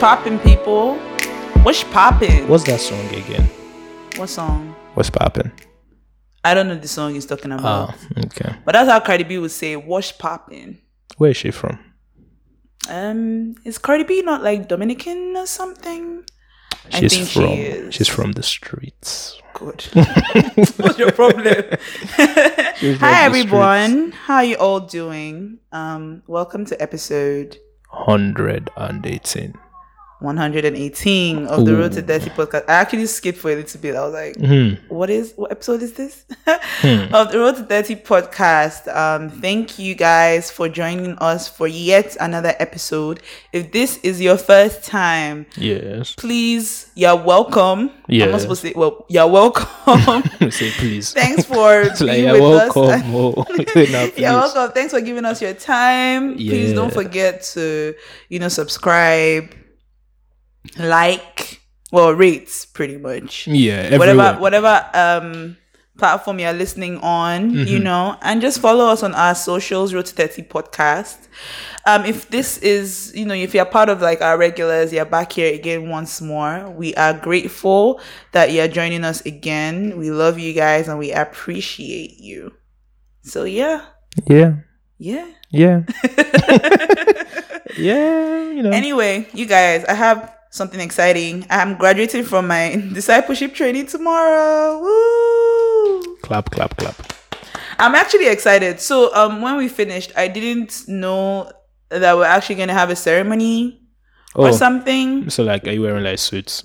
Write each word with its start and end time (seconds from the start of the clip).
poppin', 0.00 0.38
people? 0.40 0.96
What's 1.62 1.84
poppin'? 1.84 2.48
What's 2.48 2.64
that 2.64 2.80
song 2.80 3.06
again? 3.14 3.48
What 4.16 4.28
song? 4.28 4.74
What's 4.94 5.10
poppin'? 5.10 5.52
I 6.44 6.54
don't 6.54 6.68
know 6.68 6.76
the 6.76 6.88
song 6.88 7.14
he's 7.14 7.26
talking 7.26 7.52
about. 7.52 7.94
Oh, 7.94 8.20
okay. 8.26 8.54
But 8.64 8.72
that's 8.72 8.88
how 8.90 9.00
Cardi 9.00 9.24
B 9.24 9.38
would 9.38 9.50
say, 9.50 9.74
"What's 9.76 10.12
poppin'?" 10.12 10.78
Where 11.18 11.30
is 11.30 11.36
she 11.36 11.50
from? 11.50 11.78
Um, 12.88 13.56
is 13.64 13.78
Cardi 13.78 14.04
B 14.04 14.22
not 14.22 14.42
like 14.42 14.68
Dominican 14.68 15.34
or 15.36 15.46
something? 15.46 16.24
I 16.92 17.00
She's 17.00 17.14
think 17.16 17.28
she 17.28 17.40
from 17.40 17.50
is. 17.50 17.94
she's 17.94 18.08
from 18.08 18.32
the 18.32 18.42
streets. 18.44 19.40
Good. 19.54 19.82
What's 20.76 20.98
your 20.98 21.10
problem? 21.10 21.64
Hi 22.16 23.24
everyone. 23.24 24.12
How 24.12 24.36
are 24.36 24.44
you 24.44 24.56
all 24.56 24.80
doing? 24.80 25.58
Um, 25.72 26.22
welcome 26.28 26.64
to 26.66 26.80
episode 26.80 27.56
Hundred 27.88 28.70
and 28.76 29.04
eighteen. 29.04 29.54
118 30.26 31.46
of 31.46 31.64
the 31.64 31.74
Road 31.76 31.92
to 31.92 32.00
Ooh. 32.00 32.02
30 32.02 32.30
podcast. 32.30 32.64
I 32.68 32.72
actually 32.74 33.06
skipped 33.06 33.38
for 33.38 33.50
a 33.50 33.56
little 33.56 33.80
bit. 33.80 33.94
I 33.96 34.04
was 34.04 34.12
like, 34.12 34.36
Hmm. 34.36 34.74
what 34.88 35.08
is 35.10 35.32
what 35.36 35.50
episode 35.52 35.82
is 35.82 35.92
this 35.94 36.24
of 36.46 37.32
the 37.32 37.38
road 37.38 37.56
to 37.56 37.62
30 37.64 37.96
podcast 37.96 38.94
um 38.94 39.30
thank 39.30 39.78
you 39.78 39.94
guys 39.94 40.50
for 40.50 40.68
joining 40.68 41.16
us 41.18 41.48
for 41.48 41.66
yet 41.66 42.16
another 42.20 42.54
episode 42.58 43.20
if 43.52 43.72
this 43.72 43.98
is 43.98 44.20
your 44.20 44.36
first 44.36 44.84
time 44.84 45.46
Yes. 45.56 46.14
please 46.14 46.90
you're 46.94 47.16
welcome 47.16 47.90
i'm 47.90 47.90
Yeah. 48.08 48.26
not 48.26 48.40
supposed 48.42 48.62
to 48.62 48.68
say 48.68 48.74
well 48.76 49.04
you're 49.08 49.26
welcome 49.26 50.22
Say 50.50 50.70
please. 50.72 51.12
thanks 51.12 51.44
for 51.44 51.84
like 51.84 51.98
being 51.98 52.24
you're 52.24 52.32
with 52.34 52.42
welcome. 52.74 52.82
us 52.84 53.02
Oh, 53.06 53.44
no, 53.48 54.10
you're 54.16 54.32
welcome 54.32 54.72
thanks 54.72 54.92
for 54.92 55.00
giving 55.00 55.24
us 55.24 55.40
your 55.42 55.54
time 55.54 56.34
please 56.34 56.72
don't 56.72 56.92
forget 56.92 57.42
to 57.54 57.94
you 58.28 58.38
know 58.38 58.48
subscribe 58.48 59.54
like 60.78 61.60
well 61.92 62.12
rate 62.12 62.66
pretty 62.74 62.96
much 62.96 63.46
Yeah, 63.46 63.96
whatever 63.98 64.34
whatever 64.40 64.84
um 64.94 65.56
platform 65.98 66.38
you're 66.40 66.52
listening 66.52 66.98
on 66.98 67.52
Mm-hmm. 67.52 67.68
you 67.68 67.78
know 67.78 68.16
and 68.22 68.40
just 68.42 68.60
follow 68.60 68.86
us 68.86 69.02
on 69.02 69.14
our 69.14 69.34
socials 69.34 69.94
road 69.94 70.04
to 70.06 70.14
30 70.14 70.42
podcast 70.42 71.16
um 71.86 72.04
if 72.04 72.28
this 72.28 72.58
is 72.58 73.12
you 73.14 73.24
know 73.24 73.34
if 73.34 73.54
you're 73.54 73.64
part 73.64 73.88
of 73.88 74.02
like 74.02 74.20
our 74.20 74.36
regulars 74.36 74.92
you're 74.92 75.06
back 75.06 75.32
here 75.32 75.54
again 75.54 75.88
once 75.88 76.20
more 76.20 76.68
we 76.70 76.94
are 76.96 77.14
grateful 77.14 78.00
that 78.32 78.52
you're 78.52 78.68
joining 78.68 79.04
us 79.04 79.24
again 79.24 79.96
we 79.96 80.10
love 80.10 80.38
you 80.38 80.52
guys 80.52 80.86
and 80.88 80.98
we 80.98 81.12
appreciate 81.12 82.18
you 82.20 82.52
so 83.22 83.44
yeah 83.44 83.86
Yeah. 84.26 84.56
yeah 84.98 85.30
Yeah. 85.50 85.82
yeah. 87.78 88.50
You 88.52 88.62
know. 88.62 88.70
anyway 88.70 89.26
you 89.32 89.46
guys 89.46 89.84
i 89.86 89.94
have 89.94 90.35
something 90.56 90.80
exciting 90.80 91.44
i'm 91.50 91.76
graduating 91.76 92.24
from 92.24 92.46
my 92.46 92.76
discipleship 92.92 93.54
training 93.54 93.86
tomorrow 93.86 94.80
Woo! 94.80 96.16
clap, 96.22 96.50
clap, 96.50 96.76
clap. 96.76 96.96
I'm 97.78 97.94
actually 97.94 98.28
excited. 98.28 98.80
So 98.80 99.14
um 99.14 99.42
when 99.42 99.56
we 99.58 99.68
finished, 99.68 100.10
I 100.16 100.28
didn't 100.28 100.88
know 100.88 101.52
that 101.90 102.16
we're 102.16 102.24
actually 102.24 102.54
gonna 102.56 102.72
have 102.72 102.88
a 102.90 102.96
ceremony 102.96 103.82
or 104.34 104.48
Oh, 104.48 104.52
something. 104.52 105.28
so 105.28 105.42
like, 105.44 105.66
are 105.68 105.72
you 105.72 105.82
wearing 105.82 106.02
like 106.02 106.18
suits? 106.18 106.64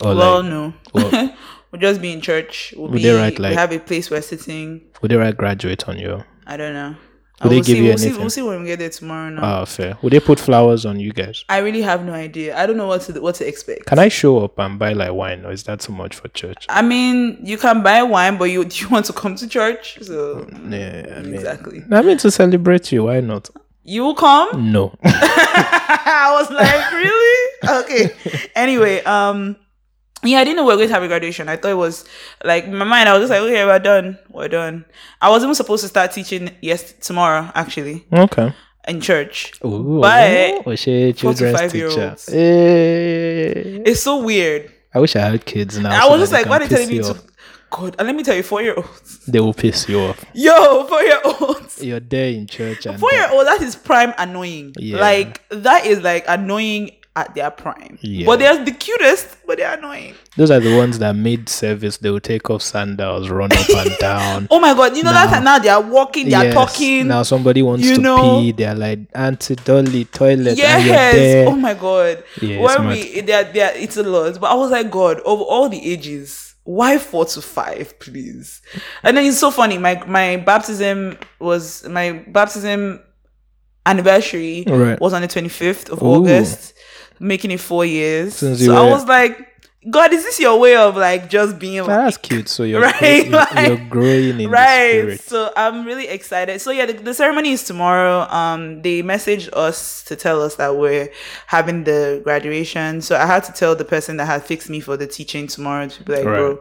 Or 0.00 0.14
well, 0.14 0.42
like, 0.42 0.50
no. 0.50 0.74
well- 0.94 1.36
we'll 1.72 1.80
just 1.80 2.00
be 2.00 2.12
in 2.12 2.20
church. 2.20 2.72
We'll 2.76 2.86
Would 2.88 2.96
be 2.98 3.02
they 3.02 3.12
write, 3.12 3.38
we 3.38 3.44
like- 3.46 3.56
have 3.58 3.72
a 3.72 3.80
place 3.80 4.10
we're 4.10 4.22
sitting. 4.22 4.82
would 5.02 5.10
they 5.10 5.16
write 5.16 5.36
graduate 5.36 5.88
on 5.88 5.98
you? 5.98 6.22
I 6.46 6.56
don't 6.56 6.72
know. 6.72 6.94
Would 7.42 7.50
they 7.50 7.56
we'll 7.56 7.64
give 7.64 7.66
see, 7.66 7.76
you 7.78 7.84
we'll 7.84 7.98
see, 7.98 8.12
we'll 8.12 8.30
see 8.30 8.42
when 8.42 8.60
we 8.62 8.66
get 8.66 8.80
there 8.80 8.88
tomorrow 8.90 9.30
now. 9.30 9.42
Ah, 9.42 9.64
fair. 9.64 9.96
Would 10.02 10.12
they 10.12 10.18
put 10.20 10.40
flowers 10.40 10.84
on 10.84 10.98
you 10.98 11.12
guys? 11.12 11.44
I 11.48 11.58
really 11.58 11.82
have 11.82 12.04
no 12.04 12.12
idea. 12.12 12.58
I 12.58 12.66
don't 12.66 12.76
know 12.76 12.88
what 12.88 13.02
to 13.02 13.20
what 13.20 13.36
to 13.36 13.46
expect. 13.46 13.86
Can 13.86 13.98
I 13.98 14.08
show 14.08 14.40
up 14.44 14.58
and 14.58 14.78
buy 14.78 14.92
like 14.92 15.12
wine, 15.12 15.44
or 15.44 15.52
is 15.52 15.62
that 15.64 15.80
too 15.80 15.92
much 15.92 16.16
for 16.16 16.28
church? 16.28 16.66
I 16.68 16.82
mean, 16.82 17.38
you 17.42 17.56
can 17.56 17.82
buy 17.82 18.02
wine, 18.02 18.38
but 18.38 18.46
you 18.46 18.64
do 18.64 18.76
you 18.80 18.88
want 18.88 19.06
to 19.06 19.12
come 19.12 19.36
to 19.36 19.46
church? 19.48 19.98
So 20.02 20.46
Yeah, 20.68 21.14
I 21.16 21.22
mean, 21.22 21.34
exactly. 21.34 21.84
I 21.90 22.02
mean 22.02 22.18
to 22.18 22.30
celebrate 22.30 22.90
you. 22.90 23.04
Why 23.04 23.20
not? 23.20 23.50
You 23.84 24.02
will 24.02 24.14
come? 24.14 24.70
No. 24.72 24.94
I 25.04 26.36
was 26.38 26.50
like, 26.50 26.92
really? 26.92 27.84
Okay. 27.84 28.48
Anyway, 28.54 29.00
um, 29.04 29.56
yeah, 30.24 30.38
I 30.40 30.44
didn't 30.44 30.56
know 30.56 30.64
we 30.64 30.72
were 30.72 30.76
going 30.76 30.88
to 30.88 30.94
have 30.94 31.02
a 31.02 31.08
graduation. 31.08 31.48
I 31.48 31.56
thought 31.56 31.70
it 31.70 31.74
was 31.74 32.04
like 32.44 32.64
in 32.64 32.74
my 32.76 32.84
mind. 32.84 33.08
I 33.08 33.12
was 33.12 33.22
just 33.22 33.30
like, 33.30 33.40
okay, 33.40 33.64
we're 33.64 33.78
done. 33.78 34.18
We're 34.30 34.48
done. 34.48 34.84
I 35.20 35.30
was 35.30 35.42
even 35.42 35.54
supposed 35.54 35.82
to 35.82 35.88
start 35.88 36.12
teaching 36.12 36.50
yes 36.60 36.92
tomorrow, 37.00 37.50
actually, 37.54 38.04
okay. 38.12 38.52
in 38.88 39.00
church. 39.00 39.52
Ooh, 39.64 40.00
But 40.00 40.62
oh, 40.66 40.74
she 40.74 41.12
children's 41.12 41.72
teacher. 41.72 41.88
45-year-olds. 41.88 42.28
Eh. 42.30 43.82
It's 43.86 44.02
so 44.02 44.22
weird. 44.22 44.72
I 44.94 45.00
wish 45.00 45.14
I 45.14 45.20
had 45.20 45.44
kids 45.44 45.78
now. 45.78 45.90
I 45.90 46.00
so 46.00 46.10
was 46.10 46.18
that 46.18 46.22
just 46.22 46.32
like, 46.32 46.46
why 46.46 46.56
are 46.56 46.60
they 46.60 46.68
telling 46.68 46.88
me 46.88 46.98
piss 46.98 47.08
to? 47.10 47.22
God, 47.70 47.96
and 47.98 48.06
let 48.06 48.16
me 48.16 48.22
tell 48.22 48.34
you, 48.34 48.42
four 48.42 48.62
year 48.62 48.74
olds. 48.76 49.24
They 49.28 49.40
will 49.40 49.52
piss 49.52 49.88
you 49.88 50.00
off. 50.00 50.24
Yo, 50.34 50.84
four 50.84 51.02
year 51.02 51.20
olds. 51.24 51.82
You're 51.84 52.00
there 52.00 52.30
in 52.30 52.46
church 52.46 52.86
and 52.86 52.98
Four 52.98 53.12
year 53.12 53.28
old, 53.30 53.46
that 53.46 53.60
is 53.60 53.76
prime 53.76 54.14
annoying. 54.16 54.72
Yeah. 54.78 54.98
Like 55.00 55.46
that 55.50 55.84
is 55.84 56.02
like 56.02 56.24
annoying 56.26 56.92
at 57.18 57.34
their 57.34 57.50
prime. 57.50 57.98
Yeah. 58.00 58.26
But 58.26 58.38
they're 58.38 58.64
the 58.64 58.70
cutest, 58.70 59.36
but 59.46 59.58
they're 59.58 59.76
annoying. 59.76 60.14
those 60.36 60.50
are 60.50 60.60
the 60.60 60.76
ones 60.76 60.98
that 61.00 61.16
mid 61.16 61.48
service 61.48 61.96
they 61.98 62.10
will 62.10 62.20
take 62.20 62.48
off 62.50 62.62
sandals, 62.62 63.28
run 63.28 63.50
up 63.52 63.68
and 63.70 63.96
down. 64.00 64.46
Oh 64.50 64.60
my 64.60 64.72
god, 64.74 64.96
you 64.96 65.02
know 65.02 65.12
that 65.12 65.42
now 65.42 65.58
they 65.58 65.68
are 65.68 65.82
walking, 65.82 66.28
they 66.28 66.34
are 66.34 66.44
Yes, 66.44 66.54
talking. 66.54 67.08
Now 67.08 67.22
somebody 67.24 67.62
wants 67.62 67.84
you 67.84 67.96
to 67.96 68.00
know. 68.00 68.40
pee. 68.40 68.52
They're 68.52 68.74
like 68.74 69.00
Auntie 69.14 69.56
Dolly 69.56 70.04
toilet. 70.04 70.56
yes. 70.56 71.14
there. 71.14 71.48
Oh 71.48 71.56
my 71.56 71.74
god. 71.74 72.22
Yeah, 72.40 72.56
it's 72.64 72.78
when 72.78 72.88
we 72.88 73.20
they 73.22 73.32
are, 73.32 73.44
they 73.52 73.60
are, 73.62 73.72
it's 73.74 73.96
a 73.96 74.02
lot. 74.02 74.40
But 74.40 74.50
I 74.50 74.54
was 74.54 74.70
like, 74.70 74.90
God, 74.90 75.18
of 75.18 75.40
all 75.42 75.68
the 75.68 75.84
ages, 75.92 76.54
why 76.64 76.98
four 76.98 77.24
to 77.24 77.40
five, 77.42 77.98
please? 77.98 78.60
And 79.02 79.16
then 79.16 79.24
it's 79.26 79.38
so 79.38 79.50
funny. 79.50 79.78
My 79.78 80.04
my 80.06 80.36
baptism 80.36 81.18
was 81.40 81.88
my 81.88 82.12
baptism 82.28 83.00
anniversary 83.86 84.64
Right. 84.66 85.00
was 85.00 85.12
on 85.14 85.22
the 85.22 85.28
twenty 85.28 85.48
fifth 85.48 85.88
of 85.90 86.02
Ooh. 86.02 86.06
August, 86.16 86.74
making 87.20 87.50
it 87.50 87.60
four 87.60 87.84
years. 87.84 88.34
Since 88.36 88.58
so 88.58 88.64
you 88.64 88.74
I 88.74 88.82
were- 88.84 88.90
was 88.90 89.04
like, 89.06 89.46
God, 89.88 90.12
is 90.12 90.24
this 90.24 90.40
your 90.40 90.58
way 90.58 90.76
of 90.76 90.96
like 90.96 91.30
just 91.30 91.58
being 91.58 91.80
Ah, 91.80 91.86
That's 91.86 92.16
cute. 92.16 92.48
So 92.48 92.64
you're 92.64 92.80
Right, 92.88 93.00
right, 93.00 93.24
you're, 93.26 93.32
like- 93.32 93.68
you're 93.68 93.88
growing 93.88 94.40
in 94.40 94.50
right. 94.50 95.02
the 95.02 95.16
so 95.18 95.50
i'm 95.56 95.86
really 95.86 96.08
excited. 96.08 96.60
So 96.60 96.72
yeah 96.72 96.84
the, 96.86 96.92
the 96.94 97.14
ceremony 97.14 97.52
is 97.52 97.62
tomorrow. 97.64 98.22
Um 98.28 98.82
they 98.82 99.02
messaged 99.02 99.48
us 99.52 100.02
to 100.04 100.16
tell 100.16 100.42
us 100.42 100.56
that 100.56 100.76
we're 100.76 101.08
having 101.46 101.84
the 101.84 102.20
graduation. 102.24 103.00
So 103.02 103.16
i 103.16 103.24
had 103.24 103.44
to 103.44 103.52
tell 103.52 103.76
the 103.76 103.84
person 103.84 104.16
that 104.18 104.26
had 104.26 104.42
fixed 104.42 104.68
me 104.68 104.80
for 104.80 104.96
the 104.96 105.06
teaching 105.06 105.46
tomorrow 105.46 105.86
to 105.88 106.02
be 106.02 106.12
like 106.12 106.22
bro 106.24 106.60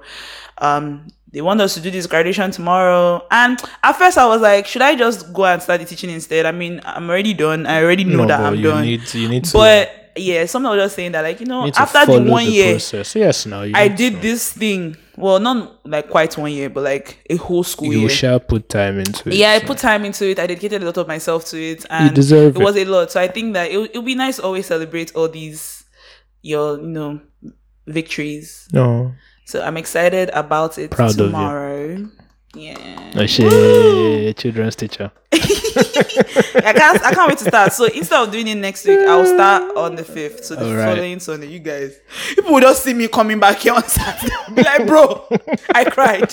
um 0.59 1.07
they 1.33 1.41
want 1.41 1.59
us 1.59 1.73
to 1.73 1.81
do 1.81 1.91
this 1.91 2.07
graduation 2.07 2.51
tomorrow. 2.51 3.25
And 3.31 3.59
at 3.83 3.93
first 3.97 4.17
i 4.17 4.25
was 4.27 4.41
like 4.41 4.67
should 4.67 4.83
i 4.83 4.95
just 4.95 5.33
go 5.33 5.43
and 5.45 5.61
start 5.61 5.79
the 5.81 5.85
teaching 5.87 6.11
instead? 6.11 6.45
I 6.45 6.51
mean 6.51 6.81
i'm 6.85 7.09
already 7.09 7.33
done. 7.33 7.65
I 7.65 7.81
already 7.83 8.03
know 8.03 8.19
No, 8.23 8.27
that 8.27 8.39
i'm 8.41 8.55
you 8.55 8.63
done. 8.63 8.83
need 8.83 9.13
you 9.13 9.27
need 9.27 9.43
to 9.45 9.53
but 9.53 10.06
yeah 10.19 10.45
someone 10.45 10.75
was 10.75 10.85
just 10.85 10.95
saying 10.95 11.11
that 11.13 11.21
like 11.21 11.39
you 11.39 11.45
know 11.45 11.67
after 11.75 12.05
the 12.05 12.21
one 12.23 12.45
the 12.45 12.51
year 12.51 12.73
process. 12.73 13.15
Yes, 13.15 13.45
now 13.45 13.61
you 13.63 13.73
I 13.75 13.87
did 13.87 14.13
to. 14.15 14.19
this 14.19 14.51
thing. 14.53 14.95
Well, 15.15 15.39
not 15.39 15.85
like 15.87 16.09
quite 16.09 16.37
one 16.37 16.51
year, 16.51 16.69
but 16.69 16.83
like 16.83 17.25
a 17.29 17.37
whole 17.37 17.63
school 17.63 17.87
year. 17.87 17.95
You 17.95 17.99
year. 18.01 18.09
shall 18.09 18.39
put 18.39 18.69
time 18.69 18.99
into 18.99 19.29
it. 19.29 19.35
Yeah, 19.35 19.51
I 19.53 19.59
so. 19.59 19.65
put 19.67 19.79
time 19.79 20.05
into 20.05 20.29
it. 20.29 20.37
I 20.37 20.45
dedicated 20.45 20.83
a 20.83 20.85
lot 20.85 20.97
of 20.97 21.07
myself 21.07 21.45
to 21.45 21.57
it, 21.59 21.85
and 21.89 22.13
deserve 22.13 22.55
it 22.55 22.61
it. 22.61 22.63
was 22.63 22.75
a 22.77 22.85
lot. 22.85 23.11
So 23.11 23.19
I 23.19 23.27
think 23.27 23.53
that 23.55 23.71
it 23.71 23.95
would 23.95 24.05
be 24.05 24.13
nice 24.15 24.35
to 24.37 24.43
always 24.43 24.67
celebrate 24.67 25.15
all 25.15 25.27
these 25.27 25.85
your 26.43 26.77
you 26.79 26.87
know 26.87 27.19
victories. 27.87 28.67
No. 28.71 29.13
So 29.45 29.61
I'm 29.63 29.77
excited 29.77 30.29
about 30.33 30.77
it 30.77 30.91
Proud 30.91 31.11
of 31.11 31.17
you. 31.17 31.25
tomorrow. 31.25 32.09
Yeah, 32.53 33.11
Oh, 33.15 33.25
shit, 33.25 34.37
children's 34.37 34.75
teacher. 34.75 35.11
I 35.77 36.73
can't 36.73 37.03
I 37.03 37.11
can't 37.13 37.27
wait 37.29 37.37
to 37.39 37.45
start. 37.45 37.73
So 37.73 37.85
instead 37.85 38.21
of 38.23 38.31
doing 38.31 38.47
it 38.47 38.55
next 38.55 38.85
week, 38.85 38.99
I'll 38.99 39.25
start 39.25 39.75
on 39.77 39.95
the 39.95 40.03
fifth. 40.03 40.43
So 40.45 40.55
the 40.55 40.65
following 40.95 41.19
Sunday, 41.19 41.47
you 41.47 41.59
guys, 41.59 41.99
people 42.35 42.53
will 42.53 42.61
just 42.61 42.83
see 42.83 42.93
me 42.93 43.07
coming 43.07 43.39
back 43.39 43.57
here 43.59 43.73
on 43.73 43.83
Saturday. 43.83 44.33
Be 44.53 44.63
like, 44.63 44.87
bro, 44.87 45.27
I 45.73 45.85
cried. 45.85 46.31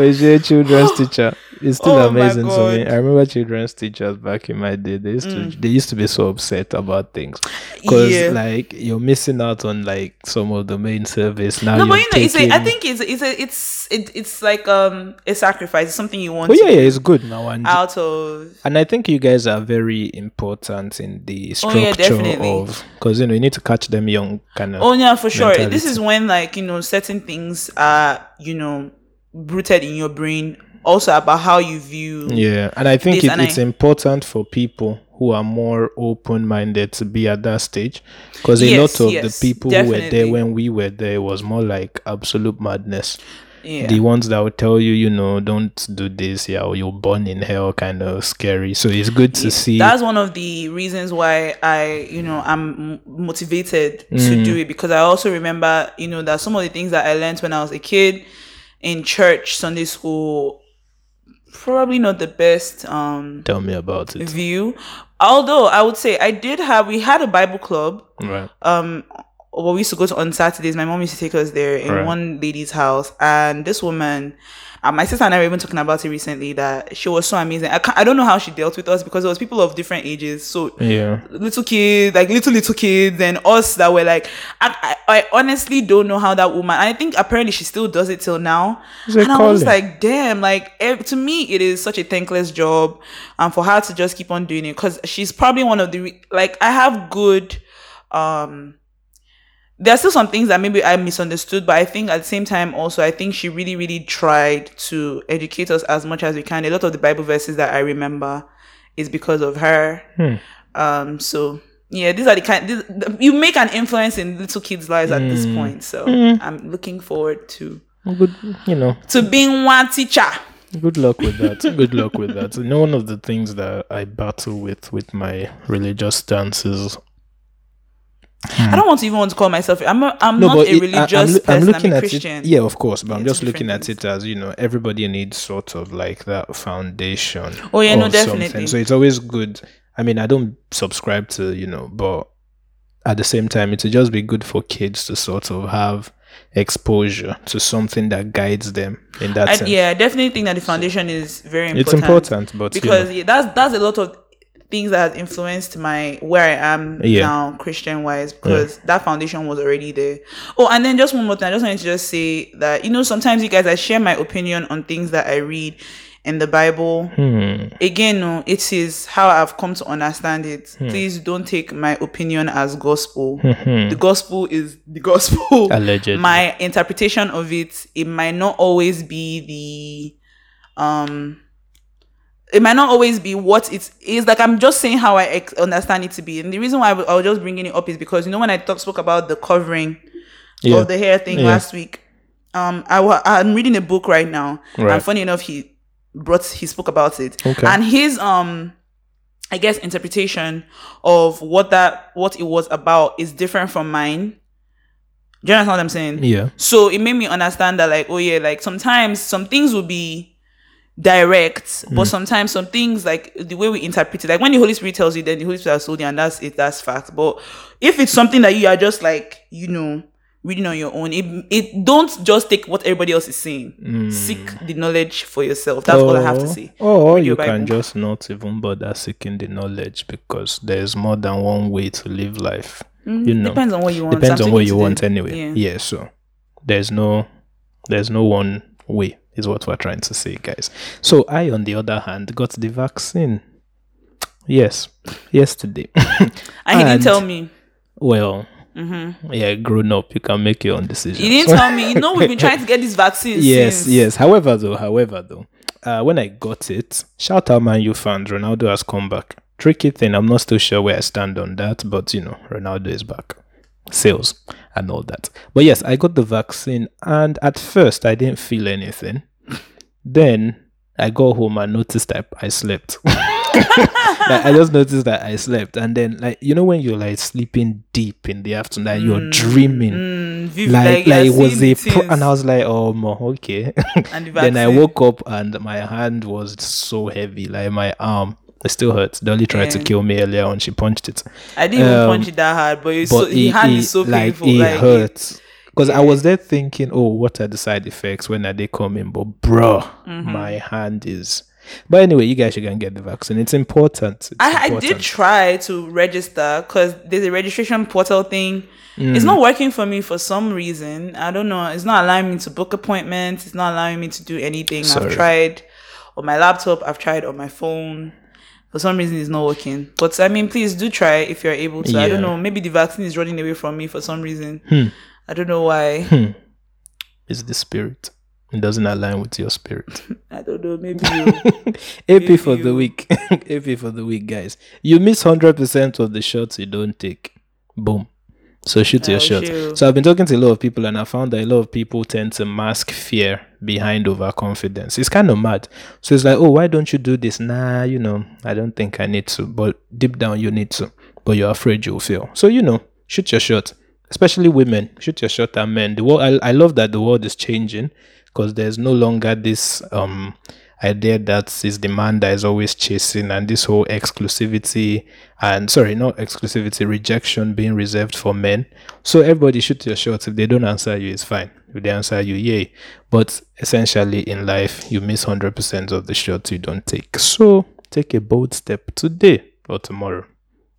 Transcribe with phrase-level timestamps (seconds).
[0.00, 1.34] Is a children's teacher?
[1.62, 2.84] It's still Oh amazing to me.
[2.84, 2.90] Mm.
[2.90, 4.98] I remember children's teachers back in my day.
[4.98, 7.40] They used to they used to be so upset about things
[7.80, 8.30] because Yeah.
[8.30, 11.76] like you're missing out on like some of the main service now.
[11.78, 14.68] No, but you know, it's a, I think it's it's a, it's it, it's like
[14.68, 15.86] um a sacrifice.
[15.86, 18.52] It's something you want Oh to yeah, yeah, it's good now and out of.
[18.64, 23.20] and I think you guys are very important in the Oh, structure yeah, of because
[23.20, 24.82] you know you need to catch them young kind of.
[24.82, 25.54] Oh yeah, for sure.
[25.56, 28.90] This is when like you know certain things are you know
[29.32, 32.28] rooted in your brain also about how you view.
[32.32, 36.92] Yeah, and I think it, and it's I- important for people who are more open-minded
[36.92, 38.02] to be at that stage
[38.34, 41.20] because a Yes, lot of yes, the people who were there when we were there
[41.22, 43.18] was more like absolute madness.
[43.64, 43.88] Yeah.
[43.88, 47.26] The ones that would tell you, you know, don't do this, yeah, or you're born
[47.26, 48.74] in hell, kind of scary.
[48.74, 49.78] So it's good to see.
[49.78, 54.18] That's one of the reasons why I, you know, I'm motivated Mm.
[54.28, 57.06] to do it because I also remember, you know, that some of the things that
[57.06, 58.24] I learned when I was a kid
[58.82, 60.60] in church, Sunday school,
[61.52, 64.28] probably not the best um Tell me about it.
[64.28, 64.74] view.
[65.20, 68.04] Although I would say I did have, we had a Bible club.
[68.20, 68.50] Right.
[68.62, 69.04] Um,
[69.64, 70.76] well, we used to go to on Saturdays.
[70.76, 72.04] My mom used to take us there in Right.
[72.06, 74.34] one lady's house, and this woman,
[74.82, 76.52] uh, my sister and I were even talking about it recently.
[76.52, 77.70] That she was so amazing.
[77.70, 79.74] I, can't, I don't know how she dealt with us because it was people of
[79.74, 80.44] different ages.
[80.46, 81.20] So Yeah.
[81.30, 84.28] little kids, like little little kids, and us that were like,
[84.60, 86.76] I, I, I honestly don't know how that woman.
[86.78, 88.82] I think apparently she still does it till now.
[89.08, 93.00] And I was like, damn, like ev- to me it is such a thankless job,
[93.38, 96.00] and for her to just keep on doing it because she's probably one of the
[96.00, 97.56] re- like I have good,
[98.12, 98.74] um.
[99.78, 102.44] There are still some things that maybe I misunderstood, but I think at the same
[102.46, 106.42] time also I think she really, really tried to educate us as much as we
[106.42, 106.64] can.
[106.64, 108.44] A lot of the Bible verses that I remember
[108.96, 110.02] is because of her.
[110.16, 110.34] Hmm.
[110.74, 112.84] Um, so yeah, these are the kind this,
[113.20, 115.54] you make an influence in little kids' lives at this hmm.
[115.54, 115.84] point.
[115.84, 116.42] So hmm.
[116.42, 118.34] I'm looking forward to Good,
[118.66, 120.30] you know, to being one teacher.
[120.80, 121.60] good luck with that.
[121.76, 122.56] good luck with that.
[122.56, 126.96] You know, one of the things that I battle with with my religious stances
[128.44, 128.72] Hmm.
[128.72, 129.82] I don't want to even want to call myself.
[129.84, 131.62] I'm a, I'm not a it- I- religious I'm, loo- person.
[131.62, 132.36] I'm, looking a at Christian.
[132.38, 132.46] it.
[132.46, 135.36] Yeah, of course, but I'm It's just looking at it as you know, everybody needs
[135.36, 137.54] sort of like that foundation.
[137.72, 138.48] Oh, yeah, no, definitely.
[138.48, 138.66] something.
[138.66, 139.60] So it's always good.
[139.98, 142.28] I mean, I don't subscribe to you know, but
[143.04, 146.12] at the same time, it would just be good for kids to sort of have
[146.52, 149.70] exposure to something that guides them in that I, sense.
[149.70, 151.86] yeah, I definitely think that the foundation is very important.
[151.88, 154.16] it's important, but you because know, yeah, that's that's a lot of
[154.70, 157.20] things that has influenced my where I am Yeah.
[157.22, 160.18] now Christian wise because that foundation was already there.
[160.58, 162.90] Oh, and then just one more thing, I just wanted to just say that you
[162.90, 165.76] know sometimes you guys I share my opinion on things that I read
[166.24, 167.06] in the Bible.
[167.14, 170.74] hmm, Again, no, it is how I've come to understand it.
[170.76, 170.88] Hmm.
[170.88, 173.38] Please don't take my opinion as gospel.
[173.44, 175.68] The gospel is the gospel.
[175.72, 176.16] Allegedly.
[176.20, 180.16] My interpretation of it, it might not always be
[180.76, 181.40] the um
[182.52, 185.52] it might not always be what it is like i'm just saying how i ex-
[185.54, 187.74] understand it to be and the reason why I w- I was just bringing it
[187.74, 189.96] up is because you know when i talk, spoke about the covering
[190.62, 190.76] Yeah.
[190.78, 191.46] of the hair thing Yeah.
[191.46, 192.00] last week
[192.54, 194.92] um I wa- i'm reading a book right now Right.
[194.92, 195.72] and funny enough he
[196.14, 197.66] brought he spoke about it Okay.
[197.66, 198.72] and his um
[199.50, 200.64] i guess interpretation
[201.04, 204.36] of what that what it was about is different from mine
[205.44, 208.16] do you understand what i'm saying yeah, so it made me understand that, like, oh
[208.18, 210.35] yeah, like sometimes some things will be
[210.98, 212.10] direct, but hmm.
[212.10, 215.16] sometimes some things like the way we interpret it, like when the Holy Spirit tells
[215.16, 217.14] you, then the Holy Spirit has told you, and that's it, that's fact.
[217.14, 217.40] But
[217.80, 220.02] if it's something that you are just like, you know,
[220.42, 223.72] reading on your own, it it don't just take what everybody else is saying.
[223.78, 224.10] Hmm.
[224.10, 225.84] Seek the knowledge for yourself.
[225.84, 226.46] That's all I have to oh.
[226.46, 226.72] say.
[226.80, 231.16] Oh, or you your can just not even bother seeking the knowledge because there's more
[231.16, 232.82] than one way to live life.
[233.06, 234.20] Mm, you know, Depends on what you want.
[234.20, 234.80] depends on what you today.
[234.80, 235.36] want anyway.
[235.36, 235.72] Yeah.
[235.72, 235.76] Yeah.
[235.76, 236.08] So
[236.64, 237.26] there's no,
[237.88, 240.70] there's no one way is what we're trying to say, guys.
[241.00, 243.40] So I, on the other hand, got the vaccine.
[244.46, 244.88] Yes,
[245.32, 245.88] yesterday.
[246.66, 247.48] And he didn't tell me.
[247.96, 248.46] well,
[249.30, 251.20] yeah, grown up, you can make your own decisions.
[251.20, 251.92] You didn't tell me.
[251.92, 253.38] You know, we've been trying to get this vaccine.
[253.40, 253.88] yes, since.
[253.88, 254.16] yes.
[254.16, 255.46] However, though, however, though,
[255.82, 259.36] uh, when I got it, shout out Man U fans, Ronaldo has come back.
[259.58, 262.88] Tricky thing, I'm not still sure where I stand on that, but you know, Ronaldo
[262.88, 263.36] is back.
[263.90, 264.34] Sales
[264.74, 265.28] and all that.
[265.54, 269.22] But yes, I got the vaccine, and at first I didn't feel anything.
[270.04, 270.56] Then
[270.98, 272.98] I got home and noticed that I slept.
[273.04, 277.18] like, I just noticed that I slept, and then like you know when you're like
[277.18, 281.74] sleeping deep in the afternoon, and you're dreaming Mm, viv- like like it was a
[281.74, 282.94] pro- and I was like oh
[283.32, 283.72] okay
[284.12, 288.36] and the then I woke up and my hand was so heavy like my arm
[288.64, 291.22] it still hurts Dolly tried to kill me earlier when she punched it
[291.56, 293.78] I didn't even um, punch it that hard, but it's but so, it, hand it-
[293.78, 294.48] is so like painful.
[294.48, 298.46] it like, hurts because I was there thinking oh what are the side effects when
[298.46, 300.32] are they coming but bro Mm-hmm.
[300.32, 301.42] my hand is
[301.90, 304.80] but anyway you guys should go and get the vaccine it's important it's I, I
[304.80, 308.66] did try to register because there's a registration portal thing.
[308.98, 309.26] It's Mm.
[309.26, 311.14] not working for me for some reason.
[311.16, 311.66] I don't know.
[311.66, 313.44] It's not allowing me to book appointments.
[313.44, 314.84] It's not allowing me to do anything.
[314.84, 315.04] Sorry.
[315.10, 315.62] I've tried
[316.16, 316.82] on my laptop.
[316.82, 318.14] I've tried on my phone.
[318.76, 319.88] For some reason, it's not working.
[319.96, 321.98] But I mean, please do try if you're able to.
[321.98, 322.36] I don't know.
[322.36, 324.60] Maybe the vaccine is running away from me for some reason.
[324.68, 324.88] Hmm.
[325.26, 326.34] I don't know why.
[327.26, 328.10] it's the spirit
[328.52, 330.02] It doesn't align with your spirit.
[330.30, 330.76] I don't know.
[330.76, 331.72] Maybe you.
[332.34, 333.06] AP for the week.
[333.10, 334.58] AP for the week, guys.
[334.82, 337.32] You miss 100% of the shots you don't take.
[337.78, 338.08] Boom.
[338.66, 339.46] So shoot your Oh, shot.
[339.46, 339.78] shoot.
[339.78, 341.60] So I've been talking to a lot of people and I found that a lot
[341.60, 344.98] of people tend to mask fear behind overconfidence.
[344.98, 345.68] It's kind of mad.
[346.00, 347.40] So it's like, oh, why don't you do this?
[347.40, 349.46] Nah, you know, I don't think I need to.
[349.46, 350.92] But deep down, you need to.
[351.24, 352.30] But you're afraid you'll fail.
[352.34, 353.72] So, you know, shoot your shot.
[354.08, 355.96] Especially women, shoot your shot at men.
[355.96, 357.90] The world, I, I love that the world is changing
[358.26, 360.34] because there's no longer this um
[360.82, 365.06] idea that is the man that is always chasing and this whole exclusivity
[365.40, 368.66] and sorry not exclusivity rejection being reserved for men.
[369.02, 370.28] So everybody shoot your shot.
[370.28, 371.50] If they don't answer you it's fine.
[371.74, 372.72] If they answer you yay.
[373.10, 377.18] But essentially in life you miss 100% of the shots you don't take.
[377.18, 380.26] So take a bold step today or tomorrow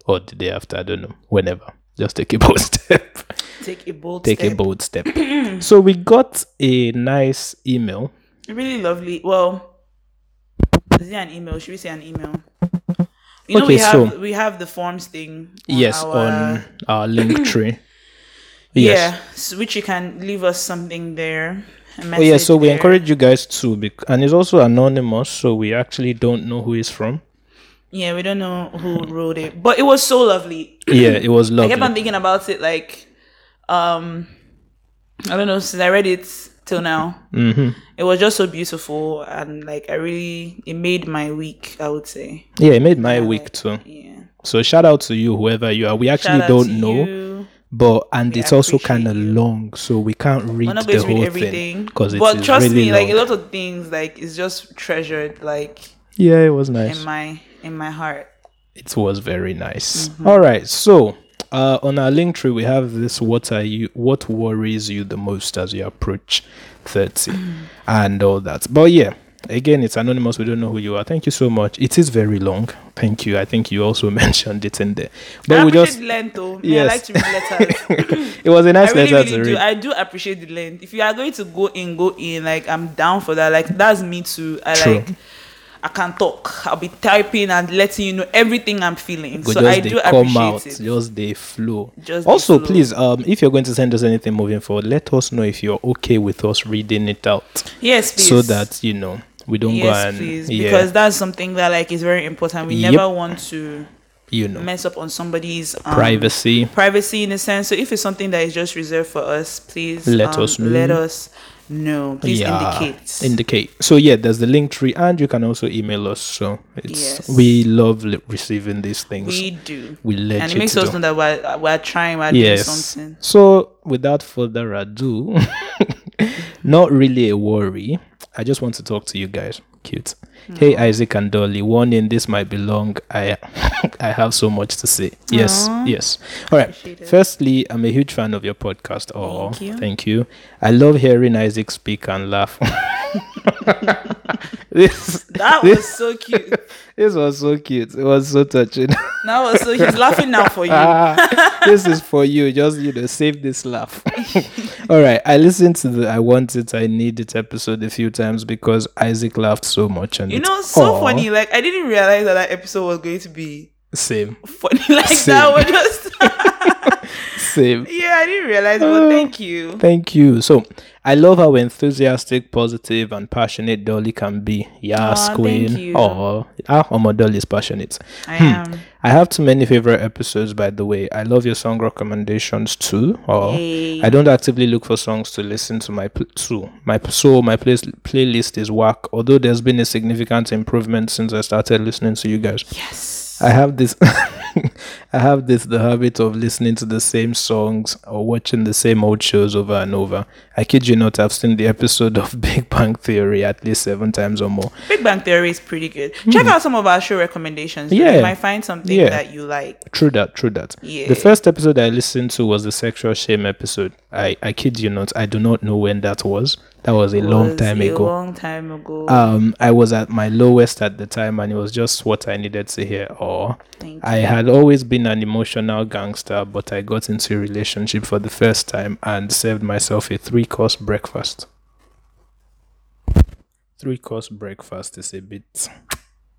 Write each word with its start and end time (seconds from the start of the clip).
or 0.06 0.20
the 0.20 0.36
day 0.36 0.52
after. 0.52 0.78
I 0.78 0.84
don't 0.84 1.02
know. 1.02 1.16
Whenever. 1.30 1.74
Just 1.98 2.16
take 2.18 2.34
a 2.34 2.38
bold 2.38 2.60
step. 2.74 3.18
Take 3.64 3.88
a 3.88 3.92
bold 3.92 4.24
take 4.24 4.40
step. 4.40 4.52
a 4.52 4.56
bold 4.56 4.82
step. 4.82 5.08
So 5.60 5.80
we 5.80 5.96
got 5.96 6.46
a 6.60 6.92
nice 6.92 7.56
email. 7.66 8.12
Really 8.48 8.80
lovely. 8.80 9.22
Well, 9.24 9.77
is 11.00 11.10
it 11.10 11.16
an 11.16 11.32
email? 11.32 11.60
Should 11.60 11.72
we 11.72 11.78
say 11.78 11.90
an 11.90 12.02
email? 12.02 12.34
You 13.48 13.60
know, 13.60 13.66
Okay, 13.66 13.76
we 13.76 13.78
have 13.80 13.92
so- 14.12 14.20
we 14.20 14.32
have 14.34 14.60
the 14.60 14.68
forms 14.68 15.08
thing. 15.08 15.50
On 15.70 15.78
yes 15.78 16.04
our- 16.04 16.18
on 16.18 16.64
our 16.88 17.08
Linktree 17.16 17.80
yes 18.74 19.00
Yeah, 19.00 19.18
so 19.34 19.58
which 19.58 19.76
you 19.76 19.82
can 19.82 20.20
leave 20.20 20.44
us 20.44 20.60
something 20.62 21.16
there. 21.16 21.64
oh 21.98 22.22
yeah 22.22 22.38
so 22.38 22.56
we 22.58 22.70
encourage 22.70 23.10
you 23.10 23.16
guys 23.16 23.46
to 23.62 23.76
bec- 23.76 24.04
and 24.08 24.24
it's 24.24 24.34
also 24.34 24.60
anonymous 24.60 25.30
so 25.30 25.56
we 25.56 25.74
actually 25.74 26.14
don't 26.14 26.46
know 26.46 26.62
who 26.62 26.74
is 26.76 26.90
from 26.92 27.22
Yeah, 27.90 28.14
we 28.14 28.22
don't 28.22 28.38
know 28.38 28.68
who 28.84 29.08
wrote 29.08 29.38
it, 29.40 29.64
but 29.64 29.80
it 29.80 29.86
was 29.88 30.04
so 30.04 30.22
lovely. 30.22 30.78
yeah 30.92 31.16
it 31.18 31.32
was 31.32 31.50
lovely. 31.50 31.72
I 31.72 31.76
kept 31.76 31.82
on 31.88 31.94
thinking 31.96 32.14
about 32.20 32.50
it, 32.52 32.60
like, 32.60 33.08
um, 33.72 34.28
I 35.32 35.34
don't 35.40 35.48
know, 35.48 35.60
since 35.64 35.80
I 35.82 35.88
read 35.90 36.06
it 36.06 36.28
till 36.68 36.82
now, 36.82 37.18
hmm 37.34 37.70
it 37.98 38.04
was 38.04 38.20
just 38.20 38.38
so 38.38 38.46
beautiful, 38.46 39.24
and 39.24 39.64
like 39.66 39.90
I 39.90 39.96
really, 39.96 40.62
it 40.68 40.76
made 40.76 41.08
my 41.08 41.32
week. 41.32 41.78
I 41.80 41.90
would 41.90 42.06
say, 42.06 42.46
yeah 42.60 42.74
it 42.74 42.82
made 42.82 43.00
my 43.00 43.20
week 43.22 43.52
too 43.52 43.80
yeah. 43.86 44.20
so 44.44 44.62
shout 44.62 44.86
out 44.86 45.02
to 45.08 45.16
you 45.16 45.36
whoever 45.36 45.72
you 45.72 45.88
are 45.88 45.96
we 45.96 46.10
actually 46.10 46.46
don't 46.48 46.80
know 46.80 47.04
you. 47.06 47.48
but 47.72 48.08
and 48.14 48.36
it's 48.38 48.54
also 48.54 48.78
kind 48.78 49.08
of 49.08 49.16
long 49.16 49.74
so 49.74 50.00
we 50.00 50.14
can't 50.14 50.44
read 50.46 50.70
the 50.70 50.86
read 50.88 51.02
whole 51.04 51.24
everything, 51.24 51.52
thing 51.52 51.86
because 51.86 52.14
it's 52.14 52.20
but 52.20 52.44
trust 52.44 52.64
really 52.70 52.86
me, 52.86 52.92
like 52.92 53.10
a 53.10 53.16
lot 53.16 53.32
of 53.32 53.50
things, 53.50 53.92
like 53.92 54.20
it's 54.20 54.36
just 54.36 54.76
treasured, 54.76 55.42
like 55.44 55.80
yeah 56.16 56.40
it 56.46 56.50
was 56.60 56.70
nice 56.70 57.00
in 57.00 57.06
my 57.06 57.42
in 57.64 57.76
my 57.76 57.90
heart. 57.92 58.28
it 58.76 58.96
was 58.96 59.20
very 59.20 59.54
nice 59.54 60.10
Mm-hmm. 60.10 60.28
All 60.28 60.40
right 60.40 60.68
so 60.68 61.18
uh, 61.52 61.80
on 61.84 61.98
our 62.00 62.12
Linktree 62.12 62.54
we 62.54 62.64
have 62.64 62.94
this 62.94 63.22
what 63.22 63.52
are 63.52 63.64
you 63.64 63.90
what 63.94 64.28
worries 64.30 64.90
you 64.90 65.04
the 65.04 65.18
most 65.18 65.58
as 65.58 65.74
you 65.74 65.86
approach 65.86 66.44
30 66.86 67.34
and 67.88 68.24
all 68.24 68.40
that 68.42 68.68
but 68.70 68.92
yeah 68.92 69.14
again 69.50 69.84
it's 69.84 69.96
anonymous 69.96 70.38
we 70.40 70.46
don't 70.46 70.60
know 70.60 70.72
who 70.72 70.78
you 70.78 70.96
are 70.98 71.04
thank 71.04 71.26
you 71.26 71.32
so 71.32 71.50
much 71.50 71.78
it 71.80 71.98
is 71.98 72.10
very 72.10 72.40
long 72.40 72.66
thank 72.96 73.26
you 73.26 73.38
i 73.38 73.46
think 73.46 73.72
you 73.72 73.84
also 73.84 74.10
mentioned 74.24 74.66
it 74.66 74.82
in 74.82 74.94
there 74.96 75.10
but 75.48 75.60
I 75.60 75.64
we 75.64 75.70
appreciate 75.70 75.86
just 75.86 76.00
the 76.00 76.06
length, 76.06 76.36
though. 76.36 76.60
Me, 76.60 76.70
Yes. 76.70 76.90
I 76.90 76.94
like 76.94 77.04
to 77.06 77.14
read 77.14 77.60
letters. 77.60 78.38
it 78.44 78.50
was 78.50 78.66
a 78.66 78.74
nice 78.74 78.90
I 78.90 78.94
really, 78.94 79.12
letter 79.12 79.32
really 79.32 79.44
to 79.44 79.50
do. 79.52 79.58
I 79.58 79.74
do 79.76 79.92
appreciate 79.92 80.42
the 80.42 80.48
length. 80.48 80.84
If 80.84 80.94
you 80.94 81.02
are 81.02 81.14
going 81.14 81.32
to 81.34 81.46
go 81.46 81.68
in, 81.68 81.96
go 81.96 82.14
in. 82.18 82.44
Like 82.44 82.68
I'm 82.68 82.88
down 82.96 83.22
for 83.22 83.36
that. 83.36 83.52
Like 83.52 83.68
that's 83.68 84.02
me 84.02 84.24
too. 84.24 84.60
I 84.66 84.74
True. 84.76 84.94
like. 84.96 85.08
I 85.88 85.94
can 85.94 86.14
talk. 86.18 86.66
I'll 86.68 86.76
be 86.76 86.90
typing 86.90 87.50
and 87.50 87.70
letting 87.72 88.06
you 88.08 88.14
know 88.14 88.28
everything 88.34 88.84
I'm 88.84 88.96
feeling. 88.96 89.42
Go 89.42 89.52
so 89.54 89.66
I 89.68 89.80
do 89.80 90.00
come 90.02 90.16
appreciate 90.28 90.38
out 90.42 90.68
it. 90.68 90.78
just 90.84 91.16
the 91.16 91.34
flow 91.34 91.92
Just 92.04 92.28
also 92.28 92.60
please 92.60 92.92
um 92.94 93.24
if 93.26 93.42
you're 93.42 93.52
going 93.52 93.64
to 93.64 93.74
send 93.76 93.94
us 93.94 94.04
anything 94.04 94.34
moving 94.34 94.60
forward 94.60 94.86
let 94.86 95.14
us 95.14 95.32
know 95.32 95.44
if 95.44 95.64
you're 95.64 95.80
okay 95.84 96.18
with 96.18 96.44
us 96.44 96.66
reading 96.66 97.08
it 97.08 97.26
out 97.26 97.46
Yes, 97.82 98.12
please. 98.14 98.28
so 98.30 98.42
that 98.42 98.84
you 98.84 98.94
know 98.94 99.22
we 99.48 99.58
don't 99.58 99.80
go 99.80 99.90
and 99.94 100.18
please, 100.18 100.50
yeah 100.50 100.64
because 100.64 100.92
that's 100.92 101.16
something 101.16 101.54
that 101.54 101.70
like 101.72 101.92
is 101.92 102.04
very 102.04 102.26
important. 102.26 102.68
We 102.68 102.76
Yep. 102.76 102.92
never 102.92 103.10
want 103.10 103.40
to 103.52 103.86
you 104.30 104.48
know 104.50 104.60
mess 104.62 104.84
up 104.84 104.98
on 104.98 105.10
somebody's 105.10 105.74
um, 105.86 105.94
privacy 105.94 106.66
privacy 106.66 107.24
in 107.24 107.32
a 107.32 107.38
sense. 107.38 107.70
So 107.70 107.76
if 107.76 107.92
it's 107.94 108.02
something 108.02 108.30
that 108.32 108.42
is 108.44 108.54
just 108.54 108.76
reserved 108.76 109.10
for 109.10 109.22
us, 109.22 109.60
please 109.62 110.06
Let 110.06 110.36
um, 110.36 110.44
us 110.44 110.60
know. 110.60 110.70
Let 110.70 110.92
us 110.92 111.30
know. 111.70 112.18
Please 112.22 112.42
indicate. 112.42 113.22
indicate 113.24 113.84
so 113.84 113.96
yeah 113.96 114.16
there's 114.16 114.40
the 114.40 114.46
Linktree 114.46 114.94
and 114.96 115.20
you 115.20 115.28
can 115.28 115.44
also 115.44 115.68
email 115.68 116.08
us 116.08 116.20
so 116.22 116.60
it's 116.76 117.02
Yes. 117.02 117.30
we 117.30 117.64
love 117.64 118.04
li- 118.06 118.22
receiving 118.28 118.82
these 118.82 119.04
things 119.04 119.28
we 119.28 119.52
do. 119.52 119.98
we 120.04 120.16
let 120.16 120.42
and 120.42 120.52
it 120.54 120.58
makes 120.58 120.76
us 120.78 120.92
know 120.94 121.00
that 121.00 121.16
we're, 121.16 121.58
we're 121.58 121.78
trying, 121.78 122.18
we're 122.20 122.34
yes 122.34 122.66
doing 122.66 122.76
something. 122.78 123.18
so 123.20 123.72
without 123.84 124.24
further 124.24 124.74
ado 124.74 125.38
not 126.64 126.92
really 126.92 127.30
a 127.30 127.38
worry 127.38 128.00
i 128.38 128.44
just 128.44 128.62
want 128.62 128.74
to 128.76 128.84
talk 128.84 129.06
to 129.06 129.18
you 129.18 129.28
guys 129.28 129.62
cute 129.84 130.16
hey 130.56 130.76
isaac 130.78 131.14
and 131.16 131.32
dolly 131.32 131.62
warning 131.62 132.08
this 132.10 132.28
might 132.28 132.50
be 132.50 132.58
long 132.58 132.96
i 133.12 133.36
i 134.00 134.12
have 134.12 134.34
so 134.34 134.50
much 134.50 134.78
to 134.78 134.88
say 134.88 135.12
yes 135.30 135.68
Aw. 135.68 135.86
yes 135.86 136.18
all 136.52 136.58
right 136.60 136.74
firstly 137.08 137.70
i'm 137.70 137.84
a 137.86 137.92
huge 137.92 138.14
fan 138.14 138.34
of 138.34 138.46
your 138.46 138.54
podcast 138.54 139.12
oh 139.14 139.50
Thank 139.52 139.62
you. 139.62 139.78
thank 139.78 140.08
you 140.08 140.26
i 140.62 140.72
love 140.72 140.98
hearing 140.98 141.36
isaac 141.36 141.70
speak 141.72 142.08
and 142.08 142.32
laugh 142.32 142.58
this 144.70 145.24
That 145.34 145.64
was 145.64 145.88
so 145.88 146.16
cute. 146.18 146.54
this 146.96 147.14
was 147.16 147.40
so 147.40 147.58
cute 147.58 147.94
it 147.96 148.04
was 148.04 148.28
so 148.30 148.44
touching 148.44 148.88
That 148.88 149.42
was 149.44 149.62
so 149.62 149.72
he's 149.74 149.98
laughing 149.98 150.32
now 150.32 150.48
for 150.50 150.66
you. 150.66 150.72
Ah, 150.74 151.60
this 151.66 151.86
is 151.86 152.00
for 152.00 152.24
you. 152.24 152.50
Just 152.54 152.80
you 152.80 152.94
know, 152.94 153.06
save 153.08 153.42
this 153.42 153.66
laugh. 153.66 154.02
All 154.90 155.02
right. 155.02 155.20
I 155.26 155.36
listened 155.36 155.76
to 155.78 155.90
the 155.90 156.08
I 156.10 156.20
want 156.20 156.56
it, 156.56 156.74
I 156.74 156.88
need 156.88 157.20
it 157.20 157.36
episode 157.36 157.84
a 157.84 157.90
few 157.90 158.10
times 158.10 158.46
because 158.46 158.88
Isaac 158.96 159.38
laughed 159.38 159.66
so 159.66 159.90
much 159.90 160.22
and 160.22 160.32
You 160.38 160.42
know, 160.42 160.62
so 160.62 161.00
funny. 161.00 161.30
Like 161.30 161.54
I 161.54 161.62
didn't 161.62 161.88
realize 161.88 162.26
that 162.26 162.34
that 162.36 162.52
episode 162.52 162.86
was 162.88 162.98
going 163.00 163.20
to 163.20 163.30
be 163.30 163.72
Same. 163.94 164.36
funny 164.46 164.80
like 164.90 165.08
Same. 165.08 165.34
that. 165.34 165.54
We're 165.54 165.64
just 165.64 166.08
Same. 167.54 167.86
yeah, 167.90 168.18
I 168.18 168.26
didn't 168.26 168.48
realize. 168.48 168.80
But 168.80 169.10
thank 169.10 169.40
you. 169.40 169.74
Thank 169.78 170.16
you. 170.16 170.42
So 170.42 170.64
I 171.08 171.16
love 171.16 171.38
how 171.38 171.56
enthusiastic, 171.56 172.52
positive, 172.52 173.14
and 173.14 173.32
passionate 173.32 173.86
Dolly 173.86 174.12
can 174.12 174.42
be. 174.42 174.68
Yes, 174.82 175.30
queen. 175.30 175.96
Oh, 175.96 176.46
ah, 176.68 176.86
oh, 176.92 177.14
Dolly 177.14 177.38
is 177.38 177.46
passionate. 177.46 177.98
I 178.28 178.36
am. 178.36 178.80
I 179.04 179.12
have 179.12 179.30
too 179.30 179.42
many 179.42 179.66
favorite 179.66 180.02
episodes, 180.02 180.54
by 180.54 180.70
the 180.70 180.84
way. 180.84 181.10
I 181.12 181.24
love 181.24 181.46
your 181.46 181.56
song 181.56 181.80
recommendations 181.80 182.76
too. 182.76 183.18
Oh, 183.26 183.54
Yay. 183.56 184.02
I 184.02 184.10
don't 184.10 184.28
actively 184.28 184.68
look 184.68 184.84
for 184.84 184.98
songs 184.98 185.32
to 185.32 185.44
listen 185.44 185.80
to 185.80 185.94
my 185.94 186.10
pl- 186.10 186.26
to 186.26 186.70
my 186.84 187.00
so 187.08 187.42
my 187.42 187.56
place 187.56 187.84
playlist 188.04 188.58
is 188.58 188.70
whack. 188.70 188.98
Although 189.14 189.38
there's 189.38 189.62
been 189.62 189.80
a 189.80 189.86
significant 189.86 190.52
improvement 190.52 191.10
since 191.10 191.32
I 191.32 191.40
started 191.40 191.80
listening 191.80 192.16
to 192.16 192.28
you 192.28 192.38
guys. 192.38 192.66
Yes. 192.72 193.17
I 193.40 193.50
have 193.50 193.78
this 193.78 193.96
I 195.14 195.20
have 195.20 195.46
this 195.48 195.64
the 195.66 195.80
habit 195.80 196.20
of 196.20 196.36
listening 196.36 196.76
to 196.76 196.86
the 196.86 197.00
same 197.00 197.34
songs 197.34 197.96
or 198.08 198.26
watching 198.26 198.64
the 198.64 198.74
same 198.74 199.04
old 199.04 199.22
shows 199.22 199.56
over 199.56 199.74
and 199.74 199.94
over. 199.94 200.26
I 200.56 200.64
kid 200.64 200.88
you 200.88 200.96
not, 200.96 201.20
I've 201.20 201.32
seen 201.32 201.58
the 201.58 201.68
episode 201.68 202.18
of 202.18 202.40
Big 202.42 202.68
Bang 202.70 202.96
Theory 202.96 203.44
at 203.46 203.64
least 203.64 203.84
seven 203.84 204.12
times 204.12 204.42
or 204.42 204.50
more. 204.50 204.72
Big 204.88 205.04
Bang 205.04 205.20
Theory 205.22 205.52
is 205.52 205.60
pretty 205.60 205.90
good. 205.90 206.14
Check 206.32 206.48
out 206.48 206.62
some 206.64 206.74
of 206.76 206.88
our 206.88 207.00
show 207.00 207.18
recommendations. 207.20 207.92
Hmm. 207.92 207.98
Yeah. 207.98 208.16
You 208.18 208.22
might 208.24 208.36
find 208.40 208.66
something 208.66 208.98
Yeah. 208.98 209.10
that 209.10 209.32
you 209.32 209.46
like. 209.46 209.92
True 209.92 210.10
that, 210.12 210.34
true 210.36 210.50
that. 210.52 210.76
Yeah. 210.82 211.08
The 211.08 211.16
first 211.16 211.48
episode 211.48 211.78
I 211.78 211.90
listened 211.90 212.32
to 212.32 212.46
was 212.46 212.64
the 212.64 212.72
sexual 212.72 213.14
shame 213.14 213.46
episode. 213.46 213.94
I, 214.12 214.36
I 214.42 214.54
kid 214.54 214.80
you 214.80 214.90
not, 214.90 215.12
I 215.16 215.28
do 215.28 215.40
not 215.40 215.62
know 215.62 215.78
when 215.78 216.02
that 216.02 216.24
was. 216.26 216.58
That 216.88 216.94
was 216.94 217.14
a 217.14 217.20
long 217.22 217.58
time 217.58 217.82
a 217.82 217.90
ago. 217.90 218.06
long 218.06 218.34
time 218.34 218.72
ago. 218.72 219.10
um 219.10 219.54
I 219.60 219.72
was 219.72 219.92
at 219.92 220.08
my 220.08 220.30
lowest 220.30 220.82
at 220.82 220.98
the 220.98 221.06
time 221.06 221.38
and 221.42 221.52
it 221.52 221.56
was 221.56 221.74
just 221.74 222.06
what 222.06 222.30
I 222.30 222.38
needed 222.38 222.70
to 222.70 222.86
hear 222.86 223.08
or 223.20 223.58
I 224.02 224.16
had 224.20 224.48
always 224.48 224.86
been 224.86 225.06
an 225.06 225.22
emotional 225.22 225.84
gangster 225.84 226.46
but 226.46 226.72
I 226.72 226.80
got 226.82 227.10
into 227.10 227.36
a 227.36 227.40
relationship 227.40 228.06
for 228.06 228.20
the 228.20 228.30
first 228.30 228.70
time 228.70 228.98
and 229.04 229.34
served 229.34 229.64
myself 229.64 230.10
a 230.12 230.18
three 230.18 230.46
course 230.46 230.78
breakfast. 230.78 231.48
Three 233.80 233.98
course 233.98 234.30
breakfast 234.30 234.98
is 234.98 235.14
a 235.14 235.20
bit 235.20 235.44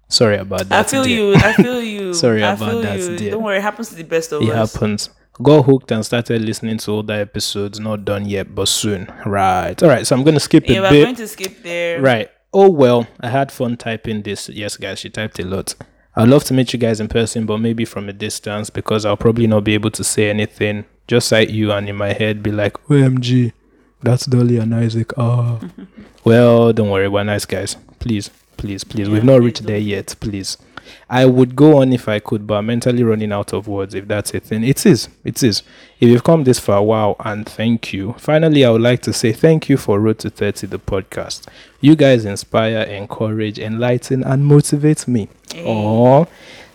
sorry 0.08 0.38
about 0.38 0.70
that. 0.70 0.86
I 0.86 0.88
feel 0.88 1.04
dear. 1.04 1.16
you. 1.18 1.34
I 1.36 1.52
feel 1.52 1.82
you. 1.94 2.14
Sorry 2.14 2.42
I 2.42 2.52
about 2.54 2.70
feel 2.70 2.82
that, 2.82 2.98
you. 2.98 3.16
dear. 3.18 3.30
Don't 3.32 3.42
worry. 3.44 3.58
It 3.58 3.62
happens 3.62 3.90
to 3.90 3.96
the 3.96 4.02
best 4.04 4.32
of 4.32 4.40
It 4.42 4.48
us. 4.48 4.72
happens. 4.72 5.10
Got 5.42 5.64
hooked 5.64 5.90
and 5.92 6.04
started 6.04 6.42
listening 6.42 6.78
to 6.78 6.90
older 6.92 7.14
episodes. 7.14 7.78
Not 7.80 8.04
done 8.04 8.26
yet, 8.26 8.54
but 8.54 8.68
soon. 8.68 9.12
Right. 9.26 9.80
All 9.82 9.88
right. 9.88 10.06
So 10.06 10.16
I'm 10.16 10.24
going 10.24 10.34
to 10.34 10.40
skip 10.40 10.68
Yeah, 10.68 10.78
a 10.78 10.82
we're 10.82 10.90
bit. 10.90 11.04
going 11.04 11.16
to 11.16 11.28
skip 11.28 11.62
there. 11.62 12.00
Right. 12.00 12.30
Oh 12.52 12.70
well, 12.70 13.06
I 13.20 13.28
had 13.28 13.52
fun 13.52 13.76
typing 13.76 14.22
this. 14.22 14.48
Yes, 14.48 14.76
guys, 14.78 14.98
she 15.00 15.10
typed 15.10 15.38
a 15.38 15.44
lot. 15.44 15.74
I'd 16.16 16.28
love 16.28 16.44
to 16.44 16.54
meet 16.54 16.72
you 16.72 16.78
guys 16.78 16.98
in 16.98 17.06
person, 17.08 17.44
but 17.46 17.58
maybe 17.58 17.84
from 17.84 18.08
a 18.08 18.12
distance 18.12 18.70
because 18.70 19.04
I'll 19.04 19.16
probably 19.18 19.46
not 19.46 19.64
be 19.64 19.74
able 19.74 19.90
to 19.92 20.02
say 20.02 20.30
anything. 20.30 20.84
Just 21.06 21.30
like 21.30 21.50
you 21.50 21.70
and 21.72 21.88
in 21.88 21.96
my 21.96 22.12
head 22.14 22.42
be 22.42 22.50
like, 22.50 22.72
OMG, 22.88 23.52
that's 24.02 24.26
Dolly 24.26 24.56
and 24.56 24.74
Isaac. 24.74 25.12
Ah. 25.18 25.60
well, 26.24 26.72
don't 26.72 26.90
worry, 26.90 27.08
we're 27.08 27.22
nice 27.24 27.44
guys. 27.44 27.76
Please, 27.98 28.30
please, 28.56 28.82
please. 28.82 29.08
We've 29.10 29.24
not 29.24 29.42
reached 29.42 29.64
there 29.64 29.78
yet, 29.78 30.14
please. 30.18 30.56
I 31.08 31.26
would 31.26 31.56
go 31.56 31.80
on 31.80 31.92
if 31.92 32.08
I 32.08 32.18
could, 32.18 32.46
but 32.46 32.54
I'm 32.54 32.66
mentally 32.66 33.02
running 33.02 33.32
out 33.32 33.52
of 33.52 33.68
words 33.68 33.94
if 33.94 34.08
that's 34.08 34.34
a 34.34 34.40
thing. 34.40 34.64
It 34.64 34.84
is. 34.86 35.08
It 35.24 35.42
is. 35.42 35.62
If 36.00 36.08
you've 36.08 36.24
come 36.24 36.44
this 36.44 36.58
far, 36.58 36.82
wow, 36.82 37.16
and 37.20 37.48
thank 37.48 37.92
you. 37.92 38.14
Finally, 38.18 38.64
I 38.64 38.70
would 38.70 38.82
like 38.82 39.02
to 39.02 39.12
say 39.12 39.32
thank 39.32 39.68
you 39.68 39.76
for 39.76 40.00
Road 40.00 40.18
to 40.20 40.30
30, 40.30 40.66
the 40.68 40.78
podcast. 40.78 41.48
You 41.80 41.96
guys 41.96 42.24
inspire, 42.24 42.82
encourage, 42.82 43.58
enlighten, 43.58 44.22
and 44.24 44.44
motivate 44.44 45.08
me. 45.08 45.28
Oh, 45.56 46.26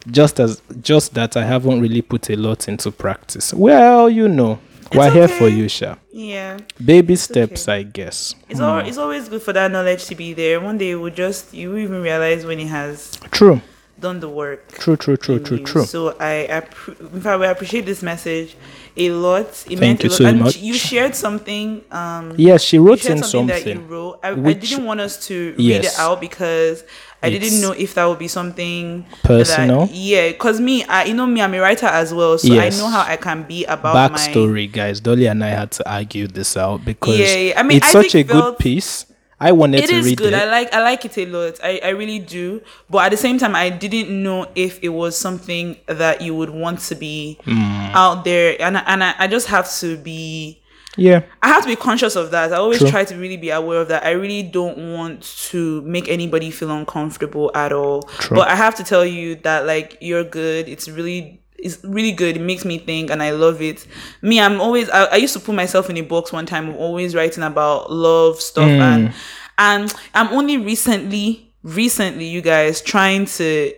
just 0.07 0.39
as 0.39 0.61
just 0.81 1.13
that 1.13 1.37
I 1.37 1.45
haven't 1.45 1.79
really 1.81 2.01
put 2.01 2.29
a 2.29 2.35
lot 2.35 2.67
into 2.67 2.91
practice. 2.91 3.53
Well, 3.53 4.09
you 4.09 4.27
know, 4.27 4.59
we're 4.93 5.11
here 5.11 5.27
for 5.27 5.47
you, 5.47 5.67
Sha. 5.67 5.95
Yeah. 6.11 6.59
Baby 6.83 7.15
steps, 7.15 7.67
I 7.67 7.83
guess. 7.83 8.35
It's 8.49 8.59
al- 8.59 8.81
hmm. 8.81 8.87
it's 8.87 8.97
always 8.97 9.29
good 9.29 9.41
for 9.41 9.53
that 9.53 9.71
knowledge 9.71 10.05
to 10.05 10.15
be 10.15 10.33
there. 10.33 10.59
One 10.59 10.77
day 10.77 10.89
you 10.89 10.99
will 10.99 11.11
just 11.11 11.53
you 11.53 11.69
will 11.71 11.79
even 11.79 12.01
realize 12.01 12.45
when 12.45 12.59
it 12.59 12.67
has 12.67 13.17
True, 13.31 13.61
done 14.05 14.19
the 14.19 14.29
work. 14.29 14.61
true, 14.83 14.97
true, 15.03 15.17
true, 15.17 15.39
true, 15.47 15.57
you. 15.57 15.65
true. 15.65 15.85
So 15.85 15.99
I, 16.19 16.33
appre- 16.57 16.99
in 17.15 17.21
fact, 17.25 17.39
we 17.39 17.47
appreciate 17.47 17.85
this 17.91 18.01
message 18.11 18.49
a 18.95 19.09
lot. 19.11 19.47
It 19.47 19.79
Thank 19.79 19.79
meant 19.79 20.03
you 20.03 20.09
a 20.09 20.11
lot. 20.11 20.17
so 20.17 20.25
and 20.25 20.39
much. 20.39 20.57
You 20.57 20.73
shared 20.75 21.15
something. 21.15 21.83
Um, 21.91 22.35
Yes, 22.37 22.61
she 22.61 22.77
wrote 22.77 23.03
in 23.05 23.23
something, 23.23 23.47
that 23.47 23.65
you 23.65 23.79
wrote. 23.79 24.19
I, 24.21 24.29
I 24.31 24.53
didn't 24.53 24.85
want 24.85 24.99
us 24.99 25.13
to 25.27 25.35
read 25.57 25.85
it 25.85 25.95
out 25.97 26.21
because 26.21 26.83
I 27.23 27.29
didn't 27.29 27.61
know 27.61 27.71
if 27.71 27.93
that 27.95 28.05
would 28.05 28.19
be 28.19 28.27
something 28.27 29.05
Personal? 29.23 29.85
That, 29.85 29.95
yeah, 29.95 30.31
because 30.31 30.59
me, 30.59 30.83
I 30.83 31.05
you 31.05 31.13
know 31.13 31.25
me, 31.25 31.41
I'm 31.41 31.53
a 31.53 31.59
writer 31.59 31.85
as 31.85 32.13
well, 32.13 32.37
so 32.37 32.53
Yes. 32.53 32.75
I 32.75 32.81
know 32.81 32.89
how 32.89 33.01
I 33.01 33.15
can 33.15 33.43
be 33.43 33.63
about 33.65 33.93
my 33.95 34.17
Backstory, 34.17 34.69
guys. 34.71 34.99
Dolly 34.99 35.27
and 35.27 35.41
I 35.43 35.49
had 35.49 35.71
to 35.77 35.89
argue 35.89 36.27
this 36.27 36.57
out 36.57 36.83
because 36.83 37.17
Yeah, 37.17 37.35
yeah. 37.35 37.59
I 37.59 37.63
mean, 37.63 37.77
it's 37.77 37.95
Isaac 37.95 38.11
such 38.11 38.15
a 38.15 38.23
good 38.23 38.57
piece. 38.59 39.05
I 39.49 39.51
wanted 39.51 39.83
It 39.83 39.89
to 39.89 39.95
is 39.95 40.05
read 40.05 40.17
good. 40.17 40.33
it. 40.33 40.41
I 40.41 40.45
like 40.45 40.73
I 40.73 40.81
like 40.81 41.03
it 41.05 41.17
a 41.17 41.25
lot. 41.25 41.59
I, 41.63 41.79
I 41.83 41.89
really 41.89 42.19
do. 42.19 42.61
But 42.89 43.05
at 43.05 43.11
the 43.11 43.17
same 43.17 43.37
time 43.37 43.55
I 43.55 43.69
didn't 43.69 44.09
know 44.23 44.47
if 44.55 44.79
it 44.81 44.89
was 44.89 45.17
something 45.17 45.77
that 45.87 46.21
you 46.21 46.33
would 46.35 46.49
want 46.49 46.79
to 46.89 46.95
be 46.95 47.37
Hmm. 47.43 47.91
out 47.93 48.23
there. 48.23 48.55
And 48.59 48.77
I, 48.77 48.81
and 48.87 49.03
I, 49.03 49.13
I 49.19 49.27
just 49.27 49.47
have 49.47 49.67
to 49.81 49.97
be 49.97 50.59
yeah, 50.95 51.23
I 51.41 51.47
have 51.47 51.63
to 51.63 51.67
be 51.69 51.75
conscious 51.75 52.15
of 52.15 52.29
that. 52.31 52.53
I 52.53 52.57
always 52.57 52.77
True. 52.77 52.89
try 52.91 53.03
to 53.03 53.15
really 53.15 53.35
be 53.37 53.49
aware 53.49 53.81
of 53.81 53.87
that. 53.87 54.05
I 54.05 54.11
really 54.11 54.43
don't 54.43 54.93
want 54.93 55.23
to 55.49 55.81
make 55.81 56.07
anybody 56.07 56.51
feel 56.51 56.69
uncomfortable 56.69 57.49
at 57.55 57.73
all. 57.73 58.03
True. 58.03 58.37
But 58.37 58.47
I 58.47 58.55
have 58.55 58.75
to 58.75 58.83
tell 58.83 59.03
you 59.03 59.35
that 59.37 59.65
like 59.65 59.97
you're 60.01 60.23
good. 60.23 60.69
It's 60.69 60.87
really 60.87 61.41
it's 61.63 61.83
really 61.83 62.11
good. 62.11 62.37
It 62.37 62.41
makes 62.41 62.65
me 62.65 62.77
think 62.77 63.09
and 63.09 63.23
I 63.23 63.31
love 63.31 63.61
it. 63.61 63.87
Me, 64.21 64.39
I'm 64.39 64.59
always 64.61 64.89
I, 64.89 65.05
I 65.05 65.15
used 65.15 65.33
to 65.33 65.39
put 65.39 65.55
myself 65.55 65.89
in 65.89 65.97
a 65.97 66.01
box 66.01 66.31
one 66.31 66.45
time 66.45 66.75
always 66.75 67.15
writing 67.15 67.43
about 67.43 67.91
love 67.91 68.39
stuff 68.41 68.69
hmm. 68.69 68.81
and 68.81 69.13
and 69.57 69.93
I'm 70.13 70.27
only 70.29 70.57
recently 70.57 71.53
recently 71.63 72.25
you 72.25 72.41
guys 72.41 72.81
trying 72.81 73.25
to 73.25 73.73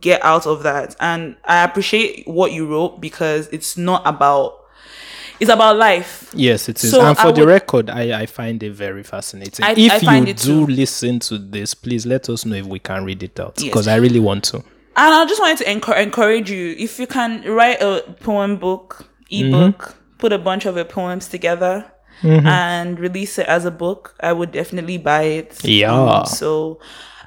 get 0.00 0.24
out 0.24 0.46
of 0.46 0.62
that. 0.62 0.94
And 1.00 1.36
I 1.44 1.64
appreciate 1.64 2.26
what 2.26 2.52
you 2.52 2.66
wrote 2.66 3.00
because 3.00 3.48
it's 3.48 3.76
not 3.76 4.02
about 4.04 4.54
it's 5.40 5.50
about 5.50 5.76
life. 5.76 6.30
yes, 6.34 6.68
it 6.68 6.82
is. 6.82 6.90
So 6.90 7.00
and 7.00 7.16
for 7.16 7.28
I 7.28 7.32
the 7.32 7.40
would- 7.42 7.48
record, 7.48 7.90
I, 7.90 8.22
I 8.22 8.26
find 8.26 8.60
it 8.60 8.72
very 8.72 9.04
fascinating. 9.04 9.64
I- 9.64 9.74
if 9.76 10.02
you 10.02 10.24
do 10.34 10.34
too. 10.34 10.66
listen 10.66 11.20
to 11.20 11.38
this, 11.38 11.74
please 11.74 12.06
let 12.06 12.28
us 12.28 12.44
know 12.44 12.56
if 12.56 12.66
we 12.66 12.80
can 12.80 13.04
read 13.04 13.22
it 13.22 13.38
out 13.38 13.54
Yes. 13.56 13.66
because 13.68 13.86
I 13.86 13.96
really 13.96 14.18
want 14.18 14.44
to. 14.44 14.64
And 15.00 15.14
I 15.14 15.24
just 15.26 15.40
wanted 15.40 15.58
to 15.58 15.64
encour- 15.64 15.96
encourage 16.02 16.50
you 16.50 16.74
if 16.78 16.98
you 16.98 17.06
can 17.06 17.42
write 17.44 17.80
a 17.80 18.02
poem 18.20 18.56
book, 18.56 19.06
ebook, 19.30 19.78
Mm-hmm. 19.78 20.18
put 20.18 20.32
a 20.32 20.38
bunch 20.38 20.66
of 20.66 20.74
your 20.76 20.84
poems 20.84 21.28
together 21.28 21.84
and 22.22 22.98
release 22.98 23.38
it 23.38 23.46
as 23.46 23.64
a 23.64 23.70
book, 23.70 24.14
I 24.20 24.32
would 24.32 24.50
definitely 24.50 24.98
buy 24.98 25.22
it. 25.22 25.52
Um, 25.64 25.70
Yeah. 25.70 26.24
so 26.24 26.80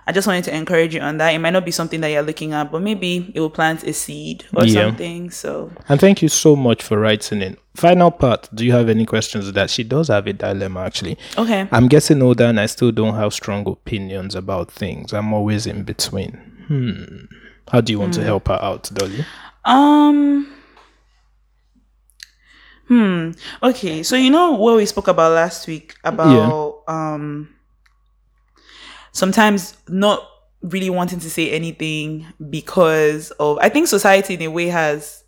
I 0.06 0.12
just 0.12 0.28
wanted 0.28 0.44
to 0.46 0.56
encourage 0.56 0.94
you 0.96 1.00
on 1.00 1.18
that. 1.20 1.30
It 1.34 1.40
might 1.40 1.52
not 1.52 1.64
be 1.64 1.72
something 1.72 2.02
that 2.02 2.10
you're 2.10 2.24
looking 2.24 2.52
at, 2.52 2.72
but 2.74 2.82
maybe 2.82 3.32
it 3.34 3.40
will 3.40 3.50
plant 3.52 3.84
a 3.84 3.94
seed 3.94 4.44
or 4.54 4.66
Yeah. 4.66 4.88
something. 4.88 5.30
So 5.32 5.72
And 5.88 5.98
thank 6.00 6.22
you 6.22 6.28
so 6.28 6.58
much 6.58 6.84
for 6.84 7.00
writing 7.00 7.42
in. 7.42 7.56
Final 7.76 8.12
part. 8.12 8.50
Do 8.54 8.66
you 8.66 8.74
have 8.74 8.90
any 8.90 9.06
questions 9.06 9.50
that 9.54 9.70
she 9.70 9.84
does 9.86 10.10
have 10.10 10.28
a 10.28 10.34
dilemma 10.34 10.82
actually? 10.82 11.18
okay. 11.38 11.68
I'm 11.72 11.88
getting 11.88 12.22
older 12.22 12.44
and 12.46 12.60
I 12.60 12.66
still 12.66 12.92
don't 12.92 13.16
have 13.16 13.32
strong 13.34 13.66
opinions 13.70 14.36
about 14.36 14.70
things. 14.72 15.14
I'm 15.14 15.32
always 15.34 15.66
in 15.68 15.84
between. 15.84 16.34
Hmm. 16.68 17.26
How 17.72 17.80
do 17.82 17.94
you 17.94 18.00
want 18.00 18.14
to 18.16 18.24
help 18.24 18.48
her 18.50 18.60
out, 18.62 18.90
Dolly? 18.94 19.26
Um. 19.66 20.48
Hmm. 22.88 23.32
Okay. 23.64 24.04
So 24.04 24.16
you 24.18 24.30
know 24.30 24.52
what 24.52 24.76
we 24.76 24.86
spoke 24.86 25.08
about 25.08 25.32
last 25.32 25.68
week 25.68 25.96
about 26.04 26.84
um 26.90 27.50
sometimes 29.14 29.78
not 29.88 30.28
really 30.62 30.90
wanting 30.90 31.20
to 31.20 31.30
say 31.30 31.52
anything 31.52 32.28
because 32.50 33.32
of 33.32 33.58
I 33.62 33.70
think 33.70 33.88
society 33.88 34.34
in 34.36 34.42
a 34.42 34.48
way 34.50 34.68
has 34.68 35.24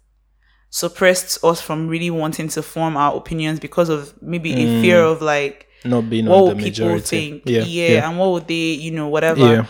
suppressed 0.70 1.44
us 1.44 1.62
from 1.62 1.88
really 1.88 2.10
wanting 2.10 2.50
to 2.50 2.62
form 2.62 2.98
our 2.98 3.16
opinions 3.16 3.60
because 3.60 3.90
of 3.90 4.14
maybe 4.22 4.52
a 4.54 4.82
fear 4.82 5.02
of 5.02 5.22
like 5.22 5.68
Not 5.86 6.10
being 6.10 6.26
what 6.26 6.44
would 6.46 6.58
the 6.58 6.64
people 6.64 6.88
majority. 6.88 7.30
think 7.30 7.44
Yeah. 7.46 7.64
yeah, 7.64 8.10
and 8.10 8.20
what 8.20 8.32
would 8.32 8.48
they 8.48 8.72
you 8.74 8.92
know 8.92 9.08
whatever 9.08 9.40
Yeah. 9.40 9.66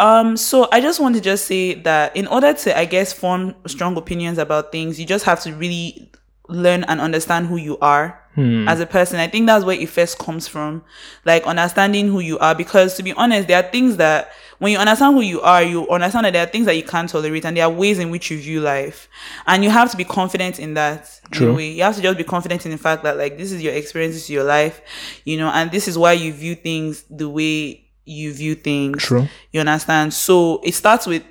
Um 0.00 0.36
so 0.36 0.66
i 0.72 0.80
just 0.80 0.98
want 0.98 1.14
to 1.14 1.20
just 1.20 1.44
say 1.46 1.74
that 1.74 2.14
in 2.16 2.26
order 2.26 2.52
to 2.52 2.76
i 2.76 2.84
guess 2.84 3.12
form 3.12 3.54
strong 3.66 3.96
opinions 3.96 4.38
about 4.38 4.72
things 4.72 4.98
you 4.98 5.06
just 5.06 5.24
have 5.24 5.40
to 5.40 5.52
really 5.54 6.10
learn 6.48 6.82
and 6.84 7.00
understand 7.00 7.46
who 7.46 7.56
you 7.56 7.78
are 7.78 8.16
Hmm. 8.36 8.68
as 8.68 8.78
a 8.78 8.86
person 8.86 9.18
i 9.18 9.26
think 9.26 9.48
that's 9.48 9.64
where 9.64 9.76
it 9.76 9.88
first 9.88 10.16
comes 10.20 10.46
from 10.46 10.84
like 11.24 11.44
understanding 11.48 12.06
who 12.06 12.20
you 12.20 12.38
are 12.38 12.54
because 12.54 12.94
to 12.94 13.02
be 13.02 13.12
honest 13.14 13.48
there 13.48 13.58
are 13.58 13.68
things 13.68 13.96
that 13.96 14.30
when 14.60 14.70
you 14.70 14.78
understand 14.78 15.16
who 15.16 15.20
you 15.20 15.40
are 15.40 15.64
you 15.64 15.88
understand 15.88 16.24
that 16.26 16.32
there 16.34 16.44
are 16.44 16.48
things 16.48 16.66
that 16.66 16.76
you 16.76 16.84
can't 16.84 17.08
tolerate 17.10 17.44
and 17.44 17.56
there 17.56 17.64
are 17.64 17.70
ways 17.70 17.98
in 17.98 18.08
which 18.08 18.30
you 18.30 18.38
view 18.38 18.60
life 18.60 19.08
and 19.48 19.64
you 19.64 19.70
have 19.70 19.90
to 19.90 19.96
be 19.96 20.04
confident 20.04 20.60
in 20.60 20.74
that 20.74 21.10
True. 21.32 21.56
way. 21.56 21.72
you 21.72 21.82
have 21.82 21.96
to 21.96 22.02
just 22.02 22.16
be 22.16 22.22
confident 22.22 22.64
in 22.64 22.70
the 22.70 22.78
fact 22.78 23.02
that 23.02 23.16
like 23.18 23.36
this 23.36 23.50
is 23.50 23.60
your 23.64 23.74
experience 23.74 24.14
this 24.14 24.22
is 24.22 24.30
your 24.30 24.44
life 24.44 24.80
you 25.24 25.36
know 25.36 25.48
and 25.48 25.72
this 25.72 25.88
is 25.88 25.98
why 25.98 26.12
you 26.12 26.32
view 26.32 26.54
things 26.54 27.02
the 27.10 27.28
way 27.28 27.84
you 28.10 28.32
view 28.34 28.54
things 28.54 29.02
True. 29.02 29.28
you 29.52 29.60
understand? 29.60 30.12
So 30.12 30.60
it 30.64 30.74
starts 30.74 31.06
with 31.06 31.22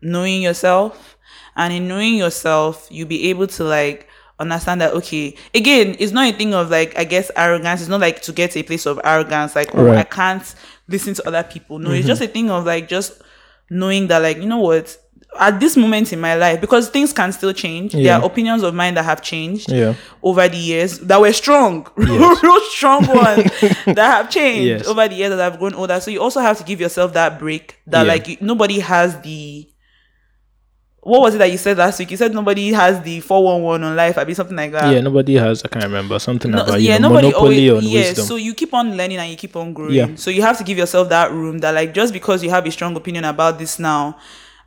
knowing 0.00 0.42
yourself. 0.42 1.16
And 1.56 1.72
in 1.72 1.88
knowing 1.88 2.14
yourself, 2.14 2.86
you'll 2.88 3.08
be 3.08 3.30
able 3.30 3.48
to 3.48 3.64
like 3.64 4.08
understand 4.38 4.80
that 4.80 4.94
okay, 4.94 5.34
again, 5.52 5.96
it's 5.98 6.12
not 6.12 6.32
a 6.32 6.36
thing 6.36 6.54
of 6.54 6.70
like 6.70 6.96
I 6.96 7.02
guess 7.02 7.32
arrogance. 7.34 7.80
It's 7.80 7.90
not 7.90 8.00
like 8.00 8.22
to 8.22 8.32
get 8.32 8.56
a 8.56 8.62
place 8.62 8.86
of 8.86 9.00
arrogance, 9.02 9.56
like, 9.56 9.74
oh, 9.74 9.90
I 9.90 10.04
can't 10.04 10.54
listen 10.86 11.14
to 11.14 11.26
other 11.26 11.42
people. 11.42 11.80
No, 11.80 11.90
it's 11.90 12.00
mm-hmm. 12.00 12.08
just 12.08 12.22
a 12.22 12.28
thing 12.28 12.48
of 12.50 12.64
like 12.64 12.86
just 12.86 13.20
knowing 13.70 14.06
that 14.06 14.22
like, 14.22 14.36
you 14.36 14.46
know 14.46 14.58
what, 14.58 14.96
at 15.38 15.60
this 15.60 15.76
moment 15.76 16.12
in 16.12 16.20
my 16.20 16.34
life, 16.34 16.60
because 16.60 16.88
things 16.88 17.12
can 17.12 17.32
still 17.32 17.52
change. 17.52 17.92
There 17.92 18.14
are 18.14 18.24
opinions 18.24 18.62
of 18.62 18.74
mine 18.74 18.94
that 18.94 19.04
have 19.04 19.22
changed 19.22 19.70
Yeah. 19.70 19.94
over 20.22 20.48
the 20.48 20.56
years 20.56 20.98
that 21.00 21.20
were 21.20 21.32
strong, 21.32 21.86
real 21.96 22.60
strong 22.70 23.06
ones 23.06 23.50
that 23.86 23.96
have 23.98 24.30
changed 24.30 24.66
Yes. 24.66 24.86
over 24.86 25.06
the 25.08 25.14
years 25.14 25.30
that 25.30 25.40
I've 25.40 25.58
grown 25.58 25.74
older. 25.74 26.00
So 26.00 26.10
you 26.10 26.20
also 26.20 26.40
have 26.40 26.58
to 26.58 26.64
give 26.64 26.80
yourself 26.80 27.12
that 27.14 27.38
break 27.38 27.78
that 27.86 28.02
Yeah. 28.02 28.08
like 28.12 28.28
you, 28.28 28.36
nobody 28.40 28.80
has 28.80 29.20
the. 29.22 29.68
What 31.00 31.20
was 31.22 31.34
it 31.36 31.38
that 31.38 31.50
you 31.50 31.56
said 31.56 31.78
last 31.78 31.98
week? 32.00 32.10
You 32.10 32.16
said 32.16 32.34
nobody 32.34 32.72
has 32.72 33.00
the 33.02 33.20
four 33.20 33.42
one 33.42 33.62
one 33.62 33.84
on 33.84 33.96
life. 33.96 34.18
I 34.18 34.24
be 34.24 34.34
something 34.34 34.56
like 34.56 34.72
that. 34.72 34.92
yeah, 34.92 35.00
nobody 35.00 35.36
has. 35.36 35.62
I 35.64 35.68
can't 35.68 35.84
remember 35.84 36.18
something 36.18 36.50
No, 36.50 36.64
about 36.64 36.80
yeah, 36.82 36.94
you 36.94 37.00
know, 37.00 37.08
nobody 37.08 37.28
monopoly 37.28 37.70
always, 37.70 37.86
on 37.86 37.90
yeah, 37.92 38.00
wisdom. 38.00 38.26
So 38.26 38.36
you 38.36 38.52
keep 38.52 38.74
on 38.74 38.96
learning 38.96 39.16
and 39.18 39.30
you 39.30 39.36
keep 39.36 39.54
on 39.56 39.72
growing. 39.72 39.94
Yeah. 39.94 40.08
So 40.16 40.30
you 40.30 40.42
have 40.42 40.58
to 40.58 40.64
give 40.64 40.76
yourself 40.76 41.08
that 41.10 41.30
room 41.30 41.58
that 41.60 41.70
like 41.74 41.94
just 41.94 42.12
because 42.12 42.42
you 42.42 42.50
have 42.50 42.66
a 42.66 42.70
strong 42.70 42.94
opinion 42.96 43.24
about 43.24 43.58
this 43.58 43.78
now, 43.78 44.18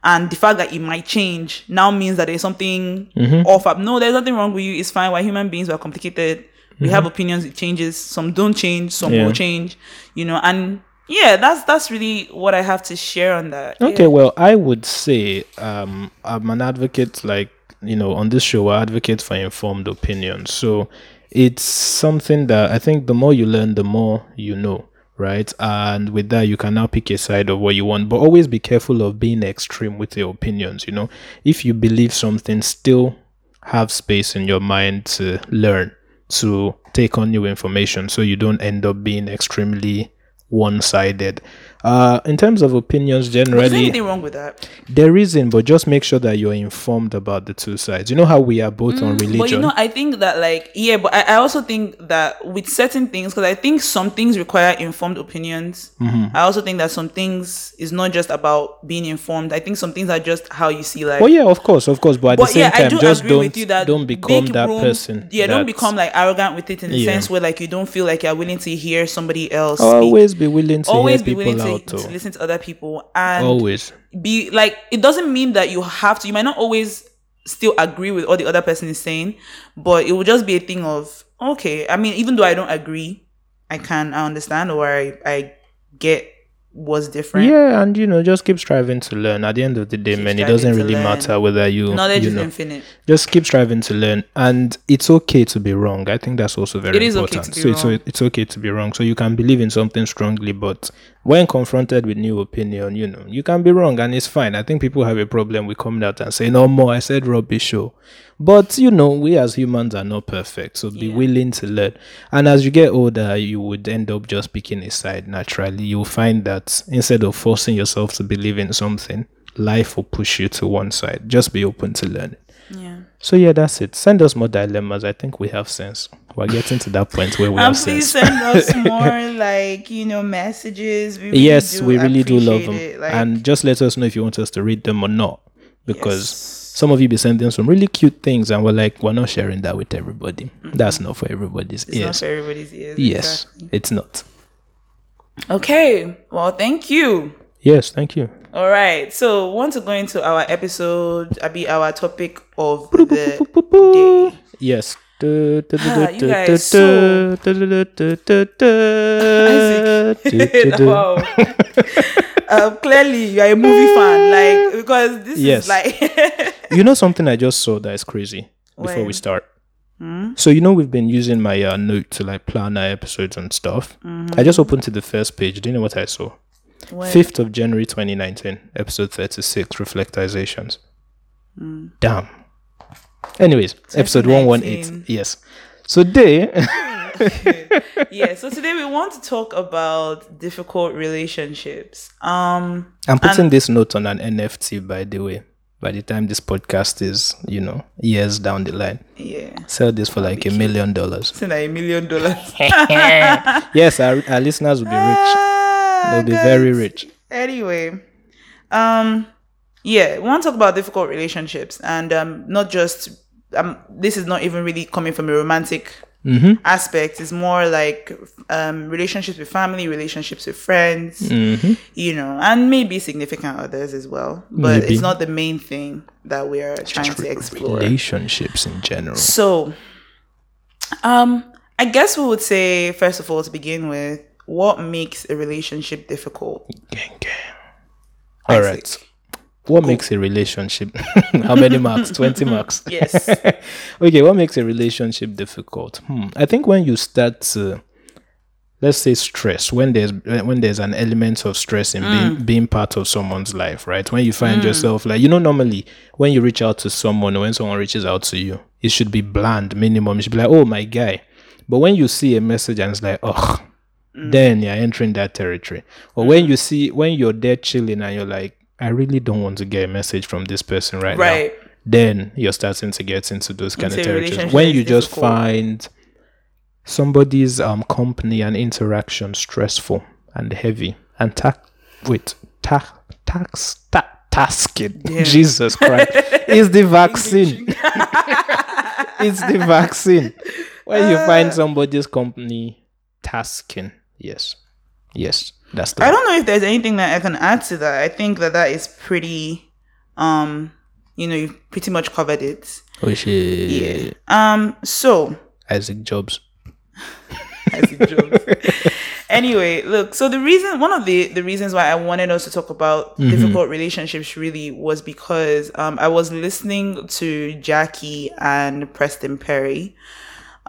and 0.04 0.30
the 0.30 0.36
fact 0.36 0.58
that 0.58 0.74
it 0.74 0.80
might 0.80 1.06
change 1.06 1.64
now 1.68 1.92
means 1.92 2.18
that 2.18 2.26
there's 2.26 2.42
something 2.42 3.08
Mm-hmm. 3.16 3.46
off 3.48 3.68
up. 3.68 3.78
No, 3.78 4.00
there's 4.00 4.14
nothing 4.14 4.34
wrong 4.36 4.54
with 4.54 4.64
you. 4.64 4.74
It's 4.76 4.92
fine. 4.92 5.12
We're 5.12 5.22
human 5.24 5.50
beings. 5.50 5.70
We're 5.70 5.78
complicated. 5.78 6.46
We 6.80 6.90
have 6.90 7.06
opinions. 7.06 7.46
It 7.46 7.54
changes. 7.54 7.96
Some 7.98 8.34
don't 8.34 8.56
change. 8.56 8.92
Some 8.92 9.12
Mm-hmm. 9.12 9.20
Yeah. 9.20 9.26
will 9.28 9.34
change. 9.34 9.78
You 10.16 10.26
know, 10.26 10.40
and 10.42 10.82
yeah, 11.08 11.36
that's 11.38 11.64
that's 11.66 11.92
really 11.92 12.26
what 12.32 12.56
I 12.56 12.62
have 12.64 12.82
to 12.84 12.96
share 12.96 13.36
on 13.36 13.52
that. 13.52 13.80
Okay, 13.82 14.04
Yeah. 14.04 14.08
well, 14.08 14.34
I 14.38 14.56
would 14.56 14.86
say 14.86 15.44
um, 15.60 16.10
I'm 16.24 16.50
an 16.50 16.62
advocate, 16.62 17.24
like, 17.24 17.50
you 17.84 17.96
know, 17.96 18.14
on 18.14 18.30
this 18.30 18.42
show, 18.44 18.70
I 18.70 18.82
advocate 18.82 19.22
for 19.22 19.36
informed 19.36 19.88
opinions. 19.88 20.52
So 20.54 20.90
it's 21.30 21.64
something 21.64 22.48
that 22.48 22.72
I 22.72 22.80
think 22.80 23.06
the 23.08 23.14
more 23.14 23.34
you 23.34 23.46
learn, 23.46 23.76
the 23.76 23.84
more 23.84 24.26
you 24.36 24.56
know, 24.56 24.86
right? 25.22 25.54
And 25.60 26.10
with 26.10 26.30
that, 26.30 26.48
you 26.48 26.58
can 26.58 26.74
now 26.74 26.88
pick 26.88 27.10
a 27.12 27.18
side 27.18 27.50
of 27.50 27.60
what 27.60 27.76
you 27.76 27.86
want, 27.86 28.10
but 28.10 28.18
always 28.18 28.48
be 28.48 28.60
careful 28.60 29.02
of 29.02 29.20
being 29.20 29.44
extreme 29.44 29.98
with 29.98 30.18
your 30.18 30.32
opinions, 30.32 30.86
you 30.88 30.94
know? 30.94 31.10
If 31.46 31.64
you 31.64 31.74
believe 31.74 32.12
something, 32.12 32.62
still 32.62 33.16
have 33.64 33.92
space 33.92 34.36
in 34.36 34.48
your 34.48 34.60
mind 34.60 35.06
to 35.06 35.40
learn, 35.50 35.92
to 36.30 36.76
take 36.94 37.18
on 37.18 37.32
new 37.32 37.46
information, 37.46 38.10
so 38.10 38.22
you 38.22 38.36
don't 38.36 38.62
end 38.62 38.86
up 38.86 39.04
being 39.04 39.28
extremely 39.28 40.12
one-sided. 40.50 41.42
Uh, 41.84 42.20
in 42.26 42.38
terms 42.38 42.62
of 42.62 42.74
opinions, 42.74 43.28
Is 43.28 43.34
there 43.34 43.46
generally, 43.46 43.78
anything 43.78 44.04
wrong 44.04 44.22
with 44.22 44.34
that? 44.34 44.70
there 44.90 45.18
isn't, 45.18 45.50
but 45.50 45.66
just 45.66 45.88
make 45.88 46.04
sure 46.04 46.20
that 46.20 46.38
you're 46.38 46.54
informed 46.54 47.14
about 47.14 47.46
the 47.46 47.54
two 47.54 47.78
sides. 47.78 48.10
You 48.12 48.16
know 48.18 48.26
how 48.26 48.40
we 48.40 48.62
are 48.62 48.72
both 48.72 49.02
on 49.02 49.18
religion. 49.18 49.38
But 49.40 49.50
you 49.52 49.60
know, 49.60 49.72
I 49.76 49.88
think 49.88 50.20
that 50.20 50.38
like 50.40 50.72
yeah, 50.76 50.98
but 50.98 51.14
I, 51.14 51.22
I 51.22 51.36
also 51.36 51.62
think 51.62 51.98
that 52.08 52.46
with 52.46 52.68
certain 52.70 53.08
things, 53.08 53.34
because 53.34 53.46
I 53.46 53.56
think 53.56 53.82
some 53.82 54.12
things 54.12 54.38
require 54.38 54.76
informed 54.78 55.18
opinions. 55.18 55.92
Mm-hmm. 56.00 56.36
I 56.36 56.42
also 56.42 56.62
think 56.62 56.78
that 56.78 56.92
some 56.92 57.10
things 57.10 57.74
is 57.80 57.92
not 57.92 58.12
just 58.12 58.30
about 58.30 58.86
being 58.88 59.06
informed. 59.06 59.54
I 59.54 59.60
think 59.60 59.78
some 59.78 59.94
things 59.94 60.10
are 60.10 60.20
just 60.20 60.52
how 60.52 60.70
you 60.70 60.84
see 60.84 61.06
life. 61.06 61.22
well, 61.22 61.30
yeah, 61.30 61.46
of 61.46 61.64
course, 61.64 61.88
of 61.88 62.00
course, 62.02 62.18
but 62.18 62.34
at 62.34 62.38
but 62.38 62.46
the 62.48 62.54
same 62.54 62.60
yeah, 62.62 62.70
time, 62.72 62.86
I 62.86 62.90
do 62.90 63.00
just 63.00 63.22
agree 63.22 63.30
don't 63.30 63.40
with 63.40 63.58
you 63.58 63.66
that 63.66 63.88
don't 63.88 64.06
become 64.06 64.46
that 64.48 64.68
room- 64.68 64.82
person. 64.82 65.28
Yeah, 65.32 65.48
don't 65.48 65.66
become 65.66 65.96
like 65.96 66.12
arrogant 66.14 66.56
with 66.56 66.70
it 66.70 66.84
in 66.84 66.92
the 66.92 66.98
Yeah. 66.98 67.14
sense 67.14 67.30
where 67.30 67.42
like 67.42 67.60
you 67.60 67.68
don't 67.68 67.88
feel 67.90 68.06
like 68.06 68.24
you're 68.24 68.36
willing 68.36 68.60
to 68.60 68.76
hear 68.76 69.08
somebody 69.08 69.52
else. 69.52 69.80
speak. 69.80 69.88
Always 69.92 70.34
be 70.36 70.48
willing 70.48 70.84
to 70.84 70.92
Always 70.92 71.22
hear 71.22 71.26
be 71.26 71.32
people 71.32 71.44
willing 71.54 71.58
to, 71.58 71.64
out. 71.64 71.71
To 71.80 71.96
listen 72.10 72.32
to 72.32 72.42
other 72.42 72.58
people 72.58 73.12
and 73.16 73.46
Always. 73.46 73.94
be 74.22 74.50
like 74.50 74.78
it 74.92 75.02
doesn't 75.02 75.32
mean 75.32 75.54
that 75.54 75.70
you 75.70 75.82
have 75.82 76.20
to 76.20 76.28
you 76.28 76.34
might 76.34 76.44
not 76.44 76.58
always 76.58 77.08
still 77.46 77.74
agree 77.78 78.12
with 78.12 78.28
what 78.28 78.40
the 78.40 78.46
other 78.46 78.62
person 78.62 78.88
is 78.88 79.00
saying 79.00 79.36
but 79.76 80.06
it 80.06 80.12
will 80.12 80.24
just 80.24 80.46
be 80.46 80.56
a 80.56 80.60
thing 80.60 80.84
of 80.84 81.24
okay 81.42 81.88
i 81.90 81.98
mean 81.98 82.14
even 82.14 82.36
though 82.36 82.44
i 82.44 82.54
don't 82.54 82.70
agree 82.70 83.26
i 83.70 83.78
can 83.78 84.14
i 84.14 84.26
understand 84.26 84.72
or 84.72 84.86
i 84.88 85.18
i 85.26 85.54
get 85.98 86.28
what's 86.74 87.08
different. 87.10 87.50
Yeah, 87.50 87.82
and 87.82 87.98
you 87.98 88.08
know, 88.08 88.24
just 88.24 88.46
keep 88.46 88.58
striving 88.60 89.00
to 89.02 89.16
learn. 89.16 89.44
At 89.44 89.56
the 89.56 89.64
end 89.64 89.78
of 89.78 89.90
the 89.90 89.98
day, 89.98 90.16
Keep 90.16 90.24
man, 90.24 90.40
it 90.40 90.48
doesn't 90.48 90.76
really 90.76 90.94
learn. 90.94 91.04
matter 91.04 91.40
whether 91.40 91.68
you 91.68 91.94
knowledge 91.94 92.24
you 92.24 92.30
is 92.30 92.36
know, 92.36 92.44
infinite. 92.44 92.84
Just 93.08 93.30
keep 93.30 93.46
striving 93.46 93.82
to 93.82 93.94
learn 93.94 94.24
and 94.36 94.78
it's 94.88 95.10
okay 95.10 95.44
to 95.46 95.60
be 95.60 95.74
wrong. 95.74 96.10
I 96.10 96.18
think 96.18 96.38
that's 96.38 96.58
also 96.58 96.80
very 96.80 96.96
It 96.98 97.04
is 97.04 97.18
okay 97.18 97.38
important. 97.38 97.56
be 97.56 97.62
so 97.74 97.90
it's, 97.90 98.04
it's 98.08 98.22
okay 98.22 98.46
to 98.46 98.60
be 98.60 98.70
wrong. 98.70 98.94
So 98.94 99.04
you 99.04 99.16
can 99.16 99.36
believe 99.36 99.60
in 99.60 99.70
something 99.70 100.06
strongly 100.06 100.52
but 100.54 100.90
when 101.24 101.46
confronted 101.46 102.06
with 102.06 102.18
new 102.18 102.40
opinion 102.40 102.96
you 102.96 103.06
know 103.08 103.24
you 103.28 103.44
can 103.44 103.62
be 103.64 103.72
wrong 103.72 104.00
and 104.00 104.16
it's 104.16 104.28
fine. 104.28 104.56
I 104.56 104.64
think 104.64 104.82
people 104.82 105.04
have 105.04 105.18
a 105.18 105.26
problem 105.26 105.68
with 105.68 105.78
coming 105.78 106.04
out 106.04 106.20
and 106.22 106.34
saying 106.34 106.54
no 106.54 106.68
more 106.68 106.94
i 106.94 107.00
said 107.00 107.28
rubbish 107.28 107.62
show 107.64 107.94
but 108.42 108.78
you 108.78 108.90
know 108.92 109.10
we 109.12 109.38
as 109.38 109.56
humans 109.56 109.94
are 109.96 110.04
not 110.04 110.26
perfect 110.26 110.78
so 110.78 110.90
be 110.90 111.08
Yeah. 111.08 111.16
willing 111.16 111.52
to 111.52 111.68
learn 111.68 111.94
and 112.32 112.48
as 112.48 112.66
you 112.66 112.72
get 112.72 112.90
older 112.90 113.36
you 113.36 113.62
would 113.62 113.88
end 113.88 114.10
up 114.12 114.28
just 114.28 114.52
picking 114.54 114.82
a 114.84 114.90
side 114.92 115.28
naturally 115.28 115.84
you'll 115.84 116.06
find 116.06 116.44
that 116.46 116.82
instead 116.88 117.24
of 117.24 117.36
forcing 117.36 117.76
yourself 117.76 118.14
to 118.14 118.24
believe 118.24 118.58
in 118.58 118.74
something 118.74 119.26
life 119.58 119.96
will 119.96 120.04
push 120.06 120.40
you 120.40 120.50
to 120.50 120.66
one 120.66 120.92
side 120.92 121.22
just 121.28 121.54
be 121.54 121.64
open 121.64 121.94
to 121.94 122.08
learning 122.08 122.38
yeah 122.70 122.98
so 123.24 123.36
yeah, 123.36 123.52
that's 123.54 123.82
it. 123.82 123.94
Send 123.96 124.20
us 124.24 124.36
more 124.36 124.48
dilemmas. 124.48 125.04
I 125.04 125.12
think 125.14 125.40
we 125.40 125.48
have 125.50 125.70
sense. 125.70 126.10
We're 126.36 126.48
getting 126.48 126.80
to 126.80 126.90
that 126.90 127.12
point 127.12 127.38
where 127.38 127.52
we 127.52 127.62
and 127.62 127.76
have 127.76 127.84
please 127.86 128.12
sense. 128.12 128.28
send 128.28 128.42
us 128.42 128.76
more 128.84 129.32
like 129.34 129.92
you 129.92 130.06
know 130.06 130.24
messages 130.24 131.20
we 131.20 131.26
really 131.26 131.38
yes, 131.40 131.78
do 131.78 131.86
we 131.86 132.00
really 132.00 132.24
do 132.24 132.40
love 132.40 132.64
them. 132.66 133.00
Like, 133.00 133.14
and 133.14 133.44
just 133.46 133.64
let 133.64 133.80
us 133.84 133.96
know 133.96 134.08
if 134.08 134.16
you 134.16 134.24
want 134.24 134.40
us 134.40 134.50
to 134.52 134.64
read 134.64 134.84
them 134.86 135.04
or 135.04 135.08
not. 135.08 135.40
Because 135.86 136.32
Yes. 136.32 136.61
Some 136.82 136.90
of 136.92 137.00
you 137.00 137.08
be 137.08 137.16
sending 137.16 137.52
some 137.52 137.70
really 137.70 137.86
cute 137.86 138.24
things 138.24 138.50
and 138.50 138.64
we're 138.66 138.72
like, 138.72 139.04
we're 139.04 139.14
not 139.14 139.30
sharing 139.30 139.62
that 139.62 139.78
with 139.78 139.94
everybody. 139.94 140.50
That's 140.64 141.00
not 141.00 141.16
for 141.16 141.32
everybody's 141.32 141.84
it's 141.84 142.00
not 142.00 142.16
for 142.16 142.26
everybody's 142.26 142.74
ears 142.74 142.98
yes, 142.98 143.46
exactly. 143.46 143.70
it's 143.78 143.92
not. 143.92 144.24
okay 145.50 146.18
well 146.32 146.52
thank 146.52 146.90
you 146.90 147.34
Yes, 147.64 147.92
thank 147.92 148.16
you. 148.16 148.28
All 148.56 148.70
right. 148.72 149.14
So, 149.14 149.52
want 149.52 149.74
to 149.74 149.82
go 149.82 149.92
into 149.92 150.18
our 150.26 150.42
episode, 150.50 151.38
I 151.44 151.48
be 151.50 151.70
our 151.70 151.92
topic 151.92 152.42
of 152.58 152.90
the 152.90 153.06
day. 153.06 153.38
Yes. 154.58 154.98
You 155.22 155.62
guys, 155.62 156.64
so- 156.66 157.38
wow. 160.82 161.16
um, 162.50 162.78
clearly, 162.78 163.26
you 163.26 163.42
are 163.42 163.52
a 163.52 163.56
movie 163.56 163.94
fan, 163.94 164.20
like 164.34 164.74
because 164.82 165.24
this 165.24 165.38
Yes. 165.38 165.64
is 165.64 165.70
like 165.70 165.94
you 166.72 166.84
know 166.84 166.94
something 166.94 167.28
I 167.28 167.36
just 167.36 167.62
saw 167.62 167.80
that 167.80 167.94
is 167.94 168.04
crazy 168.04 168.50
before 168.76 168.98
we 168.98 169.04
When? 169.06 169.14
start. 169.14 169.46
So 170.36 170.50
you 170.50 170.62
know 170.62 170.74
we've 170.74 170.90
been 170.90 171.10
using 171.10 171.40
my 171.42 171.62
uh, 171.62 171.78
note 171.78 172.10
to 172.12 172.24
like 172.24 172.48
plan 172.48 172.76
our 172.76 172.86
episodes 172.86 173.38
and 173.38 173.54
stuff. 173.54 173.98
I 174.04 174.42
just 174.44 174.58
opened 174.58 174.82
to 174.84 174.92
the 174.92 175.02
first 175.02 175.38
page. 175.38 175.62
Do 175.62 175.70
you 175.70 175.74
know 175.74 175.82
what 175.82 175.96
I 175.96 176.06
saw? 176.06 176.32
Fifth 177.12 177.38
of 177.38 177.52
January, 177.52 177.86
twenty 177.86 178.16
nineteen, 178.16 178.60
episode 178.76 179.12
thirty-six, 179.12 179.76
reflectizations. 179.76 180.80
Damn. 182.00 182.28
Anyways, 183.40 183.76
episode 183.94 184.26
one 184.26 184.46
one 184.48 184.64
eight. 184.64 184.92
Yes. 185.08 185.38
So 185.86 186.04
today, 186.04 186.48
yeah. 188.12 188.34
So 188.36 188.50
today 188.50 188.74
we 188.74 188.86
want 188.86 189.14
to 189.14 189.22
talk 189.22 189.54
about 189.54 190.40
difficult 190.40 190.94
relationships. 190.96 192.12
Um, 192.22 192.94
I'm 193.08 193.20
putting 193.20 193.50
this 193.50 193.70
note 193.70 193.96
on 193.96 194.08
an 194.08 194.18
NFT. 194.18 194.88
By 194.88 195.04
the 195.04 195.20
way, 195.20 195.44
by 195.82 195.92
the 195.92 196.02
time 196.02 196.28
this 196.28 196.40
podcast 196.40 197.02
is, 197.02 197.36
you 197.48 197.60
know, 197.60 197.84
years 198.00 198.40
down 198.40 198.64
the 198.64 198.72
line, 198.72 199.00
yeah, 199.18 199.50
sell 199.68 199.92
this 199.92 200.10
for 200.10 200.22
like 200.22 200.46
a 200.46 200.52
million 200.52 200.94
dollars. 200.94 201.32
it's 201.32 201.42
like 201.42 201.52
a 201.52 201.68
million 201.68 202.08
dollars. 202.08 202.36
yes, 202.60 204.00
our, 204.00 204.24
our 204.30 204.40
listeners 204.40 204.80
will 204.84 204.90
be 204.90 204.96
rich. 204.96 205.32
Ah, 205.36 206.10
They'll 206.12 206.24
be 206.26 206.32
guys. 206.34 206.44
very 206.44 206.72
rich. 206.74 207.08
Anyway, 207.30 208.00
um, 208.72 209.26
yeah, 209.84 210.18
we 210.18 210.24
want 210.24 210.44
to 210.44 210.50
talk 210.50 210.56
about 210.56 210.76
difficult 210.76 211.10
relationships, 211.10 211.80
and 211.82 212.14
um, 212.14 212.46
not 212.48 212.70
just 212.70 213.10
um, 213.56 213.78
this 213.90 214.18
is 214.18 214.26
not 214.26 214.44
even 214.44 214.64
really 214.64 214.86
coming 214.86 215.14
from 215.14 215.30
a 215.30 215.34
romantic 215.34 215.94
Mm-hmm. 216.24 216.62
aspect. 216.66 217.20
It's 217.20 217.32
more 217.32 217.68
like 217.68 218.12
um, 218.50 218.90
relationships 218.90 219.40
with 219.40 219.50
family, 219.50 219.88
relationships 219.88 220.46
with 220.46 220.56
friends, 220.56 221.20
Mm-hmm. 221.20 221.74
you 221.96 222.14
know, 222.14 222.38
and 222.42 222.70
maybe 222.70 223.00
significant 223.00 223.58
others 223.58 223.94
as 223.96 224.08
well. 224.08 224.44
But 224.52 224.82
Maybe. 224.82 224.94
it's 224.94 225.02
not 225.02 225.18
the 225.18 225.26
main 225.28 225.58
thing 225.58 226.04
that 226.26 226.48
we 226.48 226.62
are 226.62 226.78
trying 226.78 227.14
to 227.16 227.28
explore. 227.32 227.78
Relationships 227.78 228.68
in 228.68 228.82
general. 228.82 229.16
So, 229.16 229.74
um, 231.04 231.44
I 231.80 231.86
guess 231.86 232.18
we 232.18 232.26
would 232.26 232.42
say 232.42 232.92
first 232.92 233.20
of 233.20 233.32
all 233.32 233.42
to 233.44 233.50
begin 233.50 233.88
with, 233.88 234.22
what 234.46 234.80
makes 234.80 235.28
a 235.30 235.36
relationship 235.36 236.08
difficult? 236.08 236.70
Gang, 236.92 237.14
gang. 237.20 237.32
All 238.48 238.62
right. 238.62 238.98
What 239.68 239.86
makes 239.86 240.12
a 240.12 240.18
relationship? 240.18 240.96
How 241.44 241.56
many 241.56 241.78
marks? 241.78 242.10
20 242.12 242.46
marks. 242.46 242.84
Yes. 242.90 243.30
okay, 244.02 244.22
what 244.22 244.36
makes 244.36 244.58
a 244.58 244.66
relationship 244.66 245.36
difficult? 245.36 245.98
Hmm. 246.08 246.28
I 246.36 246.46
think 246.46 246.68
when 246.68 246.84
you 246.84 246.98
start 246.98 247.42
to 247.42 247.82
let's 248.82 248.98
say 248.98 249.14
stress, 249.14 249.72
when 249.72 249.94
there's 249.94 250.12
eh, 250.26 250.42
when 250.42 250.62
there's 250.62 250.80
an 250.80 250.94
element 250.94 251.46
of 251.46 251.56
stress 251.56 251.94
in 251.96 252.02
being 252.02 252.38
mm. 252.38 252.46
being 252.46 252.68
part 252.68 252.98
of 252.98 253.08
someone's 253.08 253.54
life, 253.54 253.88
right? 253.88 254.12
When 254.12 254.26
you 254.26 254.34
find 254.34 254.62
mm. 254.62 254.66
yourself 254.66 255.06
like 255.06 255.22
you 255.22 255.30
know, 255.30 255.40
normally 255.40 255.86
when 256.16 256.34
you 256.34 256.42
reach 256.42 256.62
out 256.62 256.80
to 256.80 256.90
someone 256.90 257.40
when 257.40 257.54
someone 257.54 257.78
reaches 257.78 258.06
out 258.06 258.24
to 258.24 258.38
you, 258.38 258.60
it 258.82 258.90
should 258.90 259.12
be 259.12 259.22
bland 259.22 259.76
minimum. 259.76 260.20
It 260.20 260.24
should 260.24 260.32
be 260.32 260.40
like, 260.40 260.50
oh 260.50 260.66
my 260.66 260.84
guy. 260.84 261.22
But 261.70 261.80
when 261.80 261.96
you 261.96 262.08
see 262.08 262.36
a 262.36 262.42
message 262.42 262.80
and 262.80 262.92
it's 262.92 263.02
like, 263.02 263.20
oh, 263.24 263.64
then 264.14 264.62
you're 264.62 264.74
entering 264.74 265.14
that 265.14 265.34
territory. 265.34 265.84
Or 266.16 266.26
when 266.26 266.46
you 266.46 266.58
see 266.58 266.92
when 266.92 267.14
you're 267.14 267.34
there 267.34 267.56
chilling 267.56 268.02
and 268.02 268.16
you're 268.16 268.26
like, 268.26 268.58
I 268.82 268.88
really 268.90 269.20
don't 269.20 269.42
want 269.42 269.58
to 269.60 269.66
get 269.66 269.84
a 269.86 269.88
message 269.88 270.26
from 270.26 270.46
this 270.46 270.62
person 270.64 271.00
right, 271.00 271.18
now 271.18 271.24
Right. 271.24 271.54
then 271.86 272.32
you're 272.36 272.52
starting 272.54 272.92
to 272.92 273.04
get 273.04 273.32
into 273.32 273.54
those 273.54 273.76
kind 273.76 273.94
of 273.94 274.00
Into 274.00 274.10
a 274.18 274.22
territories. 274.28 274.54
When 274.54 274.70
you 274.76 274.84
just 274.84 275.10
difficult. 275.10 275.32
find 275.32 275.88
somebody's 276.84 277.60
um 277.60 277.84
company 277.84 278.42
and 278.42 278.58
interaction 278.58 279.34
stressful 279.34 280.04
and 280.34 280.52
heavy 280.54 280.96
and 281.20 281.36
ta- 281.36 281.62
wait 282.08 282.34
ta- 282.64 283.00
tax 283.26 283.76
ta- 283.92 284.10
tasking 284.32 285.02
Jesus 285.24 285.76
Christ 285.76 286.10
it's 286.48 286.70
the 286.70 286.84
vaccine 287.00 287.66
it's 289.20 289.42
the 289.46 289.58
vaccine 289.60 290.34
when 290.86 291.10
you 291.12 291.18
Uh. 291.18 291.26
find 291.28 291.54
somebody's 291.54 292.08
company 292.08 292.84
tasking 293.22 293.92
yes 294.18 294.56
yes 295.14 295.54
that's 295.74 295.94
the 295.94 296.04
I 296.04 296.12
don't 296.12 296.26
know 296.28 296.38
if 296.38 296.46
there's 296.46 296.64
anything 296.64 296.98
that 296.98 297.16
I 297.16 297.20
can 297.20 297.36
add 297.36 297.62
to 297.66 297.78
that. 297.78 298.02
I 298.04 298.10
think 298.10 298.40
that 298.40 298.54
that 298.54 298.72
is 298.72 298.88
pretty, 298.88 299.72
um, 300.18 300.74
you 301.16 301.28
know, 301.28 301.36
you've 301.36 301.72
pretty 301.72 301.92
much 301.92 302.12
covered 302.12 302.42
it. 302.42 302.82
oh 303.02 303.14
shit 303.14 303.70
Yeah. 303.70 304.14
Um, 304.28 304.76
so 304.84 305.36
Isaac 305.70 306.04
Jobs 306.04 306.42
it 307.74 308.10
jokes. 308.10 308.84
anyway, 309.30 309.82
look. 309.84 310.14
So 310.14 310.28
the 310.30 310.40
reason, 310.40 310.80
one 310.80 310.92
of 310.92 311.06
the 311.06 311.28
the 311.30 311.44
reasons 311.44 311.74
why 311.74 311.86
I 311.90 311.96
wanted 311.96 312.32
us 312.32 312.44
to 312.46 312.52
talk 312.52 312.70
about 312.70 313.18
difficult 313.18 313.70
relationships 313.70 314.36
really 314.36 314.72
was 314.72 315.02
because 315.02 315.72
um 315.76 315.98
I 316.00 316.08
was 316.08 316.32
listening 316.32 317.08
to 317.08 317.54
Jackie 317.62 318.30
and 318.40 318.92
Preston 318.94 319.38
Perry. 319.38 319.96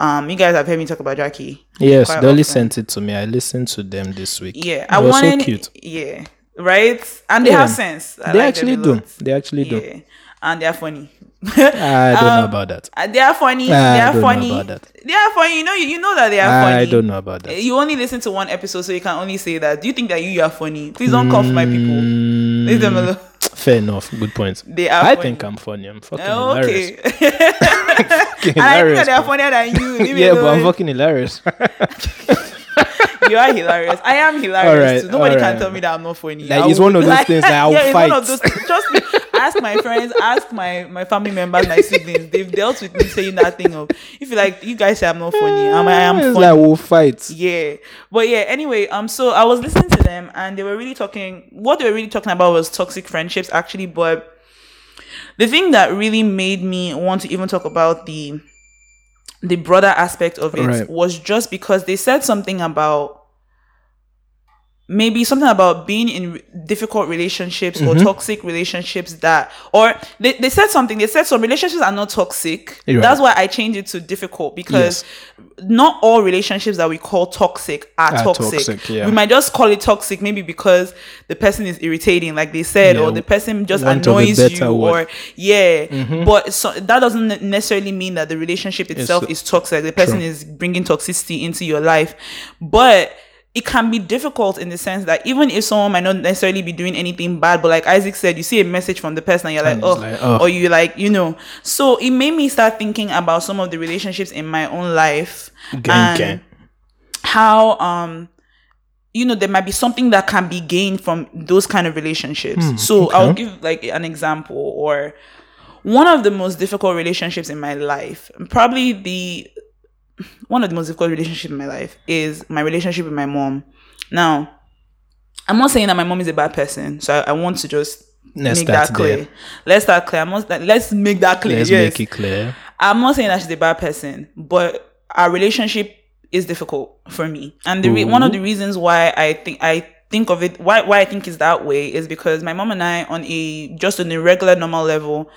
Um, 0.03 0.29
you 0.29 0.37
guys 0.37 0.55
have 0.57 0.67
heard 0.67 0.79
me 0.81 0.87
talk 0.87 0.99
about 1.01 1.17
Jackie. 1.17 1.65
Yes, 1.79 2.09
Dolly 2.09 2.29
often. 2.41 2.45
sent 2.45 2.79
it 2.79 2.89
to 2.89 3.01
me. 3.01 3.15
I 3.15 3.25
listened 3.25 3.69
to 3.69 3.83
them 3.85 4.13
this 4.13 4.41
week. 4.41 4.57
Yeah, 4.59 4.85
I 4.89 4.99
was 4.99 5.13
wanted. 5.13 5.39
so 5.41 5.45
cute. 5.45 5.69
Yeah, 5.81 6.25
right. 6.59 7.23
And 7.31 7.47
they 7.47 7.51
Yeah. 7.51 7.59
have 7.61 7.71
sense. 7.71 8.19
I 8.25 8.33
They 8.33 8.39
like 8.41 8.49
actually 8.49 8.77
do. 8.77 9.01
They 9.21 9.33
actually 9.33 9.65
do. 9.65 9.77
Yeah. 9.77 10.01
and 10.43 10.61
they 10.61 10.67
are 10.67 10.73
funny. 10.73 11.09
I 11.45 12.15
don't 12.15 12.23
know 12.25 12.39
Um, 12.39 12.45
about 12.45 12.69
that. 12.69 12.91
Uh, 12.97 13.07
They 13.09 13.19
are 13.19 13.35
funny. 13.35 13.65
I 13.65 13.69
they 13.69 14.01
are 14.01 14.13
don't 14.13 14.21
know 14.23 14.29
funny. 14.29 14.51
about 14.61 14.67
that. 14.69 14.83
They 15.05 15.13
are 15.15 15.31
funny. 15.35 15.59
You 15.59 15.65
know, 15.65 15.75
you, 15.75 15.87
you 15.89 16.01
know 16.01 16.15
that 16.15 16.29
they 16.29 16.41
are 16.41 16.63
funny. 16.63 16.77
I 16.77 16.85
don't 16.87 17.07
know 17.07 17.19
about 17.19 17.43
that. 17.45 17.61
You 17.63 17.77
only 17.77 17.97
listen 17.97 18.21
to 18.21 18.31
one 18.31 18.49
episode, 18.49 18.83
so 18.83 18.93
you 18.93 19.01
can 19.01 19.17
only 19.19 19.37
say 19.39 19.59
that. 19.59 19.81
Do 19.83 19.89
you 19.89 19.93
think 19.95 20.09
that 20.11 20.23
you, 20.23 20.31
you 20.31 20.43
are 20.43 20.51
funny? 20.51 20.93
Please 20.93 21.11
don't 21.11 21.29
cough, 21.31 21.47
my 21.47 21.65
people. 21.67 21.95
Mm, 21.95 22.67
Leave 22.67 22.81
them 22.81 22.97
alone. 22.97 23.17
Fair 23.41 23.77
enough. 23.79 24.11
Good 24.11 24.35
point. 24.35 24.63
They 24.67 24.89
are. 24.89 25.03
I 25.03 25.15
funny. 25.17 25.23
think 25.23 25.43
I'm 25.45 25.57
funny. 25.57 25.87
I'm 25.89 26.01
fucking 26.01 26.25
Oh, 26.29 26.55
hilarious. 26.55 26.99
okay. 27.07 27.31
Fucking 27.93 27.99
and 27.99 28.13
I 28.17 28.35
think 28.35 28.57
hilarious, 28.57 28.99
that 28.99 29.07
they 29.07 29.13
are 29.13 29.23
funnier 29.25 29.51
than 29.51 29.75
you. 29.77 30.15
Yeah, 30.17 30.35
but 30.35 30.47
I'm 30.55 30.63
fucking 30.63 30.87
hilarious. 30.89 31.43
You 33.31 33.39
are 33.39 33.55
hilarious. 33.55 34.01
I 34.05 34.17
am 34.17 34.43
hilarious 34.43 34.75
Alright, 34.75 35.01
too. 35.03 35.09
Nobody 35.09 35.37
can 35.37 35.59
tell 35.59 35.71
me 35.71 35.81
that 35.81 35.95
I'm 35.95 36.03
not 36.03 36.17
funny. 36.17 36.45
Like, 36.45 36.69
it's 36.69 36.81
one 36.81 36.95
of 36.97 37.05
those 37.05 37.21
things 37.25 37.43
that 37.43 37.53
I 37.53 37.67
will 37.67 37.73
yeah, 37.73 37.85
it's 37.85 37.95
one 37.95 38.13
of 38.13 38.27
those. 38.27 38.41
Trust 38.41 38.93
me. 38.93 39.01
Ask 39.35 39.61
my 39.63 39.77
friends, 39.77 40.13
ask 40.21 40.53
my 40.53 40.85
my 40.85 41.05
family 41.05 41.31
members, 41.31 41.67
my 41.67 41.81
siblings. 41.81 42.31
They've 42.31 42.51
dealt 42.51 42.83
with 42.83 42.95
me 42.95 43.05
saying 43.05 43.35
that 43.37 43.57
thing 43.57 43.75
of 43.75 43.91
if 44.21 44.31
you 44.31 44.37
like, 44.37 44.63
you 44.63 44.77
guys 44.77 44.99
say 44.99 45.09
I'm 45.09 45.19
not 45.19 45.33
funny. 45.33 45.69
I'm, 45.69 45.89
I 45.89 45.93
am 45.93 46.19
funny. 46.19 46.35
like 46.35 46.57
we'll 46.57 46.77
fight. 46.77 47.31
Yeah. 47.31 47.77
But 48.11 48.29
yeah, 48.29 48.45
anyway, 48.49 48.87
um 48.89 49.09
so 49.09 49.31
I 49.31 49.45
was 49.45 49.61
listening 49.61 49.91
to 49.91 50.03
them 50.03 50.31
and 50.35 50.57
they 50.57 50.63
were 50.63 50.77
really 50.77 50.95
talking 50.95 51.49
what 51.51 51.79
they 51.79 51.87
were 51.87 51.95
really 51.95 52.09
talking 52.09 52.33
about 52.33 52.53
was 52.53 52.71
toxic 52.71 53.09
friendships 53.09 53.51
actually, 53.53 53.87
but 53.87 54.39
the 55.39 55.47
thing 55.47 55.71
that 55.73 55.93
really 55.93 56.23
made 56.23 56.63
me 56.63 56.95
want 56.95 57.23
to 57.23 57.33
even 57.33 57.49
talk 57.49 57.65
about 57.65 58.07
the 58.07 58.41
the 59.43 59.57
broader 59.57 59.89
aspect 59.89 60.39
of 60.39 60.55
it 60.55 60.67
Right. 60.67 60.89
was 60.89 61.19
just 61.19 61.51
because 61.51 61.85
they 61.85 61.97
said 61.97 62.23
something 62.25 62.61
about 62.61 63.22
maybe 65.01 65.25
something 65.25 65.49
about 65.49 65.87
being 65.87 66.09
in 66.09 66.43
difficult 66.67 67.09
relationships 67.09 67.81
or 67.81 67.93
Mm-hmm. 67.95 68.05
toxic 68.05 68.43
relationships 68.45 69.15
that 69.27 69.51
or 69.73 69.95
they, 70.21 70.33
they 70.35 70.51
said 70.51 70.69
something 70.69 70.99
they 70.99 71.07
said 71.07 71.25
some 71.25 71.41
relationships 71.41 71.83
are 71.83 71.93
not 71.93 72.09
toxic 72.11 72.81
You're 72.87 73.01
that's 73.01 73.21
why 73.21 73.33
i 73.37 73.47
changed 73.47 73.79
it 73.79 73.87
to 73.93 74.01
difficult 74.01 74.55
because 74.57 75.05
not 75.63 75.99
all 76.03 76.23
relationships 76.23 76.77
that 76.79 76.89
we 76.89 76.99
call 76.99 77.27
toxic 77.27 77.93
are, 77.99 78.15
Are 78.15 78.25
toxic, 78.25 78.59
toxic, 78.67 78.89
yeah. 78.89 79.07
we 79.07 79.13
might 79.13 79.29
just 79.29 79.53
call 79.53 79.69
it 79.69 79.81
toxic 79.81 80.21
maybe 80.21 80.43
because 80.43 80.95
the 81.29 81.37
person 81.37 81.67
is 81.67 81.79
irritating 81.83 82.35
like 82.35 82.53
they 82.53 82.63
said 82.63 82.97
Yeah, 82.97 83.03
or 83.03 83.11
the 83.13 83.23
person 83.23 83.67
just 83.67 83.85
want 83.85 84.07
of 84.07 84.15
a 84.15 84.19
annoys 84.19 84.39
you 84.61 84.75
word. 84.75 85.07
or 85.07 85.11
yeah 85.37 86.25
but 86.25 86.53
so 86.53 86.73
that 86.73 87.01
doesn't 87.01 87.43
necessarily 87.43 87.93
mean 87.93 88.15
that 88.15 88.29
the 88.29 88.37
relationship 88.39 88.91
itself 88.91 89.29
is 89.31 89.43
toxic 89.43 89.83
the 89.85 89.93
person 89.93 90.19
True. 90.19 90.27
is 90.27 90.45
bringing 90.45 90.85
toxicity 90.85 91.43
into 91.43 91.65
your 91.65 91.81
life 91.81 92.15
but 92.61 93.13
it 93.55 93.67
can 93.67 93.91
be 93.91 93.99
difficult 93.99 94.57
in 94.57 94.71
the 94.71 94.79
sense 94.79 95.05
that 95.05 95.27
even 95.27 95.51
if 95.51 95.65
someone 95.65 95.93
might 95.93 96.05
not 96.05 96.17
necessarily 96.17 96.63
be 96.63 96.73
doing 96.73 96.97
anything 96.97 97.39
bad, 97.39 97.61
but 97.61 97.69
like 97.69 97.87
Isaac 97.87 98.15
said, 98.15 98.39
you 98.39 98.43
see 98.43 98.61
a 98.61 98.65
message 98.65 98.99
from 98.99 99.15
the 99.15 99.21
person 99.21 99.49
and 99.49 99.55
you're 99.55 99.65
like, 99.65 99.83
oh, 99.83 99.95
like, 99.95 100.19
oh. 100.23 100.39
or 100.39 100.49
you 100.49 100.71
like, 100.71 100.97
you 100.97 101.11
know. 101.11 101.37
So 101.63 101.97
it 101.97 102.11
made 102.11 102.31
me 102.31 102.49
start 102.49 102.79
thinking 102.79 103.11
about 103.11 103.43
some 103.43 103.61
of 103.61 103.71
the 103.71 103.79
relationships 103.79 104.31
in 104.31 104.47
my 104.47 104.67
own 104.67 104.95
life 104.95 105.51
gang. 105.83 106.41
how 107.23 107.79
um 107.79 108.29
you 109.15 109.25
know 109.25 109.35
there 109.35 109.49
might 109.49 109.67
be 109.67 109.73
something 109.73 110.11
that 110.11 110.27
can 110.27 110.49
be 110.49 110.61
gained 110.61 111.01
from 111.01 111.29
those 111.33 111.67
kind 111.67 111.87
of 111.87 111.97
relationships 111.97 112.65
so 112.85 113.07
okay. 113.07 113.17
i'll 113.17 113.33
give 113.33 113.63
like 113.63 113.85
an 113.85 114.05
example 114.05 114.57
or 114.57 115.15
one 115.83 116.07
of 116.07 116.25
the 116.25 116.31
most 116.31 116.59
difficult 116.59 116.97
relationships 116.97 117.49
in 117.49 117.59
my 117.59 117.75
life 117.75 118.31
probably 118.51 118.93
the 118.93 119.49
one 120.49 120.63
of 120.63 120.71
the 120.71 120.77
most 120.77 120.87
difficult 120.87 121.11
relationships 121.11 121.51
in 121.51 121.57
my 121.57 121.67
life 121.67 121.97
is 122.07 122.49
my 122.49 122.61
relationship 122.61 123.05
with 123.05 123.15
my 123.15 123.27
mom 123.27 123.65
now 124.11 124.51
i'm 125.49 125.59
not 125.59 125.71
saying 125.71 125.87
that 125.87 125.97
my 125.97 126.05
mom 126.05 126.21
is 126.21 126.29
a 126.29 126.33
bad 126.33 126.53
person 126.53 127.01
so 127.01 127.15
i, 127.15 127.31
I 127.31 127.33
want 127.33 127.59
to 127.59 127.69
just 127.69 128.05
Let's 128.35 128.61
make 128.61 128.69
that 128.69 128.95
clear 128.95 129.17
there. 129.17 129.29
let's 129.67 129.85
start 129.85 130.07
clear 130.07 130.23
I'm 130.23 130.31
not, 130.31 130.49
let's 130.49 130.93
make 130.93 131.21
that 131.21 131.43
clear 131.43 131.59
Let's 131.59 131.71
yes. 131.71 131.93
make 131.93 132.01
it 132.01 132.11
clear. 132.11 132.57
I'm 132.79 133.01
not 133.01 133.15
saying 133.15 133.29
that 133.29 133.41
she's 133.43 133.51
a 133.51 133.57
bad 133.57 133.79
person, 133.79 134.29
but 134.37 134.97
our 135.11 135.31
relationship 135.31 135.97
is 136.31 136.47
difficult 136.47 136.99
for 137.09 137.29
me. 137.29 137.55
And 137.67 137.85
the 137.85 137.91
re- 137.91 138.05
one 138.05 138.23
of 138.23 138.33
the 138.33 138.41
reasons 138.41 138.79
why 138.79 139.13
I 139.17 139.35
think 139.35 139.59
I 139.61 139.87
think 140.11 140.31
of 140.31 140.43
it 140.43 140.59
why 140.59 140.81
why 140.83 141.01
I 141.01 141.05
think 141.05 141.29
is 141.29 141.39
that 141.39 141.65
way 141.65 141.93
is 141.93 142.09
because 142.09 142.43
my 142.43 142.53
mom 142.53 142.71
and 142.71 142.83
I 142.83 143.05
on 143.05 143.25
a 143.25 143.69
just 143.77 144.01
on 144.01 144.11
a 144.11 144.21
regular 144.21 144.57
normal 144.57 144.85
level, 144.85 145.31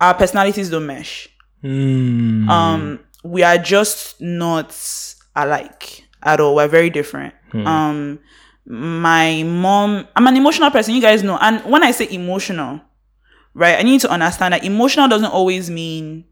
our 0.00 0.14
personalities 0.14 0.70
don't 0.70 0.86
mesh. 0.86 1.28
Mm. 1.64 2.48
Um, 2.48 3.00
we 3.24 3.42
are 3.42 3.58
just 3.58 4.20
not 4.20 4.76
alike 5.36 6.04
at 6.22 6.40
all. 6.40 6.54
We're 6.56 6.68
very 6.68 6.90
different. 6.90 7.34
Hmm. 7.52 7.66
Um, 7.66 8.18
my 8.66 9.42
mom, 9.42 10.06
I'm 10.14 10.26
an 10.26 10.36
emotional 10.36 10.70
person. 10.70 10.94
You 10.94 11.00
guys 11.00 11.22
know, 11.22 11.38
and 11.40 11.64
when 11.64 11.82
I 11.82 11.90
say 11.90 12.08
emotional, 12.10 12.80
right, 13.54 13.78
I 13.78 13.82
need 13.82 14.00
to 14.02 14.10
understand 14.10 14.54
that 14.54 14.64
emotional 14.64 15.08
doesn't 15.08 15.32
always 15.32 15.70
mean. 15.70 16.24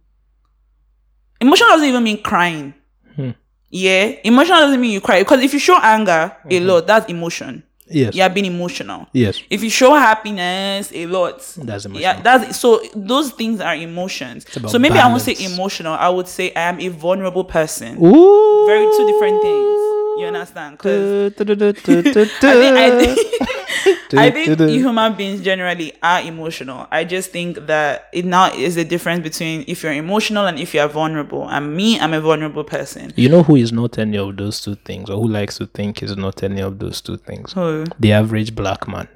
Emotional 1.41 1.69
doesn't 1.71 1.89
even 1.89 2.03
mean 2.03 2.23
crying. 2.23 2.75
Hmm. 3.15 3.31
Yeah, 3.71 4.15
emotional 4.25 4.61
doesn't 4.61 4.81
mean 4.81 4.93
you 4.93 5.01
cry 5.01 5.21
because 5.21 5.43
if 5.43 5.53
you 5.53 5.59
show 5.59 5.79
anger 5.81 6.37
a 6.45 6.49
mm-hmm. 6.49 6.67
lot, 6.67 6.87
that's 6.87 7.11
emotion. 7.11 7.63
Yes. 7.91 8.15
You're 8.15 8.29
being 8.29 8.47
emotional. 8.47 9.07
Yes. 9.13 9.41
If 9.51 9.63
you 9.63 9.71
show 9.71 9.95
happiness 9.95 10.91
a 10.95 11.07
lot, 11.07 11.39
That's 11.57 11.85
emotional. 11.87 12.01
yeah, 12.01 12.21
that's 12.21 12.59
so 12.59 12.81
those 12.95 13.31
things 13.33 13.61
are 13.61 13.75
emotions. 13.75 14.47
So 14.71 14.79
maybe 14.79 14.99
I 14.99 15.07
won't 15.09 15.23
say 15.23 15.37
emotional. 15.45 15.95
I 15.95 16.09
would 16.09 16.29
say 16.29 16.53
I 16.55 16.63
am 16.69 16.81
a 16.81 16.89
vulnerable 16.89 17.45
person. 17.45 17.97
Ooh. 18.05 18.67
Very 18.67 18.85
two 18.97 19.07
different 19.07 19.43
things. 19.43 19.79
You 20.19 20.27
understand? 20.27 20.79
Because 20.79 21.33
I 21.41 22.87
I 22.87 22.91
think, 23.01 24.15
I 24.15 24.31
think 24.31 24.59
human 24.71 25.15
beings 25.15 25.41
generally 25.43 25.93
are 26.03 26.21
emotional. 26.21 26.87
I 26.91 27.05
just 27.05 27.31
think 27.31 27.67
that 27.67 28.09
it 28.13 28.25
now 28.25 28.53
is 28.53 28.75
the 28.75 28.85
difference 28.85 29.23
between 29.23 29.65
if 29.69 29.83
you're 29.83 29.93
emotional 29.93 30.47
and 30.47 30.59
if 30.59 30.75
you're 30.75 30.89
vulnerable. 30.89 31.49
And 31.49 31.77
me, 31.77 31.99
I'm 32.01 32.13
a 32.15 32.21
vulnerable 32.21 32.65
person. 32.65 33.13
You 33.17 33.29
know 33.29 33.43
who 33.43 33.57
is 33.57 33.73
not 33.73 33.99
any 33.99 34.17
of 34.19 34.37
those 34.37 34.61
two 34.61 34.75
things, 34.77 35.11
or 35.11 35.21
who 35.21 35.29
likes 35.29 35.59
to 35.59 35.67
think 35.67 36.03
is 36.03 36.17
not 36.17 36.43
any 36.43 36.61
of 36.61 36.79
those 36.79 37.01
two 37.01 37.17
things? 37.19 37.53
Who? 37.53 37.85
The 37.99 38.13
average 38.13 38.55
black 38.55 38.89
man 38.89 39.09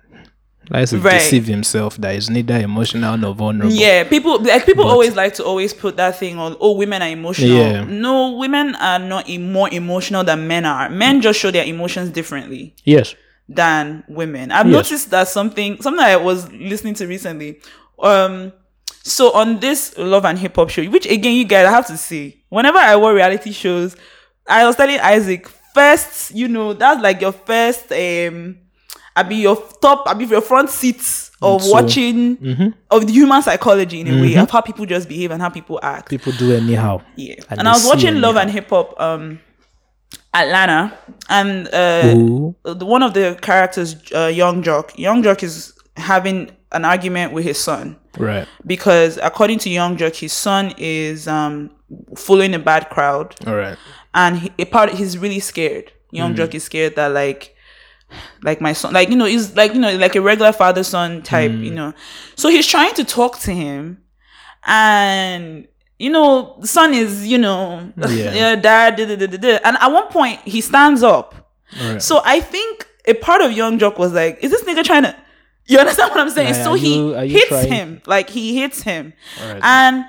likes 0.71 0.91
to 0.91 0.99
Right. 0.99 1.19
deceive 1.19 1.47
himself 1.47 1.97
that 1.99 2.15
he's 2.15 2.31
neither 2.31 2.57
emotional 2.59 3.17
nor 3.17 3.35
vulnerable. 3.35 3.75
Yeah, 3.75 4.05
people 4.05 4.41
like 4.43 4.65
people 4.67 4.85
always 4.85 5.15
like 5.17 5.35
to 5.35 5.45
always 5.45 5.73
put 5.75 5.97
that 5.97 6.19
thing 6.19 6.39
on. 6.39 6.57
Oh, 6.61 6.73
women 6.73 7.03
are 7.03 7.09
emotional. 7.09 7.57
Yeah. 7.57 7.85
No, 7.85 8.33
women 8.37 8.75
are 8.77 8.99
not 8.99 9.29
more 9.29 9.69
emotional 9.73 10.25
than 10.25 10.47
men 10.47 10.65
are. 10.65 10.89
Men 10.89 11.21
just 11.21 11.39
show 11.41 11.51
their 11.51 11.65
emotions 11.65 12.11
differently. 12.11 12.75
Yes. 12.85 13.15
than 13.49 14.03
women. 14.09 14.51
I've 14.53 14.67
Yes. 14.67 14.73
noticed 14.73 15.11
that 15.11 15.29
something 15.29 15.77
something 15.83 16.03
I 16.03 16.17
was 16.17 16.51
listening 16.53 16.95
to 16.95 17.07
recently. 17.07 17.59
Um 18.03 18.53
so 19.03 19.33
on 19.33 19.59
this 19.59 19.95
love 19.99 20.25
and 20.25 20.39
hip 20.39 20.55
hop 20.57 20.71
show, 20.71 20.83
which 20.85 21.07
again 21.07 21.35
you 21.35 21.45
guys 21.45 21.67
I 21.67 21.71
have 21.71 21.87
to 21.89 21.97
say, 21.99 22.37
whenever 22.49 22.79
I 22.79 22.95
watch 22.97 23.15
reality 23.17 23.53
shows, 23.53 23.95
I 24.49 24.65
was 24.65 24.77
telling 24.77 24.99
Isaac, 25.01 25.49
first, 25.75 26.31
you 26.35 26.49
know, 26.49 26.73
that's 26.73 27.03
like 27.03 27.21
your 27.21 27.33
first 27.33 27.93
um 27.93 28.57
I 29.15 29.23
be 29.23 29.37
your 29.37 29.57
top, 29.81 30.05
I 30.07 30.15
be 30.15 30.25
your 30.25 30.41
front 30.41 30.71
seats 30.71 31.31
of 31.43 31.63
So- 31.63 31.71
watching 31.73 32.75
of 32.91 33.07
the 33.07 33.13
human 33.13 33.43
psychology 33.43 34.01
in 34.01 34.09
a 34.09 34.21
way 34.23 34.35
of 34.37 34.51
how 34.51 34.61
people 34.61 34.87
just 34.87 35.09
behave 35.09 35.31
and 35.31 35.43
how 35.43 35.51
people 35.51 35.79
act. 35.83 36.09
People 36.09 36.33
do 36.33 36.53
anyhow. 36.55 37.03
Yeah. 37.17 37.35
And 37.51 37.61
And, 37.61 37.69
I 37.69 37.73
was 37.73 37.85
watching 37.87 38.09
and 38.11 38.21
Love 38.21 38.37
and 38.37 38.51
Hip 38.51 38.71
Hop 38.71 38.99
um 39.01 39.41
Atlanta 40.35 40.97
and 41.29 41.69
uh 41.69 42.03
the, 42.75 42.87
one 42.87 43.03
of 43.03 43.13
the 43.15 43.39
characters, 43.43 43.97
uh, 44.15 44.27
Yung 44.33 44.63
Joc, 44.63 44.97
Yung 44.97 45.23
Joc 45.23 45.43
is 45.43 45.75
having 45.97 46.51
an 46.73 46.85
argument 46.85 47.33
with 47.33 47.45
his 47.45 47.59
son 47.59 47.97
Right. 48.19 48.47
because, 48.67 49.19
according 49.23 49.59
to 49.61 49.71
Yung 49.71 49.97
Joc, 49.97 50.17
his 50.17 50.33
son 50.33 50.73
is 50.79 51.27
um, 51.29 51.71
following 52.17 52.55
a 52.55 52.59
bad 52.59 52.89
crowd, 52.91 53.35
All 53.47 53.55
right. 53.57 53.77
and 54.15 54.39
he, 54.39 54.51
a 54.59 54.65
part 54.67 54.91
he's 54.91 55.17
really 55.19 55.41
scared. 55.41 55.93
Young 56.11 56.35
Jock 56.35 56.55
is 56.55 56.65
scared 56.65 56.95
that 56.97 57.09
like, 57.09 57.55
like 58.43 58.61
my 58.61 58.73
son, 58.73 58.93
like 58.93 59.09
you 59.09 59.17
know, 59.17 59.25
he's 59.25 59.55
like 59.57 59.75
you 59.75 59.81
know, 59.81 59.97
like 59.97 60.15
a 60.17 60.21
regular 60.21 60.53
father 60.53 60.85
son 60.85 61.23
type, 61.23 61.53
you 61.53 61.71
hmm. 61.71 61.75
know. 61.77 61.95
So 62.37 62.49
he's 62.49 62.67
trying 62.67 62.95
to 62.95 63.05
talk 63.05 63.39
to 63.41 63.53
him, 63.53 64.03
and 64.65 65.67
you 65.99 66.11
know, 66.11 66.57
the 66.61 66.67
son 66.67 66.95
is 66.95 67.27
you 67.27 67.39
know, 67.39 67.93
Yeah. 67.97 68.33
yeah, 68.35 68.57
dad, 68.57 68.97
da, 68.97 69.17
da, 69.17 69.27
da, 69.27 69.59
and 69.65 69.77
at 69.77 69.89
one 69.89 70.09
point 70.09 70.41
he 70.41 70.61
stands 70.61 71.03
up. 71.03 71.35
Right. 71.81 72.03
So 72.03 72.21
I 72.25 72.41
think 72.41 72.87
a 73.07 73.15
part 73.15 73.41
of 73.41 73.53
Yung 73.53 73.79
Joc 73.79 73.99
was 73.99 74.13
like, 74.13 74.39
is 74.43 74.51
this 74.51 74.63
nigga 74.65 74.85
trying 74.85 75.05
to 75.05 75.17
you 75.67 75.79
understand 75.79 76.11
what 76.11 76.21
I'm 76.21 76.31
saying? 76.31 76.55
So 76.55 76.75
he 76.75 76.97
you- 76.97 77.19
you 77.21 77.29
hits 77.29 77.49
trying- 77.49 77.73
him. 77.73 78.03
Like 78.07 78.29
he 78.31 78.59
hits 78.59 78.83
him. 78.83 79.13
Alright. 79.41 79.63
And 79.63 80.05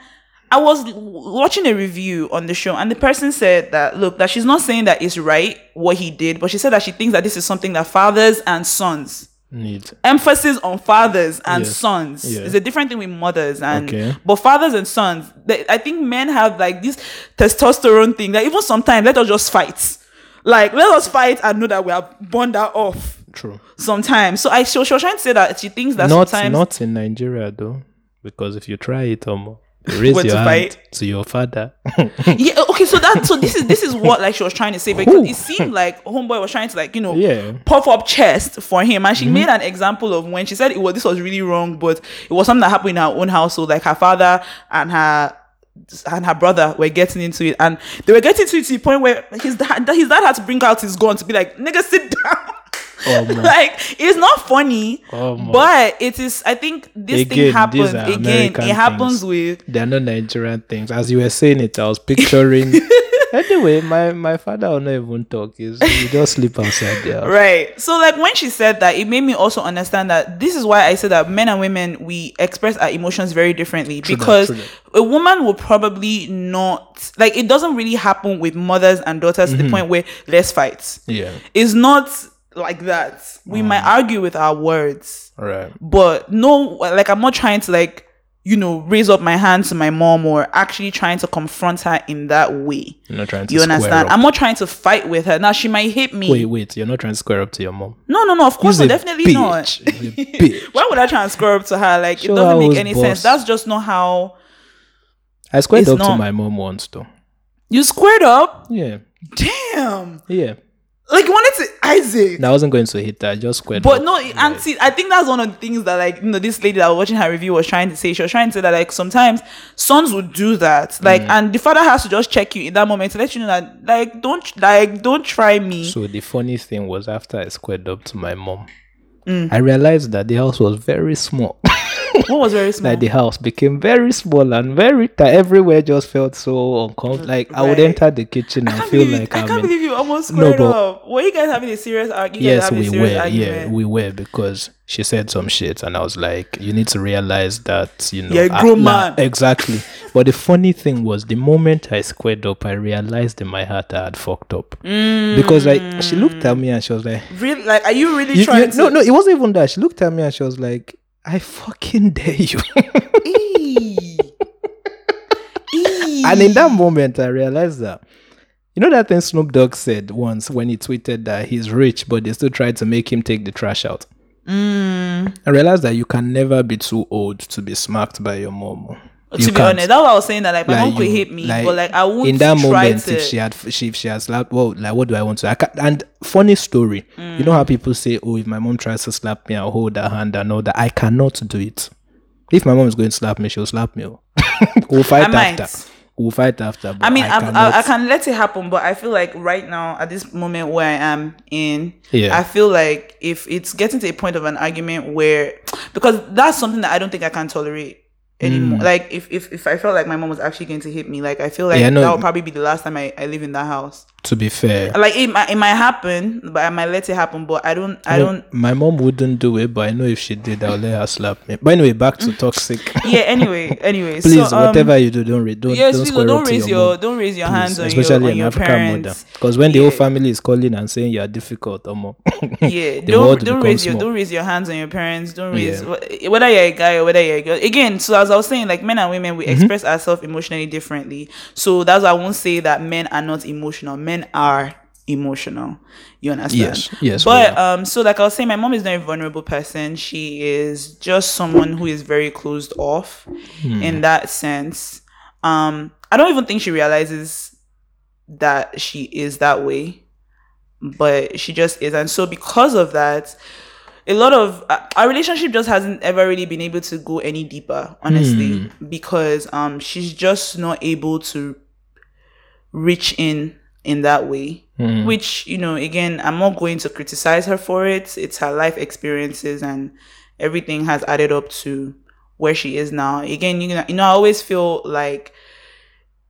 I 0.54 0.58
was 0.60 0.84
watching 0.94 1.66
a 1.66 1.74
review 1.74 2.30
on 2.32 2.46
the 2.46 2.54
show, 2.54 2.76
and 2.76 2.92
the 2.92 2.96
person 2.96 3.32
said 3.32 3.72
that 3.72 3.98
look, 3.98 4.18
that 4.20 4.30
she's 4.30 4.46
not 4.46 4.62
saying 4.62 4.86
that 4.86 5.02
it's 5.02 5.18
right 5.18 5.58
what 5.74 5.98
he 5.98 6.12
did, 6.12 6.39
but 6.39 6.52
she 6.52 6.58
said 6.58 6.72
that 6.74 6.84
she 6.84 6.92
thinks 6.92 7.12
that 7.13 7.24
this 7.24 7.36
is 7.38 7.44
something 7.46 7.74
that 7.74 7.88
fathers 7.88 8.39
and 8.46 8.66
sons 8.66 9.30
Need. 9.52 9.92
emphasis 10.04 10.58
on 10.60 10.80
fathers 10.80 11.39
and 11.46 11.63
Yes. 11.63 11.78
sons 11.78 12.26
Yeah. 12.26 12.42
is 12.42 12.54
a 12.56 12.60
different 12.60 12.89
thing 12.89 12.98
with 13.00 13.10
mothers 13.10 13.62
and 13.62 13.88
Okay. 13.89 14.16
but 14.26 14.38
fathers 14.38 14.74
and 14.74 14.88
sons 14.88 15.32
they, 15.46 15.63
i 15.70 15.78
think 15.78 16.02
men 16.02 16.28
have 16.30 16.60
like 16.60 16.82
this 16.82 16.98
testosterone 17.38 18.16
thing 18.18 18.32
that 18.32 18.44
even 18.46 18.62
sometimes 18.63 19.06
let 19.06 19.16
us 19.18 19.28
just 19.28 19.52
fight 19.52 19.98
like 20.44 20.74
let 20.74 20.88
us 20.96 21.08
fight 21.08 21.39
and 21.44 21.60
know 21.60 21.68
that 21.68 21.86
we 21.86 21.92
have 21.92 22.20
burned 22.20 22.56
that 22.56 22.72
off 22.74 23.22
True. 23.32 23.60
sometimes 23.78 24.42
so 24.42 24.50
i 24.50 24.63
she, 24.63 24.80
was- 24.80 24.88
she 24.88 24.94
was 24.96 25.02
trying 25.04 25.18
to 25.18 25.22
say 25.22 25.34
that 25.34 25.60
she 25.60 25.70
thinks 25.70 25.96
that 25.98 26.10
Not 26.10 26.30
sometimes 26.30 26.52
not 26.52 26.82
in 26.82 26.94
Nigeria 26.94 27.52
though. 27.52 27.82
because 28.24 28.56
if 28.56 28.68
you 28.70 28.78
try 28.78 29.04
it, 29.04 29.28
um, 29.28 29.58
raise 29.88 30.13
your 30.15 30.24
to 30.24 30.38
hand 30.38 30.46
fight? 30.74 30.91
to 30.91 31.06
your 31.06 31.24
father. 31.24 31.74
yeah 32.38 32.63
okay 32.69 32.86
so 32.86 32.98
that 32.98 33.26
so 33.26 33.36
this 33.38 33.56
is 33.56 33.67
this 33.67 33.84
is 33.84 33.96
what 33.96 34.22
like 34.22 34.36
she 34.36 34.43
was 34.43 34.54
trying 34.54 34.74
to 34.74 34.80
say 34.80 34.93
because 34.93 35.28
it 35.30 35.36
seemed 35.36 35.74
like 35.74 36.04
homeboy 36.06 36.39
was 36.39 36.52
trying 36.52 36.69
to 36.69 36.78
like 36.78 36.96
you 36.96 37.02
know 37.02 37.15
Yeah. 37.15 37.54
puff 37.65 37.88
up 37.88 38.06
chest 38.06 38.62
for 38.62 38.84
him 38.84 39.06
and 39.06 39.17
she 39.17 39.26
mm-hmm. 39.26 39.34
made 39.34 39.50
an 39.50 39.62
example 39.62 40.13
of 40.13 40.26
when 40.28 40.46
she 40.46 40.56
said 40.56 40.72
it 40.72 40.80
was 40.80 40.93
this 40.93 41.04
was 41.04 41.19
really 41.19 41.41
wrong 41.41 41.78
but 41.78 42.00
it 42.30 42.32
was 42.34 42.46
something 42.48 42.62
that 42.62 42.69
happened 42.69 42.91
in 42.91 42.96
her 42.98 43.04
own 43.04 43.28
household 43.28 43.69
like 43.69 43.84
her 43.84 43.96
father 43.96 44.43
and 44.72 44.91
her 44.91 45.36
and 46.12 46.26
her 46.26 46.36
brother 46.36 46.76
were 46.78 46.89
getting 46.89 47.22
into 47.22 47.46
it 47.46 47.56
and 47.60 47.78
they 48.06 48.13
were 48.13 48.22
getting 48.22 48.46
to 48.48 48.58
it 48.58 48.65
to 48.65 48.74
the 48.74 48.80
point 48.80 49.02
where 49.02 49.26
his 49.41 49.56
dad 49.56 49.88
his 49.89 50.08
dad 50.08 50.24
had 50.24 50.34
to 50.36 50.41
bring 50.43 50.62
out 50.63 50.80
his 50.80 50.96
gun 50.96 51.17
to 51.17 51.26
be 51.26 51.34
like 51.34 51.58
nigga 51.58 51.82
sit 51.82 52.13
down 52.24 52.56
Oh, 53.06 53.22
like 53.44 53.74
it's 54.00 54.18
not 54.18 54.48
funny 54.48 55.04
Oh, 55.12 55.36
but 55.52 55.98
it 56.02 56.20
is 56.20 56.42
i 56.46 56.56
think 56.56 56.89
this 56.96 57.22
Again, 57.22 57.38
thing 57.38 57.52
happens 57.54 57.89
again 57.94 58.13
American 58.20 58.63
it 58.70 58.76
happens 58.76 59.20
things. 59.22 59.26
with 59.26 59.63
They're 59.68 59.86
not 59.86 60.02
Nigerian 60.04 60.62
things. 60.62 60.92
As 60.92 61.10
you 61.12 61.18
were 61.20 61.30
saying 61.30 61.60
it, 61.60 61.78
I 61.80 61.88
was 61.88 62.00
picturing. 62.12 62.74
anyway, 63.34 63.82
my 63.82 64.12
my 64.13 64.38
father 64.38 64.70
will 64.70 64.80
not 64.80 64.92
even 64.94 65.26
talk. 65.26 65.56
He's, 65.58 65.82
he 65.82 66.08
just 66.08 66.34
sleep 66.34 66.58
outside 66.60 67.04
there. 67.04 67.28
Right. 67.28 67.80
So 67.80 67.98
like 67.98 68.18
when 68.18 68.34
she 68.36 68.50
said 68.50 68.80
that, 68.82 68.96
it 68.96 69.08
made 69.08 69.22
me 69.22 69.34
also 69.34 69.62
understand 69.62 70.10
that 70.12 70.39
this 70.39 70.56
is 70.56 70.66
why 70.66 70.86
I 70.86 70.96
said 70.96 71.12
that 71.12 71.30
men 71.30 71.50
and 71.50 71.60
women 71.60 71.98
we 72.06 72.34
express 72.39 72.78
our 72.78 72.89
emotions 72.89 73.32
very 73.32 73.54
differently 73.54 74.02
True 74.02 74.16
because 74.16 74.48
true 74.48 74.58
that. 74.58 74.70
a 74.94 75.04
woman 75.04 75.46
will 75.46 75.54
probably 75.56 76.28
not 76.28 77.12
like 77.18 77.36
it 77.36 77.48
doesn't 77.48 77.76
really 77.76 77.96
happen 77.96 78.39
with 78.39 78.56
mothers 78.56 79.00
and 79.02 79.20
daughters 79.22 79.50
Mm-hmm. 79.50 79.58
to 79.58 79.63
the 79.63 79.70
point 79.70 79.88
where 79.89 80.04
let's 80.28 80.52
fight. 80.52 81.00
Yeah. 81.08 81.32
It's 81.54 81.74
not 81.74 82.10
like 82.56 82.80
that. 82.82 83.22
We 83.46 83.62
Mm. 83.62 83.66
might 83.66 83.84
argue 83.84 84.22
with 84.22 84.36
our 84.36 84.56
words, 84.56 85.32
right. 85.38 85.72
but 85.82 86.32
no 86.32 86.78
like 86.80 87.10
I'm 87.10 87.22
not 87.22 87.34
trying 87.34 87.60
to 87.62 87.72
like 87.72 88.08
you 88.46 88.58
know 88.58 88.80
raise 88.82 89.10
up 89.10 89.22
my 89.22 89.38
hand 89.38 89.63
to 89.63 89.74
my 89.76 89.89
mom 89.89 90.26
or 90.26 90.48
actually 90.54 90.92
trying 90.92 91.18
to 91.20 91.28
confront 91.28 91.82
her 91.82 92.04
in 92.08 92.28
that 92.28 92.54
way. 92.54 92.98
You're 93.08 93.18
not 93.20 93.30
trying 93.30 93.48
to 93.48 93.54
You 93.54 93.62
understand? 93.62 94.10
I'm 94.10 94.22
not 94.22 94.34
trying 94.34 94.56
to 94.56 94.68
fight 94.68 95.08
with 95.08 95.26
her. 95.28 95.39
Now 95.39 95.54
she 95.54 95.68
might 95.70 95.92
hit 95.92 96.13
me. 96.13 96.30
Wait, 96.30 96.46
wait. 96.46 96.76
You're 96.76 96.86
not 96.86 97.00
trying 97.00 97.13
to 97.13 97.18
square 97.18 97.42
up 97.42 97.52
to 97.54 97.63
your 97.63 97.72
mom. 97.72 97.96
No, 98.08 98.24
no, 98.26 98.34
no. 98.34 98.46
Of 98.48 98.58
course, 98.58 98.80
He's 98.80 98.89
not, 98.89 99.00
definitely 99.00 99.34
not. 99.34 99.63
bitch. 99.66 100.16
Bitch. 100.16 100.62
Why 100.74 100.86
would 100.89 101.00
I 101.00 101.08
try 101.08 101.24
and 101.24 101.32
square 101.32 101.56
up 101.56 101.66
to 101.68 101.78
her? 101.78 102.02
Like 102.02 102.18
Show 102.20 102.34
it 102.34 102.36
doesn't 102.36 102.60
make 102.60 102.78
any 102.78 102.94
boss. 102.94 103.02
sense. 103.04 103.24
That's 103.24 103.44
just 103.46 103.66
not 103.66 103.80
how 103.80 104.36
I 105.54 105.62
squared 105.62 105.88
up 105.88 106.00
to 106.00 106.16
my 106.18 106.32
mom 106.32 106.58
once, 106.58 106.88
though. 106.88 107.08
you 107.70 107.82
squared 107.84 108.24
up. 108.24 108.68
Yeah. 108.70 108.98
Damn. 109.36 110.22
Yeah. 110.28 110.56
Like 111.13 111.26
you 111.26 111.32
wanted 111.32 111.65
to 111.65 111.71
Isaac. 111.88 112.39
No, 112.39 112.49
I 112.49 112.52
wasn't 112.52 112.71
going 112.71 112.86
to 112.88 113.02
hit 113.04 113.21
her. 113.21 113.30
I 113.30 113.36
just 113.36 113.60
squared 113.60 113.84
But 113.84 113.99
up. 113.99 114.04
no, 114.04 114.17
and 114.17 114.60
see, 114.60 114.76
I 114.82 114.89
think 114.89 115.10
that's 115.10 115.28
one 115.28 115.39
of 115.39 115.47
the 115.47 115.54
things 115.58 115.84
that 115.84 115.95
like 115.95 116.17
you 116.21 116.23
know 116.30 116.39
this 116.39 116.62
lady 116.63 116.80
that 116.80 116.88
was 116.89 116.97
watching 116.97 117.15
her 117.17 117.30
review 117.30 117.54
was 117.54 117.67
trying 117.67 117.89
to 117.89 117.95
say. 117.95 118.13
She 118.13 118.21
was 118.23 118.32
trying 118.32 118.49
to 118.49 118.54
say 118.54 118.62
that 118.62 118.71
like 118.71 118.91
sometimes 118.91 119.41
sons 119.76 120.12
would 120.13 120.34
do 120.34 120.58
that, 120.58 120.99
like, 121.04 121.21
Mm. 121.21 121.30
and 121.30 121.54
the 121.54 121.60
father 121.60 121.82
has 121.82 122.04
to 122.04 122.10
just 122.10 122.30
check 122.32 122.56
you 122.56 122.63
in 122.63 122.73
that 122.73 122.88
moment 122.88 123.12
to 123.13 123.17
let 123.19 123.36
you 123.36 123.41
know 123.41 123.47
that 123.47 123.86
like 123.86 124.21
don't 124.21 124.58
like 124.62 125.02
don't 125.04 125.23
try 125.23 125.60
me. 125.60 125.86
So 125.86 126.08
the 126.08 126.19
funny 126.19 126.58
thing 126.58 126.88
was 126.88 127.08
after 127.08 127.38
I 127.38 127.47
squared 127.49 127.88
up 127.88 128.04
to 128.06 128.17
my 128.17 128.34
mom, 128.36 128.65
Mm. 129.28 129.54
I 129.54 129.58
realized 129.58 130.12
that 130.12 130.28
the 130.28 130.36
house 130.36 130.60
was 130.60 130.76
very 130.84 131.15
small. 131.15 131.60
what 132.30 132.40
was 132.40 132.54
very 132.54 132.72
small? 132.72 132.92
like 132.92 133.00
the 133.00 133.08
house 133.08 133.38
became 133.38 133.80
very 133.80 134.12
small 134.12 134.54
and 134.54 134.76
very 134.76 135.08
tight. 135.08 135.34
Everywhere 135.34 135.82
just 135.82 136.08
felt 136.10 136.36
so 136.36 136.86
uncomfortable. 136.86 137.28
Like 137.28 137.52
I 137.54 137.62
would 137.62 137.80
enter 137.80 138.10
the 138.12 138.26
kitchen 138.26 138.68
and 138.68 138.82
feel 138.90 139.06
believe, 139.06 139.20
like 139.22 139.36
I 139.36 139.42
I'm 139.42 139.48
can't 139.48 139.60
in. 139.62 139.68
believe 139.68 139.82
you 139.82 139.94
almost 139.94 140.32
No, 140.32 140.38
squared 140.38 140.58
but- 140.58 140.76
up. 140.76 141.08
Were 141.08 141.22
you 141.22 141.34
guys 141.34 141.50
having 141.50 141.70
a 141.70 141.78
serious 141.78 142.10
argument? 142.12 142.44
Yes, 142.44 142.72
we 142.72 142.90
were. 142.90 143.08
Yeah, 143.28 143.68
we 143.68 143.86
were 143.86 144.12
because 144.12 144.70
she 144.86 145.02
said 145.04 145.30
some 145.30 145.48
shit, 145.48 145.82
and 145.84 145.96
I 145.98 146.02
was 146.02 146.18
like, 146.18 146.58
"You 146.60 146.74
need 146.74 146.88
to 146.90 147.00
realize 147.00 147.60
that 147.64 148.10
you 148.14 148.22
know." 148.24 148.42
I- 148.42 148.62
grown 148.62 148.84
man. 148.84 149.16
exactly. 149.18 149.80
But 150.14 150.28
the 150.28 150.34
funny 150.34 150.74
thing 150.74 151.04
was, 151.04 151.26
the 151.26 151.36
moment 151.36 151.92
I 151.92 152.02
squared 152.02 152.46
up, 152.46 152.66
I 152.66 152.74
realized 152.74 153.42
in 153.42 153.48
my 153.48 153.64
heart 153.66 153.94
I 153.94 154.04
had 154.06 154.18
fucked 154.18 154.54
up 154.54 154.76
mm. 154.84 155.36
because 155.36 155.66
like 155.66 155.82
she 156.04 156.16
looked 156.16 156.46
at 156.46 156.56
me 156.58 156.70
and 156.70 156.84
she 156.84 156.94
was 156.94 157.04
like, 157.04 157.22
Really? 157.40 157.64
Like, 157.64 157.84
are 157.86 157.92
you 157.92 158.16
really 158.18 158.34
you- 158.36 158.46
trying 158.46 158.66
you- 158.66 158.72
to? 158.72 158.78
"No, 158.78 158.90
no, 158.90 159.00
it 159.02 159.12
wasn't 159.12 159.38
even 159.38 159.54
that." 159.54 159.72
She 159.72 159.82
looked 159.82 160.02
at 160.02 160.12
me 160.14 160.24
and 160.24 160.34
she 160.34 160.44
was 160.44 160.60
like, 160.60 160.96
"I 161.26 161.40
fucking 161.40 162.12
dare 162.12 162.36
you." 162.36 162.60
Eee. 163.26 164.20
Eee. 165.74 166.24
And 166.26 166.42
in 166.42 166.54
that 166.54 166.72
moment, 166.72 167.20
I 167.20 167.28
realized 167.28 167.80
that. 167.80 168.04
You 168.76 168.82
know 168.82 168.90
that 168.90 169.08
thing 169.08 169.22
Snoop 169.22 169.52
Dogg 169.52 169.76
said 169.76 170.10
once 170.10 170.50
when 170.50 170.68
he 170.68 170.78
tweeted 170.78 171.26
that 171.26 171.50
he's 171.50 171.70
rich, 171.70 172.08
but 172.10 172.24
they 172.24 172.34
still 172.34 172.50
tried 172.50 172.76
to 172.78 172.86
make 172.86 173.12
him 173.12 173.22
take 173.22 173.46
the 173.46 173.52
trash 173.52 173.86
out. 173.86 174.08
Mm. 174.48 175.38
I 175.46 175.50
realized 175.52 175.84
that 175.84 175.96
you 175.96 176.06
can 176.06 176.34
never 176.34 176.64
be 176.64 176.78
too 176.78 177.06
old 177.12 177.40
to 177.40 177.62
be 177.62 177.76
smacked 177.76 178.24
by 178.24 178.36
your 178.36 178.52
mom. 178.52 178.98
To 179.41 179.46
be 179.48 179.52
can't. 179.52 179.60
honest, 179.69 179.88
that's 179.88 180.02
what 180.02 180.10
I 180.10 180.13
was 180.15 180.26
saying. 180.26 180.43
That 180.43 180.52
like 180.54 180.67
my 180.67 180.74
Like, 180.76 180.84
mom 180.86 180.98
could 180.98 181.08
you- 181.08 181.12
hit 181.15 181.32
me, 181.32 181.46
like, 181.46 181.65
but 181.65 181.76
like 181.76 181.91
I 181.91 182.04
won't 182.06 182.28
in 182.30 182.38
that 182.38 182.58
try 182.60 182.69
moment, 182.89 183.04
to. 183.04 183.15
if 183.15 183.22
she 183.24 183.38
had, 183.38 183.54
she, 183.69 183.88
if 183.88 183.96
she 183.96 184.08
has 184.08 184.24
slapped, 184.26 184.52
well, 184.52 184.74
like 184.78 184.93
what 184.93 185.08
do 185.08 185.15
I 185.15 185.24
want 185.24 185.39
to? 185.39 185.50
I 185.50 185.56
can 185.56 185.69
and 185.80 186.04
funny 186.24 186.56
story. 186.56 187.06
You 187.17 187.43
know 187.43 187.52
how 187.54 187.63
people 187.63 187.93
say, 187.93 188.19
"Oh, 188.24 188.38
if 188.38 188.46
my 188.48 188.60
mom 188.60 188.78
tries 188.78 189.04
to 189.04 189.12
slap 189.12 189.48
me, 189.50 189.56
I'll 189.56 189.72
hold 189.72 189.96
her 189.96 190.10
hand 190.10 190.36
and 190.36 190.52
all 190.52 190.62
that." 190.62 190.78
I 190.78 190.89
cannot 190.89 191.41
do 191.48 191.60
it. 191.60 191.89
If 192.52 192.65
my 192.65 192.74
mom 192.74 192.88
is 192.88 192.96
going 192.96 193.10
to 193.10 193.15
slap 193.15 193.39
me, 193.39 193.50
she'll 193.50 193.65
slap 193.65 193.96
me. 193.96 194.06
oh. 194.06 194.19
we'll 194.89 195.04
fight 195.04 195.24
I 195.24 195.28
might. 195.28 195.60
after. 195.60 195.89
We'll 196.15 196.30
fight 196.30 196.62
after. 196.62 196.93
but 196.93 197.04
I 197.04 197.10
mean, 197.10 197.24
I, 197.24 197.38
I, 197.39 197.80
I 197.80 197.82
can 197.82 198.08
let 198.08 198.28
it 198.28 198.36
happen, 198.36 198.69
but 198.69 198.84
I 198.84 198.93
feel 198.93 199.10
like 199.10 199.34
right 199.34 199.67
now, 199.67 199.98
at 200.00 200.12
this 200.12 200.32
moment 200.32 200.69
where 200.69 200.86
I 200.88 200.91
am 201.04 201.36
in, 201.50 201.91
Yeah. 202.12 202.38
I 202.38 202.43
feel 202.43 202.69
like 202.69 203.17
if 203.19 203.48
it's 203.50 203.74
getting 203.74 204.00
to 204.02 204.08
a 204.08 204.13
point 204.13 204.36
of 204.36 204.46
an 204.46 204.56
argument 204.58 205.12
where, 205.15 205.56
because 205.96 206.22
that's 206.36 206.60
something 206.60 206.82
that 206.82 206.91
I 206.91 207.00
don't 207.00 207.10
think 207.10 207.24
I 207.24 207.30
can 207.30 207.48
tolerate 207.48 208.03
anymore. 208.44 208.80
Mm. 208.80 208.84
Like 208.84 209.08
if, 209.12 209.32
if 209.32 209.52
if 209.52 209.68
I 209.68 209.78
felt 209.78 209.96
like 209.96 210.08
my 210.08 210.16
mom 210.16 210.30
was 210.30 210.40
actually 210.40 210.68
going 210.68 210.82
to 210.82 210.92
hit 210.92 211.10
me, 211.10 211.22
like 211.22 211.40
I 211.40 211.50
feel 211.50 211.68
like 211.68 211.80
Yeah, 211.80 211.90
know. 211.90 212.02
that 212.02 212.12
would 212.12 212.22
probably 212.22 212.42
be 212.42 212.52
the 212.52 212.62
last 212.62 212.84
time 212.84 212.98
I, 212.98 213.14
I 213.18 213.26
live 213.28 213.44
in 213.44 213.52
that 213.54 213.66
house. 213.66 214.06
To 214.24 214.36
be 214.38 214.48
fair, 214.48 214.92
Like 214.94 215.16
it 215.18 215.28
might, 215.30 215.50
it 215.50 215.56
might 215.58 215.76
happen, 215.76 216.40
but 216.54 216.64
I 216.64 216.70
might 216.70 216.86
let 216.86 217.10
it 217.10 217.14
happen. 217.14 217.46
But 217.46 217.66
I 217.66 217.74
don't 217.74 218.00
I 218.08 218.18
No, 218.20 218.26
don't 218.26 218.54
My 218.54 218.74
mom 218.74 218.96
wouldn't 218.98 219.40
do 219.40 219.58
it, 219.58 219.74
but 219.74 219.90
I 219.90 219.92
know 219.92 220.06
if 220.06 220.18
she 220.20 220.36
did, 220.36 220.64
I'll 220.64 220.78
let 220.78 220.98
her 221.00 221.08
slap 221.08 221.46
me. 221.48 221.58
But 221.62 221.72
anyway, 221.72 221.92
back 221.92 222.18
to 222.20 222.32
toxic. 222.32 222.80
yeah 223.06 223.22
anyway 223.22 223.68
anyway 223.82 224.22
Please, 224.22 224.50
so, 224.50 224.56
um, 224.58 224.68
whatever 224.68 224.98
you 224.98 225.12
do, 225.12 225.24
don't 225.26 225.46
don't 225.60 225.76
yes 225.76 226.10
don't, 226.10 226.26
don't 226.26 226.46
raise 226.48 226.68
your, 226.68 226.80
your 226.80 226.98
don't 226.98 227.18
raise 227.18 227.38
your 227.38 227.48
Please, 227.48 227.54
hands 227.54 227.80
on 227.80 227.88
especially 227.88 228.16
your, 228.16 228.24
on 228.26 228.32
an 228.32 228.38
your 228.38 228.48
African 228.48 228.66
parents 228.68 229.08
mother. 229.08 229.20
Because 229.34 229.58
when 229.58 229.72
the 229.74 229.80
whole 229.80 229.92
family 229.92 230.30
is 230.30 230.40
calling 230.40 230.74
and 230.74 230.90
saying 230.90 231.12
you 231.12 231.20
are 231.20 231.28
difficult, 231.28 231.84
Omo, 231.84 232.16
yeah 232.62 233.02
the 233.02 233.12
don't 233.12 233.44
don't 233.44 233.62
raise 233.62 233.86
your 233.86 233.94
small. 233.94 234.02
don't 234.06 234.14
raise 234.14 234.32
your 234.32 234.44
hands 234.44 234.70
on 234.70 234.78
your 234.78 234.88
parents 234.88 235.34
don't 235.34 235.54
raise 235.54 235.82
Yeah. 235.82 236.30
whether 236.30 236.50
you're 236.50 236.62
a 236.64 236.72
guy 236.72 236.96
or 236.96 237.04
whether 237.04 237.22
you're 237.22 237.38
a 237.38 237.42
girl 237.42 237.60
again 237.62 238.00
so 238.00 238.18
as 238.18 238.32
i 238.32 238.36
was 238.38 238.48
saying 238.48 238.68
like 238.70 238.82
men 238.84 238.98
and 239.00 239.10
women 239.10 239.32
Mm-hmm. 239.34 239.38
we 239.40 239.46
express 239.48 239.84
ourselves 239.84 240.22
emotionally 240.24 240.66
differently 240.66 241.30
so 241.56 241.84
that's 241.84 242.04
why 242.04 242.10
i 242.12 242.14
won't 242.14 242.36
say 242.36 242.60
that 242.62 242.82
men 242.82 243.08
are 243.08 243.22
not 243.22 243.46
emotional 243.46 243.98
men 243.98 244.12
are 244.34 244.73
emotional 245.08 245.78
you 246.21 246.32
understand? 246.32 246.62
Yes, 246.78 246.89
yes, 247.02 247.26
but 247.26 247.58
um 247.58 247.84
so 247.84 248.02
like 248.02 248.17
i 248.19 248.23
was 248.23 248.34
saying 248.34 248.47
my 248.47 248.56
mom 248.56 248.73
is 248.73 248.84
not 248.86 248.93
a 248.95 248.99
vulnerable 248.99 249.43
person. 249.43 249.95
She 249.97 250.41
is 250.41 250.95
just 251.10 251.36
someone 251.36 251.73
who 251.78 251.86
is 251.95 252.02
very 252.13 252.32
closed 252.32 252.71
off 252.78 253.28
Hmm. 253.62 253.82
in 253.88 254.02
that 254.02 254.30
sense. 254.30 255.02
Um 255.43 255.91
i 256.12 256.15
don't 256.17 256.32
even 256.32 256.45
think 256.45 256.62
she 256.62 256.71
realizes 256.71 257.56
that 258.30 258.80
she 258.80 259.04
is 259.26 259.39
that 259.39 259.58
way 259.67 259.84
but 260.82 261.39
she 261.39 261.52
just 261.54 261.82
is. 261.82 261.93
And 261.93 262.10
so 262.10 262.26
because 262.26 262.73
of 262.76 262.91
that 262.93 263.36
a 264.06 264.13
lot 264.13 264.34
of 264.34 264.63
uh, 264.69 264.80
our 264.97 265.08
relationship 265.08 265.52
just 265.52 265.67
hasn't 265.69 266.02
ever 266.02 266.28
really 266.28 266.45
been 266.45 266.60
able 266.62 266.82
to 266.82 266.97
go 266.97 267.19
any 267.19 267.43
deeper 267.43 267.95
honestly 268.02 268.69
because 268.89 269.47
um 269.54 269.80
she's 269.80 270.13
just 270.13 270.58
not 270.58 270.78
able 270.82 271.19
to 271.19 271.56
reach 272.71 273.15
in 273.17 273.56
in 273.84 274.02
that 274.02 274.28
way 274.28 274.63
Hmm. 274.78 275.06
which 275.06 275.46
you 275.46 275.60
know 275.60 275.76
again 275.76 276.19
i'm 276.24 276.39
not 276.39 276.58
going 276.58 276.80
to 276.80 276.89
criticize 276.89 277.46
her 277.46 277.58
for 277.58 277.86
it. 277.86 278.17
It's 278.17 278.39
her 278.39 278.52
life 278.52 278.76
experiences 278.76 279.62
and 279.62 279.91
everything 280.39 280.86
has 280.86 281.04
added 281.04 281.32
up 281.32 281.50
to 281.63 281.93
where 282.38 282.55
she 282.55 282.78
is 282.78 282.91
now. 282.91 283.22
Again 283.22 283.62
you 283.62 283.68
know, 283.68 283.86
you 283.88 283.93
know 283.93 284.03
i 284.03 284.08
always 284.08 284.41
feel 284.41 284.82
like 284.84 285.32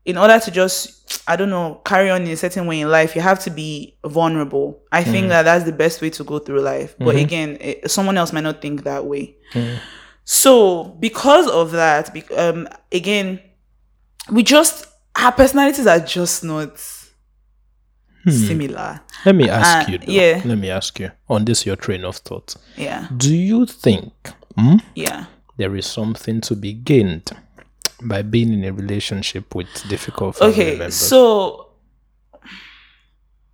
in 0.03 0.17
order 0.17 0.37
to 0.39 0.51
just 0.51 1.23
i 1.29 1.37
don't 1.37 1.49
know 1.49 1.79
carry 1.85 2.09
on 2.09 2.23
in 2.23 2.27
a 2.31 2.35
certain 2.35 2.67
way 2.67 2.81
in 2.81 2.89
life 2.91 3.15
you 3.15 3.21
have 3.21 3.39
to 3.45 3.49
be 3.49 3.95
vulnerable. 4.05 4.81
I 4.91 5.05
think 5.05 5.29
that 5.29 5.43
that's 5.43 5.63
the 5.63 5.71
best 5.71 6.01
way 6.01 6.09
to 6.09 6.23
go 6.25 6.39
through 6.39 6.59
life. 6.59 6.95
But 6.99 7.15
again 7.15 7.57
it, 7.61 7.89
someone 7.89 8.17
else 8.17 8.33
might 8.33 8.43
not 8.43 8.61
think 8.61 8.83
that 8.83 9.05
way. 9.05 9.37
So 10.25 10.83
because 10.99 11.47
of 11.47 11.71
that 11.71 12.13
bec- 12.13 12.31
um 12.37 12.67
again 12.91 13.39
we 14.29 14.43
just 14.43 14.85
our 15.15 15.31
personalities 15.31 15.87
are 15.87 15.99
just 15.99 16.43
not 16.43 16.77
similar 18.31 19.01
Let 19.25 19.35
me 19.35 19.49
ask 19.49 19.87
Uh, 19.87 19.91
you. 19.91 19.97
Though, 19.99 20.11
yeah. 20.11 20.41
Let 20.45 20.57
me 20.57 20.69
ask 20.69 20.99
you 20.99 21.11
on 21.29 21.45
this 21.45 21.65
your 21.65 21.75
train 21.75 22.05
of 22.05 22.17
thought. 22.17 22.55
yeah 22.77 23.07
Do 23.15 23.33
you 23.35 23.65
think 23.65 24.13
hmm, 24.55 24.77
yeah 24.95 25.25
there 25.57 25.75
is 25.75 25.85
something 25.85 26.41
to 26.41 26.55
be 26.55 26.73
gained 26.73 27.29
by 28.01 28.21
being 28.21 28.51
in 28.53 28.63
a 28.65 28.71
relationship 28.73 29.53
with 29.55 29.67
difficult 29.89 30.35
family 30.37 30.53
okay 30.53 30.69
members? 30.77 30.95
so 30.95 31.69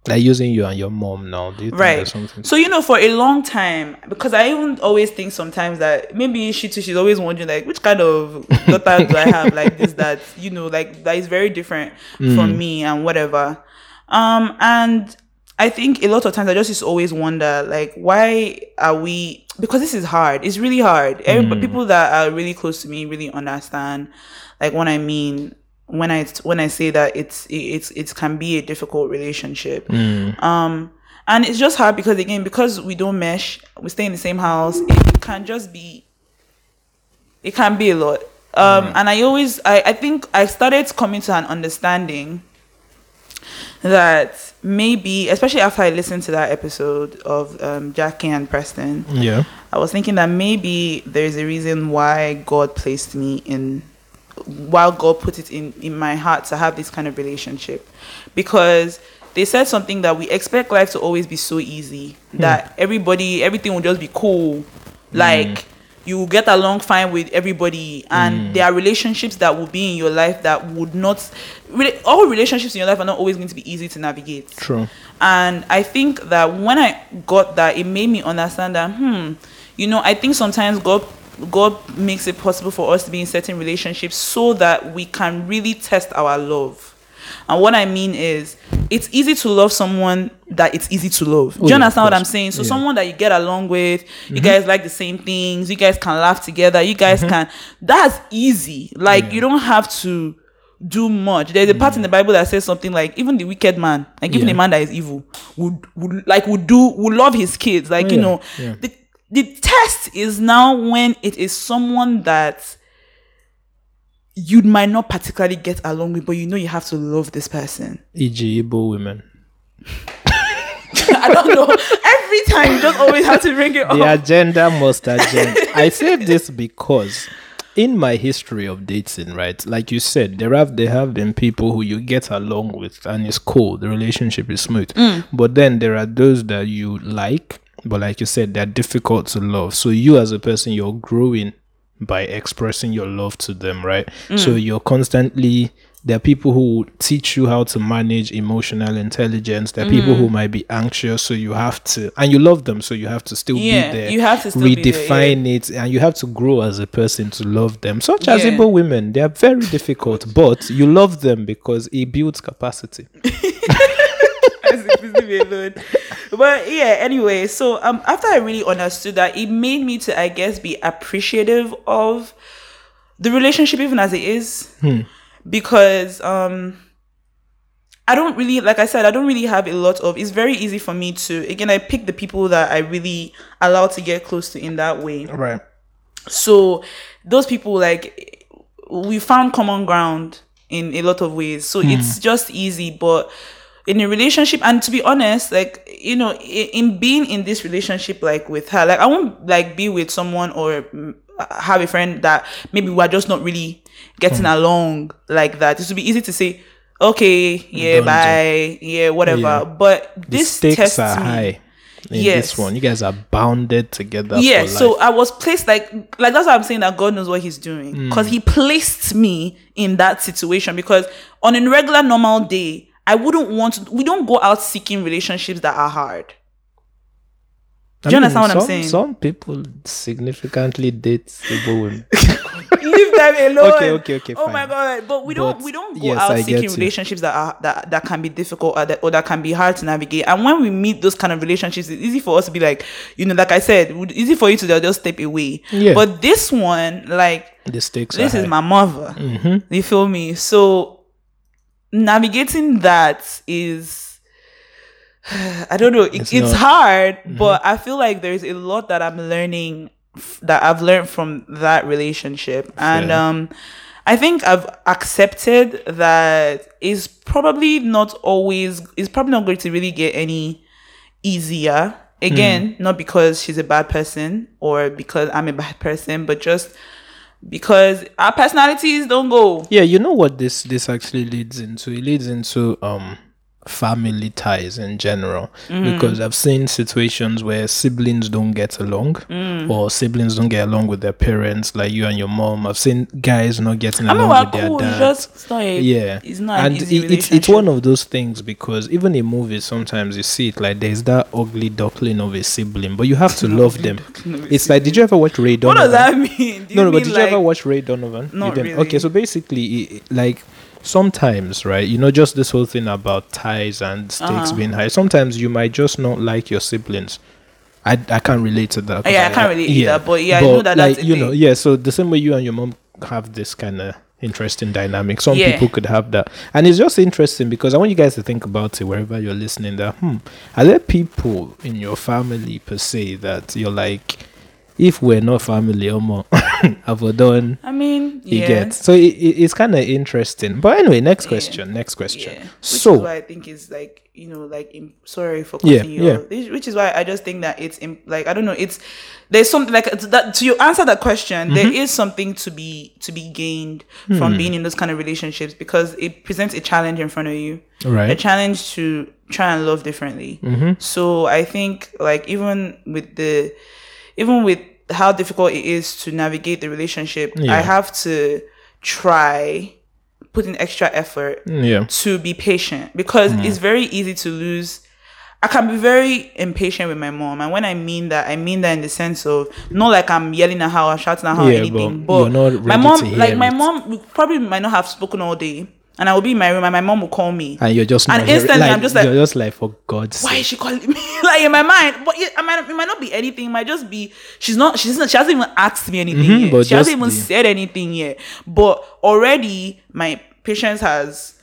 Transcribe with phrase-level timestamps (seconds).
[0.08, 1.52] Like using you and your mom now.
[1.52, 2.44] Do you think right there's something?
[2.44, 6.52] so you know for a long time because i even always think sometimes that maybe
[6.52, 9.94] she too she's always wondering like which kind of daughter do i have like this
[9.94, 11.94] that you know like that is very different
[12.36, 13.58] from me and whatever
[14.10, 15.16] um and
[15.58, 19.46] i think a lot of times i just to always wonder like why are we
[19.60, 20.46] because this is hard.
[20.46, 21.22] It's really hard.
[21.22, 24.08] Everybody, people that are really close to me really understand
[24.62, 25.56] like what i mean
[25.88, 29.90] when i when i say that it's it's it can be a difficult relationship.
[30.42, 30.92] Um
[31.28, 34.38] and it's just hard because again because we don't mesh we stay in the same
[34.38, 36.06] house it can just be
[37.44, 38.20] it can be a lot.
[38.54, 42.42] Um and i always I, I think i started coming to an understanding
[43.82, 49.44] that maybe especially after i listened to that episode of um, jackie and preston Yeah.
[49.72, 53.84] I was thinking that maybe there's a reason why God placed me in,
[54.46, 57.88] while God put it in in my heart to have this kind of relationship,
[58.34, 59.00] because
[59.36, 63.74] they said something that we expect life to always be so easy that everybody everything
[63.76, 64.64] will just be cool,
[65.14, 65.66] like
[66.06, 69.98] you will get along fine with everybody, and there are relationships that will be in
[69.98, 71.30] your life that would not.
[71.70, 74.50] Really, all relationships in your life are not always going to be easy to navigate.
[74.52, 74.88] True.
[75.22, 79.34] And I think that when I got that, it made me understand that, hmm,
[79.76, 81.06] you know, I think sometimes God
[81.52, 85.48] God makes it possible for us to be in certain relationships so that we can
[85.48, 86.96] really test our love.
[87.48, 88.58] And what I mean is,
[88.90, 91.54] it's easy to love someone that it's easy to love.
[91.56, 92.52] Do Oh, you yeah, understand what I'm saying?
[92.52, 92.68] So Yeah.
[92.70, 94.46] someone that you get along with, you mm-hmm.
[94.46, 97.30] guys like the same things, you guys can laugh together, you guys mm-hmm.
[97.30, 97.50] can.
[97.82, 98.92] That's easy.
[98.96, 100.36] Like you don't have to
[100.88, 101.52] do much.
[101.54, 102.14] There's a part in the mm-hmm.
[102.14, 104.54] Bible that says something like even the wicked man, like even Yeah.
[104.54, 105.24] a man that is evil,
[105.58, 107.90] would would like would do would love his kids.
[107.90, 108.76] Like Oh, you yeah, know, yeah.
[108.80, 108.92] the
[109.32, 112.76] the test is now when it is someone that
[114.40, 117.48] you might not particularly get along with, but you know you have to love this
[117.48, 118.00] person.
[118.14, 119.24] E.g., Igbo women.
[121.12, 121.66] I don't know.
[122.06, 124.20] Every time you just always have to bring it The up.
[124.22, 125.56] agenda must agenda.
[125.76, 127.28] I say this because
[127.76, 131.72] in my history of dating, right, like you said, there have there have been people
[131.74, 134.90] who you get along with and it's cool, the relationship is smooth.
[134.94, 135.26] Mm.
[135.34, 139.40] But then there are those that you like, but like you said, they're difficult to
[139.40, 139.74] love.
[139.76, 141.54] So you as a person, you're growing
[142.02, 144.08] by expressing your love to them, right?
[144.28, 144.40] Mm.
[144.40, 145.72] So you're constantly
[146.04, 149.74] there are people who teach you how to manage emotional intelligence.
[149.74, 150.18] There are people mm.
[150.18, 153.24] who might be anxious, so you have to, and you love them, so you have
[153.26, 154.10] to still Yeah, be there.
[154.12, 156.88] you have to still be there, redefine it, and you have to grow as a
[156.88, 158.00] person to love them.
[158.00, 158.52] Such as Yeah.
[158.52, 163.08] Igbo women, they are very difficult, but you love them because it builds capacity.
[164.80, 165.74] As if leave me alone.
[166.32, 170.28] But yeah, anyway, so um after I really understood that, it made me to I
[170.30, 172.34] guess be appreciative of
[173.20, 174.74] the relationship even as it is.
[175.50, 176.78] Because um
[178.08, 180.54] I don't really like I said, I don't really have a lot of it's very
[180.54, 184.24] easy for me to again I pick the people that I really allow to get
[184.24, 185.26] close to in that way.
[185.26, 185.62] Right.
[186.28, 186.84] So
[187.24, 188.48] those people like
[188.90, 191.66] we found common ground in a lot of ways.
[191.66, 193.32] So it's just easy, but
[193.90, 197.64] in a relationship, and to be honest, like you know, in, in being in this
[197.64, 201.16] relationship, like with her, like I won't like be with someone or mm,
[201.50, 203.82] have a friend that maybe we're just not really
[204.20, 205.80] getting along like that.
[205.80, 206.62] It would be easy to say,
[207.02, 208.06] okay, yeah, Don't do.
[208.06, 209.42] bye, yeah, whatever.
[209.42, 209.64] Yeah.
[209.66, 211.60] But The stakes are me high.
[212.12, 212.52] In Yes.
[212.52, 214.38] this one, you guys are bounded together.
[214.40, 217.42] yeah so i was placed like like that's why i'm saying that god knows what
[217.42, 218.10] he's doing Mm.
[218.10, 221.06] because he placed me in that situation because
[221.44, 225.60] on a regular normal day i wouldn't want to we don't go out seeking relationships
[225.66, 226.28] that are hard
[228.02, 228.84] I do you understand what I'm some- saying?
[228.88, 232.06] Some people significantly date Igbo women.
[232.82, 236.00] leave them alone Okay, okay, okay, oh my god but we don't But, we don't
[236.00, 239.00] go yes, out I seeking relationships that are that, that can be difficult or that,
[239.04, 241.90] or that can be hard to navigate and when we meet those kind of relationships
[241.90, 242.86] it's easy for us to be like
[243.18, 245.94] you know like i said it's easy for you to just step away Yeah.
[245.94, 248.48] but this one like The stakes this is high.
[248.48, 249.14] my mother.
[249.18, 249.74] Mm-hmm.
[249.74, 250.36] You feel me?
[250.36, 250.99] So
[251.92, 254.20] navigating that is
[255.70, 256.04] I don't know.
[256.04, 260.40] It, It's it's hard, but I feel like there's a lot that I'm learning f-
[260.44, 263.50] that I've learned from that relationship, and um,
[264.08, 268.82] I think I've accepted that it's probably not always.
[268.98, 270.64] It's probably not going to really get any
[271.24, 271.96] easier.
[272.22, 276.76] Again, not because she's a bad person or because I'm a bad person, but just
[277.48, 279.66] because our personalities don't go.
[279.70, 281.92] Yeah, you know what this this actually leads into?
[281.92, 283.18] It leads into um
[283.68, 285.94] family ties in general Mm.
[285.94, 289.70] because I've seen situations where siblings don't get along Mm.
[289.70, 292.66] or siblings don't get along with their parents, like you and your mom.
[292.66, 294.78] I've seen guys not getting I along with their cool.
[294.80, 295.00] It's dad.
[295.00, 298.06] just it's not a, yeah, It's not and easy it, it's it's one of those
[298.06, 302.34] things because even in movies sometimes you see it like there's that ugly duckling of
[302.34, 304.00] a sibling, but you have to love them.
[304.50, 305.82] It's like, did you ever watch Ray What Donovan?
[305.84, 306.66] does that mean?
[306.74, 308.30] No, no, but did like, you ever watch Ray Donovan?
[308.34, 308.74] Not really.
[308.74, 310.44] Okay, so basically, like
[310.82, 311.88] sometimes, right?
[311.88, 314.56] You know, just this whole thing about ties and stakes Uh-huh.
[314.56, 314.88] being high.
[314.88, 317.20] Sometimes you might just not like your siblings.
[317.86, 319.10] I, I can't relate to that.
[319.10, 321.54] Yeah, I can't relate either, but yeah, I know that like that's you know, yeah.
[321.54, 322.76] So the same way you and your mom
[323.08, 325.52] have this kind of interesting dynamic, some Yeah.
[325.54, 328.44] people could have that, and it's just interesting because I want you guys to think
[328.44, 329.78] about it wherever you're listening.
[329.78, 330.18] That hmm,
[330.58, 334.18] are there people in your family per se that you're like,
[334.80, 337.58] if we're not family, or more, have we done?
[337.64, 338.48] I mean, You yeah.
[338.48, 340.60] get so it, it- it's kind of interesting.
[340.62, 341.74] But anyway, next question.
[341.74, 342.34] Next question.
[342.34, 342.44] Yeah.
[342.44, 345.78] Which So is why I think is like you know like im- sorry for Yeah,
[345.78, 346.18] cutting you yeah.
[346.18, 348.80] Which- is why I just think that it's im- like I don't know it's
[349.30, 351.76] there's something like to that to you answer that question there Mm-hmm.
[351.84, 354.18] is something to be to be gained Hmm.
[354.18, 357.34] from being in those kind of relationships because it presents a challenge in front of
[357.36, 360.40] you right a challenge to try and love differently.
[360.44, 360.72] Mm-hmm.
[360.80, 363.54] So I think like even with the
[364.22, 364.60] even with
[365.00, 367.58] how difficult it is to navigate the relationship, Yeah.
[367.58, 368.16] I have to
[368.82, 369.74] try
[370.34, 371.86] put in extra effort Yeah.
[372.04, 373.46] to be patient because Mm.
[373.46, 374.82] it's very easy to lose.
[375.42, 378.60] I can be very impatient with my mom, and when I mean that, I mean
[378.62, 381.44] that in the sense of not like I'm yelling at her or shouting at her
[381.44, 384.88] or anything, but but, you're not my mom, like my mom, probably might not have
[384.88, 385.66] spoken all day,
[386.00, 387.58] and I will be in my room, and my mom will call me.
[387.62, 390.32] And you're just And instantly I'm just like, you're just like for God's sake.
[390.32, 390.96] Why is she calling me?
[391.24, 393.46] like in my mind, but it, I might, it might not be anything.
[393.46, 394.80] It might just be she's not.
[394.80, 395.10] She's not.
[395.10, 396.52] She hasn't even asked me anything Mhm, yet.
[396.52, 398.18] but She hasn't even the- said anything yet.
[398.48, 401.36] But already my patience has.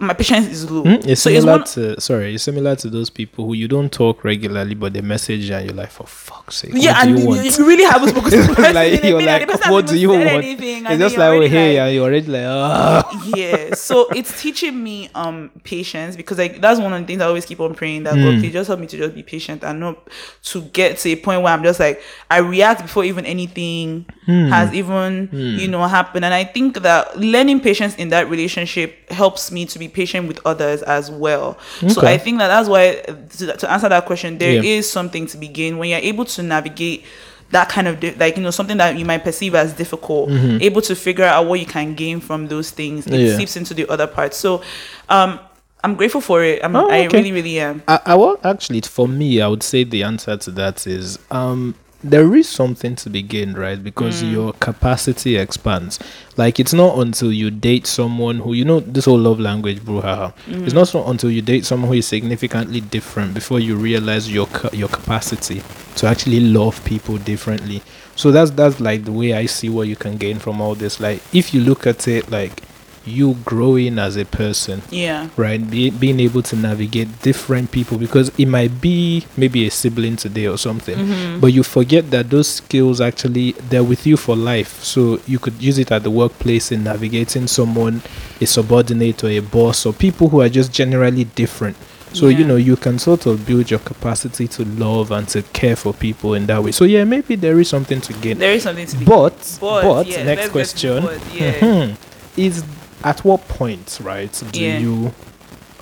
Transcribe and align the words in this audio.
My 0.00 0.14
patience 0.14 0.46
is 0.46 0.70
low. 0.70 0.82
Hmm? 0.82 0.88
It's 1.08 1.22
so 1.22 1.30
it's 1.30 1.40
similar 1.40 1.58
one. 1.58 1.64
to 1.64 2.00
sorry, 2.00 2.34
it's 2.34 2.44
similar 2.44 2.76
to 2.76 2.88
those 2.88 3.10
people 3.10 3.46
who 3.46 3.54
you 3.54 3.66
don't 3.66 3.90
talk 3.90 4.22
regularly, 4.22 4.74
but 4.76 4.92
they 4.92 5.00
message 5.00 5.48
you 5.48 5.56
and 5.56 5.66
you're 5.66 5.74
like, 5.74 5.90
for 5.90 6.06
fuck's 6.06 6.56
sake, 6.58 6.70
Yeah, 6.74 7.00
and 7.02 7.18
you 7.18 7.34
you, 7.34 7.66
really 7.66 7.82
haven't 7.82 8.10
spoken 8.10 8.30
to 8.30 8.36
the 8.42 8.54
person. 8.54 8.74
like 8.74 9.02
you're 9.02 9.20
like, 9.20 9.48
what 9.70 9.86
do 9.88 9.98
you 9.98 10.10
want? 10.10 10.22
anything, 10.22 10.86
It's 10.86 10.98
just 11.00 11.16
like, 11.16 11.30
oh 11.30 11.40
hey, 11.48 11.74
like- 11.74 11.86
and 11.86 11.94
you're 11.96 12.04
already 12.04 12.26
like, 12.26 12.44
ah. 12.46 13.24
yeah 13.36 13.74
so 13.74 14.08
it's 14.10 14.40
teaching 14.40 14.82
me 14.82 15.10
um 15.14 15.50
patience 15.64 16.16
because 16.16 16.38
like 16.38 16.60
that's 16.60 16.80
one 16.80 16.92
of 16.92 17.00
the 17.00 17.06
things 17.06 17.20
i 17.20 17.26
always 17.26 17.44
keep 17.44 17.60
on 17.60 17.74
praying 17.74 18.04
that 18.04 18.14
Hmm. 18.14 18.22
god 18.24 18.40
please 18.40 18.52
just 18.52 18.68
help 18.68 18.80
me 18.80 18.86
to 18.86 18.96
just 18.96 19.14
be 19.14 19.22
patient 19.22 19.62
and 19.64 19.80
not 19.80 20.08
to 20.44 20.62
get 20.62 20.96
to 20.98 21.10
a 21.10 21.16
point 21.16 21.42
where 21.42 21.52
i'm 21.52 21.62
just 21.62 21.78
like 21.80 22.00
i 22.30 22.38
react 22.38 22.82
before 22.82 23.04
even 23.04 23.24
anything 23.26 24.06
Hmm. 24.26 24.48
has 24.48 24.72
even 24.74 25.28
you 25.32 25.68
know 25.68 25.82
happened 25.86 26.24
and 26.24 26.34
i 26.34 26.44
think 26.44 26.82
that 26.82 27.18
learning 27.18 27.60
patience 27.60 27.94
in 27.96 28.08
that 28.10 28.28
relationship 28.28 29.10
helps 29.10 29.50
me 29.50 29.64
to 29.66 29.78
be 29.78 29.87
patient 29.88 30.28
with 30.28 30.40
others 30.46 30.82
as 30.82 31.10
well. 31.10 31.58
So 31.88 32.06
i 32.06 32.18
think 32.18 32.38
that 32.38 32.48
that's 32.48 32.68
why 32.68 33.02
to, 33.38 33.56
to 33.56 33.70
answer 33.70 33.88
that 33.88 34.04
question 34.06 34.38
there 34.38 34.58
is 34.62 34.64
Yeah. 34.64 34.80
something 34.92 35.26
to 35.26 35.36
be 35.36 35.48
gained 35.48 35.78
when 35.78 35.88
you're 35.90 35.98
able 36.00 36.24
to 36.26 36.42
navigate 36.42 37.04
that 37.50 37.68
kind 37.70 37.88
of 37.88 37.98
di- 38.00 38.14
like 38.14 38.36
you 38.36 38.42
know 38.42 38.50
something 38.50 38.76
that 38.76 38.96
you 38.98 39.04
might 39.06 39.24
perceive 39.24 39.54
as 39.54 39.72
difficult 39.72 40.30
able 40.60 40.82
to 40.82 40.94
figure 40.94 41.24
out 41.24 41.46
what 41.46 41.58
you 41.60 41.66
can 41.66 41.94
gain 41.94 42.20
from 42.20 42.48
those 42.48 42.70
things. 42.70 43.06
It 43.06 43.12
Mm-hmm. 43.12 43.24
Yeah. 43.26 43.36
seeps 43.38 43.56
into 43.56 43.72
the 43.74 43.88
other 43.88 44.06
parts 44.06 44.36
so 44.36 44.62
um 45.08 45.38
i'm 45.84 45.94
grateful 45.94 46.20
for 46.20 46.42
it. 46.44 46.62
I'm, 46.64 46.74
Oh, 46.76 46.88
i 46.90 47.06
really 47.06 47.32
really 47.32 47.58
am. 47.60 47.82
I, 47.88 48.00
I 48.06 48.14
will 48.16 48.38
actually 48.44 48.80
for 48.82 49.06
me, 49.08 49.40
I 49.40 49.48
would 49.48 49.62
say 49.62 49.84
the 49.84 50.02
answer 50.02 50.36
to 50.36 50.50
that 50.52 50.86
is 50.86 51.18
um 51.30 51.74
there 52.04 52.36
is 52.36 52.48
something 52.48 52.94
to 52.94 53.10
be 53.10 53.22
gained, 53.22 53.58
right? 53.58 53.82
Because 53.82 54.22
Mm. 54.22 54.32
your 54.32 54.52
capacity 54.54 55.36
expands. 55.36 55.98
Like 56.36 56.60
it's 56.60 56.72
not 56.72 56.96
until 56.98 57.32
you 57.32 57.50
date 57.50 57.86
someone 57.88 58.38
who 58.38 58.52
you 58.52 58.64
know 58.64 58.78
this 58.80 59.06
whole 59.06 59.18
love 59.18 59.40
language 59.40 59.80
brouhaha. 59.80 60.32
Mm. 60.48 60.64
It's 60.64 60.74
not 60.74 60.86
so 60.88 61.04
until 61.08 61.30
you 61.30 61.42
date 61.42 61.64
someone 61.66 61.88
who 61.88 61.94
is 61.98 62.06
significantly 62.06 62.80
different 62.80 63.34
before 63.34 63.58
you 63.58 63.74
realize 63.74 64.30
your 64.32 64.46
ca- 64.46 64.70
your 64.72 64.88
capacity 64.88 65.62
to 65.96 66.06
actually 66.06 66.38
love 66.40 66.82
people 66.84 67.18
differently. 67.18 67.82
So 68.14 68.30
that's 68.30 68.52
that's 68.52 68.78
like 68.78 69.04
the 69.04 69.12
way 69.12 69.32
I 69.34 69.46
see 69.46 69.68
what 69.68 69.88
you 69.88 69.96
can 69.96 70.16
gain 70.18 70.38
from 70.38 70.60
all 70.60 70.76
this. 70.76 71.00
Like 71.00 71.20
if 71.32 71.52
you 71.52 71.60
look 71.60 71.84
at 71.86 72.06
it 72.06 72.30
like 72.30 72.62
you 73.08 73.34
growing 73.44 73.98
as 73.98 74.16
a 74.16 74.24
person 74.24 74.82
yeah. 74.90 75.28
right? 75.36 75.70
Be, 75.70 75.90
being 75.90 76.20
able 76.20 76.42
to 76.42 76.56
navigate 76.56 77.22
different 77.22 77.70
people 77.72 77.98
because 77.98 78.30
it 78.38 78.46
might 78.46 78.80
be 78.80 79.26
maybe 79.36 79.66
a 79.66 79.70
sibling 79.70 80.16
today 80.16 80.46
or 80.46 80.58
something 80.58 80.98
Mm-hmm. 80.98 81.40
but 81.40 81.48
you 81.48 81.62
forget 81.62 82.10
that 82.10 82.30
those 82.30 82.48
skills 82.48 83.00
actually 83.00 83.52
they're 83.52 83.84
with 83.84 84.06
you 84.06 84.16
for 84.16 84.36
life. 84.36 84.82
So 84.82 85.20
you 85.26 85.38
could 85.38 85.60
use 85.62 85.78
it 85.78 85.92
at 85.92 86.02
the 86.02 86.10
workplace 86.10 86.72
in 86.72 86.84
navigating 86.84 87.46
someone 87.46 88.02
a 88.40 88.46
subordinate 88.46 89.22
or 89.24 89.28
a 89.28 89.40
boss 89.40 89.86
or 89.86 89.92
people 89.92 90.28
who 90.28 90.40
are 90.40 90.48
just 90.48 90.72
generally 90.72 91.24
different. 91.24 91.76
So 92.12 92.28
you 92.28 92.44
know 92.44 92.56
you 92.56 92.76
can 92.76 92.98
sort 92.98 93.26
of 93.26 93.46
build 93.46 93.70
your 93.70 93.80
capacity 93.80 94.48
to 94.48 94.64
love 94.64 95.10
and 95.10 95.28
to 95.28 95.42
care 95.42 95.76
for 95.76 95.92
people 95.92 96.34
in 96.34 96.46
that 96.46 96.62
way. 96.62 96.72
So 96.72 96.84
yeah 96.84 97.04
maybe 97.04 97.36
there 97.36 97.58
is 97.60 97.68
something 97.68 98.00
to 98.00 98.12
gain. 98.14 98.38
There 98.38 98.52
is 98.52 98.62
something 98.62 98.86
to 98.86 98.96
be 98.96 99.04
but 99.04 99.58
but, 99.60 99.82
but 99.82 100.06
yeah, 100.06 100.24
next 100.24 100.48
question. 100.50 101.04
yeah. 101.32 101.94
Is 102.36 102.62
at 103.04 103.24
what 103.24 103.46
point, 103.48 103.98
right, 104.02 104.32
do 104.52 104.60
Yeah. 104.62 104.78
you 104.78 105.12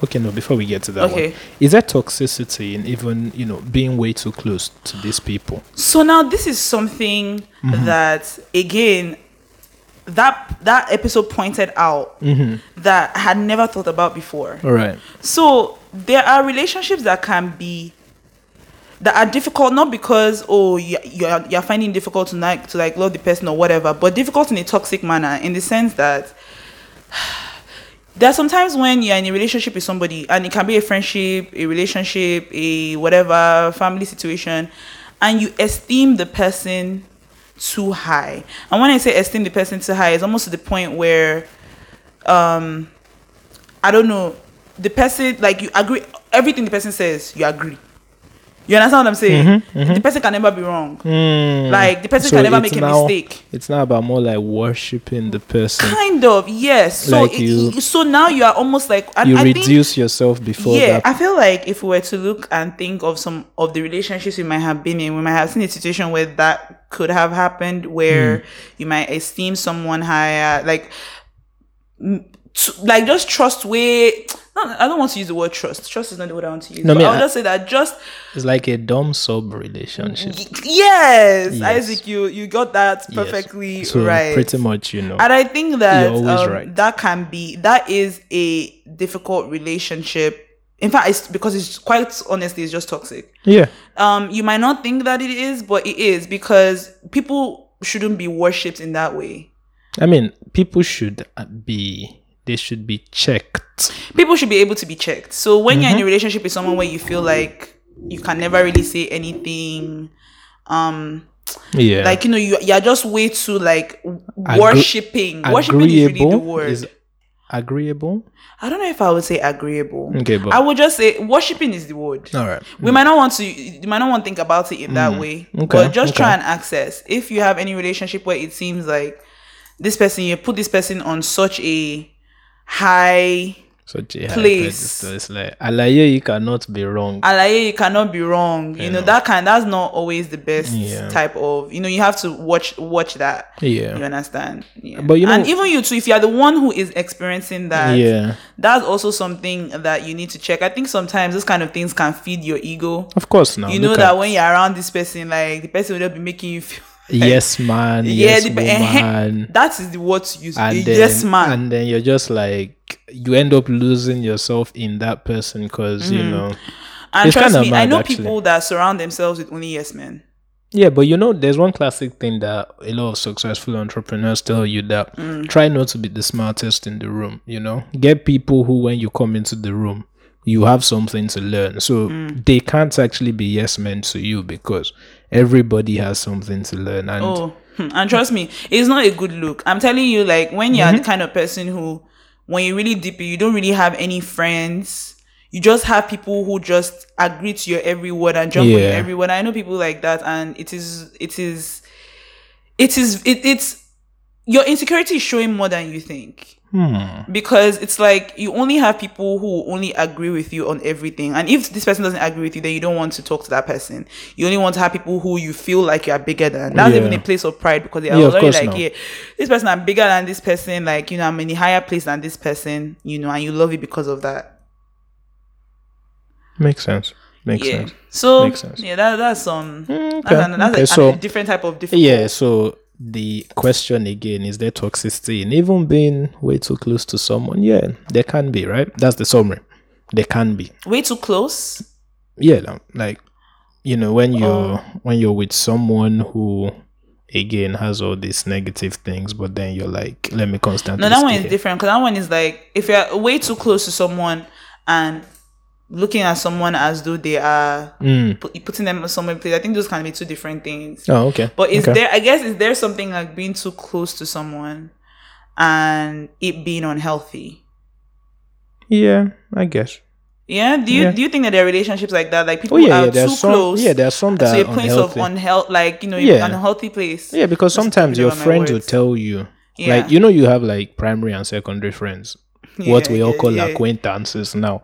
Okay, 0.04 0.18
no, 0.18 0.30
before 0.30 0.58
we 0.58 0.66
get 0.66 0.82
to 0.82 0.92
that 0.92 1.04
Okay. 1.10 1.28
one. 1.28 1.36
Is 1.58 1.72
there 1.72 1.80
toxicity 1.80 2.74
in 2.74 2.84
even, 2.86 3.32
you 3.34 3.46
know, 3.46 3.62
being 3.72 3.96
way 3.96 4.12
too 4.12 4.30
close 4.30 4.70
to 4.84 4.96
these 4.98 5.18
people? 5.18 5.62
So 5.74 6.02
now 6.02 6.22
this 6.22 6.46
is 6.46 6.58
something 6.58 7.40
Mm-hmm. 7.64 7.84
that 7.86 8.38
again 8.54 9.16
that 10.04 10.58
that 10.62 10.92
episode 10.92 11.30
pointed 11.30 11.72
out 11.76 12.20
Mm-hmm. 12.20 12.56
that 12.82 13.10
I 13.16 13.20
had 13.20 13.38
never 13.38 13.66
thought 13.66 13.86
about 13.86 14.14
before. 14.14 14.60
All 14.62 14.72
right. 14.72 14.98
So 15.22 15.78
there 15.94 16.22
are 16.24 16.44
relationships 16.44 17.02
that 17.04 17.22
can 17.22 17.54
be 17.58 17.94
that 19.00 19.16
are 19.16 19.30
difficult 19.30 19.72
not 19.72 19.90
because 19.90 20.44
oh 20.48 20.76
you- 20.76 20.98
you're 21.04 21.42
you're 21.48 21.62
finding 21.62 21.90
it 21.90 21.92
difficult 21.94 22.28
to 22.28 22.36
like 22.36 22.66
to 22.68 22.78
like 22.78 22.96
love 22.98 23.14
the 23.14 23.18
person 23.18 23.48
or 23.48 23.56
whatever, 23.56 23.94
but 23.94 24.14
difficult 24.14 24.50
in 24.50 24.58
a 24.58 24.64
toxic 24.64 25.02
manner 25.02 25.38
in 25.42 25.54
the 25.54 25.60
sense 25.60 25.94
that 25.94 26.32
there 28.16 28.30
are 28.30 28.32
sometimes 28.32 28.76
when 28.76 29.02
you're 29.02 29.16
in 29.16 29.26
a 29.26 29.32
relationship 29.32 29.74
with 29.74 29.82
somebody 29.84 30.28
and 30.28 30.46
it 30.46 30.52
can 30.52 30.66
be 30.66 30.76
a 30.76 30.80
friendship, 30.80 31.50
a 31.52 31.66
relationship, 31.66 32.48
a 32.52 32.96
whatever 32.96 33.72
family 33.76 34.04
situation, 34.04 34.70
and 35.20 35.40
you 35.40 35.52
esteem 35.58 36.16
the 36.16 36.26
person 36.26 37.04
too 37.58 37.92
high. 37.92 38.44
And 38.70 38.80
when 38.80 38.90
I 38.90 38.98
say 38.98 39.18
esteem 39.18 39.44
the 39.44 39.50
person 39.50 39.80
too 39.80 39.94
high, 39.94 40.10
it's 40.10 40.22
almost 40.22 40.44
to 40.44 40.50
the 40.50 40.58
point 40.58 40.92
where 40.92 41.46
um 42.26 42.90
I 43.82 43.90
don't 43.90 44.08
know, 44.08 44.34
the 44.78 44.90
person 44.90 45.36
like 45.40 45.62
you 45.62 45.70
agree 45.74 46.02
everything 46.32 46.64
the 46.64 46.70
person 46.70 46.92
says, 46.92 47.34
you 47.36 47.44
agree. 47.44 47.78
You 48.68 48.76
understand 48.76 49.04
what 49.04 49.06
I'm 49.06 49.14
saying? 49.14 49.62
The 49.94 50.00
person 50.00 50.20
can 50.22 50.32
never 50.32 50.50
be 50.50 50.62
wrong. 50.62 50.96
Mm. 50.98 51.70
Like 51.70 52.02
the 52.02 52.08
person 52.08 52.30
So 52.30 52.36
can 52.36 52.42
never 52.42 52.60
make 52.60 52.74
a 52.74 52.80
now- 52.80 53.02
mistake. 53.02 53.44
It's 53.52 53.68
not 53.68 53.82
about 53.82 54.02
more 54.02 54.20
like 54.20 54.38
worshiping 54.38 55.30
the 55.30 55.38
person. 55.38 55.88
Kind 55.88 56.24
of, 56.24 56.48
yes. 56.48 57.06
So 57.06 57.22
Like 57.22 57.34
it- 57.34 57.40
you- 57.42 57.80
so 57.80 58.02
now 58.02 58.28
you 58.28 58.42
are 58.44 58.54
almost 58.54 58.90
like 58.90 59.08
and 59.16 59.30
You 59.30 59.36
I 59.38 59.42
think- 59.44 59.56
reduce 59.58 59.96
yourself 59.96 60.42
before 60.44 60.72
that. 60.74 60.80
yeah, 60.80 60.92
that. 60.94 61.06
I 61.06 61.14
feel 61.14 61.36
like 61.36 61.68
if 61.68 61.82
we 61.82 61.90
were 61.90 62.00
to 62.00 62.16
look 62.16 62.48
and 62.50 62.76
think 62.76 63.02
of 63.04 63.18
some 63.18 63.44
of 63.56 63.72
the 63.72 63.82
relationships 63.82 64.36
we 64.36 64.42
might 64.44 64.58
have 64.58 64.82
been 64.82 65.00
in, 65.00 65.14
we 65.14 65.22
might 65.22 65.32
have 65.38 65.50
seen 65.50 65.62
a 65.62 65.68
situation 65.68 66.10
where 66.10 66.26
that 66.26 66.90
could 66.90 67.10
have 67.10 67.30
happened, 67.32 67.86
where 67.86 68.38
Hmm. 68.38 68.44
you 68.78 68.86
might 68.86 69.10
esteem 69.10 69.54
someone 69.54 70.02
higher, 70.02 70.62
like, 70.64 70.90
mm, 72.02 72.24
t- 72.54 72.72
like 72.82 73.06
just 73.06 73.28
trust 73.28 73.64
way. 73.64 74.26
I 74.58 74.88
don't 74.88 74.98
want 74.98 75.10
to 75.12 75.18
use 75.18 75.28
the 75.28 75.34
word 75.34 75.52
trust. 75.52 75.90
Trust 75.90 76.12
is 76.12 76.18
not 76.18 76.28
the 76.28 76.34
word 76.34 76.44
I 76.44 76.48
want 76.48 76.62
to 76.62 76.74
use. 76.74 76.84
No, 76.84 76.94
but 76.94 76.98
me, 77.00 77.04
I'll 77.04 77.12
I- 77.14 77.18
just 77.20 77.34
say 77.34 77.42
that 77.42 77.68
just 77.68 77.94
It's 78.34 78.44
like 78.44 78.66
a 78.68 78.76
dom 78.78 79.12
sub 79.14 79.52
relationship. 79.52 80.34
y- 80.38 80.46
yes, 80.64 81.54
Yes. 81.56 81.62
Isaac, 81.62 82.06
you 82.06 82.26
you 82.26 82.46
got 82.46 82.72
that 82.72 83.04
Yes. 83.08 83.14
perfectly 83.14 83.84
So 83.84 84.04
right. 84.04 84.34
pretty 84.34 84.56
much, 84.58 84.94
you 84.94 85.02
know. 85.02 85.16
And 85.18 85.32
I 85.32 85.44
think 85.44 85.78
that 85.80 86.10
um, 86.12 86.24
right. 86.50 86.74
that 86.76 86.96
can 86.96 87.24
be 87.30 87.56
that 87.56 87.88
is 87.90 88.20
a 88.32 88.70
difficult 88.96 89.50
relationship. 89.50 90.42
In 90.78 90.90
fact, 90.90 91.08
it's 91.08 91.26
because 91.28 91.54
it's 91.54 91.78
quite 91.78 92.22
honestly, 92.28 92.62
it's 92.62 92.72
just 92.72 92.88
toxic. 92.88 93.32
yeah. 93.44 93.66
Um, 93.96 94.30
you 94.30 94.42
might 94.42 94.60
not 94.60 94.82
think 94.82 95.04
that 95.04 95.20
it 95.22 95.30
is, 95.30 95.62
but 95.62 95.86
it 95.86 95.96
is 95.96 96.26
because 96.26 96.92
people 97.10 97.70
shouldn't 97.82 98.18
be 98.18 98.28
worshipped 98.28 98.80
in 98.80 98.92
that 98.92 99.14
way. 99.14 99.50
I 99.98 100.06
mean, 100.06 100.32
people 100.52 100.82
should 100.82 101.26
be 101.64 102.20
they 102.46 102.56
should 102.56 102.86
be 102.86 102.98
checked. 103.10 103.62
People 104.16 104.36
should 104.36 104.48
be 104.48 104.56
able 104.56 104.74
to 104.74 104.86
be 104.86 104.94
checked. 104.94 105.32
So 105.32 105.58
when 105.58 105.80
you're 105.82 105.90
in 105.90 105.96
a 105.96 105.98
Mm-hmm. 105.98 106.06
relationship 106.06 106.42
with 106.42 106.52
someone 106.52 106.76
where 106.76 106.86
you 106.86 106.98
feel 106.98 107.20
like 107.22 107.78
you 108.08 108.20
can 108.20 108.38
never 108.38 108.62
really 108.64 108.82
say 108.82 109.08
anything, 109.08 110.10
um, 110.66 111.26
Yeah. 111.72 112.04
like 112.04 112.24
you 112.24 112.30
know, 112.30 112.36
you 112.38 112.56
you're 112.62 112.80
just 112.80 113.04
way 113.04 113.28
too 113.28 113.58
like 113.58 114.00
worshipping. 114.36 115.42
Worshipping 115.42 115.80
is 115.90 116.06
really 116.12 116.30
the 116.30 116.38
word. 116.38 116.70
is 116.70 116.86
agreeable. 117.50 118.26
I 118.60 118.68
don't 118.70 118.78
know 118.80 118.88
if 118.88 119.00
I 119.02 119.10
would 119.10 119.24
say 119.24 119.38
agreeable. 119.38 120.12
Okay, 120.16 120.38
but 120.38 120.52
I 120.52 120.58
would 120.60 120.76
just 120.78 120.96
say 120.96 121.18
worshipping 121.18 121.74
is 121.74 121.86
the 121.86 121.94
word. 121.96 122.30
all 122.34 122.46
right. 122.46 122.62
We 122.80 122.90
might 122.90 123.04
not 123.04 123.16
want 123.16 123.32
to. 123.34 123.44
You 123.44 123.86
might 123.86 123.98
not 123.98 124.08
want 124.08 124.24
to 124.24 124.28
think 124.28 124.38
about 124.38 124.72
it 124.72 124.80
in 124.80 124.94
that 124.94 125.20
way. 125.20 125.46
Mm. 125.54 125.64
Okay, 125.64 125.78
But 125.84 125.92
just 125.92 126.12
okay. 126.14 126.22
try 126.24 126.32
and 126.32 126.42
access. 126.42 127.02
If 127.06 127.30
you 127.30 127.40
have 127.40 127.58
any 127.58 127.74
relationship 127.74 128.24
where 128.26 128.36
it 128.36 128.52
seems 128.54 128.86
like 128.86 129.20
this 129.78 129.96
person, 129.96 130.24
you 130.24 130.36
put 130.38 130.56
this 130.56 130.68
person 130.68 131.02
on 131.02 131.20
such 131.22 131.60
a 131.60 132.10
high 132.64 133.56
A 133.94 133.98
high 134.26 134.34
Place. 134.34 135.04
It's 135.04 135.30
like 135.30 135.56
alaye 135.60 136.12
you 136.12 136.20
cannot 136.20 136.66
be 136.72 136.84
wrong. 136.84 137.20
alaye, 137.20 137.66
you 137.68 137.72
cannot 137.72 138.12
be 138.12 138.20
wrong. 138.20 138.76
You 138.76 138.90
know 138.90 139.00
that 139.00 139.24
kind. 139.24 139.46
That's 139.46 139.64
not 139.64 139.92
always 139.92 140.28
the 140.28 140.38
best 140.38 140.72
Yeah. 140.72 141.08
type 141.08 141.36
of. 141.36 141.72
You 141.72 141.80
know, 141.80 141.88
you 141.88 142.00
have 142.00 142.16
to 142.22 142.32
watch 142.32 142.76
watch 142.78 143.14
that. 143.14 143.52
yeah. 143.60 143.96
You 143.96 144.04
understand? 144.04 144.64
Yeah. 144.82 145.02
But 145.02 145.14
you 145.20 145.26
know, 145.26 145.32
and 145.34 145.46
even 145.46 145.66
you 145.66 145.82
too, 145.82 145.94
if 145.94 146.08
you 146.08 146.14
are 146.14 146.20
the 146.20 146.26
one 146.28 146.54
who 146.56 146.72
is 146.72 146.90
experiencing 146.96 147.68
that, 147.68 147.96
Yeah. 147.96 148.34
that's 148.58 148.84
also 148.84 149.12
something 149.12 149.68
that 149.68 150.04
you 150.06 150.14
need 150.14 150.30
to 150.30 150.38
check. 150.40 150.62
I 150.62 150.68
think 150.68 150.88
sometimes 150.88 151.34
those 151.34 151.44
kind 151.44 151.62
of 151.62 151.70
things 151.72 151.92
can 151.92 152.12
feed 152.12 152.42
your 152.42 152.58
ego. 152.62 153.08
Of 153.14 153.28
course 153.28 153.56
now. 153.56 153.68
you 153.68 153.78
know 153.78 153.94
that 153.94 154.00
at- 154.14 154.18
when 154.18 154.32
you're 154.32 154.42
around 154.42 154.74
this 154.74 154.90
person, 154.90 155.28
like 155.28 155.62
the 155.62 155.68
person 155.68 155.94
will 155.94 156.00
just 156.00 156.14
be 156.14 156.20
making 156.20 156.54
you 156.54 156.60
feel. 156.60 156.82
like- 157.20 157.28
yes 157.30 157.60
man, 157.60 158.04
Yeah, 158.04 158.10
yes 158.12 158.44
the- 158.44 158.50
woman. 158.54 159.46
that 159.52 159.78
is 159.78 159.90
the 159.90 160.00
word 160.00 160.24
to 160.24 160.38
use. 160.40 160.58
and 160.58 160.84
then, 160.84 160.98
yes, 160.98 161.22
man. 161.22 161.52
and 161.52 161.70
then 161.72 161.86
you're 161.86 162.00
just 162.00 162.30
like 162.30 162.75
you 163.10 163.34
end 163.34 163.52
up 163.54 163.68
losing 163.68 164.22
yourself 164.22 164.72
in 164.74 164.98
that 164.98 165.24
person 165.24 165.62
because 165.62 166.10
you 166.10 166.22
know 166.22 166.52
And 167.12 167.28
it's 167.28 167.34
trust 167.36 167.58
me, 167.60 167.72
I 167.72 167.86
know 167.86 167.98
actually. 168.00 168.16
people 168.16 168.40
that 168.42 168.60
surround 168.64 168.98
themselves 169.00 169.38
with 169.38 169.52
only 169.52 169.68
yes 169.74 169.94
men. 169.94 170.22
yeah 170.72 170.90
but 170.90 171.02
you 171.02 171.16
know 171.16 171.32
there's 171.32 171.56
one 171.56 171.72
classic 171.72 172.14
thing 172.14 172.40
that 172.40 172.68
a 172.82 172.92
lot 172.92 173.10
of 173.12 173.18
successful 173.18 173.76
entrepreneurs 173.76 174.42
tell 174.42 174.66
you 174.66 174.82
that 174.82 175.16
Mm. 175.16 175.48
try 175.48 175.68
not 175.68 175.88
to 175.88 175.98
be 175.98 176.08
the 176.08 176.22
smartest 176.22 176.86
in 176.86 176.98
the 176.98 177.08
room 177.08 177.40
you 177.46 177.60
know 177.60 177.84
get 178.00 178.24
people 178.24 178.64
who 178.64 178.80
when 178.82 178.98
you 178.98 179.08
come 179.10 179.36
into 179.36 179.54
the 179.54 179.72
room 179.72 180.04
you 180.44 180.64
have 180.64 180.84
something 180.84 181.28
to 181.28 181.40
learn 181.40 181.80
so 181.80 182.08
Mm. 182.08 182.44
they 182.44 182.58
can't 182.60 182.98
actually 182.98 183.32
be 183.32 183.44
yes 183.44 183.78
men 183.78 184.00
to 184.02 184.18
you 184.18 184.42
because 184.42 184.92
everybody 185.30 185.96
has 185.98 186.18
something 186.18 186.62
to 186.64 186.76
learn 186.76 187.08
and 187.08 187.24
Oh, 187.24 187.52
hmm, 187.76 187.88
and 187.94 188.08
trust 188.10 188.32
me, 188.32 188.48
it's 188.70 188.88
not 188.88 189.04
a 189.04 189.10
good 189.10 189.32
look. 189.32 189.62
I'm 189.66 189.78
telling 189.80 190.06
you, 190.08 190.24
like 190.24 190.50
when 190.52 190.74
you're 190.74 190.86
Mm-hmm. 190.86 190.96
the 190.98 191.04
kind 191.04 191.22
of 191.22 191.32
person 191.34 191.66
who, 191.68 192.02
when 192.46 192.64
you 192.64 192.76
really 192.76 192.94
deep, 192.94 193.20
it, 193.20 193.24
you 193.24 193.36
don't 193.36 193.54
really 193.54 193.70
have 193.72 193.94
any 193.94 194.20
friends. 194.20 195.16
You 195.50 195.60
just 195.60 195.84
have 195.84 196.08
people 196.08 196.44
who 196.44 196.58
just 196.60 197.06
agree 197.18 197.52
to 197.54 197.70
your 197.70 197.80
every 197.82 198.12
word 198.12 198.36
and 198.36 198.50
jump 198.50 198.66
on 198.66 198.70
your 198.82 198.90
every 198.90 199.14
word. 199.14 199.30
I 199.30 199.42
know 199.42 199.52
people 199.52 199.74
like 199.74 200.02
that, 200.02 200.22
and 200.22 200.58
it 200.58 200.72
is, 200.72 201.14
it 201.20 201.38
is, 201.38 201.82
it 202.78 202.98
is, 202.98 203.22
it, 203.24 203.44
it's 203.44 203.84
your 204.44 204.64
insecurity 204.64 205.16
is 205.16 205.22
showing 205.22 205.54
more 205.54 205.68
than 205.68 205.90
you 205.90 206.00
think. 206.00 206.55
Hmm, 206.76 207.32
because 207.32 207.78
it's 207.78 207.98
like 207.98 208.34
you 208.36 208.52
only 208.54 208.76
have 208.76 208.98
people 208.98 209.38
who 209.38 209.64
only 209.72 209.92
agree 209.94 210.28
with 210.30 210.52
you 210.52 210.68
on 210.68 210.80
everything. 210.84 211.32
And 211.34 211.48
if 211.48 211.70
this 211.70 211.84
person 211.84 212.04
doesn't 212.04 212.20
agree 212.20 212.42
with 212.42 212.54
you 212.56 212.60
then 212.60 212.72
you 212.72 212.80
don't 212.80 212.96
want 212.96 213.14
to 213.14 213.22
talk 213.22 213.44
to 213.44 213.50
that 213.50 213.66
person. 213.66 214.06
You 214.36 214.44
only 214.46 214.58
want 214.58 214.74
to 214.74 214.80
have 214.80 214.92
people 214.92 215.18
who 215.20 215.38
you 215.38 215.52
feel 215.54 215.80
like 215.80 216.06
you 216.06 216.12
are 216.12 216.18
bigger 216.18 216.50
than. 216.50 216.74
That's 216.74 216.92
Yeah. 216.92 216.98
even 216.98 217.12
a 217.14 217.18
place 217.18 217.44
of 217.44 217.58
pride 217.58 217.82
because 217.82 218.02
they 218.02 218.10
are 218.10 218.20
Yeah, 218.20 218.26
already 218.26 218.50
like 218.52 218.66
not. 218.66 218.78
yeah 218.78 218.88
this 219.38 219.48
person 219.48 219.68
i'm 219.68 219.84
bigger 219.84 220.02
than 220.04 220.26
this 220.26 220.40
person. 220.40 220.84
Like 220.84 221.10
you 221.10 221.18
know 221.18 221.26
i'm 221.28 221.40
in 221.40 221.50
a 221.50 221.54
higher 221.54 221.80
place 221.80 222.04
than 222.04 222.20
this 222.20 222.36
person 222.36 222.96
you 223.02 223.18
know 223.18 223.30
and 223.30 223.42
you 223.42 223.52
love 223.52 223.72
it 223.72 223.80
because 223.80 224.06
of 224.06 224.20
that. 224.22 224.60
Makes 226.58 226.84
sense. 226.84 227.14
Makes 227.44 227.66
yeah. 227.68 227.78
sense. 227.78 227.94
So 228.10 228.44
Makes 228.44 228.60
sense. 228.60 228.80
yeah 228.80 228.96
that, 228.96 229.16
that's 229.16 229.46
um 229.46 229.86
okay, 229.88 230.20
that's, 230.22 230.44
an, 230.54 230.58
that's 230.58 230.74
okay, 230.74 230.82
a, 230.82 230.86
so 230.86 231.08
a 231.10 231.16
different 231.16 231.46
type 231.48 231.64
of 231.64 231.78
difficult 231.78 232.00
Yeah, 232.02 232.26
so 232.26 232.76
the 232.98 233.46
question 233.54 234.06
again 234.06 234.42
is 234.42 234.58
there 234.58 234.70
toxicity 234.70 235.42
in 235.42 235.52
even 235.52 235.86
being 235.86 236.30
way 236.40 236.58
too 236.58 236.76
close 236.76 237.04
to 237.06 237.18
someone? 237.18 237.62
Yeah, 237.62 237.88
there 238.12 238.22
can 238.22 238.50
be, 238.50 238.64
right? 238.66 238.88
That's 238.96 239.16
the 239.16 239.24
summary. 239.24 239.60
There 240.12 240.24
can 240.24 240.56
be. 240.56 240.70
way 240.86 241.02
too 241.02 241.16
close 241.16 241.82
Yeah, 242.38 242.78
like- 242.94 243.20
you 243.82 243.96
know, 243.96 244.12
when 244.12 244.32
you're 244.32 244.48
Oh. 244.78 244.82
when 245.02 245.18
you're 245.18 245.32
with 245.32 245.52
someone 245.52 246.20
who 246.20 246.70
again 247.34 247.74
has 247.74 248.00
all 248.02 248.16
these 248.16 248.46
negative 248.46 248.94
things, 248.94 249.32
but 249.32 249.54
then 249.54 249.74
you're 249.74 249.88
like, 249.88 250.28
let 250.32 250.48
me 250.48 250.58
constantly. 250.58 251.02
No, 251.02 251.08
that 251.08 251.22
one 251.22 251.34
is 251.34 251.40
here. 251.42 251.50
different 251.50 251.78
because 251.78 251.88
that 251.92 252.00
one 252.02 252.16
is 252.16 252.28
like 252.30 252.70
if 252.74 252.88
you're 252.88 253.16
way 253.16 253.38
too 253.38 253.54
close 253.56 253.84
to 253.84 253.90
someone 253.90 254.44
and 254.88 255.22
looking 255.88 256.22
at 256.22 256.34
someone 256.34 256.74
as 256.74 257.02
though 257.02 257.16
they 257.16 257.36
are 257.38 257.94
Mm. 258.00 258.40
put, 258.40 258.64
putting 258.64 258.84
them 258.84 259.06
somewhere 259.08 259.36
place. 259.36 259.54
I 259.54 259.58
think 259.60 259.74
those 259.74 259.86
can 259.88 260.02
be 260.02 260.10
two 260.12 260.24
different 260.24 260.64
things. 260.64 261.08
Oh, 261.08 261.28
okay. 261.28 261.50
But 261.54 261.70
is 261.70 261.84
okay. 261.86 261.92
there? 262.00 262.08
I 262.12 262.18
guess 262.18 262.42
is 262.42 262.56
there 262.56 262.74
something 262.74 263.10
like 263.10 263.36
being 263.36 263.54
too 263.54 263.70
close 263.72 264.12
to 264.14 264.26
someone 264.26 264.90
and 265.56 266.28
it 266.40 266.64
being 266.64 266.84
unhealthy? 266.84 267.62
Yeah, 268.88 269.28
I 269.54 269.64
guess. 269.66 270.00
Yeah. 270.46 270.76
Do 270.76 270.92
you 270.92 271.02
Yeah. 271.02 271.10
do 271.12 271.22
you 271.22 271.28
think 271.28 271.44
that 271.44 271.50
there 271.50 271.62
are 271.64 271.66
relationships 271.66 272.12
like 272.12 272.30
that? 272.30 272.46
Like 272.46 272.62
people 272.62 272.76
Oh 272.78 272.80
yeah, 272.80 273.00
are 273.02 273.06
yeah. 273.06 273.26
Too 273.26 273.34
some. 273.34 273.52
close 273.52 273.82
Yeah, 273.82 273.92
there's 273.94 274.14
some 274.14 274.36
that 274.36 274.52
to 274.54 274.60
a 274.62 274.64
are 274.64 274.74
place 274.74 274.92
unhealthy. 274.92 275.20
of 275.20 275.26
unhealth, 275.26 275.70
like 275.70 276.02
you 276.04 276.08
know, 276.10 276.18
Yeah. 276.18 276.44
an 276.46 276.52
unhealthy 276.52 276.88
place. 276.88 277.32
Yeah, 277.32 277.46
because 277.46 277.74
sometimes 277.74 278.16
your 278.18 278.30
friends 278.30 278.70
will 278.70 278.80
tell 278.80 279.16
you, 279.16 279.46
Yeah. 279.76 279.96
like 279.96 280.10
you 280.10 280.20
know, 280.20 280.28
you 280.28 280.46
have 280.46 280.62
like 280.62 280.96
primary 280.96 281.32
and 281.32 281.44
secondary 281.46 281.90
friends, 281.92 282.36
what 282.86 283.08
we 283.10 283.22
all 283.22 283.34
call 283.34 283.58
acquaintances 283.58 284.54
now. 284.54 284.82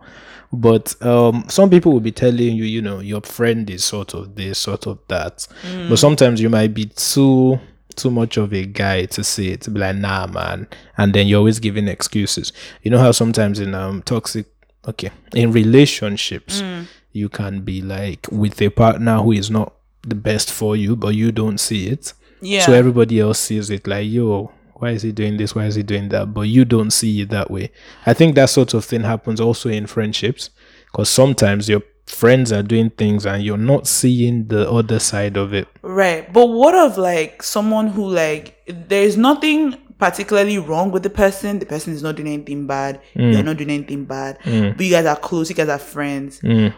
But 0.55 0.95
um, 1.03 1.45
some 1.49 1.69
people 1.71 1.91
will 1.93 1.99
be 1.99 2.11
telling 2.11 2.55
you, 2.55 2.63
you 2.63 2.79
know, 2.81 2.99
your 2.99 3.21
friend 3.21 3.67
is 3.71 3.83
sort 3.83 4.13
of 4.13 4.35
this, 4.35 4.59
sort 4.59 4.85
of 4.85 4.99
that. 5.07 5.47
Mm. 5.63 5.89
But 5.89 5.97
sometimes 5.97 6.39
you 6.39 6.49
might 6.49 6.73
be 6.75 6.85
too 6.85 7.59
too 7.95 8.09
much 8.11 8.37
of 8.37 8.53
a 8.53 8.65
guy 8.65 9.05
to 9.05 9.23
say 9.23 9.47
it, 9.47 9.61
to 9.61 9.69
be 9.71 9.79
like, 9.79 9.95
nah, 9.95 10.25
man, 10.27 10.67
and 10.97 11.13
then 11.13 11.27
you're 11.27 11.39
always 11.39 11.59
giving 11.59 11.87
excuses. 11.87 12.53
You 12.83 12.91
know 12.91 12.99
how 12.99 13.11
sometimes 13.11 13.59
in 13.59 13.73
um 13.75 14.01
toxic, 14.03 14.45
okay, 14.87 15.09
in 15.35 15.51
relationships, 15.51 16.61
Mm. 16.61 16.85
you 17.13 17.29
can 17.29 17.61
be 17.61 17.81
like 17.81 18.27
with 18.31 18.61
a 18.61 18.69
partner 18.69 19.17
who 19.17 19.31
is 19.31 19.49
not 19.49 19.73
the 20.03 20.15
best 20.15 20.51
for 20.51 20.75
you, 20.75 20.95
but 20.95 21.15
you 21.15 21.31
don't 21.31 21.59
see 21.59 21.87
it. 21.87 22.13
Yeah. 22.41 22.65
So 22.65 22.73
everybody 22.73 23.19
else 23.19 23.39
sees 23.39 23.69
it 23.71 23.87
like, 23.87 24.07
yo, 24.09 24.51
why 24.83 24.89
is 24.91 25.01
he 25.01 25.11
doing 25.11 25.37
this? 25.37 25.55
Why 25.55 25.65
is 25.65 25.75
he 25.75 25.83
doing 25.83 26.09
that? 26.09 26.33
But 26.33 26.41
you 26.41 26.65
don't 26.65 26.91
see 26.91 27.21
it 27.21 27.29
that 27.29 27.49
way. 27.49 27.71
I 28.05 28.13
think 28.13 28.35
that 28.35 28.49
sort 28.49 28.73
of 28.73 28.83
thing 28.85 29.01
happens 29.01 29.39
also 29.39 29.69
in 29.69 29.87
friendships 29.87 30.49
because 30.91 31.09
sometimes 31.09 31.69
your 31.69 31.81
friends 32.05 32.51
are 32.51 32.61
doing 32.63 32.89
things 32.89 33.25
and 33.25 33.41
you're 33.43 33.57
not 33.73 33.87
seeing 33.87 34.47
the 34.47 34.69
other 34.69 34.99
side 34.99 35.37
of 35.37 35.53
it. 35.53 35.67
Right. 35.81 36.31
But 36.31 36.47
what 36.47 36.75
of 36.75 36.97
like 36.97 37.41
someone 37.41 37.87
who 37.87 38.07
like 38.09 38.59
there's 38.89 39.15
nothing 39.17 39.77
particularly 39.97 40.57
wrong 40.57 40.91
with 40.91 41.03
the 41.03 41.09
person, 41.09 41.59
the 41.59 41.65
person 41.65 41.93
is 41.93 42.03
not 42.03 42.15
doing 42.17 42.27
anything 42.27 42.67
bad, 42.67 42.99
Mm. 43.15 43.33
you're 43.33 43.43
not 43.43 43.55
doing 43.57 43.69
anything 43.69 44.03
bad, 44.03 44.37
but 44.43 44.81
you 44.85 44.91
guys 44.91 45.05
are 45.05 45.15
close, 45.15 45.49
you 45.49 45.55
guys 45.55 45.69
are 45.69 45.79
friends. 45.79 46.41
Mm. 46.41 46.73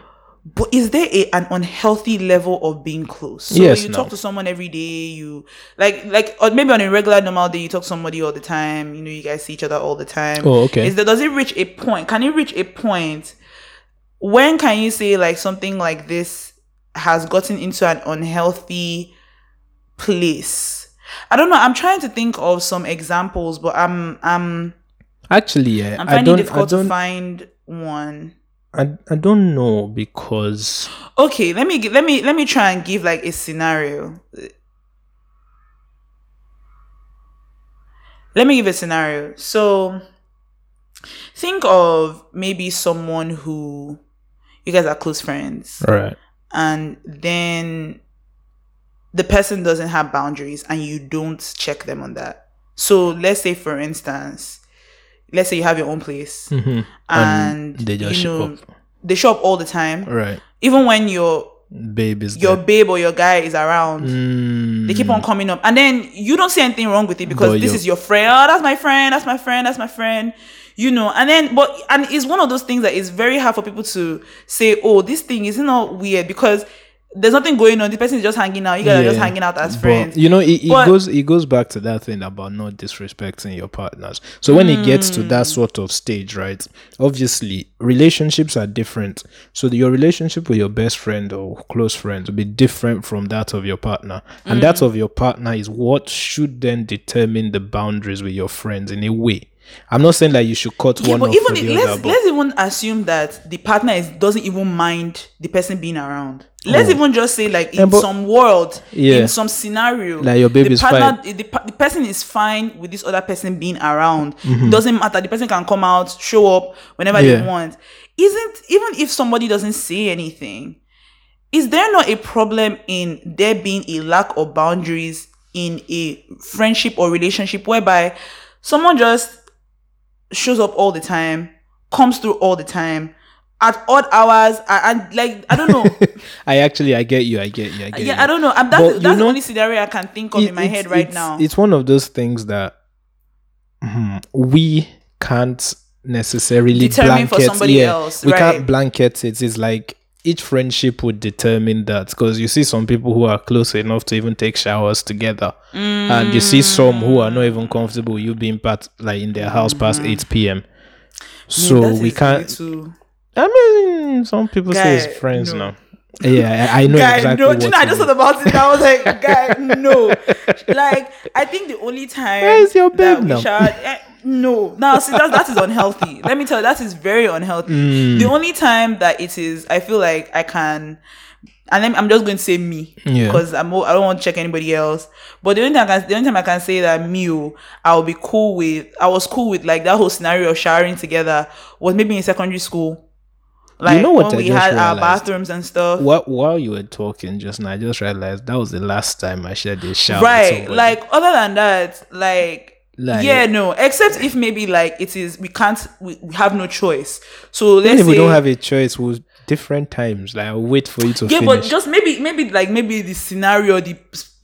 But 0.54 0.68
is 0.72 0.90
there 0.90 1.08
a, 1.10 1.28
an 1.32 1.48
unhealthy 1.50 2.18
level 2.18 2.60
of 2.62 2.84
being 2.84 3.04
close? 3.04 3.46
So 3.46 3.62
Yes, 3.62 3.82
you 3.82 3.88
no. 3.88 3.96
talk 3.96 4.10
to 4.10 4.16
someone 4.16 4.46
every 4.46 4.68
day, 4.68 5.06
you 5.06 5.44
like 5.76 6.04
like 6.04 6.36
or 6.40 6.50
maybe 6.52 6.70
on 6.72 6.80
a 6.80 6.88
regular 6.88 7.20
normal 7.20 7.48
day 7.48 7.58
you 7.58 7.68
talk 7.68 7.82
to 7.82 7.88
somebody 7.88 8.22
all 8.22 8.30
the 8.32 8.40
time, 8.40 8.94
you 8.94 9.02
know, 9.02 9.10
you 9.10 9.22
guys 9.24 9.42
see 9.44 9.54
each 9.54 9.64
other 9.64 9.76
all 9.76 9.96
the 9.96 10.04
time. 10.04 10.42
Oh, 10.46 10.64
okay. 10.64 10.86
Is 10.86 10.94
there 10.94 11.04
does 11.04 11.20
it 11.20 11.32
reach 11.32 11.52
a 11.56 11.64
point? 11.64 12.06
Can 12.06 12.22
it 12.22 12.34
reach 12.34 12.52
a 12.54 12.62
point 12.62 13.34
when 14.18 14.56
can 14.56 14.78
you 14.78 14.90
say 14.92 15.16
like 15.16 15.36
something 15.36 15.78
like 15.78 16.06
this 16.06 16.52
has 16.94 17.26
gotten 17.26 17.58
into 17.58 17.86
an 17.86 18.00
unhealthy 18.06 19.14
place? 19.96 20.88
I 21.30 21.36
don't 21.36 21.50
know. 21.50 21.56
I'm 21.56 21.74
trying 21.74 22.00
to 22.00 22.08
think 22.08 22.38
of 22.38 22.62
some 22.62 22.86
examples, 22.86 23.58
but 23.58 23.74
I'm 23.76 24.18
I'm 24.22 24.74
Actually, 25.28 25.72
yeah, 25.72 25.96
I'm 25.98 26.08
I 26.08 26.12
finding 26.12 26.24
don't, 26.24 26.38
it 26.38 26.42
I 26.42 26.42
difficult 26.44 26.68
to 26.70 26.76
don't, 26.76 26.88
find 26.88 27.48
one. 27.64 28.34
I, 28.76 28.98
I 29.10 29.14
don't 29.16 29.54
know 29.54 29.86
because 29.86 30.88
Okay, 31.18 31.52
let 31.54 31.66
me 31.66 31.88
let 31.88 32.04
me 32.04 32.22
let 32.22 32.36
me 32.36 32.44
try 32.44 32.72
and 32.72 32.84
give 32.84 33.02
like 33.02 33.24
a 33.24 33.32
scenario. 33.32 34.20
Let 38.34 38.46
me 38.46 38.56
give 38.56 38.66
a 38.66 38.72
scenario. 38.74 39.34
So 39.36 40.02
think 41.34 41.64
of 41.64 42.24
maybe 42.32 42.68
someone 42.68 43.30
who 43.30 43.98
you 44.64 44.72
guys 44.72 44.84
are 44.84 44.94
close 44.94 45.20
friends 45.20 45.82
right 45.86 46.16
and 46.52 46.96
then 47.04 48.00
the 49.14 49.24
person 49.24 49.62
doesn't 49.62 49.88
have 49.88 50.12
boundaries 50.12 50.64
and 50.68 50.82
you 50.82 50.98
don't 50.98 51.54
check 51.56 51.84
them 51.84 52.02
on 52.02 52.14
that. 52.14 52.48
So 52.74 53.10
let's 53.10 53.40
say 53.40 53.54
for 53.54 53.78
instance, 53.78 54.55
let's 55.32 55.48
say 55.50 55.56
you 55.56 55.62
have 55.62 55.78
your 55.78 55.88
own 55.88 56.00
place 56.00 56.48
Mhm. 56.50 56.84
and, 57.08 57.78
they 57.78 57.96
just 57.96 58.10
you 58.16 58.22
show 58.22 58.38
know, 58.48 58.54
up. 58.54 58.58
they 59.04 59.14
show 59.14 59.30
up 59.32 59.40
all 59.42 59.56
the 59.56 59.64
time. 59.64 60.04
right 60.04 60.40
Even 60.60 60.84
when 60.86 61.08
your 61.08 61.52
Babe 61.94 62.22
is 62.22 62.36
your 62.36 62.54
there. 62.56 62.64
babe 62.64 62.88
or 62.90 62.96
your 62.98 63.10
guy 63.12 63.38
is 63.38 63.52
around. 63.54 64.06
Mm, 64.06 64.86
They 64.86 64.94
keep 64.94 65.10
on 65.10 65.20
coming 65.20 65.50
up, 65.50 65.60
and 65.64 65.76
then 65.76 66.08
you 66.14 66.36
don't 66.36 66.50
see 66.50 66.60
anything 66.60 66.86
wrong 66.86 67.08
with 67.08 67.20
it 67.20 67.28
because 67.28 67.50
But 67.54 67.60
this 67.60 67.74
is 67.74 67.84
your 67.84 67.96
friend. 67.96 68.28
Oh, 68.32 68.46
that's 68.46 68.62
my 68.62 68.76
friend. 68.76 69.12
That's 69.12 69.26
my 69.26 69.36
friend. 69.36 69.66
That's 69.66 69.76
my 69.76 69.88
friend. 69.88 70.32
You 70.76 70.92
know, 70.92 71.10
and 71.10 71.28
then, 71.28 71.54
but 71.56 71.74
and 71.90 72.06
it's 72.10 72.24
one 72.24 72.38
of 72.38 72.48
those 72.50 72.62
things 72.62 72.82
that 72.82 72.94
is 72.94 73.10
very 73.10 73.36
hard 73.38 73.56
for 73.56 73.62
people 73.62 73.82
to 73.82 74.20
say, 74.46 74.78
"Oh, 74.84 75.02
this 75.02 75.22
thing 75.22 75.46
is 75.46 75.58
not 75.58 75.96
weird," 75.98 76.28
because 76.28 76.64
there's 77.16 77.32
nothing 77.32 77.56
going 77.56 77.80
on. 77.80 77.90
The 77.90 77.96
person 77.98 78.18
is 78.18 78.22
just 78.22 78.36
hanging 78.36 78.66
out. 78.66 78.74
You 78.78 78.84
guys 78.84 79.00
are 79.00 79.08
just 79.08 79.18
hanging 79.18 79.42
out 79.42 79.56
as 79.58 79.76
friends. 79.80 80.16
you 80.16 80.28
know, 80.28 80.38
it, 80.40 80.64
it 80.64 80.68
But- 80.68 80.86
goes 80.86 81.08
it 81.08 81.22
goes 81.24 81.46
back 81.46 81.68
to 81.70 81.80
that 81.80 82.04
thing 82.04 82.22
about 82.22 82.52
not 82.52 82.74
disrespecting 82.74 83.56
your 83.56 83.68
partners. 83.68 84.20
So 84.40 84.54
when 84.54 84.68
it 84.68 84.84
gets 84.84 85.10
to 85.10 85.20
Mm. 85.20 85.28
that 85.30 85.46
sort 85.46 85.78
of 85.78 85.90
stage, 85.90 86.36
right? 86.36 86.66
Obviously, 87.00 87.68
relationships 87.78 88.56
are 88.56 88.66
different. 88.66 89.22
So 89.52 89.68
your 89.68 89.90
relationship 89.90 90.48
with 90.48 90.58
your 90.58 90.68
best 90.68 90.98
friend 90.98 91.32
or 91.32 91.56
close 91.70 91.94
friend 91.94 92.26
will 92.26 92.34
be 92.34 92.44
different 92.44 93.04
from 93.04 93.26
that 93.26 93.54
of 93.54 93.64
your 93.64 93.76
partner. 93.76 94.22
And 94.44 94.62
that 94.62 94.76
Mm. 94.76 94.82
of 94.86 94.96
your 94.96 95.08
partner 95.08 95.54
is 95.54 95.68
what 95.70 96.08
should 96.08 96.60
then 96.60 96.84
determine 96.84 97.52
the 97.52 97.60
boundaries 97.60 98.22
with 98.22 98.32
your 98.32 98.48
friends 98.48 98.90
in 98.90 99.04
a 99.04 99.10
way. 99.10 99.42
I'm 99.90 100.00
not 100.02 100.14
saying 100.14 100.32
that 100.32 100.44
you 100.44 100.54
should 100.54 100.78
cut 100.78 101.00
Yeah, 101.00 101.10
one 101.12 101.20
but 101.20 101.30
off 101.30 101.36
even 101.36 101.54
the 101.66 101.74
let's 101.74 101.86
other, 101.90 102.02
but 102.02 102.08
let's 102.08 102.26
even 102.26 102.54
assume 102.56 103.04
that 103.04 103.50
the 103.50 103.56
partner 103.56 103.94
is 103.94 104.06
doesn't 104.08 104.42
even 104.44 104.68
mind 104.76 105.26
the 105.40 105.48
person 105.48 105.78
being 105.78 105.96
around. 105.96 106.46
Let's 106.66 106.90
even 106.90 107.12
just 107.12 107.34
say 107.34 107.48
like 107.48 107.72
in 107.74 107.80
Oh. 107.82 107.86
but- 107.86 108.00
some 108.00 108.26
world, 108.26 108.82
Yeah. 108.92 109.16
in 109.18 109.28
some 109.28 109.48
scenario, 109.48 110.20
Like 110.22 110.38
your 110.40 110.48
baby's 110.48 110.80
the 110.80 110.86
partner, 110.88 111.22
The, 111.22 111.32
the 111.32 111.72
person 111.72 112.04
is 112.04 112.22
fine 112.22 112.76
with 112.78 112.90
this 112.90 113.04
other 113.04 113.20
person 113.20 113.58
being 113.58 113.76
around. 113.78 114.34
Doesn't 114.70 114.98
matter. 114.98 115.20
The 115.20 115.28
person 115.28 115.48
can 115.48 115.64
come 115.64 115.84
out, 115.84 116.16
show 116.20 116.46
up 116.56 116.74
whenever 116.96 117.18
Mm-hmm. 117.18 117.28
Yeah. 117.28 117.40
they 117.40 117.46
want. 117.46 117.76
Isn't 118.18 118.56
even 118.68 118.88
if 119.00 119.10
somebody 119.10 119.46
doesn't 119.48 119.74
say 119.74 120.08
anything, 120.08 120.76
is 121.52 121.68
there 121.68 121.90
not 121.92 122.08
a 122.08 122.16
problem 122.16 122.78
in 122.86 123.20
there 123.24 123.54
being 123.54 123.84
a 123.88 124.00
lack 124.00 124.36
of 124.36 124.52
boundaries 124.54 125.28
in 125.54 125.80
a 125.88 126.22
friendship 126.42 126.98
or 126.98 127.10
relationship 127.10 127.66
whereby 127.66 128.14
someone 128.60 128.98
just 128.98 129.30
shows 130.32 130.58
up 130.58 130.72
all 130.76 130.92
the 130.92 131.00
time, 131.00 131.48
comes 131.92 132.18
through 132.18 132.34
all 132.34 132.56
the 132.56 132.64
time 132.64 133.14
at 133.60 133.82
odd 133.88 134.04
hours, 134.12 134.58
and, 134.68 135.00
and 135.00 135.14
like 135.14 135.44
I 135.48 135.56
don't 135.56 135.70
know. 135.70 135.86
I 136.46 136.58
actually 136.58 136.94
I 136.94 137.02
get 137.04 137.24
you, 137.24 137.40
I 137.40 137.48
get 137.48 137.72
you, 137.72 137.86
I 137.86 137.90
get 137.90 138.00
you. 138.00 138.06
yeah, 138.06 138.22
I 138.22 138.26
don't 138.26 138.40
know. 138.42 138.52
I'm, 138.54 138.68
that's 138.70 138.94
you 138.94 139.00
that's 139.00 139.18
the 139.18 139.24
only 139.24 139.40
scenario 139.40 139.80
I 139.82 139.86
can 139.86 140.08
think 140.08 140.34
of 140.34 140.42
it- 140.42 140.48
in 140.50 140.54
my 140.54 140.66
head 140.66 140.86
right 140.90 141.00
it's- 141.00 141.14
now. 141.14 141.38
It's 141.38 141.56
one 141.56 141.72
of 141.72 141.86
those 141.86 142.08
things 142.08 142.46
that 142.46 142.76
hmm, 143.82 144.18
we 144.32 144.88
can't 145.20 145.74
necessarily 146.04 146.78
Determine 146.88 147.26
for 147.26 147.36
blanket. 147.36 147.46
somebody 147.50 147.72
yeah, 147.74 147.84
else, 147.90 148.24
we 148.24 148.32
right. 148.32 148.38
can't 148.38 148.66
blanket 148.66 149.24
it. 149.24 149.42
It's 149.42 149.58
like 149.58 149.96
each 150.22 150.42
friendship 150.42 151.02
would 151.02 151.20
determine 151.20 151.84
that 151.86 152.10
because 152.10 152.38
you 152.38 152.48
see 152.48 152.64
some 152.64 152.86
people 152.86 153.14
who 153.14 153.24
are 153.24 153.38
close 153.38 153.74
enough 153.74 154.04
to 154.06 154.14
even 154.16 154.34
take 154.34 154.56
showers 154.56 155.02
together, 155.02 155.54
and 155.72 156.34
you 156.34 156.40
see 156.40 156.62
some 156.62 156.96
who 156.98 157.20
are 157.20 157.30
not 157.30 157.44
even 157.44 157.68
comfortable 157.68 158.18
you 158.18 158.34
being 158.34 158.58
part 158.58 158.88
like 158.98 159.22
in 159.22 159.32
their 159.32 159.48
house 159.48 159.72
past 159.72 160.00
Mm-hmm. 160.02 160.10
eight 160.10 160.28
p.m. 160.28 160.64
So 161.48 161.80
that 161.80 162.02
we 162.02 162.10
can't. 162.10 162.50
Little- 163.42 164.00
I 164.00 164.06
mean, 164.12 164.24
some 164.24 164.48
people 164.48 164.72
say 164.72 164.82
Guy, 164.98 165.04
it's 165.04 165.18
friends 165.18 165.52
no. 165.52 165.70
now. 165.70 165.76
Yeah, 166.22 166.68
I, 166.72 166.84
I 166.84 166.86
know 166.86 166.96
guy, 166.96 167.16
exactly 167.16 167.44
no, 167.44 167.48
what 167.50 167.62
you 167.62 167.68
know, 167.68 167.76
I 167.76 167.84
just 167.84 167.98
mean. 167.98 168.08
thought 168.08 168.16
about 168.16 168.46
it. 168.46 168.54
I 168.54 168.68
was 168.68 168.80
like, 168.80 169.04
guy, 169.22 169.54
no. 169.74 170.14
Like, 170.68 171.12
I 171.34 171.44
think 171.44 171.68
the 171.68 171.78
only 171.80 172.06
time 172.06 172.42
Where's 172.42 172.74
your 172.74 172.88
that 172.90 172.96
babe 173.20 173.28
now? 173.28 173.38
shall, 173.40 173.62
eh, 173.62 173.98
no, 174.24 174.74
no, 174.78 174.98
see, 174.98 175.12
that, 175.12 175.30
that 175.30 175.48
is 175.50 175.56
unhealthy. 175.58 176.22
Let 176.24 176.38
me 176.38 176.46
tell 176.46 176.58
you, 176.58 176.62
that 176.62 176.80
is 176.80 176.94
very 176.94 177.26
unhealthy. 177.26 177.74
Mm. 177.74 178.18
The 178.18 178.24
only 178.30 178.54
time 178.54 178.98
that 179.00 179.20
it 179.20 179.36
is, 179.36 179.66
I 179.68 179.80
feel 179.80 179.98
like 179.98 180.34
I 180.34 180.42
can, 180.42 180.98
and 181.70 181.84
then 181.84 181.94
I'm 181.94 182.08
just 182.08 182.24
going 182.24 182.38
to 182.38 182.42
say 182.42 182.56
me 182.56 182.94
Yeah. 183.04 183.26
because 183.26 183.52
I'm 183.52 183.74
I 183.74 183.92
don't 183.92 184.04
want 184.04 184.18
to 184.20 184.24
check 184.24 184.38
anybody 184.38 184.74
else. 184.74 185.08
But 185.42 185.56
the 185.56 185.64
only 185.64 185.74
time 185.74 185.86
I 185.90 186.00
can, 186.00 186.08
the 186.08 186.14
only 186.14 186.26
time 186.26 186.36
I 186.38 186.42
can 186.42 186.60
say 186.60 186.80
that 186.80 187.06
me, 187.08 187.30
oh, 187.30 187.54
I'll 187.84 188.02
be 188.02 188.14
cool 188.22 188.56
with. 188.56 188.86
I 189.00 189.08
was 189.08 189.26
cool 189.26 189.50
with 189.50 189.64
like 189.66 189.84
that 189.84 189.96
whole 189.98 190.08
scenario 190.08 190.48
of 190.50 190.56
showering 190.58 190.96
together 190.96 191.46
was 191.78 191.94
maybe 191.94 192.16
in 192.16 192.22
secondary 192.22 192.58
school. 192.58 193.02
Like 193.78 193.96
you 193.96 194.02
know 194.02 194.12
what 194.12 194.26
when 194.26 194.34
I 194.36 194.38
we 194.38 194.48
had 194.48 194.74
our 194.74 194.96
bathrooms 194.96 195.50
and 195.50 195.64
stuff. 195.64 196.00
What 196.00 196.26
while 196.28 196.58
you 196.58 196.70
were 196.70 196.82
talking 196.82 197.38
just 197.38 197.60
now, 197.60 197.70
I 197.72 197.76
just 197.76 198.00
realized 198.00 198.46
that 198.46 198.54
was 198.54 198.70
the 198.70 198.80
last 198.80 199.20
time 199.20 199.44
I 199.44 199.54
shared 199.54 199.84
a 199.84 199.94
shower. 199.94 200.22
right 200.22 200.68
like 200.70 201.02
other 201.12 201.30
than 201.32 201.54
that 201.54 202.06
like, 202.10 202.72
Like- 202.96 203.24
yeah 203.24 203.44
no 203.44 203.72
except 203.72 204.16
if 204.22 204.34
maybe 204.34 204.66
like 204.66 204.96
it 204.98 205.14
is 205.16 205.38
we 205.38 205.48
can't 205.48 205.78
we, 206.00 206.18
we 206.22 206.34
have 206.34 206.54
no 206.56 206.66
choice 206.66 207.20
so 207.50 207.74
let's 207.74 207.86
even 207.86 207.98
if 208.00 208.06
we 208.06 208.14
don't 208.16 208.30
have 208.30 208.46
a 208.46 208.54
choice, 208.56 208.98
we'll 208.98 209.18
different 209.46 209.90
times. 209.92 210.34
Like 210.34 210.46
I'll 210.46 210.60
wait 210.62 210.88
for 210.88 211.04
you 211.06 211.12
to 211.12 211.26
yeah 211.26 211.38
finish. 211.38 211.46
but 211.46 211.62
just 211.64 211.86
maybe 211.86 212.18
maybe 212.18 212.50
like 212.50 212.68
maybe 212.70 213.02
the 213.02 213.12
scenario 213.14 213.78
the 213.80 213.96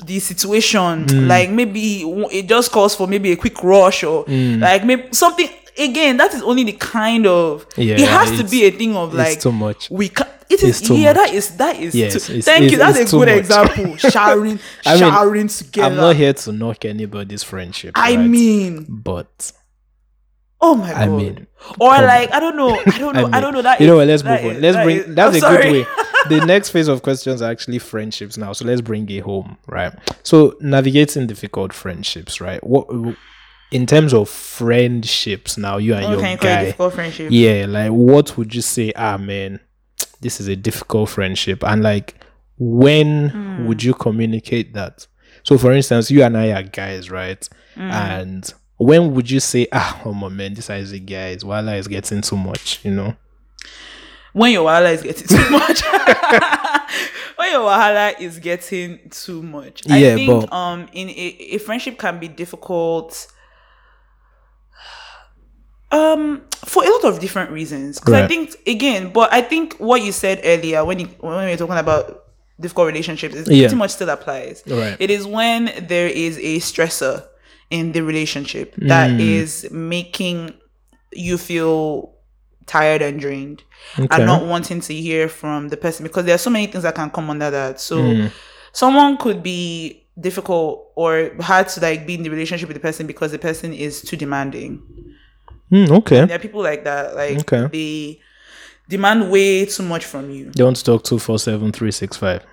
the 0.04 0.18
situation 0.20 1.06
Mm. 1.06 1.26
like 1.28 1.50
maybe 1.50 2.02
it 2.30 2.46
just 2.48 2.70
calls 2.70 2.94
for 2.94 3.06
maybe 3.08 3.32
a 3.32 3.36
quick 3.36 3.62
rush 3.64 4.04
or 4.04 4.24
Mm. 4.26 4.60
like 4.60 4.84
maybe 4.84 5.04
something 5.12 5.48
again 5.78 6.16
that 6.18 6.32
is 6.34 6.42
only 6.42 6.64
the 6.64 6.72
kind 6.72 7.26
of 7.26 7.66
Yeah, 7.76 7.94
it 7.94 8.08
has 8.08 8.30
to 8.38 8.44
be 8.48 8.64
a 8.64 8.70
thing 8.70 8.96
of 8.96 9.14
like 9.14 9.34
it's 9.34 9.42
too 9.42 9.52
much. 9.52 9.90
we 9.90 10.08
can 10.08 10.26
it 10.50 10.62
is 10.62 10.80
It's 10.82 10.90
yeah 10.90 11.12
much. 11.12 11.16
that 11.16 11.34
is 11.34 11.56
that 11.56 11.76
is 11.76 11.94
Yes, 11.94 12.12
too, 12.26 12.32
it's- 12.34 12.44
thank 12.44 12.70
you 12.70 12.76
that's 12.78 12.98
a 12.98 13.04
good 13.16 13.28
much. 13.28 13.38
example 13.38 13.96
showering 14.10 14.58
I 14.84 14.92
mean, 14.94 14.98
showering 15.00 15.48
together 15.48 15.86
I'm 15.90 15.96
not 15.96 16.16
here 16.16 16.32
to 16.34 16.52
knock 16.52 16.84
anybody's 16.84 17.42
friendship. 17.42 17.92
I 17.96 18.16
right? 18.16 18.28
mean 18.28 18.86
but 18.88 19.52
Oh 20.64 20.76
my 20.76 20.90
god! 20.92 20.96
I 20.96 21.08
mean, 21.08 21.46
or 21.80 21.88
like 21.90 22.32
I 22.32 22.38
don't 22.38 22.54
know, 22.56 22.70
I 22.86 22.96
don't 22.96 23.14
know, 23.16 23.22
I, 23.26 23.30
mean, 23.30 23.40
don't 23.42 23.52
know 23.52 23.62
that. 23.62 23.80
You 23.80 23.88
know 23.88 23.96
what? 23.96 24.06
Let's 24.06 24.22
move 24.22 24.44
on. 24.44 24.60
Let's 24.60 24.76
that 24.76 24.84
bring. 24.84 24.96
is- 24.98 25.14
that's 25.16 25.30
I'm 25.30 25.34
a 25.36 25.40
sorry. 25.40 25.62
good 25.72 25.86
way. 25.88 25.92
the 26.38 26.46
next 26.46 26.68
phase 26.70 26.86
of 26.86 27.02
questions 27.02 27.42
are 27.42 27.50
actually 27.50 27.80
friendships 27.80 28.36
now. 28.36 28.52
So 28.52 28.64
let's 28.64 28.80
bring 28.80 29.08
it 29.10 29.24
home, 29.24 29.58
right? 29.66 29.92
So 30.22 30.54
navigating 30.60 31.26
difficult 31.26 31.72
friendships, 31.72 32.40
right? 32.40 32.62
What 32.64 32.86
in 33.72 33.86
terms 33.86 34.12
of 34.14 34.28
friendships 34.28 35.56
now, 35.58 35.78
you 35.78 35.94
and 35.94 36.10
your 36.12 36.20
can 36.20 36.32
you 36.32 36.36
call 36.38 36.48
it 36.50 36.54
guy, 36.54 36.64
difficult 36.64 36.94
friendship? 36.94 37.28
yeah, 37.30 37.66
like 37.68 37.90
what 37.90 38.36
would 38.36 38.54
you 38.54 38.62
say? 38.62 38.92
Ah, 38.96 39.16
man, 39.16 39.60
this 40.20 40.40
is 40.40 40.48
a 40.48 40.56
difficult 40.56 41.08
friendship, 41.10 41.64
and 41.64 41.82
like 41.82 42.14
when 42.58 43.28
Hmm. 43.30 43.66
would 43.66 43.82
you 43.82 43.94
communicate 43.94 44.74
that? 44.74 45.06
So, 45.42 45.58
for 45.58 45.72
instance, 45.72 46.10
you 46.10 46.22
and 46.22 46.36
I 46.36 46.52
are 46.52 46.62
guys, 46.62 47.10
right? 47.10 47.48
Hmm. 47.74 47.90
And 47.90 48.54
when 48.76 49.14
would 49.14 49.30
you 49.30 49.40
say, 49.40 49.66
ah, 49.72 50.00
oh 50.04 50.12
my 50.14 50.28
man, 50.28 50.54
this 50.54 50.70
is 50.70 50.92
a 50.92 50.98
guys, 51.00 51.42
wahala 51.42 51.78
is 51.78 51.88
getting 51.88 52.20
too 52.20 52.36
much, 52.36 52.78
you 52.84 52.90
know? 52.92 53.16
When 54.32 54.52
your 54.52 54.66
wahala 54.68 54.92
is 54.94 55.02
getting 55.02 55.26
too 55.26 55.50
much. 55.50 55.82
when 57.36 57.50
your 57.52 57.60
wahala 57.68 58.18
is 58.20 58.38
getting 58.38 59.00
too 59.10 59.42
much. 59.42 59.82
I 59.90 59.98
Yeah, 59.98 60.14
think 60.14 60.28
but- 60.30 60.52
um 60.52 60.88
in 60.92 61.08
a, 61.10 61.12
a 61.12 61.58
friendship 61.58 61.98
can 61.98 62.18
be 62.20 62.28
difficult. 62.28 63.26
Um, 65.92 66.42
for 66.64 66.82
a 66.84 66.88
lot 66.88 67.04
of 67.04 67.20
different 67.20 67.50
reasons. 67.50 67.98
Because 68.00 68.14
I 68.14 68.26
think 68.26 68.56
again, 68.66 69.12
but 69.12 69.32
I 69.32 69.42
think 69.42 69.74
what 69.78 70.02
you 70.02 70.10
said 70.12 70.40
earlier 70.44 70.84
when 70.84 70.98
you, 71.00 71.06
when 71.20 71.44
we 71.44 71.50
were 71.50 71.56
talking 71.56 71.76
about 71.76 72.24
difficult 72.60 72.86
relationships, 72.86 73.34
it 73.34 73.46
Yeah. 73.48 73.66
pretty 73.66 73.76
much 73.76 73.90
still 73.90 74.08
applies. 74.08 74.62
Right. 74.66 74.96
It 74.98 75.10
is 75.10 75.26
when 75.26 75.70
there 75.88 76.08
is 76.08 76.38
a 76.38 76.56
stressor 76.60 77.24
in 77.70 77.92
the 77.92 78.02
relationship 78.02 78.74
that 78.78 79.10
Mm. 79.10 79.20
is 79.20 79.66
making 79.70 80.54
you 81.12 81.36
feel 81.36 82.14
tired 82.66 83.02
and 83.02 83.20
drained 83.20 83.62
Okay. 83.98 84.06
and 84.10 84.24
not 84.26 84.46
wanting 84.46 84.80
to 84.80 84.94
hear 84.94 85.28
from 85.28 85.68
the 85.68 85.76
person 85.76 86.04
because 86.06 86.24
there 86.24 86.34
are 86.34 86.38
so 86.38 86.48
many 86.50 86.66
things 86.68 86.84
that 86.84 86.94
can 86.94 87.10
come 87.10 87.28
under 87.28 87.50
that. 87.50 87.80
So 87.80 87.96
Mm. 87.98 88.30
someone 88.72 89.16
could 89.18 89.42
be 89.42 90.06
difficult 90.18 90.86
or 90.94 91.32
hard 91.40 91.68
to 91.68 91.80
like 91.80 92.06
be 92.06 92.14
in 92.14 92.22
the 92.22 92.30
relationship 92.30 92.68
with 92.68 92.76
the 92.76 92.80
person 92.80 93.06
because 93.06 93.32
the 93.32 93.38
person 93.38 93.72
is 93.74 94.00
too 94.02 94.16
demanding. 94.16 94.80
Mm, 95.72 95.90
okay. 95.90 96.24
There 96.26 96.36
are 96.36 96.38
people 96.38 96.62
like 96.62 96.84
that. 96.84 97.16
Like 97.16 97.38
Okay. 97.50 97.66
they 97.72 98.20
demand 98.88 99.30
way 99.30 99.64
too 99.66 99.82
much 99.82 100.04
from 100.04 100.30
you. 100.30 100.50
They 100.54 100.62
want 100.64 100.76
to 100.76 100.84
talk 100.84 101.02
two 101.04 101.18
four 101.18 101.38
seven 101.38 101.72
three 101.72 101.92
six 101.92 102.16
five. 102.16 102.44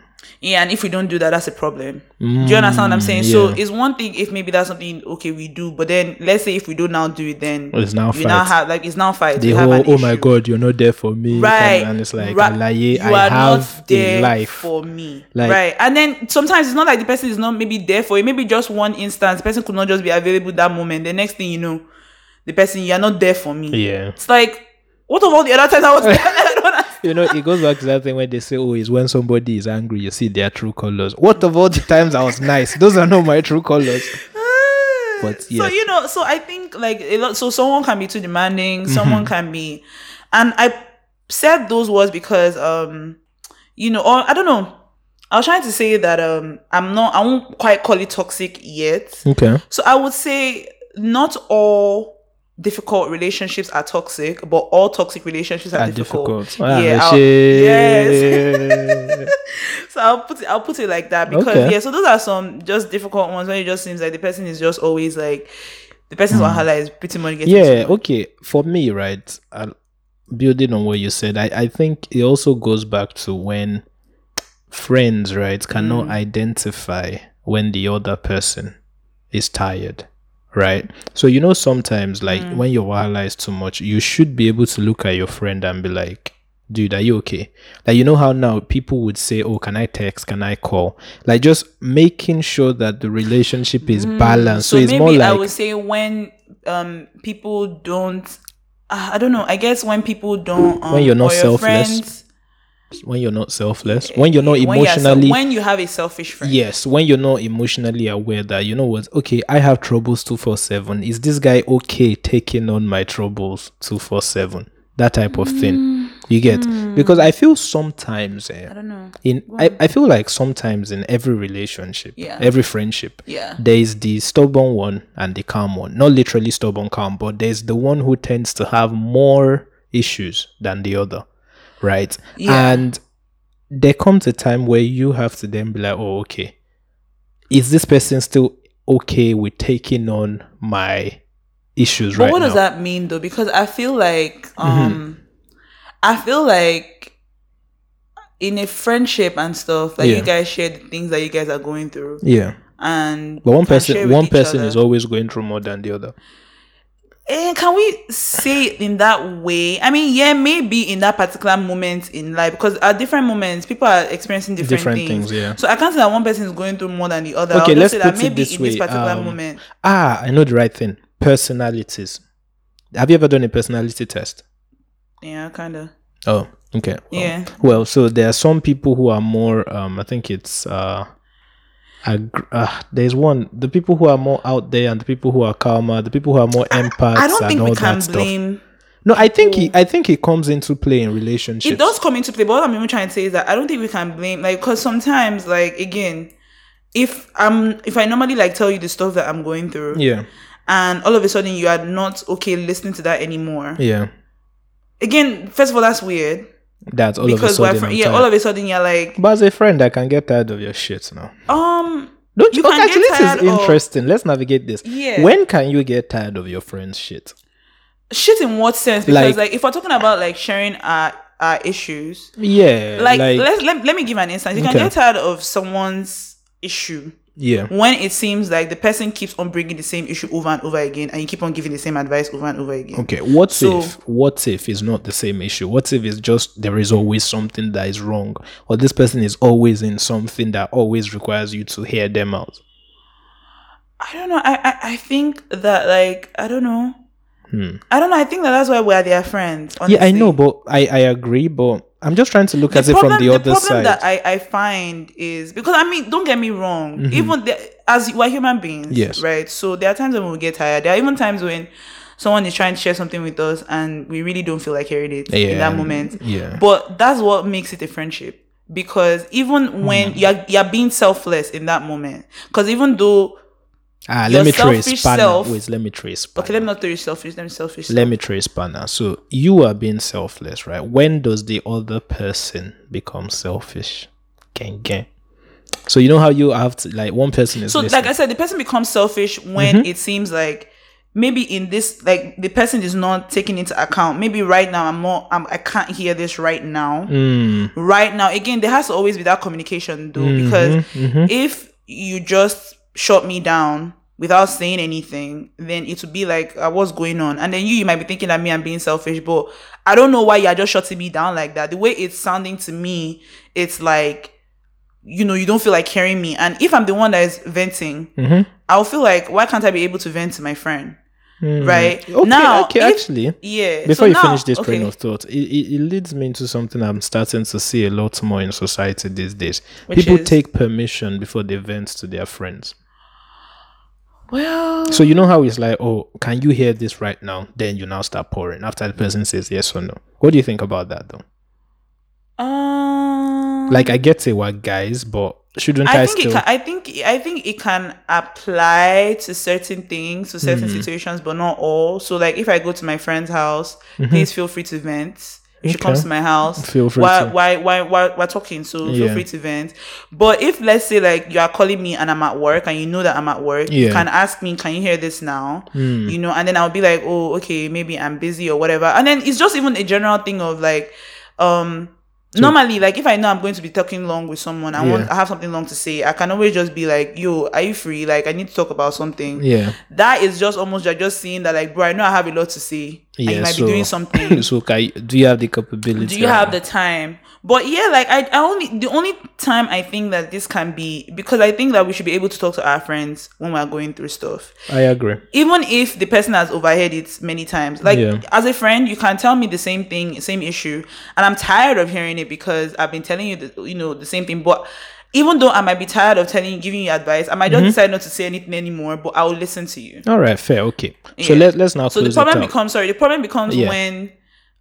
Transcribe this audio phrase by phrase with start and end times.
[0.41, 2.01] Yeah, and if we don't do that, that's a problem.
[2.19, 3.23] do you understand what I'm saying?
[3.23, 6.43] So Mm, it's one thing if maybe that's something okay we do, but then let's
[6.43, 8.95] say if we don't now do it, then It's now you now have like it's
[8.97, 9.39] now fight.
[9.41, 11.39] The whole, oh my god, you're not there for me.
[11.39, 12.53] right And it's like, right.
[12.53, 14.49] Alaye, you I are have not there life.
[14.49, 17.77] for me Like- right and then sometimes it's not like the person is not maybe
[17.77, 20.71] there for you maybe just one instance the person could not just be available that
[20.71, 21.81] moment the next thing you know
[22.45, 23.69] the person you're not there for me.
[23.87, 24.09] Yeah.
[24.09, 24.67] It's like
[25.07, 26.85] what of all the other times I was there?
[27.01, 29.55] You know, it goes back to that thing when they say, "Oh, it's when somebody
[29.55, 32.77] is angry, you see their true colors." What of all the times I was nice?
[32.77, 34.03] Those are not my true colors.
[35.21, 35.63] But yeah.
[35.63, 37.35] so you know, so I think like a lot.
[37.35, 38.83] So someone can be too demanding.
[38.83, 38.93] Mm-hmm.
[38.93, 39.83] Someone can be,
[40.31, 40.85] and I
[41.27, 43.17] said those words because um,
[43.75, 44.73] you know, or I don't know.
[45.29, 47.13] I was trying to say that um, I'm not.
[47.15, 49.21] I won't quite call it toxic yet.
[49.25, 49.57] Okay.
[49.69, 52.18] So I would say not all
[52.59, 56.45] difficult relationships are toxic, but all toxic relationships are, Are difficult.
[56.45, 56.69] difficult.
[56.69, 59.29] Ah, Yeah, I'll- shit.
[59.89, 61.71] So I'll put it, I'll put it like that because Okay.
[61.71, 61.79] yeah.
[61.79, 64.59] So those are some just difficult ones when it just seems like the person is
[64.59, 65.49] just always like
[66.09, 69.67] the person's wahala is pretty much getting yeah okay for me right uh,
[70.35, 73.83] building on what you said I, I think it also goes back to when
[74.69, 76.11] friends right cannot Mm.
[76.11, 78.75] identify when the other person
[79.31, 80.05] is tired
[80.55, 82.55] right so you know sometimes like Mm.
[82.55, 85.63] when your wahala is too much you should be able to look at your friend
[85.63, 86.33] and be like
[86.71, 87.51] dude are you okay
[87.87, 90.97] like you know how now people would say oh can i text can i call
[91.25, 94.79] like just making sure that the relationship is balanced so, Mm.
[94.79, 96.31] So it's maybe more like I would say when
[96.67, 98.25] um people don't.
[98.91, 99.45] Uh, I don't know.
[99.47, 100.83] I guess when people don't.
[100.83, 102.23] Um, When you're not selfless, friends-
[103.03, 106.33] when you're not selfless, when you're not when you're emotionally when you have a selfish
[106.33, 106.51] friend.
[106.53, 110.37] yes, when you're not emotionally aware that you know what, okay, I have troubles two
[110.37, 111.03] four seven.
[111.03, 114.69] Is this guy okay taking on my troubles two four seven?
[114.97, 116.09] That type of thing.
[116.27, 116.59] You get
[116.95, 119.11] because I feel sometimes eh, I don't know.
[119.23, 122.37] in I, I feel like sometimes in every relationship, Yeah.
[122.41, 123.55] every friendship, Yeah.
[123.57, 125.97] there is the stubborn one and the calm one.
[125.97, 130.83] Not literally stubborn calm, but there's the one who tends to have more issues than
[130.83, 131.23] the other.
[131.81, 132.15] Right?
[132.37, 132.71] Yeah.
[132.71, 132.99] And
[133.69, 136.55] there comes a time where you have to then be like, oh, okay.
[137.49, 138.55] Is this person still
[138.87, 141.21] okay with taking on my
[141.75, 142.45] issues But right what now?
[142.47, 143.19] does that mean though?
[143.19, 144.69] Because I feel like Mm-hmm.
[144.81, 145.19] um
[146.01, 147.13] I feel like
[148.39, 150.17] in a friendship and stuff, like Yeah.
[150.17, 152.19] you guys share the things that you guys are going through.
[152.23, 152.53] yeah.
[152.79, 154.67] And But one person one person other.
[154.67, 156.13] is always going through more than the other.
[157.29, 159.79] And can we say it in that way?
[159.79, 163.87] I mean, yeah, maybe in that particular moment in life, because at different moments, people
[163.87, 165.29] are experiencing different, Different things.
[165.29, 165.55] things, yeah.
[165.55, 167.55] So I can't say that one person is going through more than the other.
[167.61, 169.59] Okay, let's say that put it this in this way, particular um, moment.
[169.83, 170.97] Ah, I know the right thing.
[171.19, 172.19] Personalities.
[172.95, 174.43] Have you ever done a personality test?
[175.21, 175.89] Yeah, kind of.
[176.25, 176.97] Oh, okay.
[177.11, 177.45] Well, Yeah.
[177.61, 179.71] Well, so there are some people who are more.
[179.71, 181.05] Um, I think it's uh,
[182.05, 183.49] ag- uh, there's one.
[183.53, 186.01] The people who are more out there and the people who are calmer.
[186.01, 188.13] The people who are more empaths I don't and think we can stuff.
[188.15, 188.61] blame.
[189.05, 191.71] No, I think he, I think it comes into play in relationships.
[191.73, 193.55] It does come into play, but what I'm even trying to say is that I
[193.55, 196.31] don't think we can blame, like, because sometimes, like, again,
[196.93, 200.25] if I'm, if I normally like tell you the stuff that I'm going through, Yeah,
[200.67, 203.77] and all of a sudden you are not okay listening to that anymore.
[203.79, 204.09] yeah.
[205.01, 206.45] Again, first of all, that's weird
[206.85, 207.81] That's all of a because we're sudden.
[207.81, 208.15] fr- yeah, tired.
[208.15, 210.59] all of a sudden you're like, but as a friend, I can get tired of
[210.61, 211.31] your shit now.
[211.49, 212.63] um, Don't you?
[212.63, 214.07] You okay, can actually, this is of- interesting.
[214.07, 214.81] Let's navigate this.
[214.85, 215.21] Yeah.
[215.21, 217.33] When can you get tired of your friend's shit?
[218.11, 219.05] shit in what sense?
[219.05, 223.39] Because Like- like, if we're talking about like sharing our our issues, Yeah, like, like,
[223.39, 224.57] let's let, let me give an instance.
[224.57, 224.73] You Okay.
[224.73, 227.11] can get tired of someone's issue
[227.41, 227.67] yeah.
[227.67, 230.77] when it seems like the person keeps on bringing the same issue over and over
[230.77, 232.99] again, and you keep on giving the same advice over and over again.
[233.01, 235.67] Okay, what So- if what if is not the same issue?
[235.67, 238.35] What if it's just there is always something that is wrong,
[238.67, 242.59] or this person is always in something that always requires you to hear them out?
[244.01, 244.41] I don't know.
[244.43, 246.93] I, I I think that like I don't know.
[247.49, 247.77] Hmm.
[247.89, 248.15] I don't know.
[248.17, 249.77] I think that that's why we're their friends.
[249.87, 252.87] Yeah, I know, but I I agree, but I'm just trying to look the at
[252.89, 253.61] it from the, other side.
[253.61, 257.11] The problem that I, I find is because I mean, don't get me wrong.
[257.11, 258.95] Even the, as we're human beings, Mm-hmm.
[258.95, 259.21] Yes.
[259.21, 259.49] right.
[259.49, 260.83] So there are times when we get tired.
[260.83, 261.67] There are even times when
[262.17, 265.11] someone is trying to share something with us and we really don't feel like hearing
[265.11, 266.21] it in that moment.
[266.21, 266.57] yeah.
[266.59, 271.65] But that's what makes it a friendship because even when you're you're being selfless in
[271.65, 273.37] that moment, because even though
[274.09, 276.43] ah, let me trace self- Wait, let me trace spanner.
[276.43, 277.37] okay, let me not you selfish.
[277.37, 277.89] Let me selfish.
[277.89, 278.87] let me trace spanner.
[278.87, 280.81] So you are being selfless, right?
[280.81, 284.07] When does the other person become selfish?
[284.53, 285.05] Gang gang.
[285.87, 288.01] So you know how you have to like one person is So, listening.
[288.01, 289.85] like I said, the person becomes selfish when Mm-hmm.
[289.85, 290.69] it seems like
[291.15, 294.19] maybe in this, like the person is not taking into account.
[294.19, 297.05] Maybe right now I'm not, I'm, I can't hear this right now.
[297.05, 297.71] Mm.
[297.75, 300.85] Right now, again, there has to always be that communication though, Mm-hmm, because
[301.31, 306.69] if you just shut me down without saying anything, then it would be like, uh,
[306.69, 307.39] what's going on?
[307.39, 309.47] And then you, you might be thinking that me, I'm being selfish, but
[309.87, 311.71] I don't know why you're just shutting me down like that.
[311.71, 313.23] The way it's sounding to me,
[313.55, 314.33] it's like,
[315.03, 316.35] you know, you don't feel like hearing me.
[316.35, 318.45] And if I'm the one that is venting, Mhm.
[318.67, 320.95] I'll feel like, why can't I be able to vent to my friend?
[321.41, 322.03] right?
[322.03, 322.15] Hmm.
[322.17, 323.81] Okay, now, okay, if- actually, yeah.
[323.87, 324.65] before so you now- finish this okay.
[324.75, 327.89] train of thought, it, it, it leads me into something I'm starting to see a
[327.89, 329.61] lot more in society these days.
[329.87, 330.27] Which People is?
[330.27, 332.75] take permission before they vent to their friends.
[334.31, 337.47] Well, So you know how it's like, oh, can you hear this right now?
[337.55, 339.93] Then you now start pouring after the person says yes or no.
[340.19, 341.21] What do you think about that though?
[342.43, 346.31] um, Like I get it, what guys, but shouldn't I, I think still?
[346.31, 350.75] it can, I think I think it can apply to certain things, to certain Hmm.
[350.75, 351.99] situations, but not all.
[351.99, 355.38] So like if I go to my friend's house, please feel free to vent.
[355.63, 355.69] She.
[355.71, 355.77] Okay.
[355.77, 357.29] comes to my house, Feel free why, to.
[357.29, 359.73] why, why, why, we're talking, so feel free to vent.
[360.11, 362.85] But if let's say like you are calling me and I'm at work and you
[362.85, 365.65] know that I'm at work, you can ask me, can you hear this now?
[365.73, 366.07] Hmm.
[366.07, 368.85] You know, and then I'll be like, oh, okay, maybe I'm busy or whatever.
[368.85, 370.93] And then it's just even a general thing of like,
[371.39, 371.89] um,
[372.35, 375.09] normally like if I know I'm going to be talking long with someone, I want
[375.09, 377.73] I have something long to say, I can always just be like, yo, are you
[377.73, 378.05] free?
[378.05, 379.41] Like I need to talk about something.
[379.43, 382.27] yeah, That is just almost you're just seeing that like, bro, I know I have
[382.27, 383.03] a lot to say.
[383.17, 383.31] yeah.
[383.31, 384.41] you might so, be doing something.
[384.43, 386.05] so can you, do you have the capability?
[386.15, 387.17] Do you have the time?
[387.43, 391.09] But yeah, like I, I only the only time I think that this can be
[391.15, 393.65] because I think that we should be able to talk to our friends when we're
[393.65, 394.53] going through stuff.
[394.69, 395.15] I agree.
[395.31, 397.81] Even if the person has overheard it many times.
[397.81, 398.19] Like Yeah.
[398.33, 400.83] as a friend, you can tell me the same thing, same issue,
[401.15, 404.05] and I'm tired of hearing it because I've been telling you the you know the
[404.05, 404.43] same thing.
[404.43, 404.67] But
[405.13, 407.63] even though I might be tired of telling you, giving you advice, I might Mm-hmm.
[407.63, 410.01] just decide not to say anything anymore, but I will listen to you.
[410.07, 410.59] All right, fair.
[410.63, 410.95] Okay.
[411.21, 411.39] So Yeah.
[411.39, 413.69] let let's now So the problem becomes sorry, the problem becomes Yeah.
[413.69, 414.11] when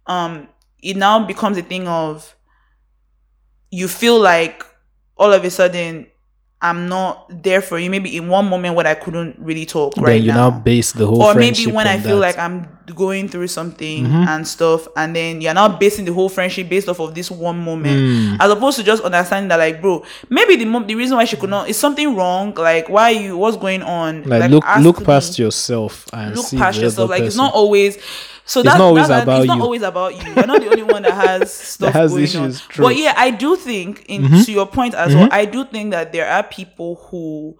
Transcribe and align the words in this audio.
um 0.07 0.47
it 0.81 0.95
now 0.95 1.25
becomes 1.25 1.57
a 1.57 1.61
thing 1.61 1.85
of 1.87 2.35
you 3.71 3.87
feel 3.87 4.19
like 4.19 4.65
all 5.17 5.31
of 5.33 5.43
a 5.43 5.49
sudden 5.49 6.07
I'm 6.61 6.89
not 6.89 7.41
there 7.41 7.61
for 7.61 7.79
you. 7.79 7.89
Maybe 7.89 8.17
in 8.17 8.27
one 8.27 8.49
moment 8.49 8.75
when 8.75 8.85
I 8.85 8.93
couldn't 8.93 9.37
really 9.39 9.65
talk 9.65 9.95
then 9.95 10.03
right 10.03 10.21
you 10.21 10.27
now. 10.27 10.49
now 10.49 10.59
base 10.59 10.91
the 10.91 11.05
whole 11.07 11.23
or 11.23 11.33
maybe 11.33 11.67
when 11.71 11.87
I 11.87 11.97
feel 11.99 12.19
that. 12.19 12.35
Mm-hmm. 12.35 12.37
like 12.37 12.37
I'm 12.37 12.67
going 12.95 13.29
through 13.29 13.47
something 13.47 14.05
and 14.07 14.45
stuff, 14.45 14.85
and 14.97 15.15
then 15.15 15.39
you're 15.39 15.53
now 15.53 15.69
basing 15.69 16.03
the 16.03 16.11
whole 16.11 16.27
friendship 16.27 16.67
based 16.67 16.89
off 16.89 16.99
of 16.99 17.13
this 17.15 17.29
one 17.31 17.59
moment, 17.63 17.95
Mm. 17.99 18.37
as 18.41 18.51
opposed 18.51 18.77
to 18.79 18.83
just 18.83 19.03
understanding 19.03 19.47
that, 19.49 19.57
like, 19.57 19.79
bro, 19.79 20.03
maybe 20.27 20.55
the 20.57 20.65
mo- 20.65 20.83
the 20.83 20.95
reason 20.95 21.15
why 21.15 21.23
she 21.25 21.37
could 21.37 21.51
not 21.51 21.69
is 21.69 21.77
something 21.77 22.15
wrong. 22.15 22.53
Like, 22.55 22.89
why 22.89 23.11
you? 23.11 23.37
What's 23.37 23.55
going 23.57 23.83
on? 23.83 24.23
like, 24.23 24.49
look 24.51 24.65
ask 24.65 24.83
look 24.83 24.99
me 24.99 25.05
past 25.05 25.37
yourself 25.39 26.07
and 26.11 26.35
look 26.35 26.49
past 26.57 26.81
yourself. 26.81 27.09
Like 27.09 27.23
it's 27.23 27.37
not 27.37 27.53
always. 27.53 27.97
So 28.49 28.61
It's 28.61 28.65
that's 28.69 28.79
not 28.79 28.85
always 28.85 29.07
that's- 29.07 29.23
about 29.23 29.39
It's 29.41 29.47
not 29.47 29.57
you. 29.57 29.63
always 29.63 29.81
about 29.83 30.15
you. 30.15 30.33
You're 30.33 30.47
not 30.47 30.59
the 30.59 30.69
only 30.71 30.81
one 30.83 31.03
that 31.03 31.13
has 31.13 31.53
stuff 31.73 31.93
has 31.93 32.11
going 32.11 32.23
issues, 32.23 32.61
on. 32.61 32.67
true. 32.69 32.83
Mm-hmm. 32.85 32.93
But 32.93 32.95
yeah, 32.97 33.13
I 33.15 33.29
do 33.29 33.55
think, 33.55 34.05
in 34.07 34.27
to 34.43 34.51
your 34.51 34.65
point 34.65 34.95
as 34.95 35.13
well, 35.13 35.29
I 35.31 35.45
do 35.45 35.65
think 35.65 35.91
that 35.91 36.11
there 36.11 36.27
are 36.27 36.41
people 36.41 36.95
who 37.11 37.55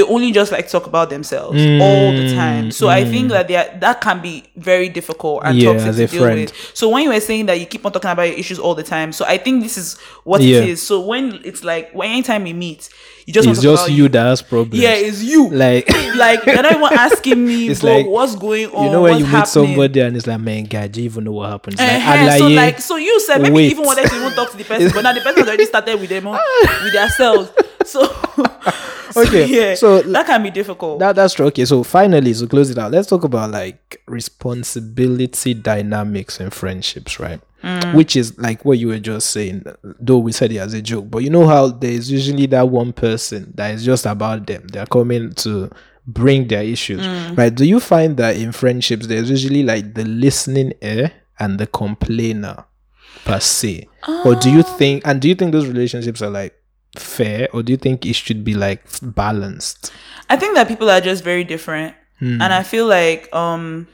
they 0.00 0.06
only 0.14 0.32
just 0.32 0.50
like 0.50 0.66
talk 0.68 0.86
about 0.86 1.10
themselves 1.10 1.60
all 1.80 2.12
the 2.12 2.32
time. 2.34 2.70
So 2.70 2.88
I 2.88 3.04
think 3.04 3.28
that 3.30 3.48
there 3.48 3.76
that 3.80 4.00
can 4.00 4.20
be 4.22 4.44
very 4.56 4.88
difficult 4.88 5.42
and 5.44 5.58
Mm, 5.58 5.62
Yeah, 5.62 5.72
toxic 5.84 6.08
to 6.10 6.16
deal 6.16 6.22
friend. 6.24 6.40
with. 6.40 6.52
So 6.74 6.88
when 6.88 7.02
you 7.04 7.10
were 7.10 7.20
saying 7.20 7.46
that 7.46 7.60
you 7.60 7.66
keep 7.66 7.84
on 7.84 7.92
talking 7.92 8.10
about 8.10 8.22
your 8.28 8.38
issues 8.38 8.58
all 8.58 8.74
the 8.74 8.82
time, 8.82 9.12
so 9.12 9.24
I 9.26 9.36
think 9.36 9.62
this 9.62 9.76
is 9.76 9.98
what 10.24 10.40
Yeah. 10.40 10.58
it 10.60 10.68
is. 10.70 10.82
So 10.82 11.00
when 11.00 11.40
it's 11.44 11.62
like 11.64 11.92
when 11.92 12.10
anytime 12.10 12.44
we 12.44 12.52
meet, 12.54 12.88
you 13.26 13.34
just 13.34 13.46
want 13.46 13.58
it's 13.58 13.62
just 13.62 13.84
about 13.86 13.96
you 13.96 14.08
that 14.08 14.24
has 14.24 14.42
problems. 14.42 14.82
Yeah, 14.82 14.94
it's 14.94 15.22
you 15.22 15.50
like 15.50 15.86
like 16.16 16.46
you're 16.46 16.62
not 16.62 16.72
even 16.72 16.92
asking 16.92 17.46
me 17.46 17.68
It's 17.72 17.82
like- 17.82 18.06
what's 18.06 18.34
going 18.36 18.70
on 18.70 18.84
you 18.84 18.90
know 18.90 19.02
when 19.02 19.18
you 19.18 19.24
meet 19.24 19.30
happening? 19.30 19.46
somebody 19.74 20.00
and 20.00 20.16
it's 20.16 20.26
like, 20.26 20.40
man, 20.40 20.64
guy, 20.64 20.86
do 20.88 21.00
you 21.00 21.04
even 21.06 21.24
know 21.24 21.32
what 21.32 21.50
happens? 21.50 21.78
Like, 21.78 22.02
I'm 22.02 22.38
so 22.38 22.48
like, 22.48 22.80
so 22.80 22.96
you 22.96 23.20
said 23.20 23.42
maybe 23.42 23.54
wait. 23.54 23.64
you 23.66 23.70
even 23.72 23.84
wanted 23.84 24.08
to 24.08 24.16
even 24.16 24.32
talk 24.32 24.50
to 24.52 24.56
the 24.56 24.64
person 24.64 24.90
but 24.94 25.02
now 25.02 25.12
the 25.12 25.20
person 25.20 25.42
already 25.46 25.66
started 25.66 26.00
with 26.00 26.08
them 26.08 26.24
with 26.24 26.92
themselves 26.92 27.50
so, 27.84 28.06
so 29.10 29.22
Okay, 29.22 29.46
yeah 29.46 29.74
so 29.74 30.02
that 30.02 30.26
can 30.26 30.42
be 30.42 30.50
difficult 30.50 30.98
That, 30.98 31.16
that's 31.16 31.34
true. 31.34 31.46
Okay, 31.46 31.64
so 31.64 31.82
finally, 31.82 32.32
to 32.34 32.46
close 32.46 32.70
it 32.70 32.78
out, 32.78 32.92
let's 32.92 33.08
talk 33.08 33.24
about 33.24 33.50
like 33.50 34.00
responsibility 34.06 35.54
dynamics 35.54 36.40
in 36.40 36.50
friendships, 36.50 37.18
right? 37.18 37.40
Mm. 37.62 37.94
Which 37.94 38.16
is 38.16 38.38
like 38.38 38.64
what 38.64 38.78
you 38.78 38.88
were 38.88 38.98
just 38.98 39.30
saying, 39.30 39.64
though 39.82 40.18
we 40.18 40.32
said 40.32 40.50
it 40.52 40.58
as 40.58 40.72
a 40.74 40.80
joke, 40.82 41.10
but 41.10 41.18
you 41.22 41.30
know 41.30 41.46
how 41.46 41.68
there's 41.68 42.10
usually 42.10 42.46
that 42.46 42.68
one 42.68 42.92
person 42.92 43.52
that 43.56 43.74
is 43.74 43.84
just 43.84 44.06
about 44.06 44.46
them. 44.46 44.66
They're 44.68 44.86
coming 44.86 45.32
to 45.34 45.70
bring 46.06 46.48
their 46.48 46.62
issues, 46.62 47.00
Mm. 47.02 47.36
right? 47.36 47.54
Do 47.54 47.64
you 47.64 47.78
find 47.80 48.16
that 48.16 48.36
in 48.36 48.52
friendships, 48.52 49.06
there's 49.06 49.28
usually 49.30 49.62
like 49.62 49.94
the 49.94 50.04
listening 50.04 50.72
ear 50.80 51.12
and 51.38 51.58
the 51.58 51.66
complainer 51.66 52.64
per 53.24 53.40
se? 53.40 53.88
Or 54.24 54.34
do 54.34 54.50
you 54.50 54.62
think, 54.62 55.02
and 55.06 55.20
do 55.20 55.28
you 55.28 55.34
think 55.34 55.52
those 55.52 55.66
relationships 55.68 56.22
are 56.22 56.30
like 56.30 56.54
fair, 56.98 57.48
or 57.52 57.62
do 57.62 57.72
you 57.72 57.76
think 57.76 58.04
it 58.06 58.14
should 58.14 58.44
be 58.44 58.54
like 58.54 58.82
balanced? 59.02 59.92
i 60.28 60.36
think 60.36 60.54
that 60.54 60.68
people 60.68 60.88
are 60.90 61.00
just 61.00 61.24
very 61.24 61.44
different 61.44 61.94
Hmm. 62.18 62.40
and 62.42 62.52
i 62.52 62.62
feel 62.62 62.86
like 62.86 63.28
um 63.34 63.88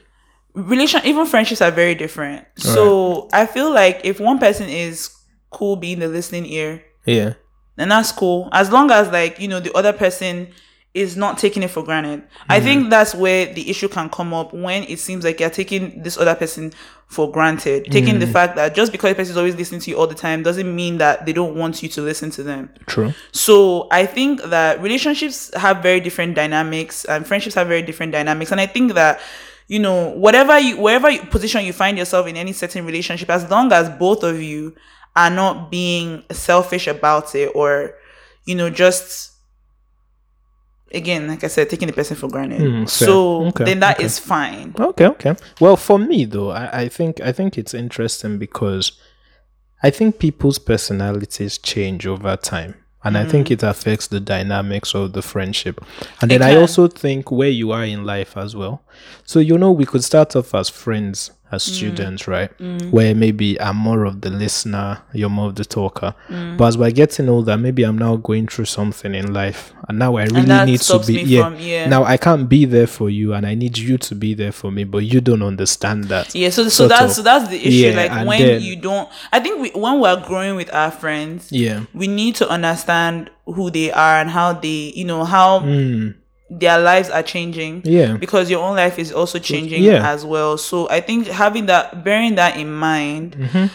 relation 0.55 1.01
even 1.05 1.27
friendships 1.27 1.63
are 1.63 1.71
very 1.71 1.95
different 1.95 2.45
so 2.57 3.29
i 3.33 3.47
feel 3.47 3.71
like 3.71 4.01
if 4.05 4.19
one 4.21 4.39
person 4.39 4.69
is 4.69 5.11
cool 5.51 5.77
being 5.77 6.01
the 6.01 6.09
listening 6.09 6.45
ear 6.47 6.83
Yeah. 7.05 7.35
then 7.77 7.89
that's 7.91 8.11
cool. 8.13 8.49
As 8.53 8.71
long 8.73 8.91
as 8.91 9.09
like, 9.13 9.39
you 9.39 9.47
know, 9.49 9.61
the 9.61 9.73
other 9.75 9.93
person 9.93 10.49
is 10.97 11.15
not 11.15 11.37
taking 11.37 11.63
it 11.63 11.69
for 11.69 11.85
granted. 11.85 12.25
I 12.49 12.59
think 12.59 12.87
mm. 12.87 12.91
that's 12.91 13.15
where 13.15 13.53
the 13.53 13.69
issue 13.69 13.87
can 13.87 14.09
come 14.09 14.33
up 14.33 14.55
when 14.55 14.85
it 14.85 14.99
seems 14.99 15.25
like 15.25 15.39
you're 15.41 15.51
taking 15.51 16.03
this 16.03 16.17
other 16.17 16.35
person 16.35 16.73
for 17.07 17.31
granted. 17.31 17.85
Taking 17.93 18.19
the 18.19 18.25
mm. 18.25 18.33
fact 18.33 18.57
that 18.57 18.75
just 18.75 18.93
because 18.93 19.11
the 19.11 19.15
person 19.15 19.33
is 19.33 19.37
always 19.37 19.57
listening 19.57 19.83
to 19.83 19.91
you 19.91 19.99
all 19.99 20.07
the 20.07 20.15
time 20.15 20.43
doesn't 20.43 20.75
mean 20.75 20.97
that 20.97 21.27
they 21.27 21.35
don't 21.35 21.55
want 21.55 21.83
you 21.83 21.91
to 21.91 22.01
listen 22.01 22.31
to 22.31 22.43
them. 22.43 22.71
True. 22.87 23.13
So 23.31 23.89
I 23.91 24.07
think 24.07 24.43
that 24.45 24.81
relationships 24.81 25.55
have 25.55 25.83
very 25.83 26.01
different 26.01 26.35
dynamics 26.35 27.05
and 27.05 27.27
friendships 27.27 27.55
have 27.57 27.69
very 27.69 27.83
different 27.83 28.13
dynamics. 28.13 28.51
And 28.51 28.61
I 28.61 28.67
think 28.67 28.95
that, 28.95 29.21
you 29.69 29.79
know, 29.79 30.09
whatever 30.13 30.59
you 30.59 30.81
wherever 30.81 31.11
you, 31.11 31.21
position 31.27 31.63
you 31.67 31.75
find 31.75 31.99
yourself 31.99 32.27
in 32.27 32.39
any 32.39 32.55
certain 32.55 32.87
relationship, 32.87 33.29
as 33.29 33.49
long 33.51 33.71
as 33.71 33.91
both 33.91 34.23
of 34.23 34.41
you 34.41 34.75
are 35.15 35.31
not 35.31 35.71
being 35.71 36.23
selfish 36.31 36.87
about 36.87 37.35
it 37.35 37.53
or, 37.55 37.95
you 38.47 38.55
know, 38.55 38.71
just 38.71 39.36
again, 40.97 41.29
like 41.29 41.45
I 41.45 41.49
said, 41.49 41.71
taking 41.71 41.87
the 41.87 41.93
person 41.95 42.17
for 42.17 42.29
granted. 42.29 42.61
Mm, 42.61 42.89
so 42.89 43.47
Okay, 43.47 43.65
then 43.65 43.81
that 43.81 44.01
is 44.01 44.19
okay. 44.19 44.29
fine. 44.29 44.75
Okay, 44.79 45.07
okay. 45.07 45.37
Well, 45.61 45.77
for 45.77 45.99
me 45.99 46.25
though, 46.25 46.51
I, 46.51 46.83
I 46.83 46.89
think 46.89 47.21
I 47.21 47.33
think 47.33 47.59
it's 47.59 47.75
interesting 47.75 48.39
because 48.39 48.93
I 49.83 49.91
think 49.91 50.19
people's 50.19 50.59
personalities 50.59 51.59
change 51.59 52.07
over 52.07 52.37
time. 52.37 52.75
And 53.05 53.17
I 53.17 53.25
think 53.25 53.53
it 53.53 53.63
affects 53.63 54.09
the 54.09 54.19
dynamics 54.19 54.93
of 54.93 55.13
the 55.13 55.23
friendship. 55.23 55.81
And 56.21 56.33
It 56.33 56.41
then 56.41 56.51
I 56.51 56.61
also 56.61 56.89
think 56.89 57.31
where 57.31 57.49
you 57.51 57.71
are 57.71 57.85
in 57.85 58.05
life 58.05 58.37
as 58.37 58.57
well. 58.57 58.83
So, 59.25 59.39
you 59.39 59.57
know, 59.57 59.71
we 59.71 59.87
could 59.87 60.03
start 60.03 60.35
off 60.35 60.53
as 60.57 60.69
friends, 60.69 61.31
as 61.53 61.65
mm. 61.65 61.75
students, 61.75 62.27
right? 62.27 62.57
Mm. 62.59 62.91
Where 62.91 63.15
maybe 63.15 63.61
I'm 63.61 63.77
more 63.77 64.05
of 64.05 64.21
the 64.21 64.31
listener, 64.31 65.03
you're 65.13 65.31
more 65.31 65.49
of 65.49 65.55
the 65.55 65.65
talker. 65.65 66.15
Mm. 66.29 66.57
But 66.57 66.65
as 66.67 66.79
we're 66.79 66.91
getting 66.91 67.29
older, 67.29 67.57
maybe 67.57 67.85
I'm 67.85 67.99
now 67.99 68.17
going 68.17 68.49
through 68.49 68.65
something 68.65 69.15
in 69.15 69.33
life. 69.33 69.73
And 69.89 69.99
now 69.99 70.17
I 70.17 70.25
really 70.25 70.67
need 70.67 70.81
to 70.81 70.99
be 71.07 71.23
yeah. 71.23 71.43
from- 71.45 71.59
yeah. 71.61 71.89
Now 71.89 72.05
I 72.05 72.17
can't 72.17 72.49
be 72.49 72.65
there 72.65 72.87
for 72.87 73.09
you 73.11 73.33
and 73.35 73.47
I 73.47 73.55
need 73.55 73.79
you 73.79 73.97
to 73.99 74.15
be 74.15 74.35
there 74.35 74.53
for 74.53 74.71
me, 74.73 74.85
but 74.85 74.99
you 74.99 75.21
don't 75.21 75.43
understand 75.43 76.05
that. 76.05 76.35
Yeah, 76.35 76.51
so 76.51 76.69
so 76.69 76.89
that's 76.89 77.05
of. 77.05 77.11
so 77.13 77.23
that's 77.23 77.49
the 77.49 77.57
issue. 77.57 77.89
Yeah, 77.89 77.97
like 77.97 78.27
when 78.27 78.41
then- 78.41 78.63
you 78.63 78.77
don't, 78.77 79.09
I 79.33 79.41
think 79.41 79.61
we, 79.61 79.71
when 79.71 80.01
we're 80.01 80.21
growing 80.27 80.57
with 80.57 80.73
our 80.75 80.91
friends, 80.91 81.53
Yeah. 81.53 81.85
we 81.95 82.09
need 82.09 82.35
to 82.37 82.49
understand 82.49 83.31
who 83.47 83.71
they 83.71 83.93
are 83.93 84.17
and 84.21 84.31
how 84.31 84.55
they, 84.55 84.93
you 84.97 85.05
know, 85.05 85.25
how 85.25 85.61
their 86.49 86.79
lives 86.79 87.11
are 87.11 87.23
changing. 87.25 87.83
Yeah. 87.85 88.17
because 88.17 88.49
your 88.49 88.63
own 88.63 88.77
life 88.77 88.99
is 88.99 89.13
also 89.13 89.39
changing 89.39 89.83
Yeah. 89.83 90.09
as 90.09 90.25
well. 90.25 90.57
So 90.59 90.89
I 90.89 91.01
think 91.01 91.27
having 91.27 91.67
that, 91.67 92.05
bearing 92.05 92.37
that 92.37 92.57
in 92.57 92.73
mind. 92.73 93.37
Mm-hmm. 93.37 93.67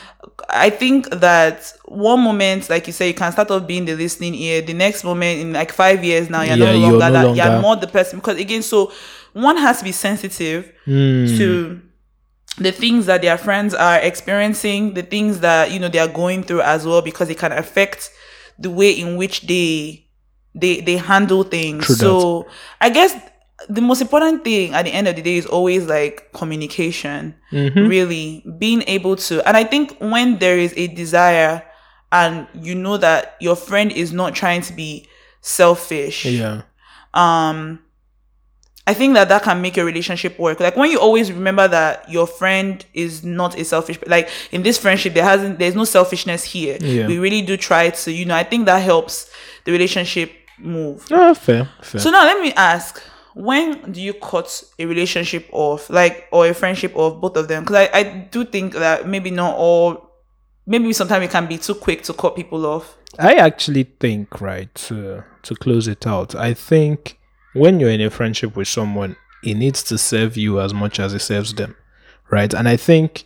I 0.49 0.69
think 0.69 1.09
that 1.09 1.73
one 1.85 2.21
moment, 2.21 2.69
like 2.69 2.87
you 2.87 2.93
say, 2.93 3.07
you 3.09 3.13
can 3.13 3.31
start 3.31 3.51
off 3.51 3.67
being 3.67 3.85
the 3.85 3.95
listening 3.95 4.35
ear. 4.35 4.61
The 4.61 4.73
next 4.73 5.03
moment, 5.03 5.39
in 5.41 5.53
like 5.53 5.71
five 5.71 6.03
years 6.03 6.29
now, 6.29 6.41
you're 6.43 6.55
Yeah, 6.57 6.65
no 6.65 6.71
you're 6.71 6.79
longer 6.91 6.97
no 7.07 7.11
that. 7.11 7.25
longer- 7.25 7.43
You're 7.43 7.61
more 7.61 7.75
the 7.75 7.87
person 7.87 8.19
because 8.19 8.37
again, 8.39 8.61
so 8.61 8.91
one 9.33 9.57
has 9.57 9.79
to 9.79 9.83
be 9.83 9.91
sensitive 9.91 10.71
Mm. 10.87 11.37
to 11.37 11.81
the 12.57 12.71
things 12.71 13.05
that 13.05 13.21
their 13.21 13.37
friends 13.37 13.73
are 13.73 13.97
experiencing, 13.99 14.93
the 14.93 15.03
things 15.03 15.39
that 15.41 15.71
you 15.71 15.79
know 15.79 15.87
they 15.89 15.99
are 15.99 16.07
going 16.07 16.43
through 16.43 16.61
as 16.61 16.85
well, 16.85 17.01
because 17.01 17.29
it 17.29 17.37
can 17.37 17.51
affect 17.51 18.09
the 18.59 18.69
way 18.69 18.91
in 18.91 19.15
which 19.17 19.41
they 19.47 20.05
they 20.55 20.81
they 20.81 20.97
handle 20.97 21.43
things. 21.43 21.85
True 21.85 21.95
so 21.95 22.47
I 22.79 22.89
guess 22.89 23.15
the 23.69 23.81
most 23.81 24.01
important 24.01 24.43
thing 24.43 24.73
at 24.73 24.85
the 24.85 24.91
end 24.91 25.07
of 25.07 25.15
the 25.15 25.21
day 25.21 25.37
is 25.37 25.45
always 25.45 25.85
like 25.85 26.31
communication. 26.33 27.35
Mm-hmm. 27.51 27.87
Really 27.87 28.43
being 28.57 28.83
able 28.87 29.15
to, 29.17 29.47
and 29.47 29.55
I 29.55 29.63
think 29.63 29.95
when 29.99 30.39
there 30.39 30.57
is 30.57 30.73
a 30.75 30.87
desire, 30.87 31.63
and 32.11 32.47
you 32.53 32.75
know 32.75 32.97
that 32.97 33.35
your 33.39 33.55
friend 33.55 33.91
is 33.91 34.11
not 34.11 34.33
trying 34.35 34.61
to 34.63 34.73
be 34.73 35.07
selfish 35.41 36.25
Yeah. 36.25 36.61
um 37.13 37.79
i 38.87 38.93
think 38.93 39.13
that 39.15 39.29
that 39.29 39.43
can 39.43 39.61
make 39.61 39.75
your 39.75 39.85
relationship 39.85 40.37
work 40.39 40.59
like 40.59 40.75
when 40.75 40.91
you 40.91 40.99
always 40.99 41.31
remember 41.31 41.67
that 41.67 42.07
your 42.09 42.27
friend 42.27 42.85
is 42.93 43.23
not 43.23 43.57
a 43.57 43.63
selfish 43.65 43.97
like 44.07 44.29
in 44.51 44.63
this 44.63 44.77
friendship 44.77 45.13
there 45.13 45.23
hasn't 45.23 45.57
there's 45.59 45.75
no 45.75 45.83
selfishness 45.83 46.43
here 46.43 46.77
Yeah. 46.79 47.07
we 47.07 47.17
really 47.17 47.41
do 47.41 47.57
try 47.57 47.89
to 47.89 48.11
you 48.11 48.25
know 48.25 48.35
i 48.35 48.43
think 48.43 48.65
that 48.65 48.79
helps 48.79 49.29
the 49.65 49.71
relationship 49.71 50.31
move 50.63 51.05
Ah, 51.11 51.33
fair, 51.33 51.69
fair. 51.81 52.01
so 52.01 52.09
now 52.09 52.23
let 52.23 52.41
me 52.41 52.53
ask 52.53 53.01
when 53.33 53.91
do 53.91 54.01
you 54.01 54.13
cut 54.13 54.63
a 54.77 54.85
relationship 54.85 55.47
off 55.51 55.89
like 55.89 56.27
or 56.31 56.47
a 56.47 56.53
friendship 56.53 56.93
off 56.95 57.19
both 57.21 57.37
of 57.37 57.47
them 57.47 57.63
because 57.63 57.87
I, 57.93 57.97
I 57.99 58.03
do 58.31 58.43
think 58.45 58.73
that 58.73 59.07
maybe 59.07 59.31
not 59.31 59.55
all 59.55 60.09
maybe 60.65 60.91
sometimes 60.93 61.25
it 61.25 61.31
can 61.31 61.47
be 61.47 61.57
too 61.57 61.75
quick 61.75 62.03
to 62.03 62.13
cut 62.13 62.35
people 62.35 62.65
off 62.65 62.97
I 63.19 63.33
actually 63.35 63.83
think, 63.99 64.39
right, 64.39 64.73
to 64.87 65.25
to 65.43 65.55
close 65.55 65.89
it 65.89 66.07
out, 66.07 66.33
I 66.33 66.53
think 66.53 67.19
when 67.53 67.77
you're 67.81 67.89
in 67.89 67.99
a 67.99 68.09
friendship 68.09 68.55
with 68.55 68.69
someone, 68.69 69.17
it 69.43 69.55
needs 69.55 69.83
to 69.83 69.97
serve 69.97 70.37
you 70.37 70.61
as 70.61 70.73
much 70.73 70.97
as 70.97 71.13
it 71.13 71.19
serves 71.19 71.53
them. 71.53 71.75
Right? 72.29 72.53
And 72.53 72.69
I 72.69 72.77
think 72.77 73.25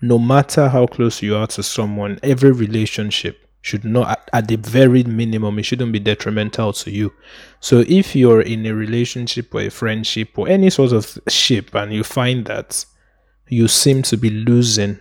no 0.00 0.18
matter 0.18 0.68
how 0.70 0.86
close 0.86 1.20
you 1.20 1.36
are 1.36 1.46
to 1.48 1.62
someone, 1.62 2.18
every 2.22 2.50
relationship 2.50 3.45
should 3.66 3.84
not 3.84 4.10
at, 4.10 4.30
at 4.32 4.48
the 4.48 4.56
very 4.56 5.02
minimum, 5.02 5.58
it 5.58 5.64
shouldn't 5.64 5.92
be 5.92 5.98
detrimental 5.98 6.72
to 6.72 6.90
you. 6.90 7.12
So 7.60 7.84
if 7.88 8.14
you're 8.14 8.42
in 8.42 8.64
a 8.66 8.74
relationship 8.74 9.54
or 9.54 9.62
a 9.62 9.70
friendship 9.70 10.38
or 10.38 10.48
any 10.48 10.70
sort 10.70 10.92
of 10.92 11.18
ship 11.28 11.74
and 11.74 11.92
you 11.92 12.04
find 12.04 12.44
that 12.46 12.84
you 13.48 13.68
seem 13.68 14.02
to 14.02 14.16
be 14.16 14.30
losing 14.30 14.98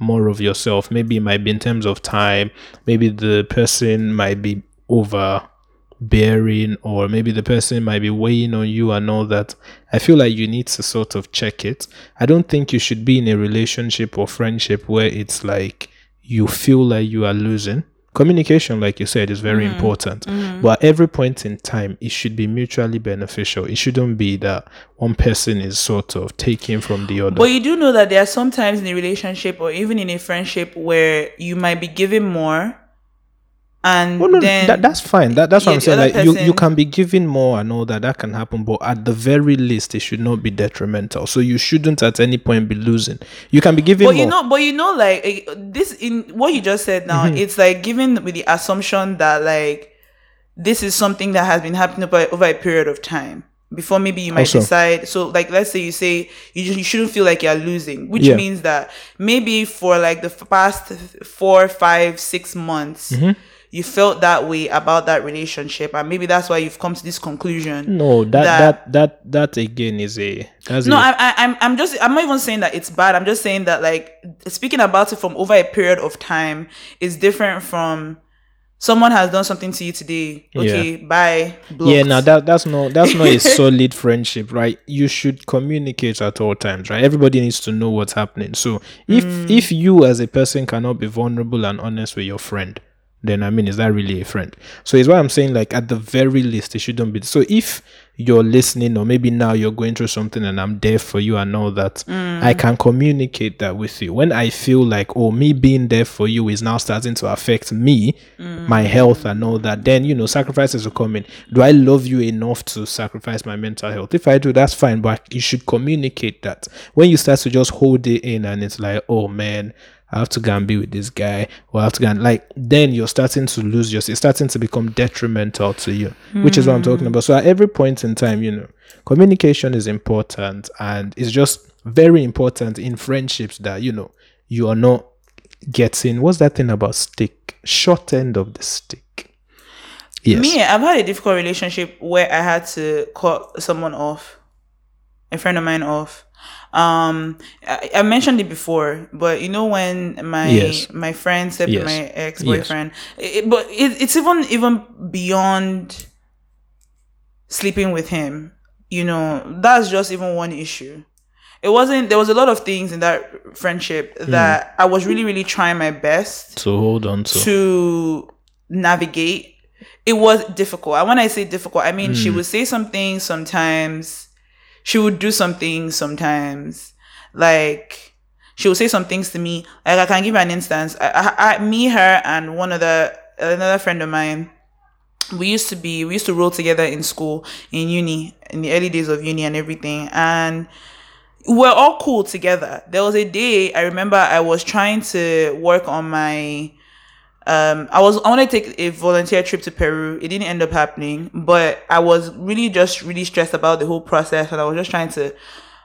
more 0.00 0.28
of 0.28 0.40
yourself. 0.40 0.90
Maybe 0.90 1.18
it 1.18 1.22
might 1.22 1.44
be 1.44 1.50
in 1.50 1.58
terms 1.58 1.86
of 1.86 2.02
time. 2.02 2.50
Maybe 2.86 3.08
the 3.08 3.46
person 3.48 4.14
might 4.14 4.42
be 4.42 4.62
overbearing, 4.88 6.76
or 6.82 7.06
maybe 7.08 7.30
the 7.30 7.42
person 7.42 7.84
might 7.84 8.00
be 8.00 8.10
weighing 8.10 8.54
on 8.54 8.68
you 8.68 8.90
and 8.92 9.08
all 9.10 9.26
that. 9.26 9.54
I 9.92 9.98
feel 9.98 10.16
like 10.16 10.34
you 10.34 10.48
need 10.48 10.66
to 10.68 10.82
sort 10.82 11.14
of 11.14 11.30
check 11.32 11.64
it. 11.64 11.86
I 12.18 12.26
don't 12.26 12.48
think 12.48 12.72
you 12.72 12.78
should 12.78 13.04
be 13.04 13.18
in 13.18 13.28
a 13.28 13.36
relationship 13.36 14.18
or 14.18 14.26
friendship 14.26 14.88
where 14.88 15.06
it's 15.06 15.44
like 15.44 15.90
you 16.22 16.46
feel 16.46 16.84
like 16.84 17.08
you 17.08 17.26
are 17.26 17.34
losing. 17.34 17.84
Communication, 18.12 18.80
like 18.80 18.98
you 18.98 19.06
said, 19.06 19.30
is 19.30 19.38
very 19.38 19.64
mm-hmm. 19.64 19.74
important. 19.74 20.26
Mm-hmm. 20.26 20.62
But 20.62 20.82
at 20.82 20.84
every 20.84 21.08
point 21.08 21.46
in 21.46 21.58
time, 21.58 21.96
it 22.00 22.10
should 22.10 22.34
be 22.34 22.48
mutually 22.48 22.98
beneficial. 22.98 23.66
It 23.66 23.76
shouldn't 23.76 24.18
be 24.18 24.36
that 24.38 24.66
one 24.96 25.14
person 25.14 25.60
is 25.60 25.78
sort 25.78 26.16
of 26.16 26.36
taking 26.36 26.80
from 26.80 27.06
the 27.06 27.20
other. 27.20 27.36
But 27.36 27.50
you 27.52 27.62
do 27.62 27.76
know 27.76 27.92
that 27.92 28.10
there 28.10 28.20
are 28.22 28.26
some 28.26 28.50
times 28.50 28.80
in 28.80 28.86
a 28.88 28.94
relationship 28.94 29.60
or 29.60 29.70
even 29.70 29.98
in 29.98 30.10
a 30.10 30.18
friendship 30.18 30.74
where 30.74 31.30
you 31.38 31.54
might 31.54 31.80
be 31.80 31.86
giving 31.86 32.28
more, 32.28 32.76
and 33.82 34.20
Oh 34.22 34.26
no, 34.26 34.40
then 34.40 34.66
that, 34.66 34.82
that's 34.82 35.00
fine. 35.00 35.34
That, 35.36 35.48
that's 35.48 35.64
what 35.64 35.72
yeah, 35.72 35.74
I'm 35.76 35.80
saying. 35.80 35.98
Like 36.14 36.24
you, 36.24 36.38
you 36.38 36.52
can 36.52 36.74
be 36.74 36.84
giving 36.84 37.26
more 37.26 37.58
and 37.60 37.72
all 37.72 37.86
that. 37.86 38.02
That 38.02 38.18
can 38.18 38.34
happen, 38.34 38.62
but 38.64 38.78
at 38.82 39.04
the 39.06 39.12
very 39.12 39.56
least, 39.56 39.94
it 39.94 40.00
should 40.00 40.20
not 40.20 40.42
be 40.42 40.50
detrimental. 40.50 41.26
So 41.26 41.40
you 41.40 41.56
shouldn't 41.56 42.02
at 42.02 42.20
any 42.20 42.36
point 42.36 42.68
be 42.68 42.74
losing. 42.74 43.18
You 43.50 43.62
can 43.62 43.74
be 43.76 43.82
giving 43.82 44.06
But 44.06 44.14
more. 44.16 44.22
you 44.24 44.28
know, 44.28 44.48
but 44.48 44.56
you 44.56 44.74
know, 44.74 44.92
like 44.92 45.22
eh, 45.24 45.40
this 45.56 45.94
in 45.94 46.24
what 46.36 46.52
you 46.52 46.60
just 46.60 46.84
said 46.84 47.06
Mm-hmm. 47.06 47.34
now, 47.34 47.40
it's 47.40 47.56
like 47.56 47.82
given 47.82 48.22
with 48.22 48.34
the 48.34 48.44
assumption 48.46 49.16
that 49.16 49.42
like 49.42 49.96
this 50.56 50.82
is 50.82 50.94
something 50.94 51.32
that 51.32 51.44
has 51.46 51.62
been 51.62 51.72
happening 51.74 52.04
over, 52.06 52.26
over 52.32 52.44
a 52.44 52.52
period 52.54 52.86
of 52.86 53.00
time 53.00 53.44
before 53.74 53.98
maybe 53.98 54.20
you 54.20 54.32
might 54.34 54.40
Also- 54.40 54.58
decide. 54.60 55.08
So, 55.08 55.28
like, 55.28 55.48
let's 55.50 55.70
say 55.70 55.78
you 55.80 55.92
say 55.92 56.28
you 56.52 56.64
just, 56.64 56.76
you 56.76 56.84
shouldn't 56.84 57.12
feel 57.12 57.24
like 57.24 57.42
you're 57.42 57.54
losing, 57.54 58.10
which 58.10 58.24
Yeah. 58.24 58.36
means 58.36 58.60
that 58.62 58.90
maybe 59.16 59.64
for 59.64 59.96
like 59.96 60.20
the 60.20 60.28
past 60.28 60.92
four, 61.24 61.66
five, 61.68 62.20
six 62.20 62.54
months. 62.54 63.12
Mm-hmm. 63.12 63.40
You 63.72 63.84
felt 63.84 64.20
that 64.22 64.48
way 64.48 64.66
about 64.66 65.06
that 65.06 65.24
relationship, 65.24 65.94
and 65.94 66.08
maybe 66.08 66.26
that's 66.26 66.48
why 66.48 66.58
you've 66.58 66.78
come 66.80 66.92
to 66.94 67.04
this 67.04 67.20
conclusion. 67.20 67.96
no, 67.96 68.24
that, 68.24 68.32
that- 68.32 68.92
that 68.92 68.92
that 68.92 69.54
that 69.54 69.56
again 69.62 70.00
is 70.00 70.18
a 70.18 70.50
that's 70.66 70.86
No, 70.86 70.96
a, 70.96 70.98
I, 71.00 71.14
I, 71.16 71.34
I'm, 71.38 71.56
I'm 71.60 71.76
just, 71.76 71.96
I'm 72.02 72.14
not 72.14 72.24
even 72.24 72.38
saying 72.40 72.60
that 72.60 72.74
it's 72.74 72.90
bad. 72.90 73.14
I'm 73.14 73.24
just 73.24 73.42
saying 73.42 73.64
that 73.66 73.80
like 73.80 74.12
speaking 74.48 74.80
about 74.80 75.12
it 75.12 75.16
from 75.20 75.36
over 75.36 75.54
a 75.54 75.62
period 75.62 76.00
of 76.00 76.18
time 76.18 76.68
is 76.98 77.16
different 77.16 77.62
from 77.62 78.18
someone 78.78 79.12
has 79.12 79.30
done 79.30 79.44
something 79.44 79.70
to 79.72 79.84
you 79.84 79.92
today. 79.92 80.48
Okay, 80.56 80.96
bye. 80.96 81.56
yeah. 81.78 82.02
Now 82.02 82.20
that 82.22 82.46
that's 82.46 82.66
not 82.66 82.92
that's 82.92 83.14
not 83.14 83.28
a 83.28 83.38
solid 83.58 83.94
friendship, 83.94 84.52
right? 84.52 84.78
You 84.86 85.06
should 85.06 85.46
communicate 85.46 86.20
at 86.20 86.40
all 86.40 86.56
times, 86.56 86.90
right? 86.90 87.04
Everybody 87.04 87.40
needs 87.40 87.60
to 87.60 87.72
know 87.72 87.90
what's 87.90 88.14
happening. 88.14 88.54
So 88.54 88.80
if 89.06 89.22
Mm. 89.24 89.50
if 89.50 89.70
you 89.70 90.04
as 90.06 90.18
a 90.18 90.26
person 90.26 90.66
cannot 90.66 90.94
be 90.98 91.06
vulnerable 91.06 91.64
and 91.64 91.80
honest 91.80 92.16
with 92.16 92.24
your 92.26 92.38
friend, 92.40 92.80
then 93.22 93.42
I 93.42 93.50
mean, 93.50 93.68
is 93.68 93.76
that 93.76 93.92
really 93.92 94.20
a 94.20 94.24
friend? 94.24 94.54
So 94.84 94.96
it's 94.96 95.08
why 95.08 95.18
I'm 95.18 95.28
saying, 95.28 95.52
like, 95.52 95.74
at 95.74 95.88
the 95.88 95.96
very 95.96 96.42
least, 96.42 96.74
it 96.74 96.78
shouldn't 96.78 97.12
be. 97.12 97.20
So 97.22 97.44
if 97.48 97.82
you're 98.16 98.42
listening, 98.42 98.96
or 98.98 99.06
maybe 99.06 99.30
now 99.30 99.52
you're 99.54 99.70
going 99.72 99.94
through 99.94 100.06
something 100.08 100.44
and 100.44 100.60
I'm 100.60 100.78
there 100.80 100.98
for 100.98 101.20
you 101.20 101.36
and 101.38 101.54
all 101.56 101.70
that, 101.72 102.04
Mm. 102.06 102.42
I 102.42 102.52
can 102.54 102.76
communicate 102.76 103.58
that 103.60 103.76
with 103.76 104.00
you. 104.02 104.12
When 104.12 104.30
I 104.32 104.50
feel 104.50 104.84
like, 104.84 105.16
oh, 105.16 105.30
me 105.30 105.52
being 105.54 105.88
there 105.88 106.04
for 106.04 106.28
you 106.28 106.48
is 106.50 106.60
now 106.62 106.76
starting 106.76 107.14
to 107.14 107.26
affect 107.32 107.72
me, 107.72 108.14
Mm. 108.38 108.68
my 108.68 108.82
health 108.82 109.24
and 109.24 109.42
all 109.42 109.58
that, 109.60 109.84
then, 109.84 110.04
you 110.04 110.14
know, 110.14 110.26
sacrifices 110.26 110.84
will 110.84 110.92
come 110.92 111.16
in. 111.16 111.24
Do 111.52 111.62
I 111.62 111.70
love 111.70 112.06
you 112.06 112.20
enough 112.20 112.64
to 112.66 112.86
sacrifice 112.86 113.44
my 113.46 113.56
mental 113.56 113.90
health? 113.90 114.14
If 114.14 114.28
I 114.28 114.36
do, 114.38 114.52
that's 114.52 114.74
fine, 114.74 115.00
but 115.00 115.26
you 115.32 115.40
should 115.40 115.64
communicate 115.66 116.42
that. 116.42 116.68
When 116.94 117.08
you 117.10 117.16
start 117.16 117.40
to 117.40 117.50
just 117.50 117.70
hold 117.70 118.06
it 118.06 118.22
in 118.22 118.44
and 118.44 118.62
it's 118.62 118.78
like, 118.80 119.02
oh, 119.08 119.28
man, 119.28 119.72
I 120.12 120.18
have 120.18 120.28
to 120.30 120.40
go 120.40 120.56
and 120.56 120.66
be 120.66 120.76
with 120.76 120.90
this 120.90 121.10
guy, 121.10 121.48
or 121.72 121.80
I 121.80 121.84
have 121.84 121.92
to 121.94 122.00
go 122.00 122.08
and 122.08 122.22
like, 122.22 122.50
then 122.56 122.92
you're 122.92 123.08
starting 123.08 123.46
to 123.46 123.62
lose 123.62 123.92
yourself. 123.92 124.10
It's 124.10 124.18
starting 124.18 124.48
to 124.48 124.58
become 124.58 124.90
detrimental 124.90 125.74
to 125.74 125.92
you, 125.92 126.14
which 126.42 126.58
is 126.58 126.66
what 126.66 126.74
I'm 126.76 126.82
talking 126.82 127.06
hmm. 127.06 127.08
about. 127.08 127.24
So 127.24 127.34
at 127.36 127.46
every 127.46 127.68
point 127.68 128.02
in 128.04 128.14
time, 128.14 128.42
you 128.42 128.50
know, 128.50 128.68
communication 129.04 129.74
is 129.74 129.86
important, 129.86 130.68
and 130.78 131.14
it's 131.16 131.30
just 131.30 131.70
very 131.84 132.24
important 132.24 132.78
in 132.78 132.96
friendships 132.96 133.58
that 133.58 133.82
you 133.82 133.92
know 133.92 134.10
you 134.48 134.68
are 134.68 134.74
not 134.74 135.06
getting 135.70 136.20
what's 136.20 136.38
that 136.38 136.54
thing 136.54 136.70
about 136.70 136.94
stick 136.94 137.58
short 137.64 138.12
end 138.12 138.36
of 138.36 138.54
the 138.54 138.62
stick. 138.62 139.34
Yes. 140.22 140.42
Me, 140.42 140.62
I've 140.62 140.80
had 140.80 141.00
a 141.00 141.02
difficult 141.02 141.36
relationship 141.36 141.96
where 142.00 142.30
I 142.30 142.42
had 142.42 142.66
to 142.68 143.06
cut 143.14 143.62
someone 143.62 143.94
off, 143.94 144.38
a 145.32 145.38
friend 145.38 145.56
of 145.56 145.64
mine 145.64 145.82
off. 145.82 146.26
Um, 146.72 147.38
I, 147.66 147.90
I 147.96 148.02
mentioned 148.02 148.40
it 148.40 148.48
before, 148.48 149.08
but 149.12 149.40
you 149.42 149.48
know 149.48 149.66
when 149.66 150.24
my 150.24 150.48
Yes. 150.50 150.88
my 150.92 151.12
friend 151.12 151.52
said 151.52 151.68
Yes. 151.68 151.84
my 151.84 151.98
ex 152.14 152.42
boyfriend, 152.42 152.92
it, 153.18 153.48
but 153.50 153.66
it, 153.70 154.00
it's 154.00 154.14
even 154.16 154.44
even 154.50 154.84
beyond 155.10 156.06
sleeping 157.48 157.92
with 157.92 158.08
him. 158.08 158.52
You 158.88 159.04
know, 159.04 159.58
that's 159.60 159.88
just 159.88 160.10
even 160.12 160.34
one 160.34 160.52
issue. 160.52 161.02
It 161.62 161.68
wasn't. 161.68 162.08
There 162.08 162.18
was 162.18 162.28
a 162.28 162.34
lot 162.34 162.48
of 162.48 162.60
things 162.60 162.90
in 162.92 163.00
that 163.00 163.56
friendship 163.56 164.16
Hmm. 164.18 164.30
that 164.30 164.74
I 164.78 164.86
was 164.86 165.06
really, 165.06 165.24
really 165.24 165.44
trying 165.44 165.76
my 165.78 165.90
best 165.90 166.56
to 166.64 166.70
hold 166.76 167.04
on 167.06 167.24
to. 167.24 167.38
to 167.40 168.28
navigate. 168.68 169.56
It 170.06 170.14
was 170.14 170.44
difficult. 170.54 170.96
And 170.96 171.08
when 171.08 171.18
I 171.18 171.26
say 171.28 171.44
difficult, 171.44 171.84
I 171.84 171.92
mean 171.92 172.10
Hmm. 172.10 172.14
she 172.14 172.30
would 172.30 172.46
say 172.46 172.64
some 172.64 172.90
things 172.90 173.22
sometimes. 173.22 174.28
She 174.82 174.98
would 174.98 175.18
do 175.18 175.30
some 175.30 175.54
things 175.54 175.96
sometimes. 175.96 176.94
Like 177.32 178.14
she 178.54 178.68
would 178.68 178.76
say 178.76 178.88
some 178.88 179.04
things 179.04 179.30
to 179.30 179.38
me. 179.38 179.66
Like 179.86 179.98
I 179.98 180.06
can 180.06 180.22
give 180.22 180.36
an 180.36 180.50
instance. 180.50 180.96
I, 181.00 181.34
I, 181.38 181.54
I 181.54 181.58
me, 181.58 181.88
her, 181.88 182.22
and 182.24 182.56
one 182.56 182.72
other 182.72 183.16
another 183.38 183.78
friend 183.78 184.02
of 184.02 184.08
mine. 184.08 184.50
We 185.36 185.48
used 185.48 185.68
to 185.68 185.76
be 185.76 186.04
we 186.04 186.14
used 186.14 186.26
to 186.26 186.34
roll 186.34 186.50
together 186.50 186.84
in 186.84 187.02
school 187.02 187.44
in 187.70 187.88
uni 187.88 188.34
in 188.50 188.62
the 188.62 188.72
early 188.72 188.88
days 188.88 189.08
of 189.08 189.22
uni 189.22 189.44
and 189.44 189.54
everything 189.54 190.08
and 190.12 190.66
we're 191.46 191.68
all 191.68 191.98
cool 191.98 192.24
together. 192.24 192.82
There 192.88 193.02
was 193.02 193.14
a 193.14 193.24
day 193.24 193.72
I 193.72 193.82
remember 193.82 194.16
I 194.16 194.40
was 194.40 194.64
trying 194.64 195.02
to 195.02 195.52
work 195.60 195.88
on 195.88 196.10
my 196.10 196.72
um 197.46 197.88
I 197.90 198.00
was 198.00 198.18
I 198.22 198.28
wanted 198.28 198.50
to 198.50 198.60
take 198.60 198.78
a 198.78 198.90
volunteer 198.90 199.42
trip 199.42 199.62
to 199.62 199.70
Peru. 199.70 200.18
It 200.20 200.28
didn't 200.28 200.46
end 200.46 200.62
up 200.62 200.70
happening, 200.70 201.30
but 201.32 201.82
I 201.88 201.98
was 201.98 202.34
really 202.36 202.68
just 202.68 203.02
really 203.02 203.24
stressed 203.24 203.54
about 203.54 203.80
the 203.80 203.86
whole 203.86 204.00
process 204.00 204.52
and 204.52 204.60
I 204.60 204.64
was 204.64 204.76
just 204.76 204.90
trying 204.90 205.08
to 205.10 205.34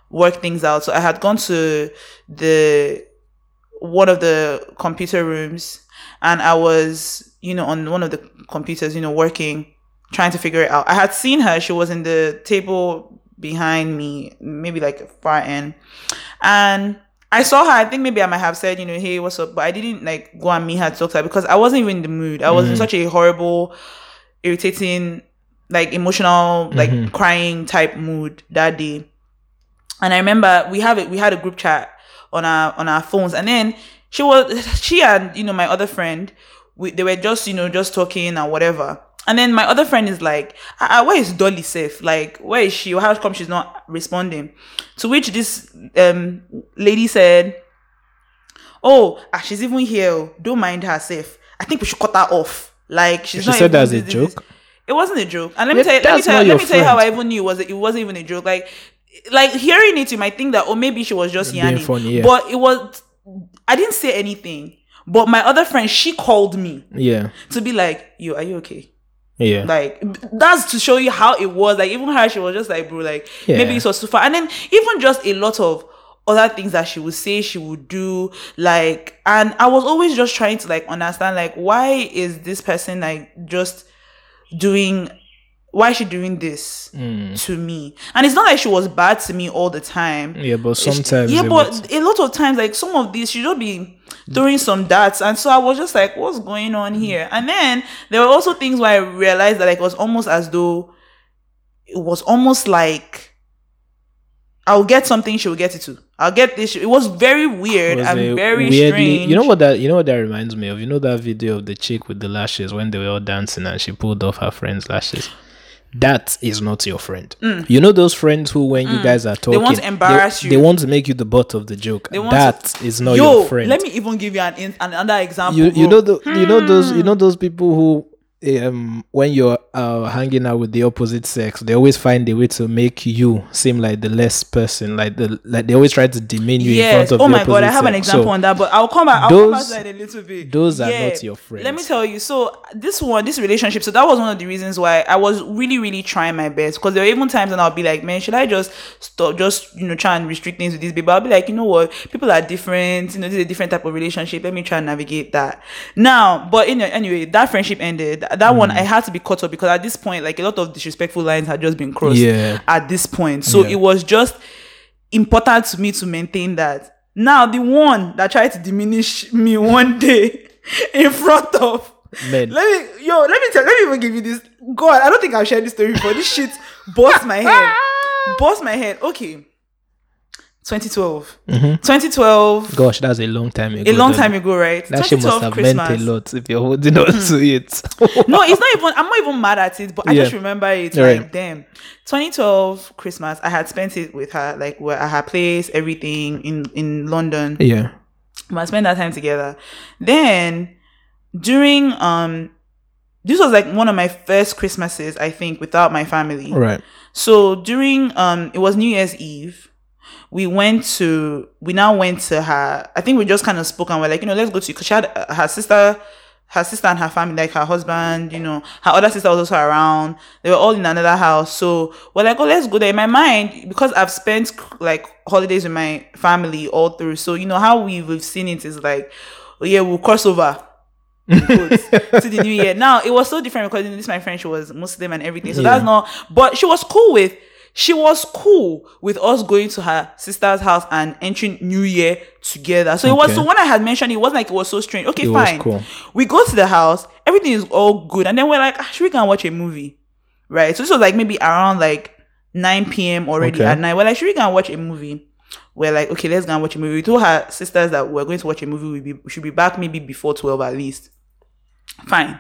work 0.09 0.41
things 0.41 0.63
out. 0.63 0.83
So 0.83 0.93
I 0.93 0.99
had 0.99 1.19
gone 1.19 1.37
to 1.37 1.89
the 2.27 3.05
one 3.79 4.09
of 4.09 4.19
the 4.19 4.73
computer 4.77 5.23
rooms 5.25 5.81
and 6.21 6.41
I 6.41 6.53
was, 6.55 7.35
you 7.41 7.53
know, 7.53 7.65
on 7.65 7.89
one 7.89 8.03
of 8.03 8.11
the 8.11 8.17
computers, 8.49 8.95
you 8.95 9.01
know, 9.01 9.11
working, 9.11 9.73
trying 10.11 10.31
to 10.31 10.37
figure 10.37 10.61
it 10.63 10.71
out. 10.71 10.87
I 10.87 10.93
had 10.93 11.13
seen 11.13 11.39
her, 11.41 11.59
she 11.59 11.73
was 11.73 11.89
in 11.89 12.03
the 12.03 12.41
table 12.45 13.21
behind 13.39 13.97
me, 13.97 14.35
maybe 14.39 14.79
like 14.79 15.21
far 15.21 15.37
end. 15.37 15.75
And 16.41 16.99
I 17.35 17.43
saw 17.43 17.65
her, 17.65 17.71
I 17.71 17.83
think 17.83 18.01
maybe 18.01 18.21
I 18.21 18.27
might 18.27 18.37
have 18.37 18.55
said, 18.55 18.79
you 18.79 18.85
know, 18.85 18.97
hey, 18.97 19.19
what's 19.19 19.37
up? 19.39 19.53
But 19.55 19.65
I 19.65 19.71
didn't 19.71 20.05
like 20.05 20.39
go 20.39 20.49
and 20.51 20.65
meet 20.65 20.77
her 20.77 20.89
to 20.89 20.95
talk 20.95 21.11
to 21.11 21.17
her 21.17 21.23
because 21.23 21.43
I 21.43 21.55
wasn't 21.55 21.81
even 21.81 21.97
in 21.97 22.01
the 22.01 22.07
mood. 22.07 22.41
I 22.41 22.49
was 22.49 22.65
in 22.69 22.75
mm. 22.75 22.77
such 22.77 22.93
a 22.93 23.03
horrible, 23.09 23.75
irritating, 24.41 25.21
like 25.69 25.91
emotional, 25.91 26.71
like 26.73 26.91
mm-hmm. 26.91 27.09
crying 27.09 27.65
type 27.65 27.97
mood 27.97 28.43
that 28.51 28.77
day. 28.77 29.05
And 30.01 30.13
I 30.13 30.17
remember 30.17 30.65
we 30.71 30.79
have 30.79 30.97
it, 30.97 31.09
we 31.09 31.17
had 31.17 31.33
a 31.33 31.35
group 31.35 31.57
chat 31.57 31.91
on 32.31 32.45
our 32.45 32.73
on 32.77 32.87
our 32.87 33.01
phones, 33.01 33.33
and 33.33 33.49
then 33.49 33.75
she 34.09 34.23
was 34.23 34.65
she 34.81 35.01
and 35.01 35.35
you 35.35 35.43
know 35.43 35.51
my 35.51 35.67
other 35.67 35.87
friend, 35.87 36.31
we 36.77 36.91
they 36.91 37.03
were 37.03 37.17
just 37.17 37.47
you 37.47 37.53
know 37.53 37.67
just 37.67 37.93
talking 37.93 38.37
and 38.37 38.49
whatever. 38.49 39.01
And 39.27 39.37
then 39.39 39.53
my 39.53 39.65
other 39.65 39.85
friend 39.85 40.07
is 40.07 40.21
like, 40.21 40.55
ah, 40.79 40.87
ah, 41.01 41.03
where 41.07 41.17
is 41.17 41.33
Dolly 41.33 41.61
safe? 41.63 42.01
Like, 42.03 42.37
where 42.37 42.61
is 42.61 42.73
she? 42.73 42.91
How 42.91 43.15
come 43.15 43.33
she's 43.33 43.49
not 43.49 43.83
responding? 43.87 44.53
To 44.97 45.09
which 45.09 45.29
this 45.31 45.75
um 45.97 46.43
lady 46.77 47.07
said, 47.07 47.55
Oh, 48.83 49.19
ah, 49.33 49.39
she's 49.39 49.63
even 49.63 49.79
here. 49.79 50.11
oh. 50.11 50.33
Don't 50.41 50.59
mind 50.59 50.83
her 50.83 50.99
safe. 50.99 51.37
I 51.59 51.65
think 51.65 51.81
we 51.81 51.87
should 51.87 51.99
cut 51.99 52.13
her 52.15 52.27
off. 52.31 52.73
Like 52.87 53.25
she's 53.25 53.43
She 53.43 53.49
not 53.49 53.57
said 53.57 53.71
that 53.71 53.83
as 53.83 53.93
a 53.93 53.95
this- 54.01 54.03
this- 54.05 54.13
joke? 54.13 54.43
It 54.87 54.93
wasn't 54.93 55.19
a 55.19 55.25
joke. 55.25 55.53
And 55.57 55.67
let 55.67 55.75
me 55.75 55.81
Yeah, 55.83 55.99
tell 55.99 55.99
you, 55.99 56.03
let 56.03 56.15
me 56.17 56.21
tell, 56.21 56.43
let 56.45 56.57
me 56.59 56.65
tell 56.67 56.77
you 56.77 56.83
how 56.83 56.97
I 56.97 57.07
even 57.07 57.27
knew 57.27 57.41
it 57.41 57.45
was 57.45 57.59
it 57.59 57.73
wasn't 57.73 58.01
even 58.01 58.15
a 58.17 58.21
joke. 58.23 58.45
Like 58.45 58.67
like 59.31 59.49
hearing 59.49 59.97
it, 59.97 60.11
you 60.11 60.19
might 60.19 60.37
think 60.37 60.51
that 60.51 60.65
oh 60.67 60.75
maybe 60.75 61.03
she 61.03 61.15
was 61.15 61.31
just 61.31 61.55
yanning. 61.55 61.83
yeah. 62.03 62.21
But 62.21 62.51
it 62.51 62.57
was 62.57 63.01
I 63.67 63.75
didn't 63.75 63.95
say 63.95 64.13
anything. 64.13 64.77
But 65.07 65.27
my 65.27 65.39
other 65.43 65.65
friend, 65.65 65.89
she 65.89 66.13
called 66.15 66.55
me 66.57 66.85
Yeah. 66.93 67.29
to 67.51 67.61
be 67.61 67.71
like, 67.71 68.11
"You, 68.19 68.35
are 68.35 68.43
you 68.43 68.57
okay?" 68.57 68.91
Yeah. 69.37 69.65
Like 69.65 70.01
that's 70.31 70.71
to 70.71 70.79
show 70.79 70.97
you 70.97 71.11
how 71.11 71.35
it 71.35 71.47
was. 71.51 71.77
Like 71.77 71.91
even 71.91 72.07
her, 72.09 72.29
she 72.29 72.39
was 72.39 72.55
just 72.55 72.69
like, 72.69 72.87
"Bro, 72.89 72.99
like 72.99 73.27
Yeah. 73.47 73.57
maybe 73.57 73.75
it 73.75 73.83
was 73.85 73.99
too 73.99 74.07
far." 74.07 74.21
And 74.23 74.33
then 74.33 74.49
even 74.71 74.99
just 75.01 75.25
a 75.25 75.33
lot 75.33 75.59
of 75.59 75.85
other 76.27 76.47
things 76.53 76.71
that 76.71 76.87
she 76.87 76.99
would 76.99 77.13
say, 77.13 77.41
she 77.41 77.57
would 77.57 77.87
do. 77.87 78.31
Like, 78.57 79.19
and 79.25 79.53
I 79.59 79.67
was 79.67 79.83
always 79.83 80.15
just 80.15 80.35
trying 80.35 80.57
to 80.59 80.67
like 80.67 80.87
understand, 80.87 81.35
like, 81.35 81.53
why 81.55 81.89
is 81.91 82.39
this 82.39 82.61
person 82.61 83.01
like 83.01 83.45
just 83.45 83.85
doing? 84.57 85.09
Why 85.75 85.89
is 85.89 85.97
she 85.97 86.05
doing 86.05 86.39
this 86.39 86.89
hmm. 86.95 87.33
to 87.33 87.57
me? 87.57 87.95
And 88.13 88.25
it's 88.25 88.33
not 88.33 88.45
like 88.45 88.59
she 88.59 88.69
was 88.69 88.87
bad 88.87 89.19
to 89.19 89.33
me 89.33 89.49
all 89.49 89.69
the 89.69 89.81
time. 89.81 90.33
yeah, 90.37 90.55
but 90.55 90.75
sometimes 90.77 91.33
Yeah, 91.33 91.49
but 91.49 91.91
a 91.91 91.99
lot 91.99 92.17
of 92.21 92.31
times, 92.31 92.57
like 92.57 92.73
some 92.73 92.95
of 92.95 93.11
these, 93.11 93.29
she 93.29 93.43
just 93.43 93.59
be 93.59 93.99
throwing 94.33 94.57
some 94.57 94.87
darts, 94.87 95.21
and 95.21 95.37
so 95.37 95.49
I 95.49 95.57
was 95.57 95.77
just 95.77 95.93
like, 95.93 96.15
"What's 96.15 96.39
going 96.39 96.75
on 96.75 96.93
hmm. 96.93 97.01
here?" 97.01 97.27
And 97.29 97.49
then 97.49 97.83
there 98.09 98.21
were 98.21 98.27
also 98.27 98.53
things 98.53 98.79
where 98.79 99.01
I 99.01 99.05
realized 99.05 99.59
that 99.59 99.65
like, 99.65 99.79
it 99.79 99.81
was 99.81 99.95
almost 99.95 100.29
as 100.29 100.49
though 100.49 100.93
it 101.85 101.97
was 101.97 102.21
almost 102.21 102.69
like 102.69 103.35
I'll 104.65 104.85
get 104.85 105.05
something, 105.05 105.37
she 105.37 105.49
will 105.49 105.57
get 105.57 105.75
it 105.75 105.81
too. 105.81 105.97
I'll 106.17 106.31
get 106.31 106.55
this. 106.55 106.77
It 106.77 106.89
was 106.89 107.07
very 107.07 107.47
weird 107.47 107.97
was 107.97 108.07
and 108.07 108.37
very 108.37 108.69
weirdly- 108.69 108.91
strange. 108.91 109.29
You 109.29 109.35
know 109.35 109.43
what 109.43 109.59
that 109.59 109.79
you 109.79 109.89
know 109.89 109.95
what 109.95 110.05
that 110.05 110.15
reminds 110.15 110.55
me 110.55 110.69
of? 110.69 110.79
You 110.79 110.85
know 110.85 110.99
that 110.99 111.19
video 111.19 111.57
of 111.57 111.65
the 111.65 111.75
chick 111.75 112.07
with 112.07 112.21
the 112.21 112.29
lashes 112.29 112.73
when 112.73 112.91
they 112.91 112.97
were 112.97 113.09
all 113.09 113.19
dancing 113.19 113.65
and 113.65 113.81
she 113.81 113.91
pulled 113.91 114.23
off 114.23 114.37
her 114.37 114.51
friend's 114.51 114.87
lashes. 114.87 115.29
That 115.99 116.37
is 116.41 116.61
not 116.61 116.85
your 116.85 116.99
friend. 116.99 117.35
You 117.67 117.79
know 117.79 117.91
those 117.91 118.13
friends 118.13 118.51
who, 118.51 118.65
when 118.67 118.87
you 118.87 119.01
guys 119.01 119.25
are 119.25 119.35
talking, 119.35 119.59
Mm. 119.61 119.63
want 119.63 119.77
to 119.77 119.87
embarrass 119.87 120.41
they, 120.41 120.45
you. 120.45 120.49
they 120.51 120.57
want 120.57 120.79
to 120.79 120.87
make 120.87 121.07
you 121.07 121.13
the 121.13 121.25
butt 121.25 121.53
of 121.53 121.67
the 121.67 121.75
joke. 121.75 122.09
want 122.11 122.31
That 122.31 122.81
is 122.83 122.99
not 122.99 123.15
Yo, 123.15 123.23
your 123.39 123.45
friend. 123.47 123.69
let 123.69 123.81
me 123.81 123.89
even 123.91 124.17
give 124.17 124.35
you 124.35 124.41
an 124.41 124.55
in, 124.55 124.73
another 124.79 125.17
example. 125.19 125.57
you 125.57 125.71
you 125.71 125.87
know 125.87 126.01
the 126.01 126.19
you 126.25 126.45
know 126.45 126.59
those 126.59 126.91
Hmm. 126.91 126.97
you 126.97 127.03
know 127.03 127.15
those 127.15 127.35
people 127.37 127.73
who 127.73 128.05
um 128.47 129.03
when 129.11 129.31
you're 129.31 129.57
uh, 129.73 130.05
hanging 130.05 130.45
out 130.45 130.57
with 130.59 130.71
the 130.71 130.83
opposite 130.83 131.25
sex 131.25 131.59
they 131.61 131.73
always 131.75 131.97
find 131.97 132.27
a 132.29 132.33
way 132.33 132.47
to 132.47 132.67
make 132.67 133.05
you 133.05 133.43
seem 133.51 133.79
like 133.79 133.99
the 134.01 134.09
less 134.09 134.43
person 134.43 134.95
like 134.95 135.17
the 135.17 135.39
like 135.43 135.67
they 135.67 135.73
always 135.73 135.91
try 135.91 136.07
to 136.07 136.19
demean 136.21 136.61
you 136.61 136.81
in 136.81 136.91
front 136.93 137.11
of 137.11 137.17
the 137.19 137.23
Oh 137.25 137.27
my 137.27 137.43
god, 137.43 137.63
I 137.63 137.71
have 137.71 137.85
an 137.85 137.95
example 137.95 138.25
So, 138.25 138.29
on 138.29 138.41
that, 138.41 138.57
but 138.57 138.71
I'll 138.71 138.87
come 138.87 139.07
back. 139.07 139.23
I'll 139.23 139.29
come 139.29 139.51
back 139.51 139.59
those- 139.61 139.69
that 139.71 139.85
in 139.85 139.95
a 139.95 139.99
little 139.99 140.21
bit. 140.21 140.51
those 140.51 140.79
are 140.79 140.89
not 140.91 141.23
your 141.23 141.35
friends. 141.35 141.63
Let 141.65 141.73
me 141.75 141.83
tell 141.83 142.05
you. 142.05 142.19
So 142.19 142.61
this 142.73 143.01
one, 143.01 143.25
this 143.25 143.39
relationship. 143.39 143.83
So 143.83 143.91
that 143.91 144.05
was 144.05 144.19
one 144.19 144.29
of 144.31 144.37
the 144.39 144.45
reasons 144.45 144.79
why 144.79 145.01
I 145.07 145.15
was 145.15 145.41
really, 145.43 145.79
really 145.79 146.03
trying 146.03 146.35
my 146.35 146.49
best. 146.49 146.77
Because 146.77 146.93
there 146.93 147.03
were 147.03 147.09
even 147.09 147.27
times 147.27 147.51
when 147.51 147.59
I'll 147.59 147.71
be 147.71 147.83
like, 147.83 148.03
man, 148.03 148.21
should 148.21 148.33
I 148.33 148.45
just 148.45 148.71
stop, 148.99 149.37
just 149.37 149.75
you 149.75 149.87
know, 149.87 149.95
try 149.95 150.15
and 150.15 150.27
restrict 150.27 150.57
things 150.59 150.73
with 150.73 150.81
these 150.81 150.93
people? 150.93 151.11
I'll 151.11 151.21
be 151.21 151.29
like, 151.29 151.47
you 151.49 151.55
know 151.55 151.63
what, 151.65 151.91
people 152.11 152.31
are 152.31 152.41
different. 152.41 153.13
You 153.15 153.21
know, 153.21 153.27
this 153.27 153.37
is 153.37 153.45
a 153.45 153.47
different 153.47 153.71
type 153.71 153.85
of 153.85 153.93
relationship. 153.93 154.43
Let 154.43 154.53
me 154.53 154.61
try 154.61 154.77
and 154.77 154.85
navigate 154.85 155.31
that. 155.33 155.61
Now, 155.95 156.47
but 156.51 156.67
in, 156.67 156.81
anyway, 156.81 157.25
that 157.25 157.49
friendship 157.49 157.79
ended. 157.81 158.23
That, 158.35 158.51
Hmm. 158.51 158.57
one 158.57 158.71
I 158.71 158.81
had 158.81 159.03
to 159.05 159.11
be 159.11 159.19
cut 159.19 159.43
off 159.43 159.51
because 159.51 159.69
at 159.69 159.81
this 159.83 159.95
point, 159.95 160.23
like 160.23 160.39
a 160.39 160.43
lot 160.43 160.57
of 160.59 160.73
disrespectful 160.73 161.23
lines 161.23 161.47
had 161.47 161.61
just 161.61 161.77
been 161.77 161.93
crossed. 161.93 162.17
Yeah. 162.17 162.59
At 162.67 162.87
this 162.89 163.05
point, 163.05 163.45
so 163.45 163.63
Yeah. 163.63 163.69
it 163.71 163.75
was 163.79 164.03
just 164.03 164.35
important 165.11 165.65
to 165.65 165.81
me 165.81 165.91
to 165.93 166.05
maintain 166.05 166.55
that. 166.55 166.91
Now, 167.15 167.45
the 167.45 167.59
one 167.59 168.13
that 168.17 168.31
tried 168.31 168.51
to 168.53 168.59
diminish 168.59 169.31
me 169.31 169.57
one 169.77 169.99
day 169.99 170.47
in 170.93 171.11
front 171.11 171.53
of 171.55 171.91
Men. 172.29 172.49
let 172.49 172.65
me 172.99 173.05
yo, 173.05 173.19
let 173.21 173.29
me 173.41 173.47
tell 173.51 173.63
let 173.65 173.77
me 173.81 173.87
even 173.87 173.99
give 173.99 174.15
you 174.15 174.21
this. 174.21 174.41
God, 174.73 175.01
I 175.01 175.09
don't 175.09 175.19
think 175.21 175.33
I've 175.33 175.47
shared 175.47 175.65
this 175.65 175.73
story 175.73 175.91
before. 175.93 176.13
This 176.13 176.31
shit 176.31 176.49
bust 176.95 177.25
my 177.25 177.37
head. 177.37 177.73
Bust 178.39 178.63
my 178.63 178.71
head. 178.71 178.97
Okay. 179.03 179.45
2012. 180.67 181.37
2012. 181.47 182.75
gosh 182.75 182.99
that's 182.99 183.19
a 183.19 183.27
long 183.27 183.51
time 183.51 183.75
ago 183.75 183.91
A 183.91 183.93
long 183.93 184.13
time 184.13 184.33
ago, 184.33 184.57
right? 184.57 184.83
that 184.87 185.05
shit 185.05 185.21
must 185.21 185.37
2012 185.37 185.41
have 185.43 185.75
meant 185.77 185.79
a 185.91 185.97
Hmm. 186.03 186.09
lot 186.09 186.33
if 186.33 186.49
you're 186.49 186.59
holding 186.59 186.97
on 186.97 187.05
to 187.05 187.37
it 187.43 187.81
no, 188.27 188.41
it's 188.41 188.59
not 188.59 188.69
even. 188.75 188.93
I'm 188.97 189.05
not 189.05 189.17
even 189.19 189.39
mad 189.41 189.59
at 189.59 189.79
it, 189.79 189.93
but 189.93 190.07
I 190.09 190.13
Yeah. 190.13 190.23
just 190.23 190.33
remember 190.33 190.67
it. 190.71 190.95
Right. 190.95 191.17
Like, 191.21 191.31
damn, 191.31 191.65
2012 192.05 192.97
Christmas. 192.97 193.39
I 193.43 193.49
had 193.49 193.69
spent 193.69 193.95
it 193.95 194.13
with 194.15 194.31
her, 194.31 194.57
like, 194.59 194.79
where 194.79 194.97
at 194.97 195.09
her 195.09 195.21
place, 195.21 195.69
everything 195.73 196.41
in 196.43 196.65
in 196.73 197.07
London. 197.07 197.57
yeah 197.59 197.89
But 198.49 198.59
I 198.61 198.65
spent 198.65 198.83
that 198.85 198.97
time 198.97 199.11
together. 199.11 199.55
Then 199.99 200.75
during 201.39 201.91
um, 201.93 202.49
this 203.23 203.39
was 203.39 203.51
like 203.51 203.67
one 203.71 203.87
of 203.87 203.95
my 203.95 204.07
first 204.07 204.57
Christmases, 204.57 205.15
I 205.17 205.29
think, 205.29 205.61
without 205.61 205.91
my 205.93 206.05
family. 206.05 206.51
right 206.53 206.81
So 207.13 207.55
during 207.55 208.15
um, 208.17 208.49
it 208.55 208.59
was 208.59 208.75
New 208.75 208.89
Year's 208.89 209.15
Eve. 209.17 209.69
We 210.35 210.47
went 210.47 210.83
to, 210.97 211.47
we 211.61 211.71
now 211.71 211.95
went 211.95 212.19
to 212.29 212.41
her. 212.41 212.89
I 212.93 213.01
think 213.01 213.17
we 213.17 213.23
just 213.23 213.45
kind 213.45 213.57
of 213.57 213.65
spoke 213.65 213.89
and 213.89 214.01
we're 214.01 214.09
like, 214.09 214.21
you 214.21 214.27
know, 214.27 214.33
let's 214.33 214.51
go 214.51 214.59
to, 214.59 214.67
because 214.67 214.85
she 214.85 214.93
had 214.93 215.05
uh, 215.15 215.33
her 215.33 215.47
sister, 215.47 215.97
her 216.47 216.63
sister 216.63 216.87
and 216.87 216.99
her 216.99 217.07
family, 217.09 217.35
like 217.43 217.51
her 217.51 217.63
husband, 217.63 218.33
you 218.33 218.39
know, 218.39 218.59
her 218.81 218.91
other 218.91 219.09
sister 219.09 219.29
was 219.29 219.39
also 219.39 219.55
around. 219.55 220.17
They 220.43 220.49
were 220.49 220.57
all 220.57 220.71
in 220.71 220.85
another 220.85 221.15
house. 221.15 221.53
So 221.55 221.93
we're 222.13 222.23
like, 222.23 222.37
oh, 222.39 222.45
let's 222.45 222.67
go 222.67 222.77
there. 222.79 222.89
In 222.89 222.97
my 222.97 223.05
mind, 223.05 223.69
because 223.69 223.93
I've 223.93 224.11
spent 224.11 224.51
like 224.81 225.05
holidays 225.27 225.63
with 225.63 225.71
my 225.71 226.05
family 226.17 226.67
all 226.67 226.89
through. 226.89 227.15
So, 227.15 227.35
you 227.35 227.45
know, 227.45 227.57
how 227.57 227.83
we've, 227.85 228.05
we've 228.07 228.23
seen 228.23 228.49
it 228.49 228.65
is 228.65 228.83
like, 228.83 229.09
oh, 229.61 229.65
yeah, 229.65 229.79
we'll 229.81 229.97
cross 229.99 230.25
over 230.25 230.61
to 231.29 231.39
the 231.39 232.39
new 232.43 232.51
year. 232.51 232.73
Now 232.73 233.01
it 233.03 233.11
was 233.11 233.29
so 233.29 233.39
different 233.41 233.71
because 233.71 233.85
this 233.85 234.07
my 234.07 234.19
friend 234.19 234.39
she 234.39 234.47
was 234.47 234.73
Muslim 234.73 235.13
and 235.13 235.23
everything, 235.23 235.53
so 235.53 235.61
Yeah. 235.61 235.69
that's 235.71 235.85
not. 235.85 236.07
But 236.29 236.57
she 236.57 236.65
was 236.65 236.83
cool 236.83 237.13
with. 237.13 237.35
She 237.77 237.91
was 237.91 238.23
cool 238.33 238.89
with 239.01 239.17
us 239.17 239.43
going 239.43 239.67
to 239.69 239.81
her 239.81 240.09
sister's 240.15 240.61
house 240.61 240.85
and 240.91 241.13
entering 241.21 241.57
New 241.61 241.81
Year 241.81 242.17
together. 242.41 242.97
So 242.97 243.09
it 243.09 243.15
was 243.17 243.25
Okay. 243.25 243.35
so 243.35 243.43
when 243.43 243.57
I 243.59 243.65
had 243.65 243.83
mentioned 243.83 244.13
it 244.13 244.15
wasn't 244.15 244.35
like 244.35 244.47
it 244.49 244.53
was 244.53 244.69
so 244.69 244.79
strange. 244.79 245.07
Okay, 245.07 245.23
It 245.27 245.33
fine. 245.33 245.59
cool. 245.59 245.83
We 246.13 246.23
go 246.23 246.45
to 246.45 246.55
the 246.55 246.67
house, 246.67 247.05
everything 247.27 247.51
is 247.51 247.65
all 247.65 248.05
good, 248.07 248.27
and 248.27 248.37
then 248.37 248.47
we're 248.47 248.59
like, 248.59 248.77
ah, 248.79 248.89
should 248.93 249.03
we 249.03 249.09
go 249.09 249.19
and 249.19 249.27
watch 249.27 249.43
a 249.43 249.51
movie? 249.51 249.99
Right. 250.47 250.75
So 250.75 250.83
this 250.83 250.89
was 250.89 251.01
like 251.01 251.15
maybe 251.15 251.37
around 251.41 251.79
like 251.79 252.11
9 252.53 252.89
p.m. 252.91 253.27
already 253.27 253.57
Okay. 253.59 253.65
at 253.69 253.77
night. 253.77 253.93
We're 253.95 254.05
like, 254.05 254.15
should 254.15 254.27
we 254.27 254.33
go 254.33 254.41
and 254.45 254.53
watch 254.53 254.69
a 254.69 254.77
movie? 254.77 255.27
We're 255.73 255.91
like, 255.91 256.09
okay, 256.11 256.29
let's 256.29 256.45
go 256.45 256.53
and 256.53 256.61
watch 256.61 256.77
a 256.77 256.79
movie. 256.79 256.95
We 256.95 257.01
told 257.01 257.21
her 257.23 257.45
sisters 257.49 257.91
that 257.91 258.09
we're 258.09 258.23
going 258.23 258.39
to 258.39 258.47
watch 258.47 258.61
a 258.63 258.65
movie. 258.67 258.87
We, 258.89 258.99
be, 259.01 259.13
we 259.13 259.29
should 259.29 259.43
be 259.43 259.49
back 259.49 259.77
maybe 259.77 259.99
before 259.99 260.33
12 260.33 260.61
at 260.61 260.73
least. 260.77 261.09
Fine. 262.07 262.39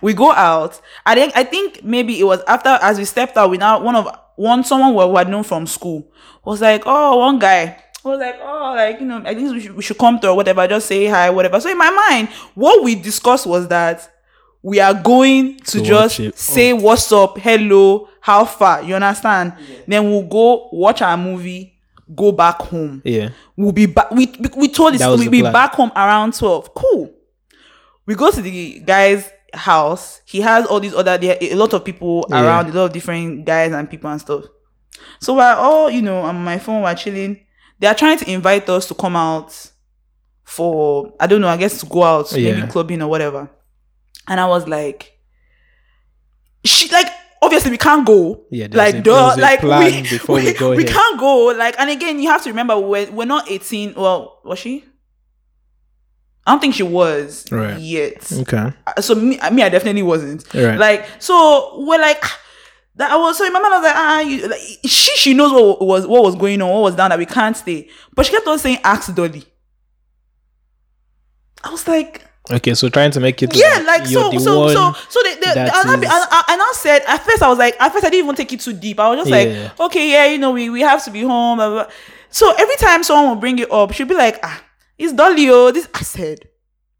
We 0.00 0.14
go 0.14 0.30
out. 0.30 0.80
I 1.04 1.14
think 1.16 1.32
I 1.36 1.42
think 1.42 1.82
maybe 1.82 2.20
it 2.20 2.24
was 2.24 2.40
after 2.46 2.68
as 2.80 2.98
we 2.98 3.04
stepped 3.04 3.36
out, 3.36 3.50
we 3.50 3.56
now 3.58 3.80
one 3.82 3.96
of 3.96 4.08
one 4.36 4.64
someone 4.64 4.94
we 4.94 5.04
we 5.12 5.16
had 5.18 5.28
known 5.28 5.42
from 5.42 5.66
school 5.66 6.10
was 6.44 6.60
like, 6.60 6.82
oh, 6.86 7.16
one 7.18 7.38
guy 7.38 7.82
was 8.04 8.20
like, 8.20 8.36
oh, 8.40 8.72
like 8.76 9.00
you 9.00 9.06
know, 9.06 9.20
I 9.24 9.34
think 9.34 9.50
we 9.52 9.60
should, 9.60 9.76
we 9.76 9.82
should 9.82 9.98
come 9.98 10.18
to 10.20 10.28
or 10.28 10.36
whatever, 10.36 10.66
just 10.68 10.86
say 10.86 11.06
hi, 11.06 11.28
whatever. 11.30 11.58
So 11.60 11.68
in 11.70 11.76
my 11.78 11.90
mind, 11.90 12.28
what 12.54 12.84
we 12.84 12.94
discussed 12.94 13.46
was 13.46 13.66
that 13.68 14.08
we 14.62 14.78
are 14.80 14.94
going 14.94 15.56
to, 15.58 15.78
To 15.78 15.84
just 15.84 16.18
watch 16.20 16.28
it. 16.28 16.38
say 16.38 16.72
oh. 16.72 16.76
what's 16.76 17.10
up, 17.12 17.36
hello, 17.38 18.08
how 18.20 18.44
far, 18.44 18.82
you 18.82 18.94
understand? 18.94 19.54
Then 19.88 20.04
we'll 20.04 20.22
go 20.28 20.68
watch 20.72 21.02
our 21.02 21.16
movie, 21.16 21.74
go 22.14 22.30
back 22.30 22.60
home 22.62 23.02
yeah 23.04 23.30
we'll 23.56 23.72
be 23.72 23.86
back. 23.86 24.10
We, 24.12 24.26
we 24.38 24.48
we 24.56 24.68
told 24.68 24.94
this 24.94 25.00
we'll 25.00 25.28
be 25.28 25.40
plan. 25.40 25.52
back 25.52 25.72
home 25.74 25.90
around 25.96 26.34
twelve. 26.34 26.72
Cool. 26.74 27.12
We 28.06 28.14
go 28.14 28.30
to 28.30 28.40
the 28.40 28.78
guy's 28.80 29.28
house. 29.56 30.20
He 30.24 30.40
has 30.40 30.66
all 30.66 30.80
these 30.80 30.94
other 30.94 31.18
there 31.18 31.36
a 31.40 31.54
lot 31.54 31.72
of 31.72 31.84
people 31.84 32.26
Yeah. 32.30 32.44
around, 32.44 32.68
a 32.68 32.72
lot 32.72 32.84
of 32.86 32.92
different 32.92 33.44
guys 33.44 33.72
and 33.72 33.88
people 33.90 34.10
and 34.10 34.20
stuff. 34.20 34.44
So 35.20 35.34
we're 35.34 35.54
all 35.54 35.90
you 35.90 36.02
know 36.02 36.18
on 36.22 36.36
my 36.44 36.58
phone. 36.58 36.82
We're 36.82 36.94
chilling. 36.94 37.40
They 37.78 37.86
are 37.86 37.94
trying 37.94 38.18
to 38.18 38.30
invite 38.30 38.68
us 38.68 38.86
to 38.88 38.94
come 38.94 39.16
out 39.16 39.70
for 40.44 41.12
I 41.20 41.26
don't 41.26 41.40
know. 41.40 41.48
I 41.48 41.56
guess 41.56 41.80
to 41.80 41.86
go 41.86 42.02
out, 42.04 42.30
Yeah. 42.32 42.54
maybe 42.54 42.68
clubbing 42.68 43.02
or 43.02 43.08
whatever. 43.08 43.50
And 44.28 44.40
I 44.40 44.46
was 44.46 44.66
like, 44.66 45.12
she 46.64 46.88
like 46.90 47.06
obviously 47.42 47.70
we 47.70 47.78
can't 47.78 48.06
go. 48.06 48.44
Yeah, 48.50 48.68
like 48.72 48.96
a- 48.96 49.00
duh, 49.02 49.36
like 49.38 49.60
plan 49.60 50.02
we, 50.02 50.08
before 50.08 50.36
we 50.36 50.44
we, 50.46 50.52
go 50.54 50.74
we 50.74 50.84
can't 50.84 51.18
go. 51.20 51.46
Like, 51.48 51.76
and 51.78 51.90
again, 51.90 52.18
you 52.20 52.28
have 52.30 52.42
to 52.44 52.50
remember 52.50 52.78
we're 52.78 53.10
we're 53.12 53.26
not 53.26 53.50
eighteen. 53.50 53.94
Well, 53.96 54.40
was 54.44 54.58
she? 54.58 54.84
I 56.46 56.52
don't 56.52 56.60
think 56.60 56.74
she 56.74 56.84
was 56.84 57.44
Right. 57.50 57.78
yet. 57.80 58.30
Okay. 58.32 58.72
So 59.00 59.14
me, 59.16 59.38
me, 59.52 59.62
I 59.62 59.68
definitely 59.68 60.02
wasn't. 60.04 60.44
Right. 60.54 60.78
Like, 60.78 61.06
so 61.20 61.84
we're 61.86 62.00
like. 62.00 62.22
That 62.98 63.10
I 63.12 63.16
was 63.16 63.36
so 63.36 63.44
in 63.44 63.52
my 63.52 63.58
mind 63.60 63.74
I 63.74 63.76
was 63.78 63.84
like, 63.84 63.94
ah, 63.94 64.20
you, 64.20 64.48
like, 64.48 64.58
she 64.86 65.14
she 65.18 65.34
knows 65.34 65.52
what 65.52 65.82
was 65.82 66.06
what 66.06 66.22
was 66.22 66.34
going 66.34 66.62
on, 66.62 66.70
what 66.70 66.80
was 66.80 66.94
down 66.94 67.10
that 67.10 67.18
we 67.18 67.26
can't 67.26 67.54
stay. 67.54 67.90
But 68.14 68.24
she 68.24 68.32
kept 68.32 68.46
on 68.46 68.58
saying, 68.58 68.78
ask 68.84 69.14
Dolly. 69.14 69.44
I 71.62 71.70
was 71.70 71.86
like, 71.86 72.22
Okay, 72.50 72.74
so 72.74 72.88
trying 72.88 73.10
to 73.10 73.18
make 73.20 73.42
it 73.42 73.54
yeah, 73.56 73.82
like 73.84 74.08
you're 74.08 74.32
so, 74.32 74.38
so, 74.38 74.68
so, 74.68 74.92
so. 75.10 75.22
The, 75.24 75.34
the, 75.40 75.44
that 75.56 75.58
and, 75.58 75.90
I, 75.90 75.94
and, 75.94 76.04
is- 76.04 76.08
I, 76.10 76.44
I 76.48 76.72
said 76.76 77.02
at 77.06 77.22
first 77.24 77.42
I 77.42 77.48
was 77.48 77.58
like, 77.58 77.74
at 77.80 77.92
first 77.92 78.04
I 78.04 78.08
didn't 78.10 78.24
even 78.24 78.36
take 78.36 78.52
it 78.52 78.60
too 78.60 78.72
deep. 78.72 79.00
I 79.00 79.10
was 79.10 79.18
just 79.18 79.30
Yeah. 79.30 79.62
like, 79.76 79.80
okay, 79.80 80.10
yeah, 80.12 80.26
you 80.26 80.38
know, 80.38 80.52
we 80.52 80.70
we 80.70 80.80
have 80.82 81.04
to 81.04 81.10
be 81.10 81.22
home. 81.22 81.58
Blah, 81.58 81.68
blah. 81.68 81.86
So 82.30 82.54
every 82.56 82.76
time 82.76 83.02
someone 83.02 83.28
will 83.34 83.40
bring 83.40 83.58
it 83.58 83.70
up, 83.72 83.92
she'll 83.92 84.06
be 84.06 84.14
like, 84.14 84.38
ah, 84.44 84.62
it's 84.98 85.12
Dolly. 85.12 85.48
Oh, 85.50 85.70
this 85.70 85.88
I 85.94 86.02
said, 86.02 86.48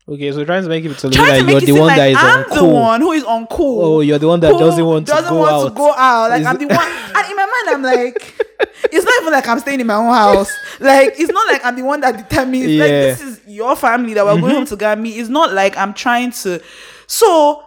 Okay, 0.09 0.31
so 0.31 0.45
trying 0.45 0.63
to 0.63 0.69
make 0.69 0.85
it 0.85 0.97
to 0.99 1.09
look 1.09 1.19
like 1.19 1.45
to 1.45 1.51
you're 1.51 1.61
the 1.61 1.73
one 1.73 1.87
like 1.89 1.97
that 1.97 2.11
is 2.11 2.17
I'm 2.21 2.45
on 2.53 2.57
the 2.57 2.65
one 2.65 3.01
who 3.01 3.11
is 3.13 3.25
on 3.25 3.47
cool. 3.49 3.85
Oh, 3.85 4.01
you're 4.01 4.21
the 4.21 4.29
one 4.29 4.39
that 4.39 4.57
doesn't 4.57 4.85
want 4.85 5.07
to 5.07 5.13
doesn't 5.13 5.33
go 5.33 5.39
want 5.41 5.53
out. 5.53 5.69
to 5.69 5.75
go 5.75 5.93
out. 5.95 6.31
Like 6.31 6.43
Is 6.43 6.47
I'm 6.47 6.59
the 6.59 6.67
one, 6.67 6.77
and 7.17 7.31
in 7.31 7.37
my 7.37 7.45
mind 7.47 7.69
I'm 7.75 7.83
like, 7.83 8.35
it's 8.93 9.05
not 9.05 9.15
even 9.21 9.33
like 9.33 9.49
I'm 9.49 9.59
staying 9.59 9.81
in 9.81 9.87
my 9.89 9.95
own 9.95 10.15
house. 10.15 10.53
Like 10.79 11.15
it's 11.19 11.33
not 11.33 11.51
like 11.53 11.65
I'm 11.65 11.75
the 11.75 11.83
one 11.83 12.01
that 12.03 12.17
determines. 12.29 12.67
Like 12.67 12.89
Yeah. 12.89 13.15
Mm-hmm. 13.15 13.25
this 13.27 13.39
is 13.39 13.41
your 13.49 13.75
family 13.75 14.15
that 14.15 14.25
we're 14.25 14.41
going 14.41 14.55
home 14.55 14.67
to 14.67 14.77
get 14.77 14.97
me. 14.97 15.19
It's 15.19 15.29
not 15.29 15.53
like 15.53 15.77
I'm 15.77 15.93
trying 15.93 16.31
to. 16.31 16.63
So. 17.09 17.65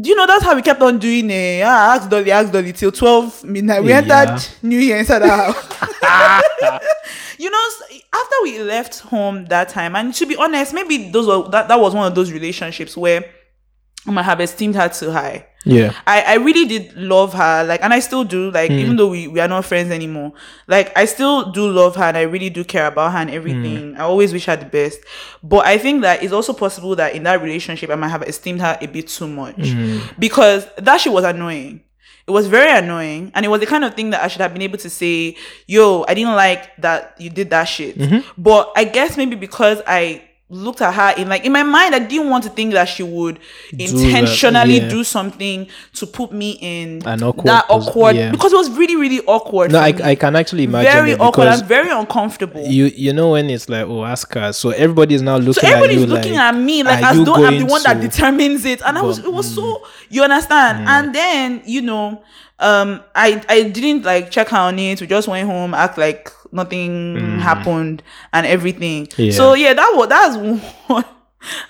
Do 0.00 0.08
you 0.10 0.14
know 0.16 0.26
that's 0.26 0.44
how 0.44 0.54
we 0.54 0.62
kept 0.62 0.80
on 0.82 0.98
doing 0.98 1.28
it? 1.30 1.62
Ah, 1.64 1.94
ask 1.96 2.08
Dolly, 2.08 2.30
ask 2.30 2.52
Dolly 2.52 2.72
till 2.72 2.92
12 2.92 3.44
midnight. 3.44 3.82
We 3.82 3.90
Yeah. 3.90 3.96
entered 3.98 4.46
New 4.62 4.78
Year 4.78 4.98
inside 4.98 5.20
the 5.20 5.28
house. 5.28 5.56
you 7.38 7.50
know, 7.50 7.68
after 8.12 8.34
we 8.42 8.60
left 8.62 9.00
home 9.00 9.46
that 9.46 9.68
time, 9.70 9.96
and 9.96 10.14
to 10.14 10.26
be 10.26 10.36
honest, 10.36 10.72
maybe 10.74 11.10
those 11.10 11.26
were 11.26 11.48
that, 11.50 11.68
that 11.68 11.80
was 11.80 11.94
one 11.94 12.06
of 12.06 12.14
those 12.14 12.30
relationships 12.30 12.96
where 12.96 13.24
I 14.06 14.10
might 14.10 14.22
have 14.22 14.40
esteemed 14.40 14.76
her 14.76 14.88
too 14.88 15.10
high. 15.10 15.46
Yeah. 15.64 15.92
I, 16.06 16.22
I 16.22 16.34
really 16.36 16.66
did 16.66 16.96
love 16.96 17.34
her, 17.34 17.64
like, 17.64 17.82
and 17.82 17.92
I 17.92 18.00
still 18.00 18.24
do, 18.24 18.50
like, 18.50 18.70
hmm. 18.70 18.78
even 18.78 18.96
though 18.96 19.08
we, 19.08 19.28
we 19.28 19.40
are 19.40 19.48
not 19.48 19.64
friends 19.64 19.90
anymore, 19.90 20.32
like, 20.66 20.96
I 20.96 21.04
still 21.04 21.50
do 21.50 21.68
love 21.70 21.96
her 21.96 22.04
and 22.04 22.16
I 22.16 22.22
really 22.22 22.48
do 22.48 22.64
care 22.64 22.86
about 22.86 23.12
her 23.12 23.18
and 23.18 23.30
everything. 23.30 23.92
Hmm. 23.94 24.00
I 24.00 24.04
always 24.04 24.32
wish 24.32 24.46
her 24.46 24.56
the 24.56 24.64
best. 24.64 25.00
But 25.42 25.66
I 25.66 25.76
think 25.76 26.02
that 26.02 26.22
it's 26.22 26.32
also 26.32 26.52
possible 26.52 26.96
that 26.96 27.14
in 27.14 27.24
that 27.24 27.42
relationship, 27.42 27.90
I 27.90 27.96
might 27.96 28.08
have 28.08 28.22
esteemed 28.22 28.60
her 28.62 28.78
a 28.80 28.86
bit 28.86 29.08
too 29.08 29.28
much 29.28 29.72
hmm. 29.72 29.98
because 30.18 30.66
that 30.76 30.98
shit 31.00 31.12
was 31.12 31.24
annoying. 31.24 31.82
It 32.26 32.32
was 32.32 32.46
very 32.46 32.70
annoying, 32.70 33.32
and 33.34 33.46
it 33.46 33.48
was 33.48 33.60
the 33.60 33.66
kind 33.66 33.84
of 33.84 33.94
thing 33.94 34.10
that 34.10 34.22
I 34.22 34.28
should 34.28 34.42
have 34.42 34.52
been 34.52 34.60
able 34.60 34.76
to 34.76 34.90
say, 34.90 35.34
"Yo, 35.66 36.04
I 36.06 36.12
didn't 36.12 36.34
like 36.34 36.76
that 36.76 37.18
you 37.18 37.30
did 37.30 37.48
that 37.48 37.64
shit." 37.64 37.96
Mm-hmm. 37.96 38.28
But 38.36 38.70
I 38.76 38.84
guess 38.84 39.16
maybe 39.16 39.34
because 39.34 39.80
I 39.86 40.27
looked 40.50 40.80
at 40.80 40.94
her 40.94 41.20
in 41.20 41.28
like 41.28 41.44
in 41.44 41.52
my 41.52 41.62
mind, 41.62 41.94
I 41.94 41.98
didn't 41.98 42.30
want 42.30 42.44
to 42.44 42.50
think 42.50 42.72
that 42.72 42.86
she 42.86 43.02
would 43.02 43.38
that, 43.72 43.80
intentionally 43.80 44.78
yeah. 44.78 44.88
do 44.88 45.04
something 45.04 45.68
to 45.94 46.06
put 46.06 46.32
me 46.32 46.58
in 46.60 47.06
An 47.06 47.22
awkward 47.22 47.46
that 47.46 47.66
awkward 47.68 48.16
yeah. 48.16 48.30
because 48.30 48.52
it 48.52 48.56
was 48.56 48.70
really 48.70 48.96
really 48.96 49.20
awkward. 49.26 49.72
No, 49.72 49.78
I, 49.78 49.92
me. 49.92 50.02
I 50.02 50.14
can 50.14 50.36
actually 50.36 50.64
imagine 50.64 50.92
very 50.92 51.14
awkward 51.16 51.48
and 51.48 51.64
very 51.66 51.90
uncomfortable. 51.90 52.64
you 52.66 52.86
you 52.86 53.12
know 53.12 53.32
when 53.32 53.50
it's 53.50 53.68
like 53.68 53.86
oh 53.86 54.04
ask 54.04 54.32
her, 54.34 54.52
so 54.52 54.70
everybody's 54.70 55.20
now 55.20 55.36
looking 55.36 55.52
so 55.52 55.66
at 55.66 55.74
everybody's 55.74 56.00
you 56.00 56.06
looking 56.06 56.34
like, 56.34 56.54
at 56.54 56.58
me 56.58 56.82
like 56.82 57.02
as 57.02 57.24
though 57.24 57.34
I'm 57.34 57.58
the 57.58 57.66
one 57.66 57.82
that 57.82 58.00
determines 58.00 58.64
it, 58.64 58.80
and 58.82 58.96
I 58.96 59.02
was 59.02 59.18
it 59.18 59.32
was 59.32 59.50
mm. 59.50 59.54
so 59.54 59.86
you 60.08 60.22
understand. 60.22 60.86
Mm. 60.86 60.90
And 60.90 61.14
then 61.14 61.62
you 61.66 61.82
know, 61.82 62.22
um, 62.60 63.02
I 63.14 63.42
I 63.48 63.62
didn't 63.64 64.04
like 64.04 64.30
check 64.30 64.48
her 64.48 64.56
on 64.56 64.78
it. 64.78 65.00
We 65.00 65.06
just 65.06 65.28
went 65.28 65.48
home, 65.48 65.74
act 65.74 65.98
like 65.98 66.30
nothing 66.52 67.38
happened 67.40 68.02
and 68.32 68.46
everything. 68.46 69.06
Mm. 69.06 69.26
Yeah. 69.26 69.32
So 69.32 69.54
yeah, 69.54 69.74
that 69.74 69.92
was 69.94 70.08
that's 70.08 70.36
one 70.88 71.04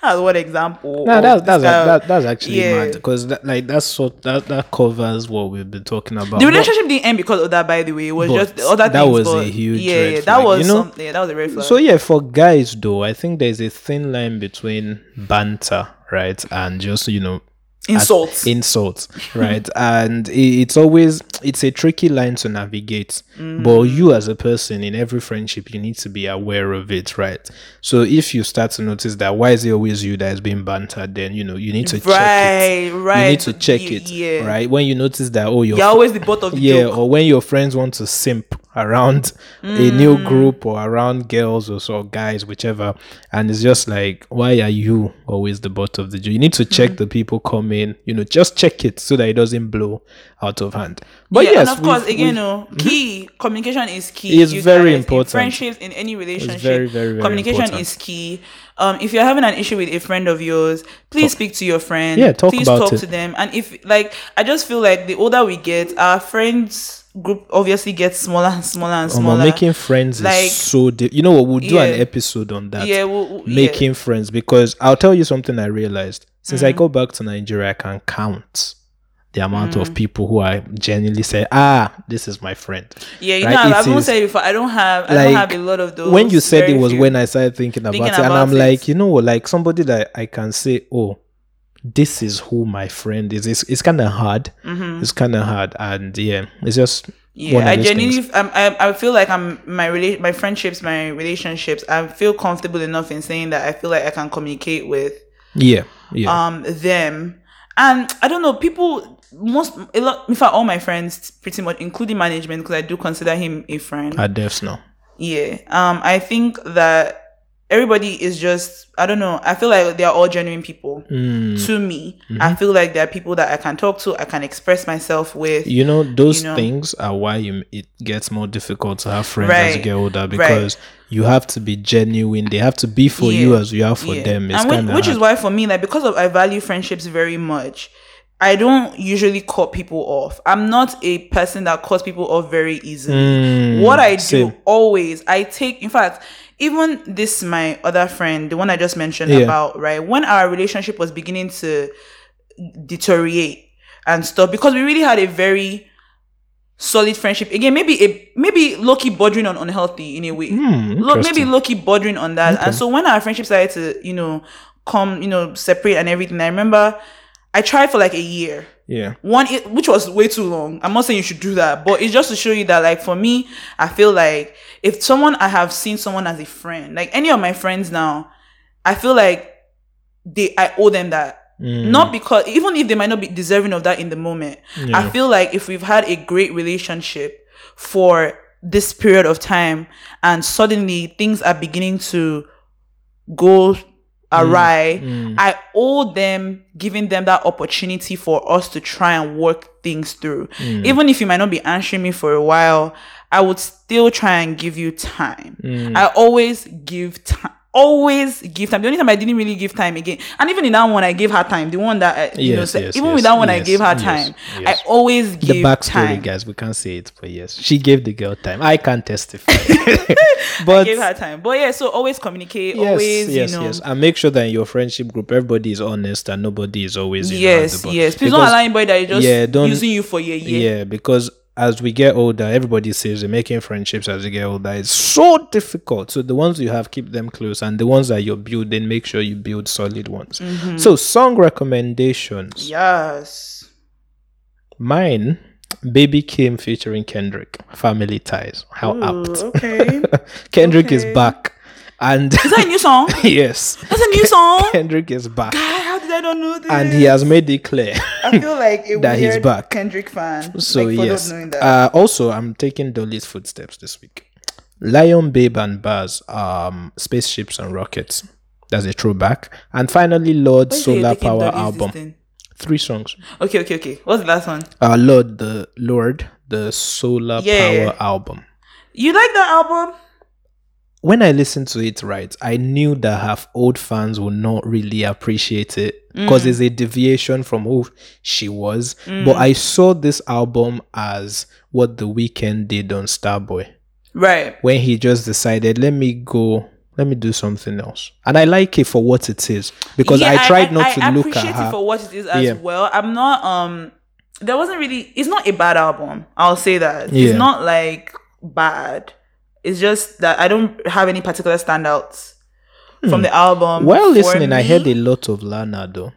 that's 0.01 0.19
one 0.19 0.35
example. 0.35 1.05
No, 1.05 1.21
that's 1.21 1.43
that's 1.43 1.63
of- 1.63 1.85
that, 1.85 2.07
that's 2.07 2.25
actually 2.25 2.61
yeah. 2.61 2.85
mad 2.85 2.93
because 2.93 3.27
that, 3.27 3.45
like 3.45 3.67
that's 3.67 3.85
so 3.85 4.09
that 4.09 4.47
that 4.47 4.71
covers 4.71 5.29
what 5.29 5.51
we've 5.51 5.69
been 5.69 5.83
talking 5.83 6.17
about. 6.17 6.39
The 6.39 6.45
But- 6.45 6.53
relationship 6.53 6.87
didn't 6.87 7.05
end 7.05 7.17
because 7.17 7.41
of 7.41 7.51
that, 7.51 7.67
by 7.67 7.83
the 7.83 7.91
way. 7.91 8.07
It 8.07 8.13
was 8.13 8.31
just 8.31 8.55
the 8.55 8.67
other 8.67 8.89
that 8.89 8.91
things. 8.91 9.11
was 9.11 9.33
a 9.33 9.43
huge 9.43 9.81
yeah, 9.81 10.03
yeah, 10.07 10.21
that 10.21 10.43
was 10.43 10.61
you 10.61 10.73
know? 10.73 10.81
something. 10.81 11.05
Yeah, 11.05 11.11
that 11.11 11.21
was 11.21 11.29
a 11.29 11.35
red 11.35 11.51
flag. 11.51 11.65
So 11.65 11.77
yeah, 11.77 11.97
for 11.97 12.21
guys 12.21 12.75
though, 12.75 13.03
I 13.03 13.13
think 13.13 13.39
there's 13.39 13.61
a 13.61 13.69
thin 13.69 14.11
line 14.11 14.39
between 14.39 15.01
banter, 15.15 15.87
right, 16.11 16.43
and 16.51 16.81
just 16.81 17.07
you 17.07 17.19
know 17.19 17.41
Insults. 17.89 18.45
insults, 18.47 19.07
right, 19.35 19.67
and 19.75 20.27
it's 20.29 20.77
always 20.77 21.21
it's 21.43 21.63
a 21.63 21.71
tricky 21.71 22.09
line 22.09 22.35
to 22.35 22.49
navigate. 22.49 23.23
Mm. 23.37 23.63
But 23.63 23.81
you 23.83 24.13
as 24.13 24.27
a 24.27 24.35
person 24.35 24.83
in 24.83 24.95
every 24.95 25.19
friendship, 25.19 25.73
you 25.73 25.79
need 25.79 25.95
to 25.99 26.09
be 26.09 26.25
aware 26.27 26.73
of 26.73 26.91
it, 26.91 27.17
right? 27.17 27.49
So 27.81 28.01
if 28.01 28.33
you 28.33 28.43
start 28.43 28.71
to 28.71 28.81
notice 28.81 29.15
that 29.15 29.35
why 29.35 29.51
is 29.51 29.63
it 29.65 29.71
always 29.71 30.03
you 30.03 30.17
that 30.17 30.33
is 30.33 30.41
being 30.41 30.63
bantered, 30.63 31.15
then 31.15 31.33
you 31.33 31.43
know 31.43 31.55
you 31.55 31.73
need 31.73 31.87
to 31.87 31.99
check 31.99 32.07
it. 32.07 32.11
right, 32.11 32.89
right. 32.91 33.23
You 33.25 33.29
need 33.31 33.39
to 33.41 33.53
check 33.53 33.81
it, 33.81 34.09
Yeah. 34.09 34.45
right? 34.45 34.69
When 34.69 34.85
you 34.85 34.95
notice 34.95 35.29
that 35.31 35.47
oh 35.47 35.63
your 35.63 35.77
You're 35.77 35.87
always 35.87 36.13
the 36.13 36.19
butt 36.19 36.43
of 36.43 36.51
the 36.53 36.59
yeah 36.61 36.81
joke. 36.81 36.97
or 36.97 37.09
when 37.09 37.25
your 37.25 37.41
friends 37.41 37.75
want 37.75 37.93
to 37.95 38.07
simp 38.07 38.55
around 38.85 39.31
a 39.63 39.67
Mm. 39.67 39.97
new 39.97 40.17
group 40.23 40.65
or 40.65 40.81
around 40.83 41.27
girls 41.29 41.69
or 41.69 41.79
so 41.79 42.03
guys 42.03 42.45
whichever 42.45 42.93
and 43.31 43.49
it's 43.51 43.61
just 43.61 43.87
like 43.87 44.25
why 44.29 44.59
are 44.61 44.69
you 44.69 45.13
always 45.27 45.61
the 45.61 45.69
butt 45.69 45.97
of 45.99 46.11
the 46.11 46.17
joke 46.19 46.33
you 46.33 46.39
need 46.39 46.53
to 46.53 46.63
Mm. 46.65 46.71
check 46.71 46.97
the 46.97 47.07
people 47.07 47.39
come 47.39 47.71
in 47.71 47.95
you 48.05 48.13
know 48.13 48.23
just 48.23 48.55
check 48.55 48.85
it 48.85 48.99
so 48.99 49.15
that 49.17 49.27
it 49.29 49.33
doesn't 49.33 49.67
blow 49.67 50.01
out 50.41 50.61
of 50.61 50.73
hand 50.73 51.01
but 51.31 51.43
yeah, 51.45 51.51
yes 51.51 51.69
and 51.69 51.77
of 51.77 51.83
course, 51.83 52.03
again, 52.07 52.27
we've- 52.27 52.35
no, 52.35 52.67
key 52.79 53.29
communication 53.37 53.87
is 53.89 54.09
key. 54.09 54.41
It's 54.41 54.51
you 54.51 54.63
very 54.63 54.91
guys, 54.91 54.99
important. 54.99 55.27
In 55.27 55.31
friendships 55.31 55.77
in 55.79 55.91
any 55.91 56.15
relationship. 56.15 56.61
very, 56.61 56.87
very, 56.87 57.09
very 57.11 57.21
communication 57.21 57.61
important. 57.65 57.81
is 57.81 57.95
key. 57.97 58.41
Um, 58.79 58.97
if 58.99 59.13
you're 59.13 59.23
having 59.25 59.43
an 59.43 59.53
issue 59.53 59.77
with 59.77 59.89
a 59.89 59.99
friend 59.99 60.27
of 60.27 60.41
yours, 60.41 60.83
please 61.11 61.31
speak 61.33 61.53
to 61.57 61.65
your 61.65 61.77
friend. 61.77 62.19
Yeah, 62.19 62.31
talk 62.33 62.51
please 62.51 62.67
about 62.67 62.79
talk 62.79 62.93
it. 62.93 62.97
to 63.01 63.05
them. 63.05 63.35
And 63.37 63.53
if 63.53 63.77
like, 63.85 64.11
I 64.37 64.43
just 64.43 64.65
feel 64.67 64.79
like 64.81 65.05
the 65.05 65.13
older 65.15 65.45
we 65.45 65.55
get, 65.57 65.95
our 65.99 66.19
friends 66.19 66.98
group 67.21 67.47
obviously 67.51 67.91
gets 67.91 68.19
smaller 68.19 68.47
and 68.49 68.63
smaller 68.63 68.93
and 68.93 69.11
um, 69.11 69.17
smaller. 69.17 69.43
making 69.43 69.73
friends 69.73 70.21
Like- 70.21 70.45
is 70.45 70.51
so 70.55 70.91
di- 70.91 71.09
you 71.11 71.23
know 71.23 71.31
what 71.31 71.47
we'll 71.47 71.59
do 71.59 71.77
an 71.79 71.99
episode 71.99 72.51
on 72.51 72.69
that 72.69 72.87
yeah, 72.87 73.03
well, 73.03 73.27
well, 73.27 73.43
yeah. 73.47 73.55
making 73.55 73.93
friends 73.95 74.29
because 74.29 74.75
I'll 74.79 74.95
tell 74.97 75.15
you 75.15 75.23
something 75.23 75.57
I 75.57 75.65
realized 75.65 76.25
since 76.43 76.61
Mm-hmm. 76.61 76.67
I 76.67 76.71
go 76.73 76.87
back 76.87 77.11
to 77.13 77.23
Nigeria, 77.23 77.71
I 77.71 77.73
can 77.73 77.99
count 78.01 78.75
the 79.33 79.41
amount 79.45 79.73
Mm. 79.75 79.81
of 79.81 79.93
people 79.93 80.27
who 80.27 80.39
I 80.39 80.59
genuinely 80.73 81.21
say, 81.23 81.45
ah, 81.51 81.93
this 82.07 82.27
is 82.27 82.41
my 82.41 82.55
friend. 82.55 82.87
Yeah, 83.19 83.35
you 83.37 83.45
Right, 83.45 83.51
know, 83.53 83.59
I've, 83.59 83.65
been 83.65 83.73
I've 83.73 83.87
even 83.87 83.97
is- 83.99 84.05
said 84.05 84.15
it 84.17 84.21
before. 84.27 84.41
I 84.41 84.51
don't 84.51 84.69
have, 84.69 85.05
I 85.09 85.13
like, 85.13 85.23
don't 85.25 85.35
have 85.35 85.51
a 85.51 85.57
lot 85.59 85.79
of 85.79 85.95
those. 85.95 86.11
when 86.11 86.29
you 86.31 86.39
said 86.39 86.67
it 86.69 86.77
was 86.79 86.91
few. 86.93 87.01
when 87.01 87.15
I 87.15 87.25
started 87.25 87.55
thinking 87.55 87.81
about 87.83 87.91
Thinking 87.91 88.13
it, 88.13 88.19
and 88.19 88.33
I'm 88.33 88.51
it. 88.51 88.55
like, 88.55 88.87
you 88.87 88.95
know, 88.95 89.07
what, 89.07 89.23
like 89.25 89.47
somebody 89.47 89.83
that 89.83 90.09
I 90.15 90.25
can 90.25 90.51
say, 90.51 90.87
oh, 90.91 91.19
this 91.83 92.21
is 92.21 92.39
who 92.39 92.65
my 92.65 92.87
friend 92.87 93.31
is. 93.33 93.47
It's, 93.47 93.63
it's 93.63 93.81
kind 93.81 94.01
of 94.01 94.11
hard. 94.11 94.51
It's 95.01 95.11
kind 95.11 95.35
of 95.35 95.45
hard, 95.45 95.75
and 95.79 96.17
yeah, 96.17 96.45
it's 96.61 96.75
just 96.75 97.09
Mm-hmm. 97.39 97.55
Yeah, 97.55 97.69
I 97.69 97.77
genuinely, 97.77 98.29
I, 98.33 98.89
I 98.89 98.93
feel 98.93 99.13
like 99.13 99.29
I'm 99.29 99.61
my 99.65 99.87
rela- 99.87 100.19
my 100.19 100.33
friendships, 100.33 100.81
my 100.81 101.09
relationships. 101.09 101.85
I 101.87 102.05
feel 102.07 102.33
comfortable 102.33 102.81
enough 102.81 103.11
in 103.11 103.21
saying 103.21 103.51
that 103.51 103.65
I 103.65 103.71
feel 103.71 103.89
like 103.89 104.03
I 104.03 104.09
can 104.09 104.29
communicate 104.29 104.87
with 104.89 105.13
yeah, 105.55 105.83
yeah, 106.11 106.47
um 106.47 106.63
them, 106.63 107.39
and 107.77 108.13
I 108.21 108.27
don't 108.27 108.41
know 108.41 108.53
people. 108.53 109.21
Most 109.31 109.77
a 109.93 110.01
lot, 110.01 110.27
in 110.27 110.35
fact, 110.35 110.53
all 110.53 110.65
my 110.65 110.79
friends, 110.79 111.31
pretty 111.31 111.61
much, 111.61 111.79
including 111.79 112.17
management, 112.17 112.63
because 112.63 112.75
I 112.75 112.81
do 112.81 112.97
consider 112.97 113.35
him 113.35 113.63
a 113.69 113.77
friend. 113.77 114.19
I 114.19 114.27
devs 114.27 114.61
know. 114.61 114.79
yeah, 115.17 115.59
um, 115.67 116.01
I 116.03 116.19
think 116.19 116.61
that 116.65 117.28
everybody 117.69 118.21
is 118.21 118.39
just 118.39 118.87
I 118.97 119.05
don't 119.05 119.19
know. 119.19 119.39
I 119.43 119.55
feel 119.55 119.69
like 119.69 119.95
they 119.95 120.03
are 120.03 120.13
all 120.13 120.27
genuine 120.27 120.61
people 120.61 121.03
Mm. 121.09 121.65
to 121.67 121.79
me. 121.79 122.19
Mm-hmm. 122.29 122.41
I 122.41 122.55
feel 122.55 122.73
like 122.73 122.93
there 122.93 123.03
are 123.03 123.07
people 123.07 123.35
that 123.35 123.51
I 123.51 123.57
can 123.57 123.77
talk 123.77 123.99
to, 123.99 124.15
I 124.17 124.25
can 124.25 124.43
express 124.43 124.85
myself 124.87 125.35
with. 125.35 125.67
You 125.67 125.85
know, 125.85 126.03
those 126.03 126.43
You 126.43 126.49
know? 126.49 126.55
things 126.55 126.93
are 126.95 127.15
why 127.15 127.37
you, 127.37 127.63
it 127.71 127.87
gets 128.03 128.29
more 128.31 128.47
difficult 128.47 128.99
to 128.99 129.11
have 129.11 129.25
friends 129.25 129.51
as 129.53 129.75
you 129.77 129.81
get 129.83 129.93
older 129.93 130.27
because 130.27 130.77
you 131.09 131.23
have 131.23 131.47
to 131.47 131.59
be 131.61 131.75
genuine. 131.77 132.45
They 132.49 132.57
have 132.57 132.75
to 132.77 132.87
be 132.87 133.07
for 133.07 133.31
you 133.31 133.55
as 133.55 133.71
you 133.71 133.85
are 133.85 133.95
for 133.95 134.13
Yeah. 134.15 134.23
them. 134.23 134.51
It's 134.51 134.63
and 134.65 134.87
which, 134.87 134.95
which 134.95 135.07
is 135.07 135.17
why 135.17 135.35
for 135.37 135.49
me, 135.49 135.65
like 135.67 135.79
because 135.81 136.03
of 136.03 136.15
I 136.17 136.27
value 136.27 136.59
friendships 136.59 137.05
very 137.05 137.37
much, 137.37 137.89
I 138.41 138.55
don't 138.55 138.97
usually 138.99 139.41
cut 139.41 139.71
people 139.71 139.99
off. 139.99 140.39
I'm 140.45 140.69
not 140.69 140.95
a 141.03 141.19
person 141.29 141.63
that 141.65 141.83
cuts 141.83 142.03
people 142.03 142.25
off 142.29 142.49
very 142.51 142.77
easily. 142.83 143.81
what 143.81 143.99
I 143.99 144.15
do 144.15 144.21
Mm, 144.21 144.21
same. 144.21 144.53
always, 144.65 145.23
I 145.27 145.43
take. 145.43 145.81
In 145.81 145.89
fact, 145.89 146.23
even 146.59 147.01
this 147.07 147.41
my 147.43 147.79
other 147.83 148.07
friend, 148.07 148.49
the 148.49 148.57
one 148.57 148.69
I 148.69 148.75
just 148.77 148.95
mentioned 148.97 149.31
Yeah. 149.31 149.39
about, 149.39 149.79
right? 149.79 149.99
When 150.05 150.25
our 150.25 150.49
relationship 150.49 150.99
was 150.99 151.11
beginning 151.11 151.49
to 151.61 151.89
deteriorate 152.85 153.69
and 154.05 154.25
stuff, 154.25 154.51
because 154.51 154.73
we 154.73 154.81
really 154.81 155.01
had 155.01 155.19
a 155.19 155.25
very 155.25 155.87
solid 156.77 157.15
friendship. 157.17 157.51
Again, 157.51 157.73
maybe 157.73 158.03
a 158.03 158.31
maybe 158.35 158.75
low-key 158.75 159.09
bordering 159.11 159.45
on 159.45 159.57
unhealthy 159.57 160.17
in 160.17 160.25
a 160.25 160.31
way. 160.31 160.49
Hmm, 160.51 160.93
Look, 160.93 161.23
maybe 161.23 161.43
low-key 161.45 161.75
bordering 161.75 162.17
on 162.17 162.35
that. 162.35 162.59
And 162.61 162.73
so 162.75 162.87
when 162.87 163.05
our 163.05 163.19
friendship 163.21 163.45
started 163.45 163.71
to, 163.71 164.07
you 164.07 164.13
know, 164.13 164.43
come, 164.85 165.21
you 165.21 165.27
know, 165.27 165.53
separate 165.55 165.95
and 165.97 166.07
everything, 166.09 166.39
I 166.41 166.47
remember 166.47 166.99
I 167.53 167.61
tried 167.61 167.91
for 167.91 167.97
like 167.97 168.13
a 168.13 168.19
year. 168.21 168.65
Yeah. 168.89 169.13
One, 169.21 169.45
it, 169.47 169.69
which 169.69 169.87
was 169.87 170.09
way 170.09 170.27
too 170.27 170.45
long. 170.45 170.79
I'm 170.81 170.93
not 170.93 171.05
saying 171.05 171.17
you 171.17 171.23
should 171.23 171.39
do 171.39 171.53
that, 171.55 171.85
but 171.85 172.01
it's 172.01 172.11
just 172.11 172.31
to 172.31 172.35
show 172.35 172.51
you 172.51 172.65
that, 172.65 172.79
like, 172.79 173.01
for 173.01 173.15
me, 173.15 173.47
I 173.77 173.87
feel 173.87 174.11
like 174.11 174.55
if 174.81 175.03
someone 175.03 175.35
I 175.35 175.47
have 175.47 175.71
seen 175.71 175.97
someone 175.97 176.25
as 176.25 176.39
a 176.39 176.45
friend, 176.45 176.95
like 176.95 177.11
any 177.13 177.29
of 177.29 177.39
my 177.39 177.53
friends 177.53 177.91
now, 177.91 178.31
I 178.83 178.95
feel 178.95 179.13
like 179.13 179.53
they 180.25 180.55
I 180.57 180.73
owe 180.79 180.89
them 180.89 181.11
that. 181.11 181.39
Mm. 181.61 181.91
Not 181.91 182.11
because 182.11 182.47
even 182.47 182.75
if 182.77 182.87
they 182.87 182.95
might 182.95 183.09
not 183.09 183.21
be 183.21 183.27
deserving 183.27 183.73
of 183.73 183.83
that 183.83 183.99
in 183.99 184.09
the 184.09 184.15
moment, 184.15 184.59
I 184.75 185.07
feel 185.11 185.29
like 185.29 185.53
if 185.53 185.67
we've 185.67 185.83
had 185.83 186.05
a 186.05 186.15
great 186.15 186.51
relationship 186.53 187.45
for 187.75 188.39
this 188.63 188.91
period 188.91 189.27
of 189.27 189.37
time 189.39 189.85
and 190.23 190.43
suddenly 190.43 191.13
things 191.17 191.43
are 191.43 191.53
beginning 191.53 191.99
to 191.99 192.45
go 193.35 193.77
awry, 194.31 194.99
Mm. 195.03 195.35
I 195.37 195.55
owe 195.75 196.13
them 196.13 196.63
giving 196.77 197.07
them 197.09 197.25
that 197.25 197.45
opportunity 197.45 198.15
for 198.15 198.49
us 198.51 198.69
to 198.69 198.79
try 198.79 199.13
and 199.13 199.37
work 199.37 199.81
things 199.83 200.13
through. 200.13 200.47
Mm. 200.57 200.85
Even 200.85 201.09
if 201.09 201.19
you 201.21 201.27
might 201.27 201.37
not 201.37 201.49
be 201.49 201.61
answering 201.61 202.03
me 202.03 202.11
for 202.11 202.33
a 202.33 202.41
while, 202.41 202.93
I 203.31 203.41
would 203.41 203.59
still 203.59 204.09
try 204.11 204.41
and 204.41 204.57
give 204.57 204.77
you 204.77 204.91
time. 204.91 205.57
Mm. 205.63 205.95
I 205.97 206.07
always 206.15 206.67
give 206.85 207.23
time. 207.23 207.51
Always 207.71 208.41
give 208.41 208.71
time. 208.71 208.81
The 208.81 208.87
only 208.87 208.97
time 208.97 209.09
I 209.09 209.15
didn't 209.15 209.35
really 209.37 209.53
give 209.53 209.73
time 209.75 209.95
again, 209.95 210.17
and 210.39 210.49
even 210.49 210.65
in 210.65 210.71
that 210.71 210.85
one, 210.85 211.03
I 211.03 211.13
gave 211.13 211.29
her 211.29 211.43
time. 211.43 211.69
The 211.69 211.77
one 211.77 211.99
that 211.99 212.17
I, 212.35 212.39
you 212.41 212.55
know, 212.55 212.61
Yes, 212.61 212.71
said- 212.71 212.83
yes, 212.85 212.95
even 212.95 213.09
yes, 213.09 213.15
with 213.15 213.23
that 213.25 213.37
one, 213.37 213.47
I 213.47 213.59
gave 213.59 213.79
her 213.79 213.93
time. 213.93 214.33
I 214.65 214.75
always 214.87 215.35
give 215.35 215.49
the 215.57 215.63
backstory, 215.63 215.91
time. 216.07 216.21
guys, 216.21 216.47
we 216.47 216.55
can't 216.55 216.75
say 216.75 216.97
it, 216.97 217.11
but 217.21 217.29
yes, 217.29 217.53
she 217.53 217.77
gave 217.77 218.03
the 218.03 218.13
girl 218.13 218.35
time. 218.35 218.63
I 218.63 218.77
can't 218.77 219.05
testify, 219.05 219.53
but 220.65 220.77
I 220.79 220.83
gave 220.83 220.97
her 220.97 221.13
time. 221.13 221.41
But 221.41 221.59
yeah, 221.59 221.69
so 221.69 221.89
always 221.89 222.17
communicate. 222.17 222.75
yes, 222.75 222.87
always, 222.87 223.29
yes, 223.35 223.51
you 223.51 223.57
know. 223.59 223.65
yes, 223.65 223.81
and 223.85 224.01
make 224.01 224.17
sure 224.17 224.31
that 224.31 224.45
in 224.47 224.51
your 224.51 224.65
friendship 224.65 225.13
group, 225.13 225.31
everybody 225.31 225.71
is 225.71 225.79
honest 225.79 226.27
and 226.29 226.41
nobody 226.41 226.85
is 226.85 226.97
always 226.97 227.31
you 227.31 227.37
know, 227.37 227.53
Yes, 227.53 227.83
bottom. 227.83 227.95
yes. 227.97 228.15
Please 228.15 228.31
don't 228.31 228.39
allow 228.47 228.57
anybody 228.57 228.85
that 228.85 229.01
is 229.01 229.07
just 229.09 229.21
Yeah, 229.27 229.45
don't- 229.45 229.69
using 229.69 229.91
you 229.91 230.01
for 230.01 230.19
your 230.19 230.37
year. 230.37 230.77
Yeah, 230.77 230.83
because 230.85 231.29
as 231.57 231.81
we 231.81 231.91
get 231.91 232.15
older, 232.15 232.45
everybody 232.45 232.93
says 232.93 233.21
they're 233.21 233.29
making 233.29 233.59
friendships 233.61 234.07
as 234.07 234.23
you 234.23 234.31
get 234.31 234.43
older. 234.43 234.71
It's 234.71 234.91
so 234.91 235.47
difficult. 235.51 236.11
So 236.11 236.21
the 236.21 236.35
ones 236.35 236.59
you 236.59 236.69
have, 236.69 236.89
keep 236.91 237.11
them 237.11 237.29
close, 237.29 237.61
and 237.61 237.77
the 237.77 237.85
ones 237.87 238.07
that 238.07 238.21
you're 238.21 238.37
building, 238.37 238.87
make 238.87 239.05
sure 239.05 239.19
you 239.21 239.35
build 239.35 239.67
solid 239.67 240.07
ones. 240.07 240.39
Mm-hmm. 240.39 240.77
So 240.77 240.95
song 240.95 241.35
recommendations. 241.35 242.69
Yes. 242.69 243.69
Mine, 244.77 245.37
Baby 245.91 246.23
Keem 246.23 246.59
featuring 246.59 247.03
Kendrick, 247.03 247.57
Family 247.73 248.19
Ties. 248.19 248.65
How 248.71 248.95
Ooh, 248.95 249.03
apt. 249.03 249.37
okay. 249.43 250.01
Kendrick 250.51 250.91
is 250.91 251.03
back. 251.13 251.53
And 252.01 252.33
Is 252.33 252.51
that 252.51 252.63
a 252.65 252.67
new 252.67 252.79
song? 252.79 253.09
yes, 253.23 253.75
That's 253.89 254.01
a 254.01 254.07
new 254.07 254.25
song. 254.25 254.63
Kendrick 254.71 255.11
is 255.11 255.27
back. 255.27 255.51
God, 255.51 255.78
how 255.99 256.07
did 256.07 256.11
I 256.11 256.19
not 256.21 256.37
know 256.37 256.59
this? 256.59 256.71
And 256.71 256.93
he 256.93 257.03
has 257.03 257.25
made 257.25 257.49
it 257.49 257.63
clear. 257.63 257.95
I 258.23 258.39
feel 258.39 258.55
like 258.55 258.89
a 258.89 258.97
that 259.01 259.19
he's 259.19 259.37
back. 259.37 259.69
Kendrick 259.69 260.09
fan. 260.09 260.59
So 260.59 260.83
like, 260.83 260.97
yes. 260.97 261.29
that. 261.29 261.55
Uh, 261.55 261.89
also, 261.93 262.31
I'm 262.31 262.55
taking 262.55 262.91
Dolly's 262.93 263.25
footsteps 263.25 263.77
this 263.77 264.01
week. 264.01 264.25
Lion 264.81 265.31
Babe 265.31 265.57
and 265.57 265.81
Buzz, 265.81 266.21
um, 266.29 266.93
spaceships 266.97 267.59
and 267.59 267.73
rockets. 267.73 268.27
That's 268.69 268.85
a 268.85 268.93
throwback. 268.93 269.51
And 269.73 269.91
finally, 269.91 270.33
Lorde 270.33 270.71
Why 270.71 270.77
you 270.77 270.83
say 270.83 270.93
you're 270.99 271.15
Solar 271.15 271.15
Power 271.15 271.55
album. 271.55 272.15
Three 272.55 272.77
songs. 272.77 273.15
Okay, 273.41 273.59
okay, 273.59 273.75
okay. 273.75 273.95
What's 274.03 274.21
the 274.21 274.27
last 274.27 274.47
one? 274.47 274.61
Uh, 274.81 274.95
Lorde 274.97 275.37
the 275.37 275.69
Lorde, 275.77 276.29
the 276.47 276.71
Solar 276.71 277.41
Yeah. 277.43 277.91
Power 277.91 277.95
album. 277.99 278.45
You 278.93 279.13
like 279.13 279.29
that 279.33 279.49
album? 279.49 279.95
When 281.01 281.21
I 281.21 281.31
listened 281.31 281.67
to 281.69 281.79
it 281.79 282.03
right, 282.03 282.35
I 282.41 282.57
knew 282.57 282.93
that 282.95 283.19
her 283.21 283.47
old 283.53 283.77
fans 283.77 284.19
would 284.19 284.33
not 284.33 284.65
really 284.67 285.03
appreciate 285.03 285.77
it 285.77 286.11
because 286.13 286.45
it's 286.45 286.59
a 286.59 286.69
deviation 286.69 287.43
from 287.43 287.63
who 287.63 287.85
she 288.21 288.49
was. 288.49 288.95
But 289.05 289.37
I 289.37 289.53
saw 289.53 289.93
this 289.93 290.21
album 290.27 290.81
as 290.93 291.45
what 291.71 291.97
the 291.97 292.07
Weeknd 292.07 292.67
did 292.67 292.91
on 292.91 293.05
Starboy. 293.05 293.71
Right. 294.13 294.57
when 294.63 294.81
he 294.81 294.97
just 294.97 295.23
decided, 295.25 295.77
let 295.77 295.93
me 295.93 296.13
go, 296.13 296.67
let 296.97 297.07
me 297.07 297.15
do 297.15 297.31
something 297.31 297.79
else. 297.79 298.11
And 298.25 298.37
I 298.37 298.43
like 298.45 298.77
it 298.79 298.85
for 298.87 299.01
what 299.01 299.29
it 299.29 299.49
is 299.49 299.71
because 299.95 300.19
Yeah, 300.19 300.31
I 300.31 300.47
tried 300.47 300.73
not 300.73 300.87
I 300.87 300.93
to 300.95 301.11
look 301.15 301.27
appreciate 301.27 301.51
at 301.51 301.55
her. 301.55 301.67
it 301.67 301.71
for 301.71 301.85
what 301.85 302.03
it 302.03 302.13
is 302.13 302.25
as 302.25 302.43
Yeah. 302.43 302.53
well. 302.53 302.89
I'm 302.91 303.13
not 303.13 303.43
um 303.45 303.91
there 304.41 304.57
wasn't 304.57 304.79
really 304.79 305.13
it's 305.15 305.29
not 305.29 305.47
a 305.47 305.51
bad 305.51 305.77
album. 305.77 306.25
I'll 306.35 306.55
say 306.57 306.79
that. 306.79 307.13
Yeah. 307.13 307.29
It's 307.29 307.37
not 307.37 307.61
like 307.63 308.11
bad. 308.41 309.13
It's 309.63 309.79
just 309.79 310.19
that 310.19 310.39
I 310.39 310.47
don't 310.47 310.85
have 310.87 311.09
any 311.09 311.21
particular 311.21 311.57
standouts 311.57 312.35
from 313.09 313.21
the 313.21 313.33
album. 313.33 313.83
Hmm. 313.83 313.87
While 313.89 314.11
listening, 314.11 314.51
I 314.53 314.63
heard 314.63 314.87
a 314.87 314.93
lot 314.95 315.27
of 315.29 315.43
Lana 315.43 315.89
though. 315.93 316.11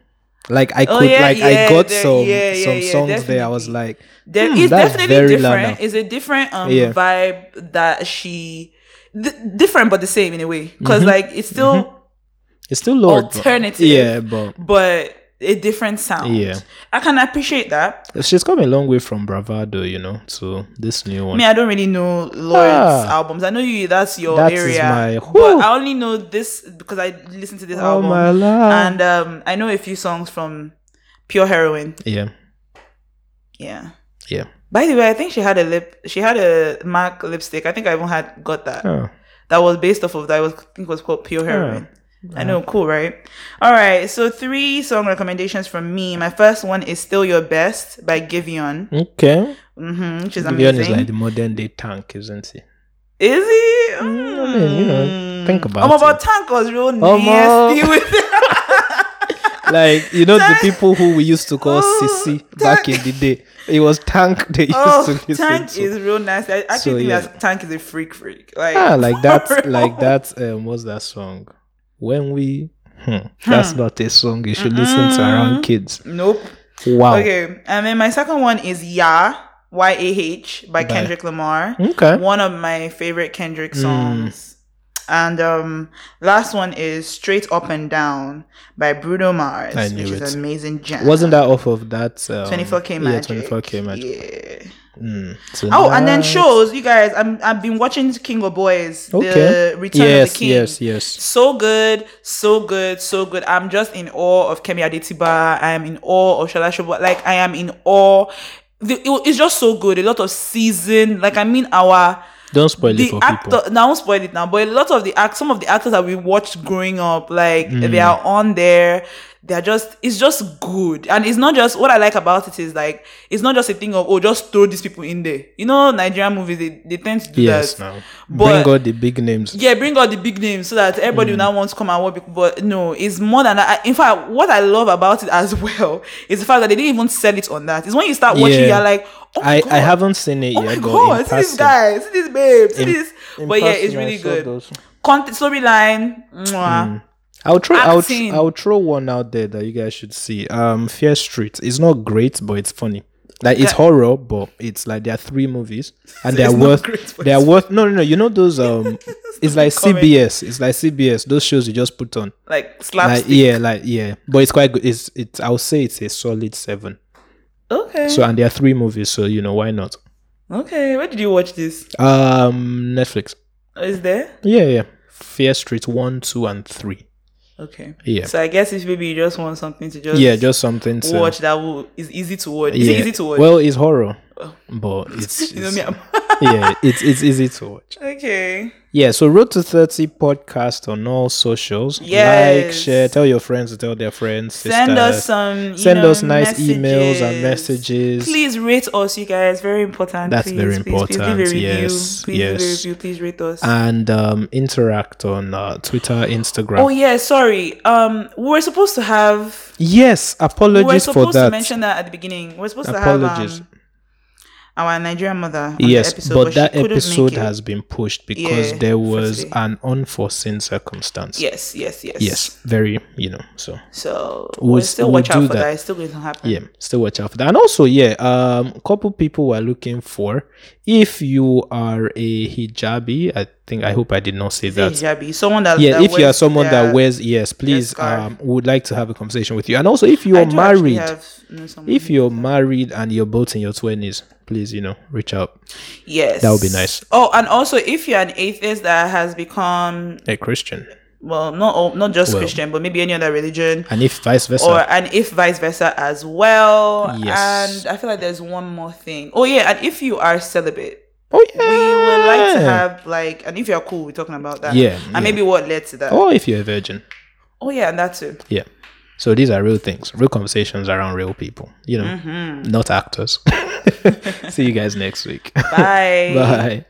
Like 0.49 0.75
I 0.75 0.85
Oh, 0.85 0.99
could, 0.99 1.09
yeah, 1.09 1.21
like 1.21 1.41
I 1.41 1.69
got 1.69 1.87
there- 1.87 2.01
some 2.03 2.19
yeah, 2.27 2.51
yeah, 2.53 2.63
some 2.65 2.77
yeah, 2.79 2.91
songs 2.91 3.25
there. 3.25 3.43
I 3.45 3.47
was 3.47 3.69
like, 3.69 3.99
There 4.27 4.49
Hmm, 4.51 4.57
is 4.57 4.69
that's 4.69 4.91
definitely 4.91 5.15
very 5.15 5.27
different. 5.35 5.63
Lana. 5.63 5.77
It's 5.79 5.93
a 5.93 6.03
different 6.03 6.53
um 6.53 6.69
Yeah. 6.71 6.91
vibe 6.91 7.71
that 7.71 8.07
she 8.07 8.73
d- 9.19 9.29
different 9.55 9.89
but 9.89 10.01
the 10.01 10.07
same 10.07 10.33
in 10.33 10.41
a 10.41 10.47
way 10.47 10.73
because 10.79 10.99
Mm-hmm. 11.01 11.07
like 11.15 11.29
it's 11.33 11.49
still 11.49 11.99
it's 12.69 12.81
still 12.81 12.95
Lorde. 12.95 13.25
but- 13.25 13.35
Alternative. 13.37 13.87
Yeah, 13.87 14.19
but 14.19 14.55
but 14.57 15.15
a 15.41 15.55
different 15.55 15.99
sound. 15.99 16.35
Yeah. 16.37 16.59
I 16.91 16.99
can 16.99 17.17
appreciate 17.17 17.69
that. 17.69 18.09
she's 18.21 18.43
come 18.43 18.59
a 18.59 18.65
long 18.65 18.87
way 18.87 18.99
from 18.99 19.25
Bravado, 19.25 19.81
you 19.81 19.99
know, 19.99 20.21
to 20.37 20.65
this 20.77 21.05
new 21.05 21.23
I 21.23 21.27
one. 21.27 21.37
mean, 21.37 21.47
I 21.47 21.53
don't 21.53 21.67
really 21.67 21.87
know 21.87 22.29
Lawrence 22.33 23.07
Ah. 23.09 23.17
albums. 23.17 23.43
I 23.43 23.49
know 23.49 23.59
you. 23.59 23.87
That's 23.87 24.17
your 24.19 24.37
That 24.37 24.53
area. 24.53 24.83
my- 24.83 25.19
but 25.33 25.59
I 25.59 25.75
only 25.75 25.93
know 25.95 26.15
this 26.17 26.61
because 26.77 26.97
I 26.99 27.15
listened 27.29 27.59
to 27.61 27.65
this 27.65 27.77
Oh 27.79 27.85
album, 27.95 28.09
my 28.09 28.31
lord! 28.31 28.71
and 28.71 29.01
um, 29.01 29.43
I 29.45 29.55
know 29.55 29.67
a 29.69 29.77
few 29.77 29.95
songs 29.95 30.29
from 30.29 30.71
Pure 31.27 31.47
Heroine. 31.47 31.95
yeah, 32.05 32.29
Yeah. 33.59 33.89
yeah. 34.29 34.45
By 34.71 34.87
the 34.87 34.95
way, 34.95 35.07
I 35.09 35.13
think 35.13 35.31
she 35.33 35.41
had 35.41 35.57
a 35.57 35.63
lip. 35.63 35.97
She 36.07 36.19
had 36.19 36.37
a 36.37 36.79
MAC 36.83 37.21
lipstick. 37.23 37.65
I 37.65 37.71
think 37.71 37.85
I 37.87 37.93
even 37.93 38.07
had 38.07 38.43
got 38.43 38.65
that. 38.65 38.85
Oh. 38.85 39.09
That 39.49 39.61
was 39.61 39.77
based 39.77 40.03
off 40.03 40.15
of 40.15 40.27
that. 40.27 40.37
I 40.37 40.41
Was 40.41 40.53
I 40.53 40.57
think 40.75 40.87
it 40.87 40.87
was 40.87 41.01
called 41.01 41.25
Pure 41.25 41.45
I 42.35 42.43
know, 42.43 42.61
cool, 42.61 42.87
right? 42.87 43.15
All 43.61 43.71
right. 43.71 44.09
So 44.09 44.29
three 44.29 44.81
song 44.81 45.07
recommendations 45.07 45.67
from 45.67 45.93
me. 45.93 46.15
My 46.17 46.29
first 46.29 46.63
one 46.63 46.81
is 46.83 46.99
"Still 46.99 47.25
Your 47.25 47.41
Best" 47.41 48.05
by 48.05 48.21
Giveon, 48.21 48.87
Okay. 48.93 49.55
mm-hmm, 49.77 50.23
which 50.23 50.37
is 50.37 50.45
Giveon 50.45 50.49
amazing. 50.69 50.81
is 50.81 50.89
like 50.89 51.07
the 51.07 51.13
modern 51.13 51.55
day 51.55 51.67
tank, 51.67 52.15
isn't 52.15 52.47
he? 52.53 52.61
Is 53.19 53.43
he? 53.45 53.95
I 53.95 54.01
mean, 54.03 54.77
you 54.79 54.85
know, 54.85 55.43
think 55.45 55.65
about 55.65 55.83
I'm 55.83 55.91
about 55.91 56.15
it. 56.15 56.21
Tank 56.25 56.49
was 56.49 56.71
real 56.71 56.91
Omo. 56.91 57.23
nasty 57.25 57.87
with 57.87 58.03
it. 58.13 59.71
like 59.71 60.13
you 60.13 60.25
know 60.25 60.37
the 60.37 60.57
people 60.61 60.95
who 60.95 61.15
we 61.15 61.23
used 61.23 61.47
to 61.49 61.57
call 61.57 61.81
Oh, 61.83 61.99
Sissy 62.25 62.43
back 62.57 62.87
in 62.89 63.01
the 63.03 63.11
day. 63.11 63.43
It 63.67 63.79
was 63.79 63.99
Tank 63.99 64.47
they 64.47 64.63
used 64.67 64.75
oh, 64.77 65.05
to 65.05 65.11
listen 65.27 65.47
Tank 65.47 65.69
to. 65.71 65.81
is 65.81 65.99
real 65.99 66.19
nasty. 66.19 66.53
I 66.53 66.57
actually 66.61 66.77
So, 66.77 66.95
think 66.97 67.09
yeah. 67.09 67.19
that 67.21 67.39
Tank 67.39 67.63
is 67.63 67.71
a 67.71 67.79
freak 67.79 68.13
freak. 68.13 68.53
Like, 68.57 68.75
ah, 68.75 68.95
like 68.95 69.21
that, 69.23 69.65
like 69.67 69.99
that. 69.99 70.37
Um, 70.41 70.65
what's 70.65 70.83
that 70.83 71.01
song? 71.01 71.47
When 72.03 72.31
we, 72.35 72.69
hmm, 73.05 73.31
that's 73.47 73.73
not 73.75 73.97
a 74.01 74.09
song 74.09 74.45
you 74.45 74.55
should 74.55 74.73
listen 74.73 75.15
to 75.15 75.21
around 75.21 75.63
kids. 75.63 76.01
Nope. 76.05 76.41
Wow. 76.85 77.15
Okay, 77.15 77.61
and 77.65 77.85
then 77.85 77.97
my 77.97 78.09
second 78.09 78.41
one 78.41 78.59
is 78.59 78.83
"Ya" 78.83 79.33
Y 79.71 79.91
A 79.91 80.09
H 80.35 80.65
by 80.69 80.83
Kendrick 80.83 81.23
Lamar. 81.23 81.77
Okay. 81.79 82.17
One 82.17 82.41
of 82.41 82.51
my 82.51 82.89
favorite 82.89 83.31
Kendrick 83.31 83.71
Mm. 83.71 84.52
And 85.09 85.39
um 85.41 85.89
last 86.21 86.53
one 86.53 86.73
is 86.73 87.07
Straight 87.07 87.51
Up 87.51 87.69
and 87.69 87.89
Down 87.89 88.45
by 88.77 88.93
Bruno 88.93 89.33
Mars, 89.33 89.75
I 89.75 89.87
knew 89.89 90.03
which 90.03 90.11
is 90.21 90.33
an 90.33 90.39
amazing 90.39 90.81
jam. 90.81 91.05
Wasn't 91.05 91.31
that 91.31 91.43
off 91.43 91.65
of 91.67 91.89
that? 91.89 92.27
Um, 92.29 92.47
24K 92.51 92.89
Yeah, 92.91 92.99
Magic? 92.99 93.45
24K 93.49 93.83
Magic. 93.85 94.63
Yeah. 94.63 94.69
Mm. 95.01 95.37
Oh, 95.71 95.89
and 95.89 96.07
then 96.07 96.21
shows, 96.21 96.71
you 96.71 96.83
guys. 96.83 97.11
I'm 97.17 97.39
I've 97.43 97.63
been 97.63 97.79
watching 97.79 98.13
King 98.13 98.43
of 98.43 98.53
Boys, 98.53 99.11
Okay. 99.11 99.33
the 99.71 99.75
Return 99.79 100.01
yes, 100.07 100.27
of 100.29 100.33
the 100.33 100.39
King. 100.39 100.49
yes, 100.49 100.81
yes. 100.81 101.03
So 101.03 101.57
good, 101.57 102.05
so 102.21 102.59
good, 102.67 103.01
so 103.01 103.25
good. 103.25 103.43
I'm 103.45 103.71
just 103.71 103.95
in 103.95 104.09
awe 104.09 104.49
of 104.51 104.61
Kemi 104.61 104.87
Adetiba. 104.87 105.59
I 105.59 105.71
am 105.71 105.85
in 105.85 105.97
awe 106.03 106.43
of 106.43 106.51
Sola 106.51 106.69
Sobowale. 106.69 107.01
Like 107.01 107.25
I 107.25 107.33
am 107.33 107.55
in 107.55 107.71
awe. 107.85 108.25
The, 108.81 108.93
it- 108.95 109.27
it's 109.27 109.37
just 109.39 109.57
so 109.57 109.77
good. 109.77 109.97
A 109.97 110.03
lot 110.03 110.19
of 110.19 110.29
season. 110.29 111.19
Like 111.21 111.37
I 111.37 111.43
mean, 111.43 111.67
our 111.71 112.23
Don't 112.53 112.69
spoil 112.69 112.97
it 112.99 113.09
for 113.09 113.19
actor. 113.23 113.49
people. 113.57 113.71
Now 113.71 113.83
I 113.83 113.85
won't 113.87 113.97
spoil 113.97 114.21
it 114.21 114.33
now, 114.33 114.45
but 114.45 114.67
a 114.67 114.71
lot 114.71 114.89
of 114.91 115.03
the 115.03 115.13
act, 115.15 115.35
some 115.37 115.51
of 115.51 115.59
the 115.59 115.67
actors 115.67 115.91
that 115.91 116.05
we 116.05 116.15
watched 116.15 116.63
growing 116.63 116.99
up, 116.99 117.29
like 117.29 117.67
Mm. 117.69 117.91
they 117.91 117.99
are 117.99 118.19
on 118.23 118.53
there. 118.55 119.05
They're 119.45 119.61
just. 119.61 119.97
It's 120.01 120.17
just 120.17 120.61
good, 120.61 121.05
and 121.09 121.25
it's 121.25 121.35
not 121.37 121.53
just 121.53 121.77
what 121.77 121.91
I 121.91 121.97
like 121.97 122.15
about 122.15 122.47
it 122.47 122.57
is 122.59 122.73
like 122.73 123.05
it's 123.29 123.43
not 123.43 123.55
just 123.55 123.69
a 123.69 123.73
thing 123.73 123.93
of 123.93 124.05
oh 124.07 124.17
just 124.17 124.53
throw 124.53 124.65
these 124.67 124.81
people 124.81 125.03
in 125.03 125.21
there. 125.21 125.43
You 125.57 125.65
know, 125.65 125.91
Nigerian 125.91 126.33
movies 126.33 126.57
they, 126.59 126.81
they 126.85 126.95
tend 126.95 127.23
to 127.23 127.29
do 127.33 127.41
Yes, 127.41 127.73
that. 127.73 127.93
now 127.95 128.01
But- 128.29 128.63
bring 128.63 128.73
out 128.75 128.83
the 128.85 128.93
big 128.93 129.21
names. 129.21 129.53
Yeah, 129.53 129.73
bring 129.73 129.97
out 129.97 130.09
the 130.11 130.15
big 130.15 130.39
names 130.39 130.67
so 130.67 130.75
that 130.75 130.97
everybody 130.97 131.31
Mm. 131.31 131.33
will 131.33 131.37
now 131.39 131.51
want 131.51 131.69
to 131.71 131.75
come 131.75 131.89
and 131.89 132.01
work. 132.05 132.23
But 132.33 132.63
no, 132.63 132.93
it's 132.93 133.19
more 133.19 133.43
than 133.43 133.57
that. 133.57 133.85
In 133.85 133.93
fact, 133.93 134.29
what 134.29 134.49
I 134.49 134.61
love 134.61 134.87
about 134.87 135.23
it 135.23 135.29
as 135.29 135.53
well 135.61 136.01
is 136.29 136.39
the 136.39 136.45
fact 136.45 136.61
that 136.61 136.69
they 136.69 136.75
didn't 136.77 136.95
even 136.95 137.09
sell 137.09 137.37
it 137.37 137.51
on 137.51 137.65
that. 137.65 137.85
It's 137.85 137.93
when 137.95 138.07
you 138.07 138.13
start 138.13 138.37
watching, 138.37 138.61
Yeah. 138.61 138.75
you're 138.77 138.83
like, 138.85 139.05
oh 139.37 139.41
I, 139.41 139.61
God. 139.61 139.71
I 139.71 139.77
haven't 139.77 140.13
seen 140.15 140.43
it 140.43 140.55
Oh 140.57 140.63
yet, 140.63 140.65
my 140.65 140.83
god, 140.83 141.27
see 141.27 141.35
this 141.37 141.57
guy, 141.57 141.99
see 141.99 142.09
this 142.11 142.29
babe, 142.29 142.71
see 142.71 142.83
In- 142.83 142.89
this. 142.93 143.13
in 143.39 143.47
But 143.47 143.61
yeah, 143.61 143.71
it's 143.71 143.95
really 143.95 144.17
good. 144.17 144.45
those. 144.45 144.71
Content 145.03 145.37
storyline, 145.37 146.23
mwah. 146.33 147.01
I'll 147.45 147.59
throw 147.59 147.75
I'll, 147.77 147.99
Acting. 147.99 148.33
I'll 148.33 148.51
throw 148.51 148.77
one 148.77 149.09
out 149.09 149.31
there 149.33 149.47
that 149.47 149.65
you 149.65 149.73
guys 149.73 149.93
should 149.93 150.13
see. 150.13 150.47
Um 150.47 150.87
Fear 150.87 151.15
Street. 151.15 151.59
It's 151.61 151.77
not 151.79 152.05
great, 152.05 152.39
but 152.41 152.53
it's 152.53 152.71
funny. 152.71 153.03
Like 153.43 153.59
it's 153.59 153.71
Yeah. 153.71 153.77
horror, 153.77 154.15
but 154.15 154.49
it's 154.59 154.87
like 154.87 155.03
there 155.03 155.15
are 155.15 155.17
three 155.17 155.47
movies 155.47 155.91
and 156.23 156.37
they're 156.37 156.51
worth 156.53 156.83
great, 156.83 157.13
they're 157.19 157.41
worth 157.41 157.69
no 157.69 157.83
no 157.85 157.91
no 157.95 158.01
you 158.01 158.15
know 158.15 158.29
those 158.29 158.59
um 158.69 158.97
it's 159.41 159.57
like 159.57 159.75
comment. 159.75 159.97
CBS. 160.05 160.43
It's 160.43 160.61
like 160.61 160.73
CBS, 160.73 161.25
those 161.25 161.43
shows 161.43 161.67
you 161.67 161.73
just 161.73 161.97
put 161.97 162.15
on. 162.15 162.31
Like 162.47 162.81
Like 162.93 163.25
yeah, 163.27 163.57
like 163.57 163.81
yeah. 163.83 164.15
But 164.29 164.43
it's 164.43 164.53
quite 164.53 164.71
good. 164.71 164.85
It's 164.85 165.09
it's 165.13 165.41
I'll 165.41 165.57
say 165.57 165.83
it's 165.83 166.01
a 166.01 166.07
solid 166.07 166.55
seven. 166.55 166.97
Okay. 167.73 168.07
So 168.09 168.23
and 168.23 168.37
there 168.37 168.45
are 168.45 168.49
three 168.49 168.73
movies, 168.73 169.09
so 169.09 169.25
you 169.25 169.41
know 169.41 169.53
why 169.53 169.71
not? 169.71 169.95
okay. 170.51 170.95
Where 170.97 171.07
did 171.07 171.19
you 171.19 171.31
watch 171.31 171.53
this? 171.53 171.87
Um 171.99 172.93
Netflix. 172.95 173.35
Is 173.77 174.01
there? 174.01 174.29
Yeah, 174.43 174.63
yeah. 174.65 174.83
Fear 175.09 175.53
Street 175.53 175.87
one, 175.87 176.21
two, 176.21 176.45
and 176.45 176.65
three. 176.65 177.07
Okay. 177.59 177.95
Yeah. 178.05 178.25
So 178.25 178.41
I 178.41 178.47
guess 178.47 178.73
if 178.73 178.85
maybe 178.85 179.07
you 179.07 179.15
just 179.15 179.37
want 179.37 179.57
something 179.57 179.89
to 179.91 180.01
just 180.01 180.19
Yeah, 180.19 180.35
just 180.35 180.59
something 180.59 180.99
to 181.01 181.19
watch 181.19 181.39
that 181.39 181.53
will 181.53 181.87
is 181.95 182.11
easy 182.11 182.35
to 182.37 182.51
watch. 182.51 182.73
Is 182.73 182.87
yeah. 182.87 182.95
it 182.95 182.99
easy 183.01 183.11
to 183.13 183.23
watch? 183.23 183.39
Well, 183.39 183.57
it's 183.57 183.75
horror, 183.75 184.17
but 184.69 185.07
it's, 185.13 185.51
it's 185.51 185.75
yeah, 186.41 186.73
it's 186.81 187.01
it's 187.03 187.23
easy 187.23 187.49
to 187.49 187.67
watch. 187.69 187.97
okay. 188.01 188.71
Yeah, 188.95 189.09
so 189.09 189.25
Road 189.25 189.49
to 189.51 189.63
Thirty 189.63 190.05
podcast 190.05 190.87
on 190.87 191.07
all 191.07 191.27
socials. 191.27 191.99
Yes. 191.99 192.65
Like, 192.65 192.73
share, 192.73 193.07
tell 193.09 193.25
your 193.25 193.39
friends 193.39 193.71
to 193.71 193.77
tell 193.77 193.95
their 193.95 194.11
friends. 194.11 194.53
Send 194.53 194.99
us 194.99 195.25
some. 195.25 195.57
you 195.71 195.77
send 195.79 196.01
know, 196.03 196.11
us 196.11 196.21
nice 196.21 196.59
emails 196.59 197.19
and 197.21 197.41
messages. 197.41 198.23
Please 198.25 198.59
rate 198.59 198.87
us, 198.93 199.17
you 199.17 199.25
guys. 199.25 199.61
Very 199.61 199.81
important. 199.81 200.29
That's 200.29 200.47
please, 200.51 200.57
very 200.57 200.73
please, 200.75 200.83
Please, 200.83 201.15
important, 201.15 201.39
review. 201.39 201.59
yes, 201.59 202.23
Please 202.23 202.37
yes. 202.37 202.85
review. 202.85 202.95
Please 202.95 203.19
rate 203.19 203.41
us. 203.41 203.63
and 203.63 204.11
um, 204.11 204.47
interact 204.51 205.25
on 205.25 205.55
uh, 205.55 205.77
Twitter, 205.77 206.13
Instagram. 206.27 206.77
oh 206.79 206.89
yeah, 206.89 207.17
sorry. 207.17 207.83
Um, 207.85 208.29
we 208.37 208.43
were 208.49 208.61
supposed 208.61 208.93
to 208.93 209.01
have. 209.01 209.73
yes, 209.79 210.35
We 210.39 210.43
were 210.43 210.51
apologies 210.51 211.05
for 211.05 211.13
supposed 211.13 211.35
that. 211.35 211.45
to 211.45 211.49
mention 211.51 211.79
that 211.79 211.97
at 211.97 212.05
the 212.05 212.11
beginning. 212.11 212.57
We're 212.57 212.67
supposed 212.67 212.89
Apologies. 212.89 213.57
to 213.57 213.63
have 213.63 213.72
um, 213.72 213.72
our 214.75 214.99
Nigerian 214.99 215.37
mother. 215.37 215.75
Yes, 215.79 216.13
episode, 216.13 216.33
but 216.33 216.53
she 216.53 216.59
that 216.59 216.75
episode 216.75 217.33
has 217.33 217.61
been 217.61 217.81
pushed 217.83 218.25
because 218.25 218.71
Yeah, 218.71 218.77
there 218.79 218.97
was 218.97 219.39
today. 219.39 219.51
an 219.55 219.79
unforeseen 219.83 220.59
circumstance. 220.59 221.39
Yes, 221.39 221.75
yes, 221.75 222.03
yes. 222.03 222.17
Yes, 222.19 222.59
very, 222.65 222.99
you 223.15 223.29
know, 223.29 223.41
so 223.55 223.77
So 223.91 224.49
We'll 224.59 224.73
we'll, 224.73 224.81
still 224.81 225.07
we'll 225.07 225.13
watch 225.13 225.29
out 225.29 225.43
for 225.47 225.53
that. 225.53 225.59
that. 225.59 225.73
It's 225.73 225.83
still 225.83 225.95
going 225.95 226.09
to 226.09 226.17
happen. 226.19 226.49
yeah, 226.49 226.59
still 226.79 227.01
watch 227.01 227.19
out 227.19 227.31
for 227.31 227.37
that. 227.37 227.47
And 227.49 227.57
also, 227.57 227.85
yeah, 227.85 228.13
um, 228.19 228.73
couple 228.85 229.11
people 229.11 229.47
were 229.49 229.61
looking 229.61 230.01
for 230.01 230.47
if 230.85 231.21
you 231.21 231.63
are 231.69 232.11
a 232.15 232.47
hijabi. 232.49 233.31
I 233.35 233.47
think 233.65 233.83
I 233.83 233.93
hope 233.93 234.11
I 234.11 234.19
did 234.19 234.35
not 234.35 234.51
say 234.53 234.69
that. 234.71 234.91
Hijabi. 234.91 235.33
Someone 235.33 235.63
that 235.63 235.79
Yeah, 235.79 235.93
that 235.93 236.03
if 236.03 236.17
you 236.17 236.25
are 236.25 236.33
someone 236.33 236.65
their- 236.69 236.85
that 236.87 236.93
wears 236.93 237.21
yes, 237.21 237.53
please 237.53 237.97
um 237.97 238.37
would 238.41 238.67
like 238.67 238.83
to 238.85 238.95
have 238.95 239.09
a 239.09 239.13
conversation 239.13 239.55
with 239.55 239.69
you. 239.69 239.77
And 239.77 239.87
also 239.87 240.05
if 240.05 240.25
you 240.25 240.35
are 240.37 240.45
married, 240.45 240.97
have, 240.97 241.25
if 241.87 242.09
you're 242.09 242.29
married 242.29 242.91
and 242.91 243.11
you're 243.11 243.25
both 243.25 243.55
in 243.55 243.61
your 243.61 243.71
twenties, 243.73 244.23
please, 244.47 244.73
you 244.73 244.81
know, 244.81 244.95
reach 245.11 245.33
out. 245.33 245.59
yes, 246.05 246.41
that 246.41 246.51
would 246.51 246.61
be 246.61 246.69
nice. 246.69 247.03
Oh, 247.11 247.29
and 247.33 247.47
also 247.47 247.77
if 247.77 248.07
you're 248.07 248.19
an 248.19 248.33
atheist 248.35 248.83
that 248.83 249.09
has 249.09 249.33
become 249.33 250.17
A 250.27 250.35
Christian. 250.35 250.85
well, 251.21 251.53
not 251.53 251.73
all, 251.73 251.95
not 251.95 252.11
just 252.11 252.33
Well. 252.33 252.41
Christian, 252.41 252.69
but 252.69 252.81
maybe 252.81 252.99
any 253.01 253.13
other 253.13 253.31
religion, 253.31 253.85
And 253.89 254.03
if 254.03 254.19
vice 254.23 254.47
versa. 254.47 254.65
or 254.69 254.79
and 254.89 255.07
if 255.13 255.31
vice 255.31 255.57
versa 255.59 255.93
as 255.97 256.25
well. 256.25 257.15
Yes. 257.17 257.85
And 257.85 257.93
I 257.93 257.95
feel 257.95 258.09
like 258.09 258.19
there's 258.19 258.41
one 258.41 258.65
more 258.75 258.91
thing. 258.91 259.31
Oh 259.33 259.45
yeah, 259.45 259.71
and 259.71 259.85
if 259.85 260.01
you 260.01 260.17
are 260.17 260.41
celibate. 260.41 260.99
Oh 261.33 261.45
yeah. 261.55 261.69
We 261.69 261.95
would 262.05 262.25
like 262.27 262.53
to 262.53 262.61
have 262.61 263.05
like, 263.05 263.43
and 263.47 263.57
if 263.57 263.67
you're 263.67 263.81
cool, 263.81 264.05
we're 264.05 264.11
talking 264.11 264.35
about 264.35 264.61
that. 264.61 264.73
Yeah, 264.75 264.97
and 265.05 265.13
yeah. 265.13 265.19
maybe 265.19 265.41
what 265.41 265.67
led 265.67 265.85
to 265.87 265.97
that. 265.97 266.11
or 266.13 266.31
if 266.33 266.47
you're 266.47 266.61
a 266.61 266.63
virgin. 266.63 267.01
Oh 267.61 267.69
yeah, 267.71 267.89
and 267.89 267.99
that 267.99 268.13
too. 268.15 268.37
Yeah. 268.49 268.63
So 269.17 269.35
these 269.35 269.49
are 269.49 269.61
real 269.63 269.77
things, 269.77 270.13
real 270.15 270.27
conversations 270.29 270.89
around 270.89 271.15
real 271.15 271.33
people, 271.33 271.69
you 271.85 271.97
know, 271.99 272.03
Mm-hmm. 272.17 272.63
not 272.71 272.89
actors. 272.91 273.39
See 274.49 274.65
you 274.65 274.71
guys 274.73 274.95
next 274.95 275.25
week. 275.25 275.53
Bye. 275.53 275.61
Bye. 276.35 276.81